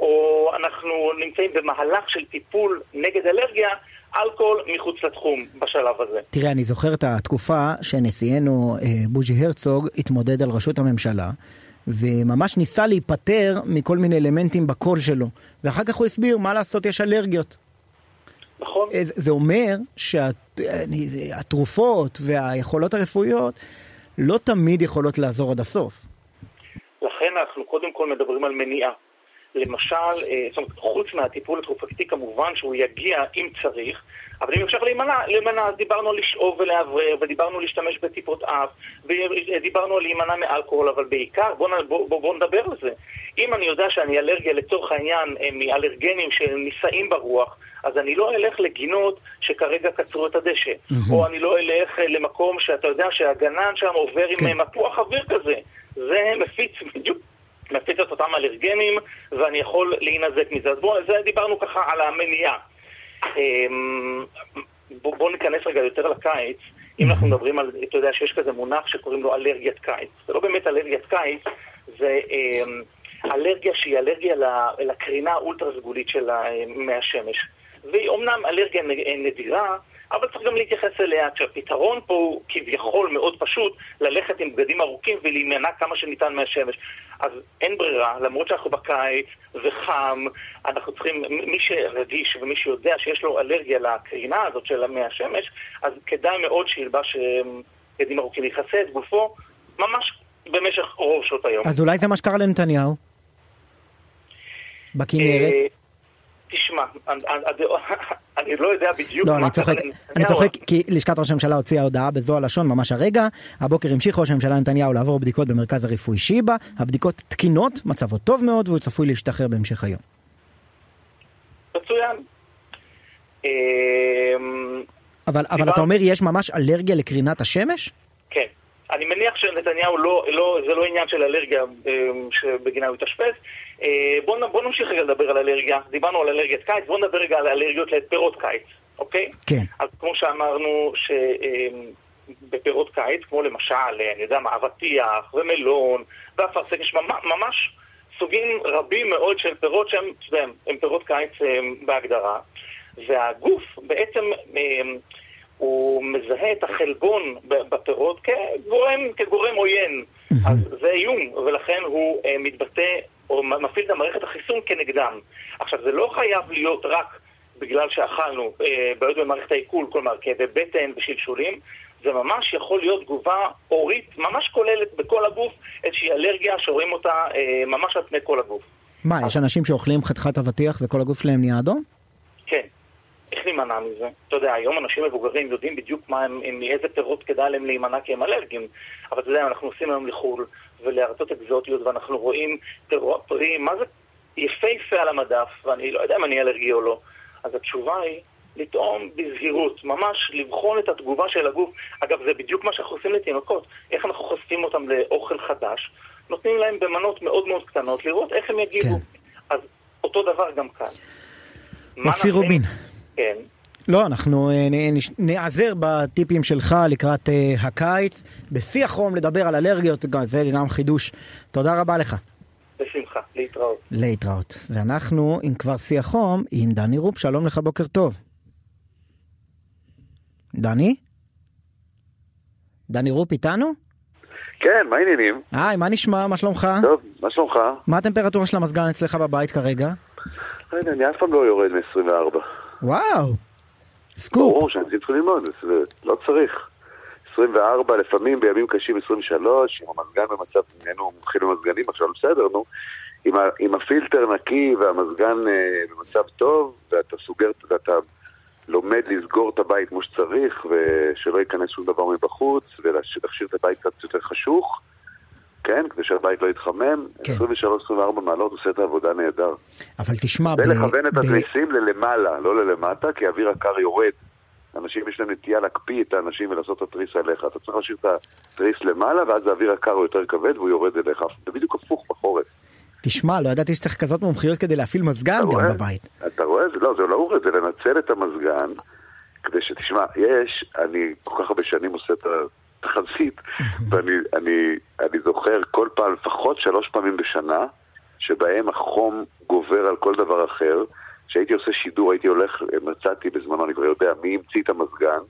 או 0.00 0.50
אנחנו 0.56 1.12
נמצאים 1.18 1.50
במהלך 1.54 2.10
של 2.10 2.24
טיפול 2.24 2.80
נגד 2.94 3.26
אלרגיה, 3.26 3.68
אלכוהול 4.16 4.62
מחוץ 4.74 4.96
לתחום 5.04 5.46
בשלב 5.58 6.00
הזה. 6.00 6.20
תראה, 6.30 6.50
אני 6.52 6.64
זוכר 6.64 6.94
את 6.94 7.04
התקופה 7.04 7.72
שנשיאנו 7.82 8.76
אה, 8.82 8.86
בוז'י 9.08 9.44
הרצוג 9.44 9.88
התמודד 9.98 10.42
על 10.42 10.50
ראשות 10.50 10.78
הממשלה. 10.78 11.30
וממש 11.88 12.56
ניסה 12.56 12.86
להיפטר 12.86 13.60
מכל 13.66 13.96
מיני 13.98 14.16
אלמנטים 14.16 14.66
בקול 14.66 15.00
שלו. 15.00 15.26
ואחר 15.64 15.84
כך 15.84 15.96
הוא 15.96 16.06
הסביר 16.06 16.38
מה 16.38 16.54
לעשות, 16.54 16.86
יש 16.86 17.00
אלרגיות. 17.00 17.56
נכון. 18.60 18.88
אה, 18.94 19.00
זה 19.02 19.30
אומר 19.30 19.74
שהתרופות 20.76 22.18
והיכולות 22.26 22.94
הרפואיות 22.94 23.54
לא 24.18 24.38
תמיד 24.38 24.82
יכולות 24.82 25.18
לעזור 25.18 25.50
עד 25.50 25.60
הסוף. 25.60 25.94
לכן 27.02 27.36
אנחנו 27.40 27.64
קודם 27.64 27.92
כל 27.92 28.10
מדברים 28.10 28.44
על 28.44 28.52
מניעה. 28.52 28.92
למשל, 29.58 29.96
אה, 29.96 30.46
זאת 30.48 30.56
אומרת, 30.56 30.72
חוץ 30.76 31.06
מהטיפול 31.14 31.58
התרופתי 31.58 32.06
כמובן 32.06 32.56
שהוא 32.56 32.74
יגיע 32.74 33.24
אם 33.36 33.48
צריך, 33.62 34.02
אבל 34.40 34.52
אם 34.56 34.62
אפשר 34.62 34.78
להימנע, 34.78 35.26
להימנע, 35.26 35.62
אז 35.64 35.76
דיברנו 35.76 36.10
על 36.10 36.16
לשאוב 36.16 36.60
ולאוורר, 36.60 37.16
ודיברנו 37.20 37.56
על 37.56 37.62
להשתמש 37.62 37.98
בטיפות 38.02 38.42
אף, 38.42 38.70
ודיברנו 39.04 39.96
על 39.96 40.02
להימנע 40.02 40.36
מאלכוהול, 40.36 40.88
אבל 40.88 41.04
בעיקר, 41.04 41.54
בואו 41.58 41.70
בוא, 41.88 42.08
בוא, 42.08 42.22
בוא 42.22 42.34
נדבר 42.34 42.60
על 42.60 42.76
זה. 42.80 42.90
אם 43.38 43.54
אני 43.54 43.66
יודע 43.66 43.84
שאני 43.90 44.18
אלרגיה 44.18 44.52
לצורך 44.52 44.92
העניין 44.92 45.36
אה, 45.40 45.48
מאלרגנים 45.52 46.30
שנישאים 46.30 47.08
ברוח, 47.08 47.56
אז 47.84 47.98
אני 47.98 48.14
לא 48.14 48.34
אלך 48.34 48.60
לגינות 48.60 49.20
שכרגע 49.40 49.90
קצרו 49.90 50.26
את 50.26 50.34
הדשא. 50.34 50.70
Mm-hmm. 50.70 51.12
או 51.12 51.26
אני 51.26 51.38
לא 51.38 51.58
אלך 51.58 51.98
אה, 51.98 52.06
למקום 52.06 52.56
שאתה 52.60 52.88
יודע 52.88 53.06
שהגנן 53.10 53.72
שם 53.76 53.92
עובר 53.94 54.26
כן. 54.38 54.46
עם 54.46 54.58
מפוח 54.58 54.98
אוויר 54.98 55.24
כזה. 55.28 55.54
זה 55.94 56.32
מפיץ 56.38 56.72
בדיוק 56.94 57.18
מפיץ 57.70 58.00
את 58.00 58.10
אותם 58.10 58.34
אלרגנים 58.36 58.98
ואני 59.32 59.58
יכול 59.58 59.94
להינזק 60.00 60.52
מזה. 60.52 60.70
אז 60.70 60.78
בואו, 60.80 61.00
דיברנו 61.24 61.58
ככה 61.58 61.82
על 61.86 62.00
המניעה. 62.00 62.58
אמ, 63.36 64.24
בואו 64.90 65.16
בוא 65.16 65.30
ניכנס 65.30 65.66
רגע 65.66 65.80
יותר 65.80 66.08
לקיץ. 66.08 66.56
אם 67.00 67.10
אנחנו 67.10 67.26
מדברים 67.26 67.58
על, 67.58 67.70
אתה 67.84 67.96
יודע 67.96 68.12
שיש 68.12 68.32
כזה 68.32 68.52
מונח 68.52 68.86
שקוראים 68.86 69.22
לו 69.22 69.34
אלרגיית 69.34 69.78
קיץ. 69.78 70.08
זה 70.26 70.32
לא 70.32 70.40
באמת 70.40 70.66
אלרגיית 70.66 71.06
קיץ, 71.06 71.42
זה 71.98 72.20
אה, 72.32 73.32
אלרגיה 73.34 73.72
שהיא 73.74 73.98
אלרגיה 73.98 74.34
לקרינה 74.78 75.30
האולטרה 75.30 75.72
סגולית 75.80 76.08
של 76.08 76.28
מי 76.66 76.94
השמש. 76.94 77.36
והיא 77.92 78.08
אומנם 78.08 78.42
אלרגיה 78.48 78.82
נדירה, 79.18 79.76
אבל 80.12 80.28
צריך 80.32 80.46
גם 80.46 80.54
להתייחס 80.54 81.00
אליה, 81.00 81.30
כשהפתרון 81.30 82.00
פה 82.06 82.14
הוא 82.14 82.42
כביכול 82.48 83.10
מאוד 83.12 83.34
פשוט, 83.38 83.72
ללכת 84.00 84.40
עם 84.40 84.56
בגדים 84.56 84.80
ארוכים 84.80 85.18
ולהימנע 85.22 85.68
כמה 85.78 85.96
שניתן 85.96 86.34
מהשמש. 86.34 86.78
אז 87.20 87.32
אין 87.60 87.78
ברירה, 87.78 88.20
למרות 88.20 88.48
שאנחנו 88.48 88.70
בקיץ 88.70 89.26
וחם, 89.54 90.24
אנחנו 90.66 90.92
צריכים, 90.92 91.22
מי 91.30 91.58
שרגיש 91.60 92.36
ומי 92.40 92.56
שיודע 92.56 92.94
שיש 92.98 93.22
לו 93.22 93.40
אלרגיה 93.40 93.78
לקרינה 93.78 94.42
הזאת 94.42 94.66
של 94.66 94.86
מי 94.86 95.04
השמש, 95.04 95.50
אז 95.82 95.92
כדאי 96.06 96.38
מאוד 96.38 96.68
שילבש 96.68 97.16
אה, 97.16 97.50
בגדים 97.98 98.18
ארוכים, 98.18 98.44
יכסה 98.44 98.80
את 98.80 98.92
גופו 98.92 99.34
ממש 99.78 100.18
במשך 100.46 100.94
רוב 100.96 101.24
שעות 101.24 101.44
היום. 101.44 101.66
אז 101.66 101.80
אולי 101.80 101.98
זה 101.98 102.08
מה 102.08 102.16
שקרה 102.16 102.38
לנתניהו? 102.38 102.96
בכנרת? 104.94 105.77
תשמע, 106.50 106.82
אני 108.38 108.56
לא 108.56 108.68
יודע 108.68 108.92
בדיוק 108.92 109.28
לא, 109.28 109.36
אני 109.36 109.50
צוחק, 109.50 109.76
אני 110.16 110.24
צוחק 110.24 110.52
כי 110.66 110.82
לשכת 110.88 111.18
ראש 111.18 111.30
הממשלה 111.30 111.56
הוציאה 111.56 111.82
הודעה 111.82 112.10
בזו 112.10 112.36
הלשון 112.36 112.68
ממש 112.68 112.92
הרגע. 112.92 113.26
הבוקר 113.60 113.88
המשיך 113.92 114.18
ראש 114.18 114.30
הממשלה 114.30 114.60
נתניהו 114.60 114.92
לעבור 114.92 115.20
בדיקות 115.20 115.48
במרכז 115.48 115.84
הרפואי 115.84 116.18
שיבא. 116.18 116.56
הבדיקות 116.78 117.22
תקינות, 117.28 117.72
מצבו 117.84 118.18
טוב 118.18 118.44
מאוד 118.44 118.68
והוא 118.68 118.78
צפוי 118.78 119.06
להשתחרר 119.06 119.48
בהמשך 119.48 119.84
היום. 119.84 120.00
מצוין. 121.76 122.16
אמ, 123.44 124.82
אבל, 125.26 125.44
אבל 125.50 125.70
אתה 125.70 125.80
אומר 125.80 125.96
יש 126.00 126.22
ממש 126.22 126.50
אלרגיה 126.50 126.94
לקרינת 126.96 127.40
השמש? 127.40 127.90
כן. 128.30 128.46
אני 128.90 129.04
מניח 129.04 129.36
שנתניהו 129.36 129.98
לא, 129.98 130.24
לא, 130.28 130.58
זה 130.66 130.74
לא 130.74 130.84
עניין 130.84 131.08
של 131.08 131.22
אלרגיה 131.22 131.62
אמ, 131.62 132.28
שבגינה 132.32 132.86
הוא 132.86 132.94
התאשפז. 132.94 133.34
אה, 133.82 134.18
בואו 134.24 134.48
בוא 134.52 134.62
נמשיך 134.62 134.88
רגע 134.88 135.02
לדבר 135.02 135.30
על 135.30 135.36
אלרגיה. 135.36 135.80
דיברנו 135.90 136.20
על 136.20 136.28
אלרגיית 136.28 136.64
קיץ, 136.64 136.84
בואו 136.86 136.98
נדבר 136.98 137.18
רגע 137.18 137.38
על 137.38 137.48
אלרגיות 137.48 137.92
לפירות 137.92 138.40
קיץ, 138.40 138.62
אוקיי? 138.98 139.30
כן. 139.46 139.62
אז 139.78 139.88
כמו 140.00 140.14
שאמרנו, 140.14 140.92
שבפירות 142.46 142.94
קיץ, 142.94 143.20
כמו 143.28 143.42
למשל, 143.42 143.74
אני 144.14 144.22
יודע 144.22 144.38
מה, 144.38 144.50
אבטיח 144.54 145.34
ומלון 145.34 146.04
ואפרסק, 146.38 146.80
יש 146.80 146.94
ממש 147.24 147.76
סוגים 148.18 148.60
רבים 148.64 149.10
מאוד 149.10 149.38
של 149.38 149.54
פירות 149.54 149.88
שהם, 149.88 150.04
אתה 150.04 150.36
יודע, 150.36 150.46
הם 150.66 150.76
פירות 150.76 151.06
קיץ 151.06 151.30
הם, 151.40 151.74
בהגדרה. 151.86 152.38
והגוף 153.08 153.62
בעצם... 153.82 154.24
הוא 155.58 156.04
מזהה 156.04 156.52
את 156.52 156.64
החלבון 156.64 157.34
בפירות 157.44 158.20
כגורם, 158.20 159.12
כגורם 159.16 159.56
עוין. 159.56 160.04
אז 160.46 160.58
זה 160.80 160.90
איום, 160.90 161.32
ולכן 161.32 161.82
הוא 161.84 162.22
מתבטא 162.38 162.98
או 163.30 163.42
מפעיל 163.42 163.86
את 163.86 163.90
המערכת 163.90 164.22
החיסון 164.22 164.60
כנגדם. 164.66 165.20
עכשיו, 165.60 165.78
זה 165.84 165.92
לא 165.92 166.10
חייב 166.14 166.50
להיות 166.50 166.86
רק 166.86 167.20
בגלל 167.58 167.88
שאכלנו 167.90 168.52
uh, 168.62 168.64
בעיות 168.98 169.16
במערכת 169.18 169.52
העיכול, 169.52 169.86
כלומר 169.92 170.16
כאבי 170.20 170.46
בטן 170.46 170.90
ושלשולים, 170.96 171.60
זה 172.04 172.12
ממש 172.12 172.54
יכול 172.54 172.80
להיות 172.80 173.02
תגובה 173.02 173.48
אורית, 173.70 174.18
ממש 174.18 174.48
כוללת 174.52 174.88
בכל 174.96 175.24
הגוף, 175.24 175.52
איזושהי 175.84 176.12
אלרגיה 176.12 176.54
שרואים 176.58 176.92
אותה 176.92 177.12
uh, 177.28 177.34
ממש 177.66 177.96
על 177.96 178.02
פני 178.02 178.18
כל 178.24 178.38
הגוף. 178.38 178.62
מה, 179.04 179.20
יש 179.26 179.36
אנשים 179.36 179.64
שאוכלים 179.64 180.04
חתיכת 180.04 180.38
אבטיח 180.38 180.78
וכל 180.82 181.00
הגוף 181.00 181.20
שלהם 181.20 181.40
נהיה 181.40 181.58
אדום? 181.58 181.82
כן. 182.46 182.66
איך 183.32 183.46
להימנע 183.46 183.80
מזה? 183.80 184.08
אתה 184.28 184.36
יודע, 184.36 184.54
היום 184.54 184.78
אנשים 184.78 185.04
מבוגרים 185.04 185.50
יודעים 185.50 185.76
בדיוק 185.76 186.00
מה 186.08 186.24
הם, 186.24 186.40
מאיזה 186.60 186.88
פירות 186.94 187.22
כדאי 187.22 187.50
להם 187.50 187.66
להימנע 187.66 188.00
כי 188.00 188.12
הם 188.12 188.22
אלרגיים. 188.22 188.66
אבל 189.12 189.22
אתה 189.22 189.30
יודע, 189.30 189.46
אנחנו 189.46 189.66
נוסעים 189.66 189.90
היום 189.90 190.06
לחו"ל 190.06 190.46
ולארצות 190.82 191.32
אקזוטיות 191.32 191.82
ואנחנו 191.82 192.18
רואים 192.18 192.56
פירות 192.88 193.22
פרי, 193.28 193.58
מה 193.58 193.72
זה 193.76 193.84
יפהפה 194.36 194.96
על 194.96 195.08
המדף, 195.08 195.48
ואני 195.64 195.90
לא 195.90 196.00
יודע 196.00 196.16
אם 196.16 196.24
אני 196.24 196.40
אלרגי 196.40 196.72
או 196.72 196.80
לא. 196.80 197.00
אז 197.44 197.54
התשובה 197.54 198.00
היא 198.00 198.20
לטעום 198.56 199.10
בזהירות, 199.16 199.84
ממש 199.84 200.30
לבחון 200.34 200.78
את 200.78 200.88
התגובה 200.88 201.24
של 201.28 201.46
הגוף. 201.46 201.70
אגב, 202.00 202.18
זה 202.24 202.34
בדיוק 202.34 202.64
מה 202.64 202.72
שאנחנו 202.72 202.96
עושים 202.96 203.12
לתינוקות. 203.12 203.66
איך 203.90 204.04
אנחנו 204.04 204.24
חושפים 204.24 204.64
אותם 204.64 204.88
לאוכל 204.88 205.38
חדש? 205.38 205.90
נותנים 206.30 206.56
להם 206.56 206.78
במנות 206.80 207.22
מאוד 207.22 207.48
מאוד 207.48 207.64
קטנות, 207.64 208.04
לראות 208.04 208.32
איך 208.32 208.50
הם 208.50 208.58
יגיבו. 208.58 208.96
כן. 208.96 209.18
אז 209.50 209.60
אותו 210.04 210.22
דבר 210.22 210.50
גם 210.56 210.68
כאן. 210.68 210.86
אופיר 212.06 212.34
רובין. 212.34 212.62
כן. 213.18 213.34
לא, 213.88 214.06
אנחנו 214.06 214.50
אה, 214.50 214.68
נעזר 215.18 215.72
בטיפים 215.80 216.42
שלך 216.42 216.76
לקראת 216.88 217.28
אה, 217.28 217.54
הקיץ. 217.62 218.24
בשיא 218.52 218.84
החום 218.84 219.16
לדבר 219.16 219.48
על 219.48 219.54
אלרגיות, 219.54 220.04
זה 220.24 220.42
גם 220.54 220.68
חידוש. 220.68 221.12
תודה 221.50 221.80
רבה 221.80 221.98
לך. 221.98 222.16
בשמחה, 222.80 223.20
להתראות. 223.36 223.78
להתראות. 223.90 224.58
ואנחנו, 224.70 225.40
אם 225.44 225.54
כבר 225.54 225.76
שיא 225.76 225.98
החום, 225.98 226.44
עם 226.50 226.70
דני 226.70 226.98
רופ, 226.98 227.18
שלום 227.18 227.46
לך, 227.46 227.58
בוקר 227.58 227.86
טוב. 227.86 228.16
דני? 230.54 230.96
דני 232.90 233.10
רופ 233.10 233.32
איתנו? 233.32 233.72
כן, 234.60 234.86
מה 234.90 234.96
העניינים? 234.96 235.42
היי, 235.52 235.76
מה 235.76 235.88
נשמע? 235.88 236.26
מה 236.26 236.36
שלומך? 236.36 236.68
טוב, 236.82 237.00
מה 237.22 237.30
שלומך? 237.30 237.54
מה 237.86 237.96
הטמפרטורה 237.96 238.46
של 238.46 238.56
המזגן 238.56 238.88
אצלך 238.90 239.14
בבית 239.14 239.50
כרגע? 239.50 239.88
אני 240.72 241.10
אף 241.10 241.16
פעם 241.18 241.32
לא 241.32 241.46
יורד 241.46 241.70
מ-24. 241.72 242.38
וואו, 242.82 243.32
סקופ. 244.18 244.52
ברור 244.52 244.70
שאנשים 244.70 244.98
צריכים 244.98 245.16
ללמוד, 245.16 245.44
זה 245.62 245.84
לא 246.04 246.16
צריך. 246.26 246.68
24, 247.32 247.96
לפעמים 247.96 248.40
בימים 248.40 248.66
קשים 248.66 248.96
23, 249.04 249.82
עם 249.82 249.88
המזגן 249.98 250.24
במצב, 250.30 250.60
נהיינו 250.82 251.10
מומחים 251.10 251.40
למזגנים, 251.42 251.84
עכשיו 251.88 252.08
בסדר, 252.14 252.48
נו. 252.52 252.64
עם, 253.24 253.36
ה, 253.36 253.40
עם 253.58 253.74
הפילטר 253.74 254.34
נקי 254.34 254.74
והמזגן 254.80 255.48
אה, 255.48 255.84
במצב 255.90 256.22
טוב, 256.36 256.74
ואתה 256.92 257.16
סוגר, 257.26 257.50
ואתה 257.70 257.92
לומד 258.68 259.02
לסגור 259.08 259.50
את 259.50 259.58
הבית 259.58 259.88
כמו 259.88 260.02
שצריך, 260.02 260.66
ושלא 260.66 261.38
ייכנס 261.38 261.70
שום 261.70 261.84
דבר 261.84 262.04
מבחוץ, 262.06 262.64
ולהשאיר 262.84 263.48
את 263.48 263.54
הבית 263.54 263.78
קצת 263.78 264.02
יותר 264.02 264.20
חשוך, 264.20 264.80
כן, 265.68 265.84
כדי 265.90 266.04
שהבית 266.04 266.42
לא 266.42 266.46
יתחמם, 266.46 267.06
כן. 267.24 267.32
23-24 268.18 268.20
מעלות 268.20 268.52
עושה 268.52 268.70
את 268.70 268.78
העבודה 268.78 269.12
נהדר. 269.12 269.54
אבל 269.98 270.14
תשמע, 270.22 270.54
ב... 270.54 270.58
ולכוון 270.58 271.06
את 271.06 271.16
התריסים 271.16 271.72
ללמעלה, 271.72 272.40
לא 272.40 272.64
ללמטה, 272.64 273.12
כי 273.12 273.26
האוויר 273.26 273.48
הקר 273.48 273.80
יורד. 273.80 274.12
אנשים 274.76 275.08
יש 275.08 275.20
להם 275.20 275.30
נטייה 275.30 275.60
להקפיא 275.60 276.02
את 276.02 276.14
האנשים 276.14 276.50
ולעשות 276.50 276.76
את 276.76 276.82
התריס 276.82 277.10
עליך. 277.16 277.44
אתה 277.46 277.58
צריך 277.58 277.76
להשאיר 277.76 277.96
את 278.00 278.04
התריס 278.54 278.76
למעלה, 278.80 279.22
ואז 279.28 279.46
האוויר 279.46 279.72
הקר 279.72 279.90
הוא 279.90 280.04
יותר 280.04 280.26
כבד 280.28 280.56
והוא 280.56 280.68
יורד 280.68 280.96
אליך. 280.96 281.18
זה 281.46 281.52
בדיוק 281.52 281.74
הפוך 281.74 282.04
בחורף. 282.10 282.46
תשמע, 283.02 283.40
לא 283.40 283.48
ידעתי 283.48 283.74
שצריך 283.74 283.96
כזאת 283.96 284.22
מומחיות 284.22 284.58
כדי 284.58 284.76
להפעיל 284.76 285.02
מזגן 285.02 285.40
גם 285.40 285.46
רואה? 285.48 285.74
בבית. 285.74 286.08
אתה 286.26 286.44
רואה? 286.44 286.64
לא, 286.74 286.94
זה 286.96 287.02
לא 287.02 287.16
עובד, 287.16 287.38
זה 287.44 287.50
לנצל 287.50 287.98
את 287.98 288.10
המזגן, 288.10 288.70
כדי 289.42 289.58
שתשמע, 289.60 290.04
יש, 290.16 290.64
אני 290.78 291.14
כל 291.24 291.42
כך 291.42 291.50
הרבה 291.50 291.62
שנים 291.62 291.92
עושה 291.92 292.12
את 292.12 292.26
ה... 292.26 292.28
תחזית, 292.80 293.40
ואני 293.90 294.12
אני, 294.36 294.76
אני 295.00 295.18
זוכר 295.24 295.60
כל 295.70 295.88
פעם, 295.94 296.12
לפחות 296.12 296.60
שלוש 296.60 296.88
פעמים 296.88 297.16
בשנה, 297.16 297.66
שבהם 298.18 298.68
החום 298.68 299.24
גובר 299.46 299.86
על 299.86 299.96
כל 299.96 300.14
דבר 300.14 300.44
אחר. 300.44 300.84
כשהייתי 301.28 301.54
עושה 301.54 301.72
שידור, 301.72 302.12
הייתי 302.12 302.26
הולך, 302.26 302.62
מצאתי 302.82 303.30
בזמנו, 303.30 303.64
אני 303.64 303.74
כבר 303.74 303.84
יודע 303.84 304.12
מי 304.22 304.34
המציא 304.34 304.62
את 304.62 304.70
המזגן, 304.70 305.20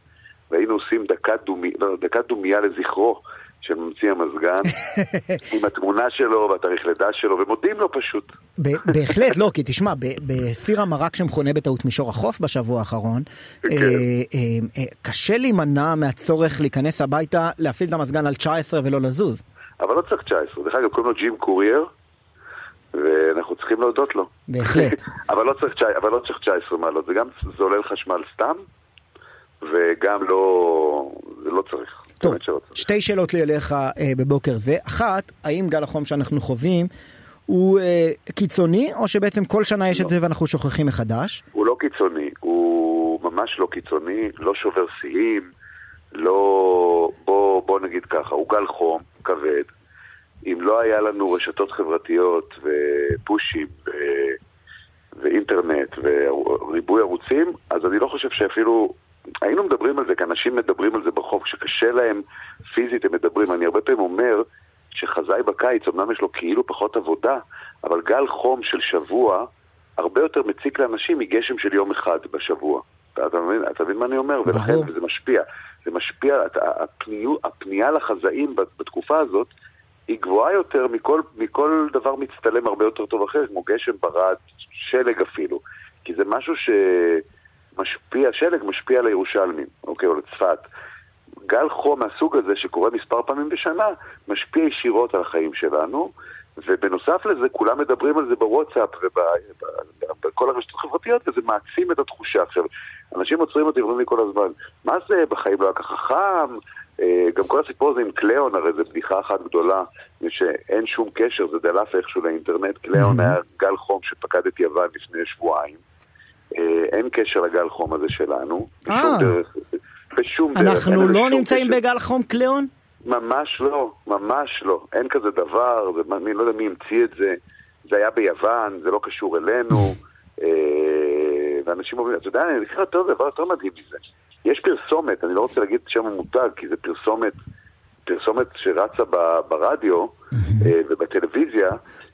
והיינו 0.50 0.74
עושים 0.74 1.06
דומי, 1.46 1.70
לא, 1.80 1.96
דומייה 2.28 2.60
לזכרו 2.60 3.22
של 3.68 3.74
ממציא 3.74 4.10
המזגן, 4.10 4.62
עם 5.52 5.64
התמונה 5.64 6.10
שלו 6.10 6.48
והתאריך 6.50 6.86
לידה 6.86 7.08
שלו, 7.12 7.38
ומודים 7.38 7.76
לו 7.76 7.92
פשוט. 7.92 8.32
בהחלט, 8.58 9.36
לא, 9.36 9.50
כי 9.54 9.62
תשמע, 9.62 9.92
בסיר 10.26 10.80
המרק 10.80 11.16
שמכונה 11.16 11.52
בטעות 11.52 11.84
מישור 11.84 12.10
החוף 12.10 12.40
בשבוע 12.40 12.78
האחרון, 12.78 13.22
כן. 13.62 13.68
אה, 13.70 13.76
אה, 13.76 13.78
אה, 14.78 14.84
קשה 15.02 15.38
להימנע 15.38 15.94
מהצורך 15.94 16.60
להיכנס 16.60 17.00
הביתה, 17.00 17.50
להפעיל 17.58 17.88
את 17.88 17.94
המזגן 17.94 18.26
על 18.26 18.34
19 18.34 18.80
ולא 18.84 19.00
לזוז. 19.00 19.42
אבל 19.80 19.94
לא 19.94 20.02
צריך 20.02 20.22
19, 20.22 20.64
דרך 20.64 20.74
אגב, 20.74 20.88
קוראים 20.88 21.12
לו 21.12 21.18
ג'ים 21.20 21.36
קורייר, 21.36 21.84
ואנחנו 22.94 23.56
צריכים 23.56 23.80
להודות 23.80 24.14
לו. 24.14 24.26
בהחלט. 24.48 25.02
אבל, 25.30 25.44
לא 25.44 25.52
צריך, 25.60 25.74
אבל 25.96 26.10
לא 26.10 26.20
צריך 26.26 26.38
19 26.38 26.78
מעלות, 26.78 27.06
זה 27.06 27.14
גם 27.14 27.28
זולל 27.58 27.82
חשמל 27.82 28.22
סתם, 28.34 28.54
וגם 29.62 30.22
לא, 30.28 31.12
זה 31.42 31.50
לא 31.50 31.62
צריך. 31.70 32.07
טוב, 32.18 32.34
שתי 32.74 33.00
שאלות 33.00 33.34
לי 33.34 33.42
אליך 33.42 33.72
אה, 33.72 33.88
בבוקר 34.16 34.56
זה. 34.56 34.76
אחת, 34.86 35.32
האם 35.44 35.66
גל 35.68 35.82
החום 35.82 36.04
שאנחנו 36.04 36.40
חווים 36.40 36.86
הוא 37.46 37.80
אה, 37.80 38.10
קיצוני, 38.34 38.90
או 38.94 39.08
שבעצם 39.08 39.44
כל 39.44 39.64
שנה 39.64 39.90
יש 39.90 40.00
לא. 40.00 40.04
את 40.04 40.10
זה 40.10 40.18
ואנחנו 40.22 40.46
שוכחים 40.46 40.86
מחדש? 40.86 41.42
הוא 41.52 41.66
לא 41.66 41.76
קיצוני, 41.80 42.30
הוא 42.40 43.20
ממש 43.22 43.56
לא 43.58 43.68
קיצוני, 43.70 44.28
לא 44.38 44.54
שובר 44.54 44.86
שיאים, 45.00 45.50
לא... 46.12 47.10
בוא, 47.24 47.62
בוא 47.66 47.80
נגיד 47.80 48.04
ככה, 48.04 48.34
הוא 48.34 48.48
גל 48.48 48.66
חום 48.66 49.02
כבד, 49.24 49.62
אם 50.46 50.58
לא 50.60 50.80
היה 50.80 51.00
לנו 51.00 51.32
רשתות 51.32 51.72
חברתיות 51.72 52.54
ופושים 52.62 53.66
ו... 53.86 53.90
ואינטרנט 55.22 55.98
וריבוי 56.02 57.00
ערוצים, 57.00 57.52
אז 57.70 57.84
אני 57.84 57.98
לא 57.98 58.06
חושב 58.06 58.28
שאפילו... 58.30 58.94
היינו 59.42 59.64
מדברים 59.64 59.98
על 59.98 60.06
זה, 60.06 60.14
כי 60.14 60.24
אנשים 60.24 60.56
מדברים 60.56 60.94
על 60.94 61.02
זה 61.04 61.10
ברחוב, 61.10 61.42
כשקשה 61.42 61.92
להם 61.92 62.22
פיזית 62.74 63.04
הם 63.04 63.12
מדברים. 63.12 63.52
אני 63.52 63.64
הרבה 63.64 63.80
פעמים 63.80 64.00
אומר 64.00 64.42
שחזאי 64.90 65.42
בקיץ, 65.42 65.88
אמנם 65.88 66.12
יש 66.12 66.20
לו 66.20 66.32
כאילו 66.32 66.66
פחות 66.66 66.96
עבודה, 66.96 67.38
אבל 67.84 68.00
גל 68.00 68.26
חום 68.28 68.62
של 68.62 68.80
שבוע 68.80 69.46
הרבה 69.98 70.20
יותר 70.20 70.42
מציק 70.42 70.78
לאנשים 70.78 71.18
מגשם 71.18 71.58
של 71.58 71.74
יום 71.74 71.90
אחד 71.90 72.18
בשבוע. 72.30 72.82
אתה, 73.12 73.26
אתה, 73.26 73.40
מבין, 73.40 73.62
אתה 73.70 73.84
מבין 73.84 73.96
מה 73.96 74.06
אני 74.06 74.16
אומר? 74.16 74.42
ולכן 74.46 74.92
זה 74.94 75.00
משפיע. 75.00 75.42
זה 75.84 75.90
משפיע, 75.90 76.36
הפנייה, 76.80 77.30
הפנייה 77.44 77.90
לחזאים 77.90 78.56
בתקופה 78.78 79.18
הזאת 79.18 79.48
היא 80.08 80.18
גבוהה 80.20 80.52
יותר 80.52 80.86
מכל, 80.86 81.20
מכל 81.36 81.88
דבר 81.92 82.16
מצטלם 82.16 82.66
הרבה 82.66 82.84
יותר 82.84 83.06
טוב 83.06 83.22
אחר, 83.22 83.46
כמו 83.46 83.62
גשם, 83.62 83.92
ברד, 84.00 84.36
שלג 84.70 85.20
אפילו. 85.22 85.60
כי 86.04 86.14
זה 86.14 86.22
משהו 86.26 86.54
שמשפיע, 87.84 88.28
שלג 88.32 88.60
משפיע 88.64 88.98
על 88.98 89.06
הירושלמים, 89.06 89.66
אוקיי, 89.86 90.08
או 90.08 90.14
לצפת. 90.14 90.58
גל 91.46 91.68
חום 91.68 92.00
מהסוג 92.00 92.36
הזה 92.36 92.56
שקורה 92.56 92.90
מספר 92.90 93.22
פעמים 93.22 93.48
בשנה, 93.48 93.86
משפיע 94.28 94.64
ישירות 94.64 95.14
על 95.14 95.20
החיים 95.20 95.54
שלנו, 95.54 96.12
ובנוסף 96.66 97.26
לזה, 97.26 97.48
כולם 97.48 97.78
מדברים 97.78 98.18
על 98.18 98.26
זה 98.28 98.36
בוואטסאפ 98.36 98.90
ובכל 99.02 100.50
הרשתות 100.50 100.74
החברתיות, 100.74 101.28
וזה 101.28 101.40
מעצים 101.44 101.92
את 101.92 101.98
התחושה. 101.98 102.42
עכשיו, 102.42 102.64
אנשים 103.16 103.40
עוצרים 103.40 103.66
אותי 103.66 103.80
ואומרים 103.80 103.98
לי 103.98 104.04
כל 104.06 104.20
הזמן, 104.20 104.48
מה 104.84 104.94
זה, 105.08 105.24
בחיים 105.28 105.60
לא 105.60 105.64
היה 105.64 105.72
ככה 105.72 105.96
חם? 105.96 106.58
אה, 107.00 107.26
גם 107.34 107.44
כל 107.46 107.60
הסיפור 107.60 107.90
הזה 107.90 108.00
עם 108.00 108.10
קליאון, 108.10 108.54
הרי 108.54 108.72
זו 108.72 108.84
בדיחה 108.90 109.20
אחת 109.20 109.40
גדולה, 109.42 109.84
שאין 110.28 110.86
שום 110.86 111.08
קשר, 111.14 111.46
זה 111.50 111.58
דלף 111.58 111.94
איכשהו 111.94 112.22
לאינטרנט. 112.22 112.78
קליאון 112.78 113.20
היה 113.20 113.36
גל 113.58 113.76
חום 113.76 114.00
שפקד 114.02 114.46
את 114.46 114.60
יוון 114.60 114.88
לפני 114.94 115.20
שבועיים. 115.24 115.87
אה, 116.56 116.84
אין 116.92 117.08
קשר 117.12 117.40
לגל 117.40 117.68
חום 117.68 117.92
הזה 117.94 118.06
שלנו, 118.08 118.68
בשום 118.82 118.94
אה. 118.94 119.18
דרך. 119.20 119.56
בשום 120.16 120.54
דרך. 120.54 120.66
אנחנו 120.66 121.08
לא 121.08 121.30
נמצאים 121.30 121.70
בגל 121.70 121.98
חום 121.98 122.22
קליאון? 122.22 122.66
ממש 123.06 123.60
לא, 123.60 123.92
ממש 124.06 124.62
לא. 124.62 124.84
אין 124.92 125.08
כזה 125.08 125.30
דבר, 125.30 125.92
זה, 125.92 126.16
אני 126.16 126.34
לא 126.34 126.42
יודע 126.42 126.58
מי 126.58 126.66
המציא 126.66 127.04
את 127.04 127.10
זה. 127.18 127.34
זה 127.90 127.96
היה 127.96 128.10
ביוון, 128.10 128.80
זה 128.82 128.90
לא 128.90 129.00
קשור 129.02 129.38
אלינו. 129.38 129.94
ואנשים 131.68 131.98
אומרים, 131.98 132.16
אתה 132.16 132.28
יודע, 132.28 132.42
אין 132.42 132.64
לך 132.64 132.80
טוב, 132.90 133.12
דבר 133.12 133.24
יותר 133.24 133.44
מדהים 133.44 133.72
מזה. 133.72 133.96
יש 134.44 134.60
פרסומת, 134.60 135.24
אני 135.24 135.34
לא 135.34 135.40
רוצה 135.40 135.60
להגיד 135.60 135.80
שם 135.86 136.06
המותג, 136.06 136.48
כי 136.56 136.68
זה 136.68 136.76
פרסומת, 136.76 137.32
פרסומת 138.04 138.46
שרצה 138.56 139.04
ברדיו 139.48 140.06
ובטלוויזיה, 140.62 141.70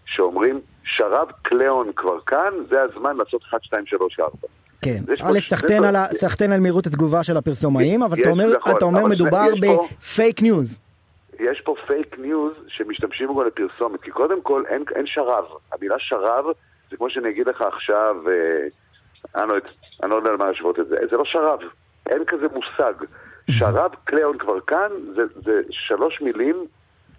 שאומרים, 0.07 0.61
שרב 0.85 1.29
קליאון 1.43 1.91
כבר 1.97 2.21
כאן, 2.21 2.53
זה 2.71 2.83
הזמן 2.83 3.17
לעשות 3.17 3.43
1, 3.43 3.65
2, 3.65 3.87
3, 3.87 4.21
4. 4.21 4.31
כן, 4.83 5.03
א', 5.23 5.41
סחטיין 6.13 6.53
על 6.53 6.61
מהירות 6.61 6.87
התגובה 6.87 7.23
של 7.23 7.37
הפרסומאים, 7.37 8.03
אבל 8.03 8.21
אתה 8.21 8.31
אומר, 8.31 8.57
נכון, 8.57 8.77
אתה 8.77 8.85
אומר 8.85 9.07
מדובר 9.07 9.47
בפייק 9.61 10.43
ניוז. 10.43 10.79
יש 11.41 11.61
פה 11.61 11.75
פייק 11.87 12.19
ניוז 12.19 12.53
שמשתמשים 12.69 13.29
בו 13.29 13.43
לפרסומת, 13.45 14.01
כי 14.03 14.11
קודם 14.11 14.43
כל 14.43 14.63
אין, 14.69 14.85
אין 14.95 15.07
שרב. 15.07 15.45
המילה 15.73 15.97
שרב 15.99 16.45
זה 16.91 16.97
כמו 16.97 17.11
שאני 17.11 17.31
אגיד 17.31 17.47
לך 17.47 17.63
עכשיו, 17.63 18.17
אה, 18.29 19.43
אני, 19.43 19.49
לא, 19.49 19.55
אני 20.03 20.11
לא 20.11 20.17
יודע 20.17 20.31
על 20.31 20.37
מה 20.37 20.47
להשוות 20.47 20.81
את 20.81 20.89
זה, 20.89 20.97
זה 21.11 21.17
לא 21.17 21.25
שרב, 21.25 21.59
אין 22.09 22.25
כזה 22.25 22.47
מושג. 22.55 22.95
שרב 23.59 23.91
קליאון 24.05 24.39
כבר 24.39 24.61
כאן 24.61 24.91
זה, 25.17 25.23
זה 25.45 25.61
שלוש 25.71 26.21
מילים 26.21 26.67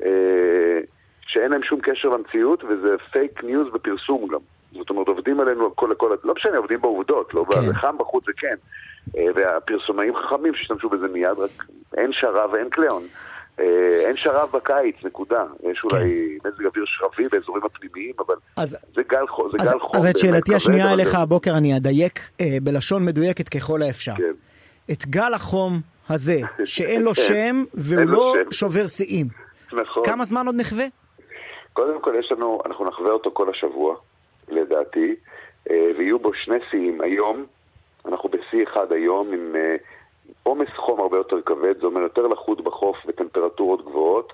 אה, 0.06 0.80
שאין 1.26 1.52
להם 1.52 1.64
שום 1.64 1.80
קשר 1.82 2.10
למציאות 2.10 2.64
וזה 2.64 2.96
פייק 3.12 3.44
ניוז 3.44 3.68
בפרסום 3.74 4.28
גם. 4.28 4.40
זאת 4.72 4.90
אומרת, 4.90 5.08
עובדים 5.08 5.40
עלינו 5.40 5.76
על 5.76 5.92
הכל, 5.92 6.16
לא 6.24 6.34
משנה, 6.34 6.58
עובדים 6.58 6.82
בעובדות, 6.82 7.34
לא 7.34 7.46
כן. 7.52 7.74
חם 7.74 7.98
בחוץ 7.98 8.26
זה 8.26 8.32
כן. 8.38 8.56
אה, 9.18 9.26
והפרסומאים 9.36 10.14
חכמים 10.16 10.56
שהשתמשו 10.56 10.90
בזה 10.90 11.08
מיד, 11.08 11.40
רק 11.40 11.66
אין 11.98 12.14
שרב 12.14 12.50
ואין 12.54 12.70
קליאון. 12.70 13.04
אה, 13.60 13.66
אין 14.08 14.18
שרב 14.18 14.50
בקיץ, 14.54 14.96
נקודה. 15.04 15.44
יש 15.72 15.80
אולי 15.84 16.38
כן. 16.44 16.50
מזג 16.50 16.66
אוויר 16.66 16.84
שרבי 16.88 17.28
באזורים 17.32 17.64
הפנימיים, 17.66 18.14
אבל 18.28 18.36
אז, 18.58 18.78
זה 18.96 19.02
גל, 19.10 19.28
חום. 19.28 19.46
אז, 19.60 19.68
גל 19.68 19.80
חום. 19.80 19.92
אז 19.96 20.06
את 20.06 20.18
שאלתי 20.18 20.56
השנייה 20.56 20.94
אליך 20.94 21.16
הבוקר 21.16 21.58
אני 21.58 21.78
אדייק 21.78 22.20
אה, 22.42 22.58
בלשון 22.64 23.06
מדויקת 23.06 23.50
ככל 23.50 23.82
האפשר. 23.82 24.14
כן. 24.18 24.34
את 24.92 25.06
גל 25.06 25.34
החום 25.34 25.82
הזה, 26.10 26.40
שאין 26.66 27.02
לו 27.04 27.16
שם 27.28 27.64
והוא 27.74 28.06
לא. 28.06 28.36
שובר 28.52 28.88
שיאים. 28.88 29.28
נכון. 29.74 30.04
כמה 30.06 30.26
זמן 30.26 30.46
עוד 30.46 30.56
נחווה? 30.56 30.86
קודם 31.76 32.02
כל 32.02 32.16
יש 32.20 32.32
לנו, 32.32 32.62
אנחנו 32.66 32.86
נחווה 32.86 33.12
אותו 33.12 33.32
כל 33.34 33.50
השבוע, 33.50 33.96
לדעתי, 34.48 35.16
אה, 35.70 35.92
ויהיו 35.98 36.20
בו 36.20 36.34
שני 36.34 36.58
שיאים. 36.70 37.02
היום, 37.02 37.46
אנחנו 38.06 38.30
בשיא 38.30 38.64
אחד 38.64 38.92
היום 38.92 39.34
עם 39.34 39.56
אה, 39.56 39.76
עומס 40.44 40.70
חום 40.76 41.00
הרבה 41.00 41.18
יותר 41.18 41.42
כבד, 41.42 41.80
זה 41.80 41.86
אומר 41.86 42.02
יותר 42.02 42.28
לחות 42.28 42.62
בחוף 42.62 42.98
וטמפרטורות 43.06 43.86
גבוהות, 43.86 44.34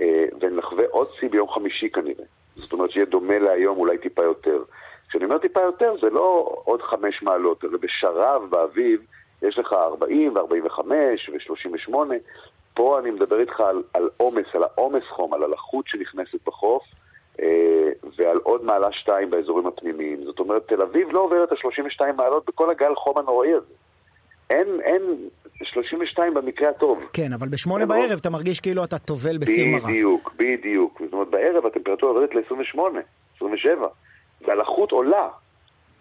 אה, 0.00 0.24
ונחווה 0.40 0.84
עוד 0.90 1.08
שיא 1.20 1.28
ביום 1.28 1.48
חמישי 1.48 1.90
כנראה. 1.90 2.24
זאת 2.56 2.72
אומרת 2.72 2.90
שיהיה 2.90 3.06
דומה 3.06 3.38
להיום, 3.38 3.78
אולי 3.78 3.98
טיפה 3.98 4.22
יותר. 4.22 4.62
כשאני 5.08 5.24
אומר 5.24 5.38
טיפה 5.38 5.60
יותר, 5.60 5.94
זה 6.00 6.10
לא 6.10 6.56
עוד 6.64 6.82
חמש 6.82 7.22
מעלות, 7.22 7.64
אלא 7.64 7.78
בשרב 7.78 8.50
באביב 8.50 9.00
יש 9.42 9.58
לך 9.58 9.72
40 9.72 10.34
ו-45 10.36 10.80
ו-38. 11.32 11.94
פה 12.76 12.98
אני 12.98 13.10
מדבר 13.10 13.40
איתך 13.40 13.60
על 13.94 14.08
עומס, 14.16 14.46
על 14.54 14.62
העומס 14.62 15.02
חום, 15.08 15.34
על 15.34 15.42
הלחות 15.42 15.84
שנכנסת 15.88 16.38
בחוף, 16.46 16.82
אה, 17.42 17.88
ועל 18.16 18.36
עוד 18.36 18.64
מעלה 18.64 18.92
שתיים 18.92 19.30
באזורים 19.30 19.66
הפנימיים. 19.66 20.24
זאת 20.24 20.38
אומרת, 20.38 20.68
תל 20.68 20.82
אביב 20.82 21.08
לא 21.12 21.20
עוברת 21.20 21.52
ה-32 21.52 22.12
מעלות 22.16 22.46
בכל 22.46 22.70
הגל 22.70 22.94
חום 22.94 23.18
הנוראי 23.18 23.52
הזה. 23.52 23.74
אין, 24.50 24.80
אין 24.80 25.02
32 25.62 26.34
במקרה 26.34 26.70
הטוב. 26.70 27.04
כן, 27.12 27.32
אבל 27.32 27.48
בשמונה 27.48 27.86
בערב 27.86 28.10
לא... 28.10 28.16
אתה 28.16 28.30
מרגיש 28.30 28.60
כאילו 28.60 28.84
אתה 28.84 28.98
טובל 28.98 29.38
בסיר 29.38 29.66
מרק. 29.66 29.82
בדיוק, 29.82 30.34
בדיוק. 30.38 31.00
זאת 31.04 31.12
אומרת, 31.12 31.28
בערב 31.28 31.66
הטמפרטורה 31.66 32.12
עוברת 32.12 32.34
ל-28, 32.34 32.78
27, 33.36 33.86
והלחות 34.46 34.92
עולה. 34.92 35.28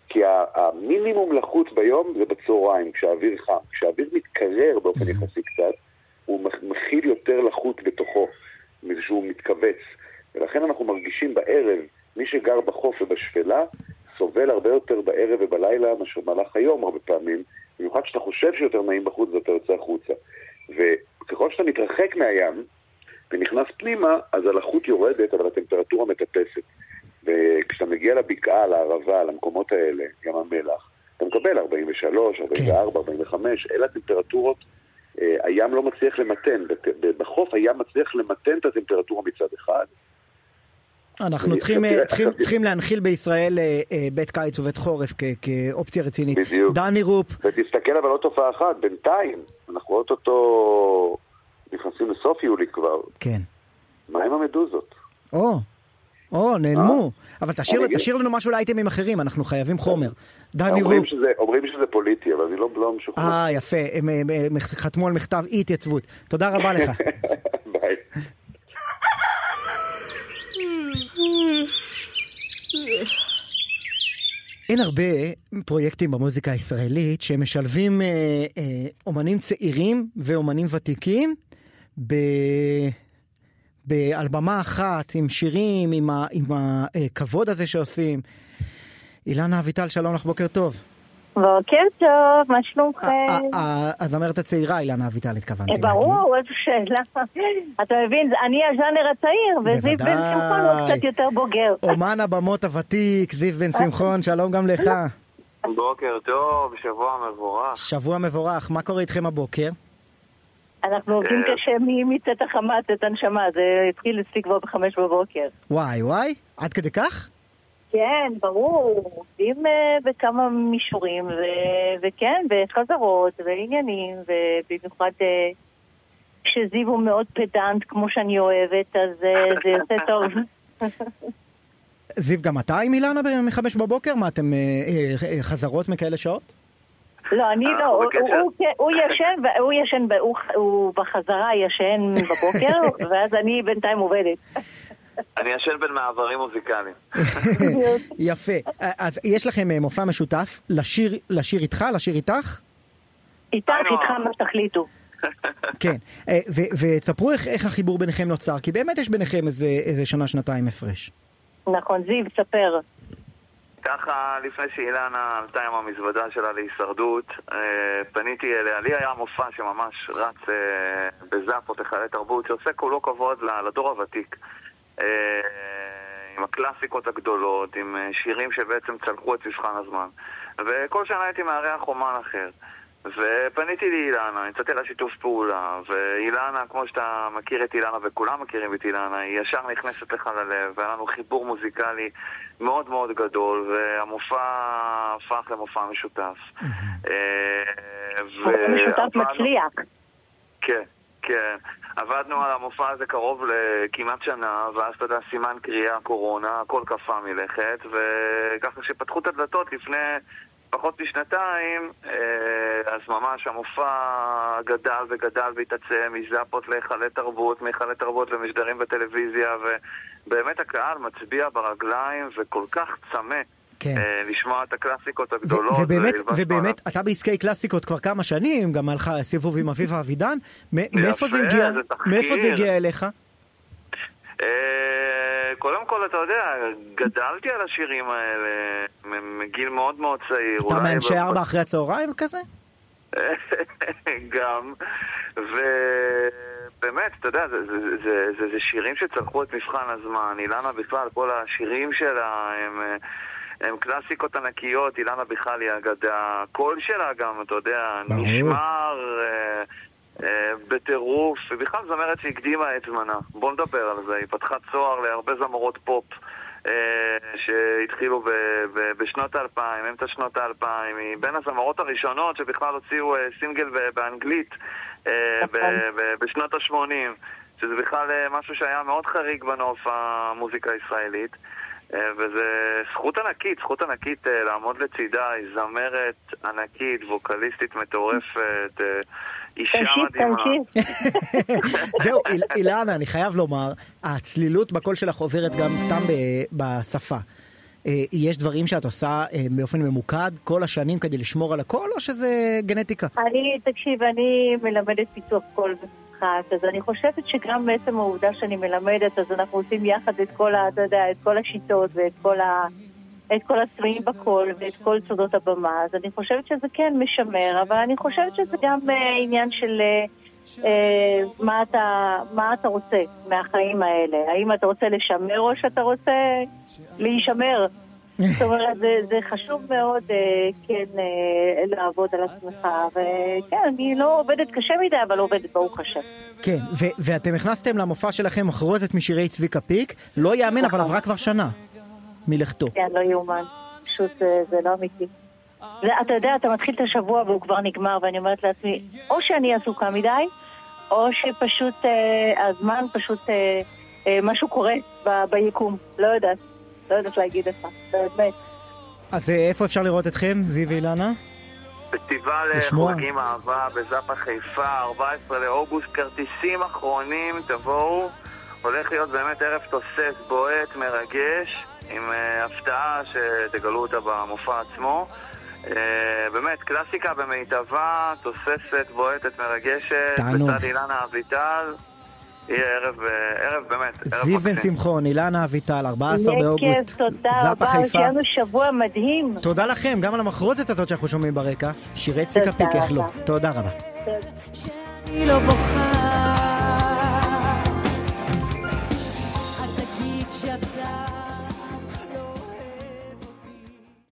כי 0.09 0.19
המינימום 0.55 1.31
לחות 1.31 1.73
ביום 1.73 2.13
זה 2.17 2.25
בצהריים, 2.25 2.91
כשהאוויר 2.91 3.37
חם. 3.37 3.53
כשהאוויר 3.71 4.09
מתקרר 4.13 4.79
באופן 4.83 5.07
יחסי 5.07 5.41
קצת, 5.41 5.73
הוא 6.25 6.49
מכיל 6.63 7.05
יותר 7.05 7.41
לחות 7.41 7.83
בתוכו, 7.83 8.27
מזה 8.83 9.01
שהוא 9.01 9.27
מתכווץ. 9.27 9.77
ולכן 10.35 10.63
אנחנו 10.63 10.85
מרגישים 10.85 11.33
בערב, 11.33 11.79
מי 12.17 12.25
שגר 12.25 12.61
בחוף 12.61 13.01
ובשפלה, 13.01 13.63
סובל 14.17 14.49
הרבה 14.49 14.69
יותר 14.69 15.01
בערב 15.01 15.39
ובלילה 15.41 15.95
מאשר 15.99 16.21
במהלך 16.21 16.55
היום 16.55 16.83
הרבה 16.83 16.99
פעמים, 16.99 17.43
במיוחד 17.79 18.01
כשאתה 18.01 18.19
חושב 18.19 18.53
שיותר 18.57 18.81
נעים 18.81 19.03
בחוץ 19.03 19.29
ואתה 19.33 19.51
יוצא 19.51 19.73
החוצה. 19.73 20.13
וככל 20.69 21.51
שאתה 21.51 21.63
מתרחק 21.63 22.15
מהים 22.15 22.63
ונכנס 23.31 23.67
פנימה, 23.77 24.19
אז 24.31 24.45
הלחות 24.45 24.87
יורדת, 24.87 25.33
אבל 25.33 25.47
הטמפרטורה 25.47 26.05
מטפסת. 26.05 26.63
וכשאתה 27.23 27.85
מגיע 27.85 28.15
לבקעה, 28.15 28.67
לערבה, 28.67 29.23
למקומות 29.23 29.71
האלה, 29.71 30.03
ים 30.25 30.35
המלח, 30.35 30.89
אתה 31.17 31.25
מקבל 31.25 31.57
43, 31.57 32.41
44, 32.41 33.03
כן. 33.03 33.11
45, 33.11 33.67
אלה 33.71 33.85
הטמפרטורות, 33.85 34.57
הים 35.17 35.75
לא 35.75 35.83
מצליח 35.83 36.19
למתן, 36.19 36.61
בחוף 37.17 37.53
הים 37.53 37.77
מצליח 37.77 38.15
למתן 38.15 38.57
את 38.57 38.65
הטמפרטורה 38.65 39.21
מצד 39.25 39.47
אחד. 39.55 39.85
אנחנו 41.21 41.57
צריכים, 41.57 41.85
אה, 41.85 42.05
צריכים, 42.05 42.29
צריכים 42.39 42.63
להנחיל 42.63 42.99
בישראל 42.99 43.59
אה, 43.59 43.81
בית 44.13 44.31
קיץ 44.31 44.59
ובית 44.59 44.77
חורף 44.77 45.13
כאופציה 45.41 46.03
רצינית. 46.03 46.37
בדיוק. 46.37 46.75
דני 46.75 47.03
רופ. 47.03 47.27
ותסתכל 47.45 47.97
אבל 47.97 48.09
עוד 48.09 48.19
תופעה 48.19 48.49
אחת, 48.49 48.75
בינתיים, 48.81 49.39
אנחנו 49.69 49.95
אוטוטו 49.95 51.17
נכנסים 51.73 52.11
לסוף 52.11 52.43
יולי 52.43 52.67
כבר. 52.67 53.01
כן. 53.19 53.41
מה 54.09 54.23
עם 54.23 54.33
המדוזות? 54.33 54.95
או. 55.33 55.59
או, 56.35 56.57
נעלמו. 56.57 57.11
אבל 57.41 57.53
תשאיר, 57.53 58.15
לנו 58.15 58.29
משהו 58.29 58.51
לאייטמים 58.51 58.87
אחרים, 58.87 59.21
אנחנו 59.21 59.43
חייבים 59.43 59.77
חומר. 59.77 60.09
דני 60.55 60.81
רופ. 60.81 60.93
אומרים 61.37 61.67
שזה 61.67 61.85
פוליטי, 61.91 62.33
אבל 62.33 62.43
אני 62.43 62.57
לא, 62.57 62.69
לא 62.75 62.93
משוכנע. 62.97 63.23
אה, 63.23 63.51
יפה. 63.51 63.77
הם, 63.93 64.09
חתמו 64.59 65.07
על 65.07 65.13
מכתב 65.13 65.43
אי 65.51 65.61
התייצבות. 65.61 66.03
תודה 66.29 66.49
רבה 66.49 66.73
לך. 66.73 66.91
ביי. 67.73 67.95
אין 74.69 74.79
הרבה 74.79 75.03
פרויקטים 75.65 76.11
במוזיקה 76.11 76.51
הישראלית 76.51 77.21
שמשלבים 77.21 78.01
אה, 78.01 78.07
אה, 78.57 78.63
אומנים 79.07 79.39
צעירים 79.39 80.07
ואומנים 80.17 80.67
ותיקים 80.69 81.35
ב... 82.07 82.13
על 84.15 84.27
במה 84.27 84.61
אחת, 84.61 85.11
עם 85.15 85.29
שירים, 85.29 85.89
עם, 85.93 86.09
ה, 86.09 86.27
עם 86.31 86.45
הכבוד 86.49 87.49
הזה 87.49 87.67
שעושים. 87.67 88.21
אילנה 89.27 89.59
אביטל, 89.59 89.87
שלום 89.87 90.15
לך, 90.15 90.23
בוקר 90.25 90.47
טוב. 90.47 90.75
בוקר 91.35 91.83
טוב, 91.99 92.47
מה 92.47 92.57
שלומכם? 92.63 93.47
הזמרת 93.99 94.37
הצעירה 94.37 94.79
אילנה 94.79 95.07
אביטל 95.07 95.37
התכוונתי 95.37 95.71
להגיד. 95.71 95.85
ברור, 95.85 96.35
איזו 96.37 96.49
שאלה. 96.63 97.01
אתה 97.81 97.95
מבין, 98.05 98.31
אני 98.45 98.57
הז'אנר 98.71 99.11
הצעיר, 99.11 99.77
וזיו 99.77 99.97
בן 99.97 100.17
שמחון 100.33 100.59
הוא 100.59 100.89
קצת 100.89 101.03
יותר 101.03 101.27
בוגר. 101.33 101.73
אומן 101.83 102.19
הבמות 102.19 102.63
הוותיק, 102.63 103.33
זיו 103.33 103.53
בן 103.53 103.71
שמחון, 103.71 104.21
שלום 104.21 104.51
גם 104.51 104.67
לך. 104.67 104.81
בוקר 105.75 106.17
טוב, 106.25 106.73
שבוע 106.81 107.29
מבורך. 107.31 107.77
שבוע 107.77 108.17
מבורך, 108.17 108.71
מה 108.71 108.81
קורה 108.81 109.01
איתכם 109.01 109.25
הבוקר? 109.25 109.69
אנחנו 110.85 111.15
עובדים 111.15 111.43
קשה 111.53 111.71
מצאת 112.05 112.41
החמה, 112.41 112.73
צאת 112.87 113.03
הנשמה, 113.03 113.41
זה 113.53 113.61
התחיל 113.89 114.21
אצלי 114.21 114.41
כבר 114.41 114.59
בחמש 114.59 114.97
בבוקר. 114.97 115.47
וואי 115.71 116.03
וואי, 116.03 116.33
עד 116.57 116.73
כדי 116.73 116.91
כך? 116.91 117.29
כן, 117.91 118.33
ברור, 118.41 119.11
עובדים 119.15 119.65
uh, 119.65 119.69
בכמה 120.03 120.49
מישורים, 120.49 121.25
וכן, 122.01 122.45
וחזרות, 122.49 123.33
ועניינים, 123.45 124.17
ובמיוחד 124.17 125.11
uh, 125.17 125.55
כשזיו 126.43 126.87
הוא 126.87 126.99
מאוד 126.99 127.25
פדנט, 127.33 127.83
כמו 127.87 128.09
שאני 128.09 128.39
אוהבת, 128.39 128.95
אז 128.95 129.21
uh, 129.21 129.59
זה 129.63 129.69
יוצא 129.69 129.95
טוב. 130.07 130.23
זיו, 132.25 132.41
גם 132.41 132.59
אתה 132.59 132.79
עם 132.79 132.93
אילנה 132.93 133.21
מחמש 133.43 133.75
בבוקר? 133.75 134.15
מה, 134.15 134.27
אתם 134.27 134.53
חזרות 135.41 135.89
מכאלה 135.89 136.17
שעות? 136.17 136.64
לא, 137.31 137.51
אני 137.51 137.65
לא, 137.65 137.85
הוא 138.77 138.91
ישן, 138.91 139.33
הוא 139.59 139.73
ישן, 139.73 140.07
הוא 140.55 140.93
בחזרה 140.95 141.49
ישן 141.55 142.11
בבוקר, 142.11 142.79
ואז 143.09 143.33
אני 143.33 143.61
בינתיים 143.61 143.99
עובדת. 143.99 144.37
אני 145.37 145.49
ישן 145.49 145.71
בין 145.79 145.91
מעברים 145.91 146.39
מוזיקליים. 146.39 146.95
יפה. 148.29 148.53
אז 148.79 149.19
יש 149.23 149.47
לכם 149.47 149.67
מופע 149.81 150.05
משותף, 150.05 150.61
לשיר, 150.69 151.19
לשיר 151.29 151.61
איתך, 151.61 151.85
לשיר 151.93 152.15
איתך? 152.15 152.59
איתך, 153.53 153.73
איתך, 153.91 154.09
מה 154.23 154.33
שתחליטו. 154.33 154.87
כן, 155.79 155.95
ותספרו 156.79 157.31
איך, 157.31 157.47
איך 157.47 157.65
החיבור 157.65 157.97
ביניכם 157.97 158.27
נוצר, 158.27 158.59
כי 158.59 158.71
באמת 158.71 158.97
יש 158.97 159.09
ביניכם 159.09 159.47
איזה, 159.47 159.65
איזה 159.65 160.05
שנה-שנתיים 160.05 160.67
הפרש. 160.67 161.11
נכון, 161.67 162.03
זיו, 162.03 162.25
ספר. 162.33 162.79
ככה, 163.85 164.37
לפני 164.43 164.65
שאילנה 164.75 165.37
עלתה 165.37 165.61
עם 165.61 165.73
המזוודה 165.73 166.31
שלה 166.31 166.51
להישרדות, 166.51 167.25
פניתי 168.11 168.53
אליה, 168.53 168.79
לי 168.79 168.95
היה 168.95 169.13
מופע 169.17 169.47
שממש 169.51 170.09
רץ 170.09 170.35
בזאפות 171.29 171.79
היכלי 171.79 172.09
תרבות, 172.11 172.47
שעושה 172.47 172.73
כולו 172.73 173.01
כבוד 173.01 173.41
לדור 173.67 173.89
הוותיק. 173.89 174.35
עם 176.37 176.43
הקלאסיקות 176.43 177.07
הגדולות, 177.07 177.75
עם 177.75 177.95
שירים 178.11 178.51
שבעצם 178.51 178.97
צלחו 179.05 179.35
את 179.35 179.45
מבחן 179.45 179.75
הזמן. 179.75 180.07
וכל 180.65 181.05
שנה 181.05 181.23
הייתי 181.23 181.43
מארח 181.43 181.87
אומן 181.87 182.15
אחר. 182.21 182.49
ופניתי 183.05 183.89
לאילנה, 183.89 184.47
הצעתי 184.47 184.73
לה 184.73 184.85
שיתוף 184.85 185.11
פעולה, 185.17 185.79
ואילנה, 185.89 186.63
כמו 186.69 186.87
שאתה 186.87 187.27
מכיר 187.31 187.63
את 187.63 187.73
אילנה 187.73 187.97
וכולם 188.03 188.41
מכירים 188.41 188.73
את 188.73 188.85
אילנה, 188.85 189.17
היא 189.17 189.39
ישר 189.39 189.67
נכנסת 189.71 190.13
לך 190.13 190.27
ללב, 190.27 190.73
והיה 190.75 190.93
לנו 190.93 191.05
חיבור 191.05 191.45
מוזיקלי 191.45 192.09
מאוד 192.59 192.89
מאוד 192.89 193.11
גדול, 193.11 193.71
והמופע 193.71 194.41
הפך 195.15 195.51
למופע 195.51 195.85
משותף. 195.85 196.37
משותף 198.69 199.15
מצליח. 199.15 199.73
כן. 200.61 200.83
כן, 201.27 201.55
עבדנו 201.95 202.41
על 202.41 202.51
המופע 202.51 202.89
הזה 202.89 203.05
קרוב 203.05 203.43
לכמעט 203.45 204.21
שנה, 204.23 204.67
ואז 204.75 204.95
אתה 204.95 205.05
יודע, 205.05 205.19
סימן 205.29 205.57
קריאה, 205.61 205.97
קורונה, 206.03 206.61
הכל 206.61 206.81
קפא 206.85 207.19
מלכת, 207.23 207.79
וככה 207.85 208.83
שפתחו 208.83 209.19
את 209.19 209.27
הדלתות 209.27 209.73
לפני 209.73 209.97
פחות 210.77 211.01
משנתיים, 211.01 211.91
אז 212.85 213.01
ממש 213.07 213.47
המופע 213.47 213.91
גדל 214.65 215.03
וגדל 215.09 215.51
והתעצם, 215.55 216.13
מזאפות 216.13 216.67
להיכלי 216.67 217.09
תרבות, 217.15 217.61
מהיכלי 217.61 217.95
תרבות 217.95 218.31
למשדרים 218.31 218.77
בטלוויזיה, 218.77 219.49
ובאמת 220.27 220.59
הקהל 220.59 220.97
מצביע 220.97 221.49
ברגליים 221.53 222.29
וכל 222.37 222.63
כך 222.71 222.97
צמא. 223.11 223.35
כן. 223.79 223.95
לשמוע 224.29 224.63
את 224.63 224.73
הקלאסיקות 224.73 225.33
הגדולות. 225.33 225.73
ובאמת, 225.83 226.15
ובאמת, 226.37 226.81
אתה 226.87 227.03
בעסקי 227.03 227.37
קלאסיקות 227.37 227.85
כבר 227.85 227.99
כמה 227.99 228.23
שנים, 228.23 228.71
גם 228.71 228.89
היה 228.89 228.95
לך 228.95 229.11
סיבוב 229.21 229.57
עם 229.57 229.69
אביבה 229.69 229.99
אבידן, 229.99 230.37
מאיפה 230.73 231.27
זה 231.27 231.37
הגיע? 231.37 231.69
מאיפה 232.05 232.35
זה 232.41 232.53
הגיע 232.53 232.77
אליך? 232.77 233.05
קודם 235.59 235.85
כל, 235.85 236.05
אתה 236.05 236.17
יודע, 236.17 236.55
גדלתי 236.95 237.49
על 237.49 237.61
השירים 237.61 238.05
האלה 238.09 238.85
מגיל 239.21 239.69
מאוד 239.69 239.99
מאוד 239.99 240.19
צעיר. 240.27 240.59
אתה 240.67 240.79
מאנשי 240.83 241.17
ארבע 241.17 241.41
אחרי 241.41 241.59
הצהריים 241.59 242.13
כזה? 242.17 242.37
גם, 244.35 244.73
ובאמת, 245.37 247.11
אתה 247.19 247.27
יודע, 247.27 247.47
זה, 247.47 247.65
זה, 247.65 247.97
זה, 248.03 248.27
זה, 248.39 248.47
זה 248.51 248.59
שירים 248.59 248.95
שצלחו 248.95 249.43
את 249.43 249.53
מבחן 249.53 249.89
הזמן. 249.89 250.35
אילנה 250.39 250.71
בכלל, 250.71 251.07
כל 251.13 251.29
השירים 251.31 251.93
שלה 251.93 252.53
הם... 252.65 252.81
הם 253.61 253.77
קלאסיקות 253.77 254.35
ענקיות, 254.35 254.97
אילנה 254.97 255.23
בכלל 255.23 255.61
היא 255.61 255.71
אגדה, 255.77 256.43
הקול 256.43 256.79
שלה 256.79 257.13
גם, 257.17 257.41
אתה 257.41 257.55
יודע, 257.55 258.01
נשמר 258.09 258.97
אה, 259.19 259.59
אה, 259.59 259.63
בטירוף, 260.67 261.39
ובכלל 261.51 261.81
זמרת 261.87 262.19
שהקדימה 262.19 262.77
את 262.77 262.81
זמנה. 262.85 263.17
בוא 263.29 263.51
נדבר 263.51 263.89
על 263.89 263.97
זה, 264.05 264.15
היא 264.15 264.25
פתחה 264.29 264.55
צוהר 264.71 264.99
להרבה 264.99 265.35
זמרות 265.35 265.77
פופ. 265.83 266.05
אה, 266.67 267.17
שהתחילו 267.35 268.21
ב, 268.21 268.29
ב, 268.73 268.91
בשנות 268.97 269.35
האלפיים, 269.35 269.85
אמצע 269.85 270.07
שנות 270.07 270.37
האלפיים, 270.37 270.97
היא 270.97 271.17
בין 271.19 271.35
הזמרות 271.35 271.79
הראשונות 271.79 272.37
שבכלל 272.37 272.73
הוציאו 272.73 273.15
אה, 273.15 273.27
סינגל 273.39 273.69
באנגלית 273.93 274.49
אה, 275.07 275.41
ב, 275.51 275.57
ב, 275.95 276.01
בשנות 276.19 276.53
ה-80, 276.53 277.25
שזה 277.61 277.75
בכלל 277.75 278.11
אה, 278.11 278.39
משהו 278.39 278.55
שהיה 278.55 278.83
מאוד 278.83 279.05
חריג 279.05 279.43
בנוף 279.43 279.79
המוזיקה 279.85 280.71
הישראלית. 280.71 281.31
וזה 282.17 282.81
זכות 282.91 283.17
ענקית, 283.17 283.59
זכות 283.59 283.81
ענקית 283.81 284.27
לעמוד 284.27 284.77
לצידה, 284.83 285.29
היא 285.29 285.47
זמרת 285.53 286.45
ענקית, 286.45 287.03
ווקליסטית 287.03 287.75
מטורפת, 287.75 288.81
אישה 289.57 289.77
מדהימה. 290.05 290.43
זהו, 292.03 292.19
אילנה, 292.55 292.95
אני 292.95 293.05
חייב 293.05 293.35
לומר, 293.35 293.73
הצלילות 294.03 294.71
בקול 294.71 294.95
שלך 294.95 295.17
עוברת 295.17 295.51
גם 295.55 295.77
סתם 295.77 296.01
בשפה. 296.53 297.17
יש 298.13 298.37
דברים 298.37 298.67
שאת 298.67 298.85
עושה 298.85 299.25
באופן 299.51 299.81
ממוקד 299.81 300.31
כל 300.43 300.63
השנים 300.63 300.99
כדי 300.99 301.17
לשמור 301.17 301.53
על 301.53 301.59
הקול, 301.59 301.89
או 301.95 301.99
שזה 301.99 302.59
גנטיקה? 302.65 303.07
אני, 303.17 303.59
תקשיב, 303.63 304.03
אני 304.03 304.55
מלמדת 304.63 305.07
פיתוח 305.13 305.43
קול 305.55 305.75
משחק, 306.15 306.53
אז 306.53 306.59
אני 306.69 306.81
חושבת 306.81 307.27
שגם 307.27 307.65
בעצם 307.65 307.97
העובדה 307.97 308.33
שאני 308.33 308.55
מלמדת, 308.55 309.19
אז 309.19 309.31
אנחנו 309.31 309.57
עושים 309.57 309.85
יחד 309.85 310.19
את 310.19 310.27
כל, 310.37 310.55
ה, 310.55 310.67
אתה 310.67 310.81
יודע, 310.81 311.11
את 311.11 311.15
כל 311.23 311.37
השיטות 311.37 311.89
ואת 311.93 312.13
כל, 312.21 312.39
ה, 312.39 312.67
את 313.35 313.43
כל 313.47 313.59
הצבעים 313.59 314.01
בקול 314.05 314.53
ואת 314.59 314.75
כל 314.75 314.97
צודות 315.07 315.33
הבמה, 315.35 315.83
אז 315.83 315.95
אני 315.95 316.11
חושבת 316.11 316.47
שזה 316.47 316.67
כן 316.73 316.93
משמר, 316.99 317.61
אבל 317.61 317.75
אני 317.75 317.97
חושבת 317.97 318.35
שזה 318.35 318.57
גם 318.61 318.79
uh, 318.85 318.91
עניין 319.23 319.51
של 319.51 319.81
uh, 319.81 320.59
uh, 320.59 321.43
מה, 321.43 321.61
אתה, 321.61 322.17
מה 322.33 322.53
אתה 322.53 322.67
רוצה 322.67 322.97
מהחיים 323.29 323.83
האלה. 323.83 324.17
האם 324.31 324.53
אתה 324.53 324.65
רוצה 324.65 324.89
לשמר 324.89 325.39
או 325.39 325.55
שאתה 325.55 325.81
רוצה 325.81 326.11
להישמר. 326.99 327.67
זאת 328.33 328.41
אומרת, 328.41 328.77
זה, 328.77 328.87
זה 329.09 329.15
חשוב 329.29 329.61
מאוד 329.69 330.03
אה, 330.09 330.15
כן 330.67 330.99
אה, 330.99 331.77
לעבוד 331.77 332.09
על 332.13 332.23
עצמך, 332.23 332.67
וכן, 332.91 333.57
אני 333.67 333.95
לא 333.95 334.19
עובדת 334.19 334.51
קשה 334.51 334.73
מדי, 334.85 334.95
אבל 335.07 335.19
עובדת 335.19 335.53
ברוך 335.53 335.79
השם. 335.79 335.99
כן, 336.41 336.57
ואתם 336.99 337.35
הכנסתם 337.35 337.77
למופע 337.77 338.11
שלכם 338.11 338.47
מחרוזת 338.47 338.93
משירי 338.93 339.27
צביקה 339.27 339.61
פיק, 339.61 339.93
לא 340.17 340.35
יאמן, 340.35 340.65
אבל 340.65 340.81
עברה 340.81 341.01
כבר 341.01 341.15
שנה 341.15 341.49
מלכתו. 342.27 342.67
כן, 342.73 342.87
לא 342.93 342.99
יאומן, 342.99 343.43
פשוט 343.83 344.21
אה, 344.21 344.41
זה 344.49 344.57
לא 344.63 344.73
אמיתי. 344.73 345.07
אתה 346.01 346.13
יודע, 346.13 346.29
אתה 346.35 346.47
מתחיל 346.49 346.75
את 346.75 346.81
השבוע 346.81 347.23
והוא 347.23 347.41
כבר 347.41 347.61
נגמר, 347.61 347.97
ואני 348.01 348.17
אומרת 348.19 348.43
לעצמי, 348.43 348.81
או 349.09 349.15
שאני 349.21 349.53
עסוקה 349.53 349.89
מדי, 349.89 350.09
או 350.91 351.07
שפשוט 351.13 351.85
אה, 351.85 352.47
הזמן 352.47 352.85
פשוט, 352.93 353.29
אה, 353.29 353.59
אה, 354.07 354.19
משהו 354.23 354.47
קורה 354.47 354.73
ב- 355.05 355.23
ביקום, 355.29 355.77
לא 355.99 356.07
יודעת. 356.07 356.37
לא 356.89 356.95
יודעת 356.95 357.17
להגיד 357.17 357.47
לך, 357.47 357.67
באמת. 357.91 358.33
אז 359.11 359.29
איפה 359.29 359.65
אפשר 359.65 359.81
לראות 359.83 360.07
אתכם, 360.07 360.41
זיו 360.43 360.69
ואילנה? 360.69 361.11
פסטיבל 361.89 362.47
חוגגים 362.69 363.17
אהבה 363.17 363.67
בזאפה 363.75 364.15
חיפה, 364.15 364.65
14 364.65 365.39
לאוגוסט, 365.39 365.87
כרטיסים 365.93 366.61
אחרונים, 366.61 367.35
תבואו. 367.47 368.09
הולך 368.61 368.91
להיות 368.91 369.09
באמת 369.09 369.41
ערב 369.41 369.61
תוסס, 369.69 370.15
בועט, 370.27 370.75
מרגש, 370.75 371.65
עם 371.89 372.03
uh, 372.09 372.45
הפתעה 372.45 373.01
שתגלו 373.05 373.81
אותה 373.81 373.97
במופע 373.99 374.61
עצמו. 374.61 375.07
Uh, 375.63 375.67
באמת, 376.33 376.59
קלאסיקה 376.59 377.13
במיטבה, 377.13 378.13
תוססת, 378.21 378.87
בועטת, 378.95 379.39
מרגשת. 379.39 380.13
תענוג. 380.15 380.51
בצד 380.51 380.63
אילנה 380.63 381.03
אביטל. 381.03 381.73
יהיה 382.49 382.63
ערב, 382.63 382.95
אה, 382.99 383.07
ערב 383.47 383.63
באמת, 383.69 384.13
ערב 384.13 384.23
זיו 384.25 384.39
בן 384.39 384.51
מקסים. 384.51 384.71
שמחון, 384.71 385.05
אילנה 385.05 385.43
אביטל, 385.43 385.85
14 385.85 386.33
יהיה 386.33 386.43
באוגוסט. 386.43 386.87
כיף, 386.87 386.97
תודה 386.97 387.31
זאפה 387.41 387.49
רבה, 387.49 387.65
חיפה. 387.65 387.87
שיהיה 387.87 388.09
לנו 388.09 388.19
שבוע 388.23 388.71
מדהים. 388.71 389.35
תודה 389.41 389.65
לכם, 389.65 389.99
גם 390.01 390.13
על 390.13 390.19
המחרוזת 390.19 390.69
הזאת 390.69 390.89
שאנחנו 390.89 391.07
שומעים 391.07 391.33
ברקע. 391.33 391.71
שירי 391.95 392.25
צביקה 392.25 392.51
פיק, 392.51 392.67
איך 392.73 392.91
לא. 392.91 393.01
רבה. 393.01 393.23
תודה 393.25 393.51
רבה. 393.51 393.69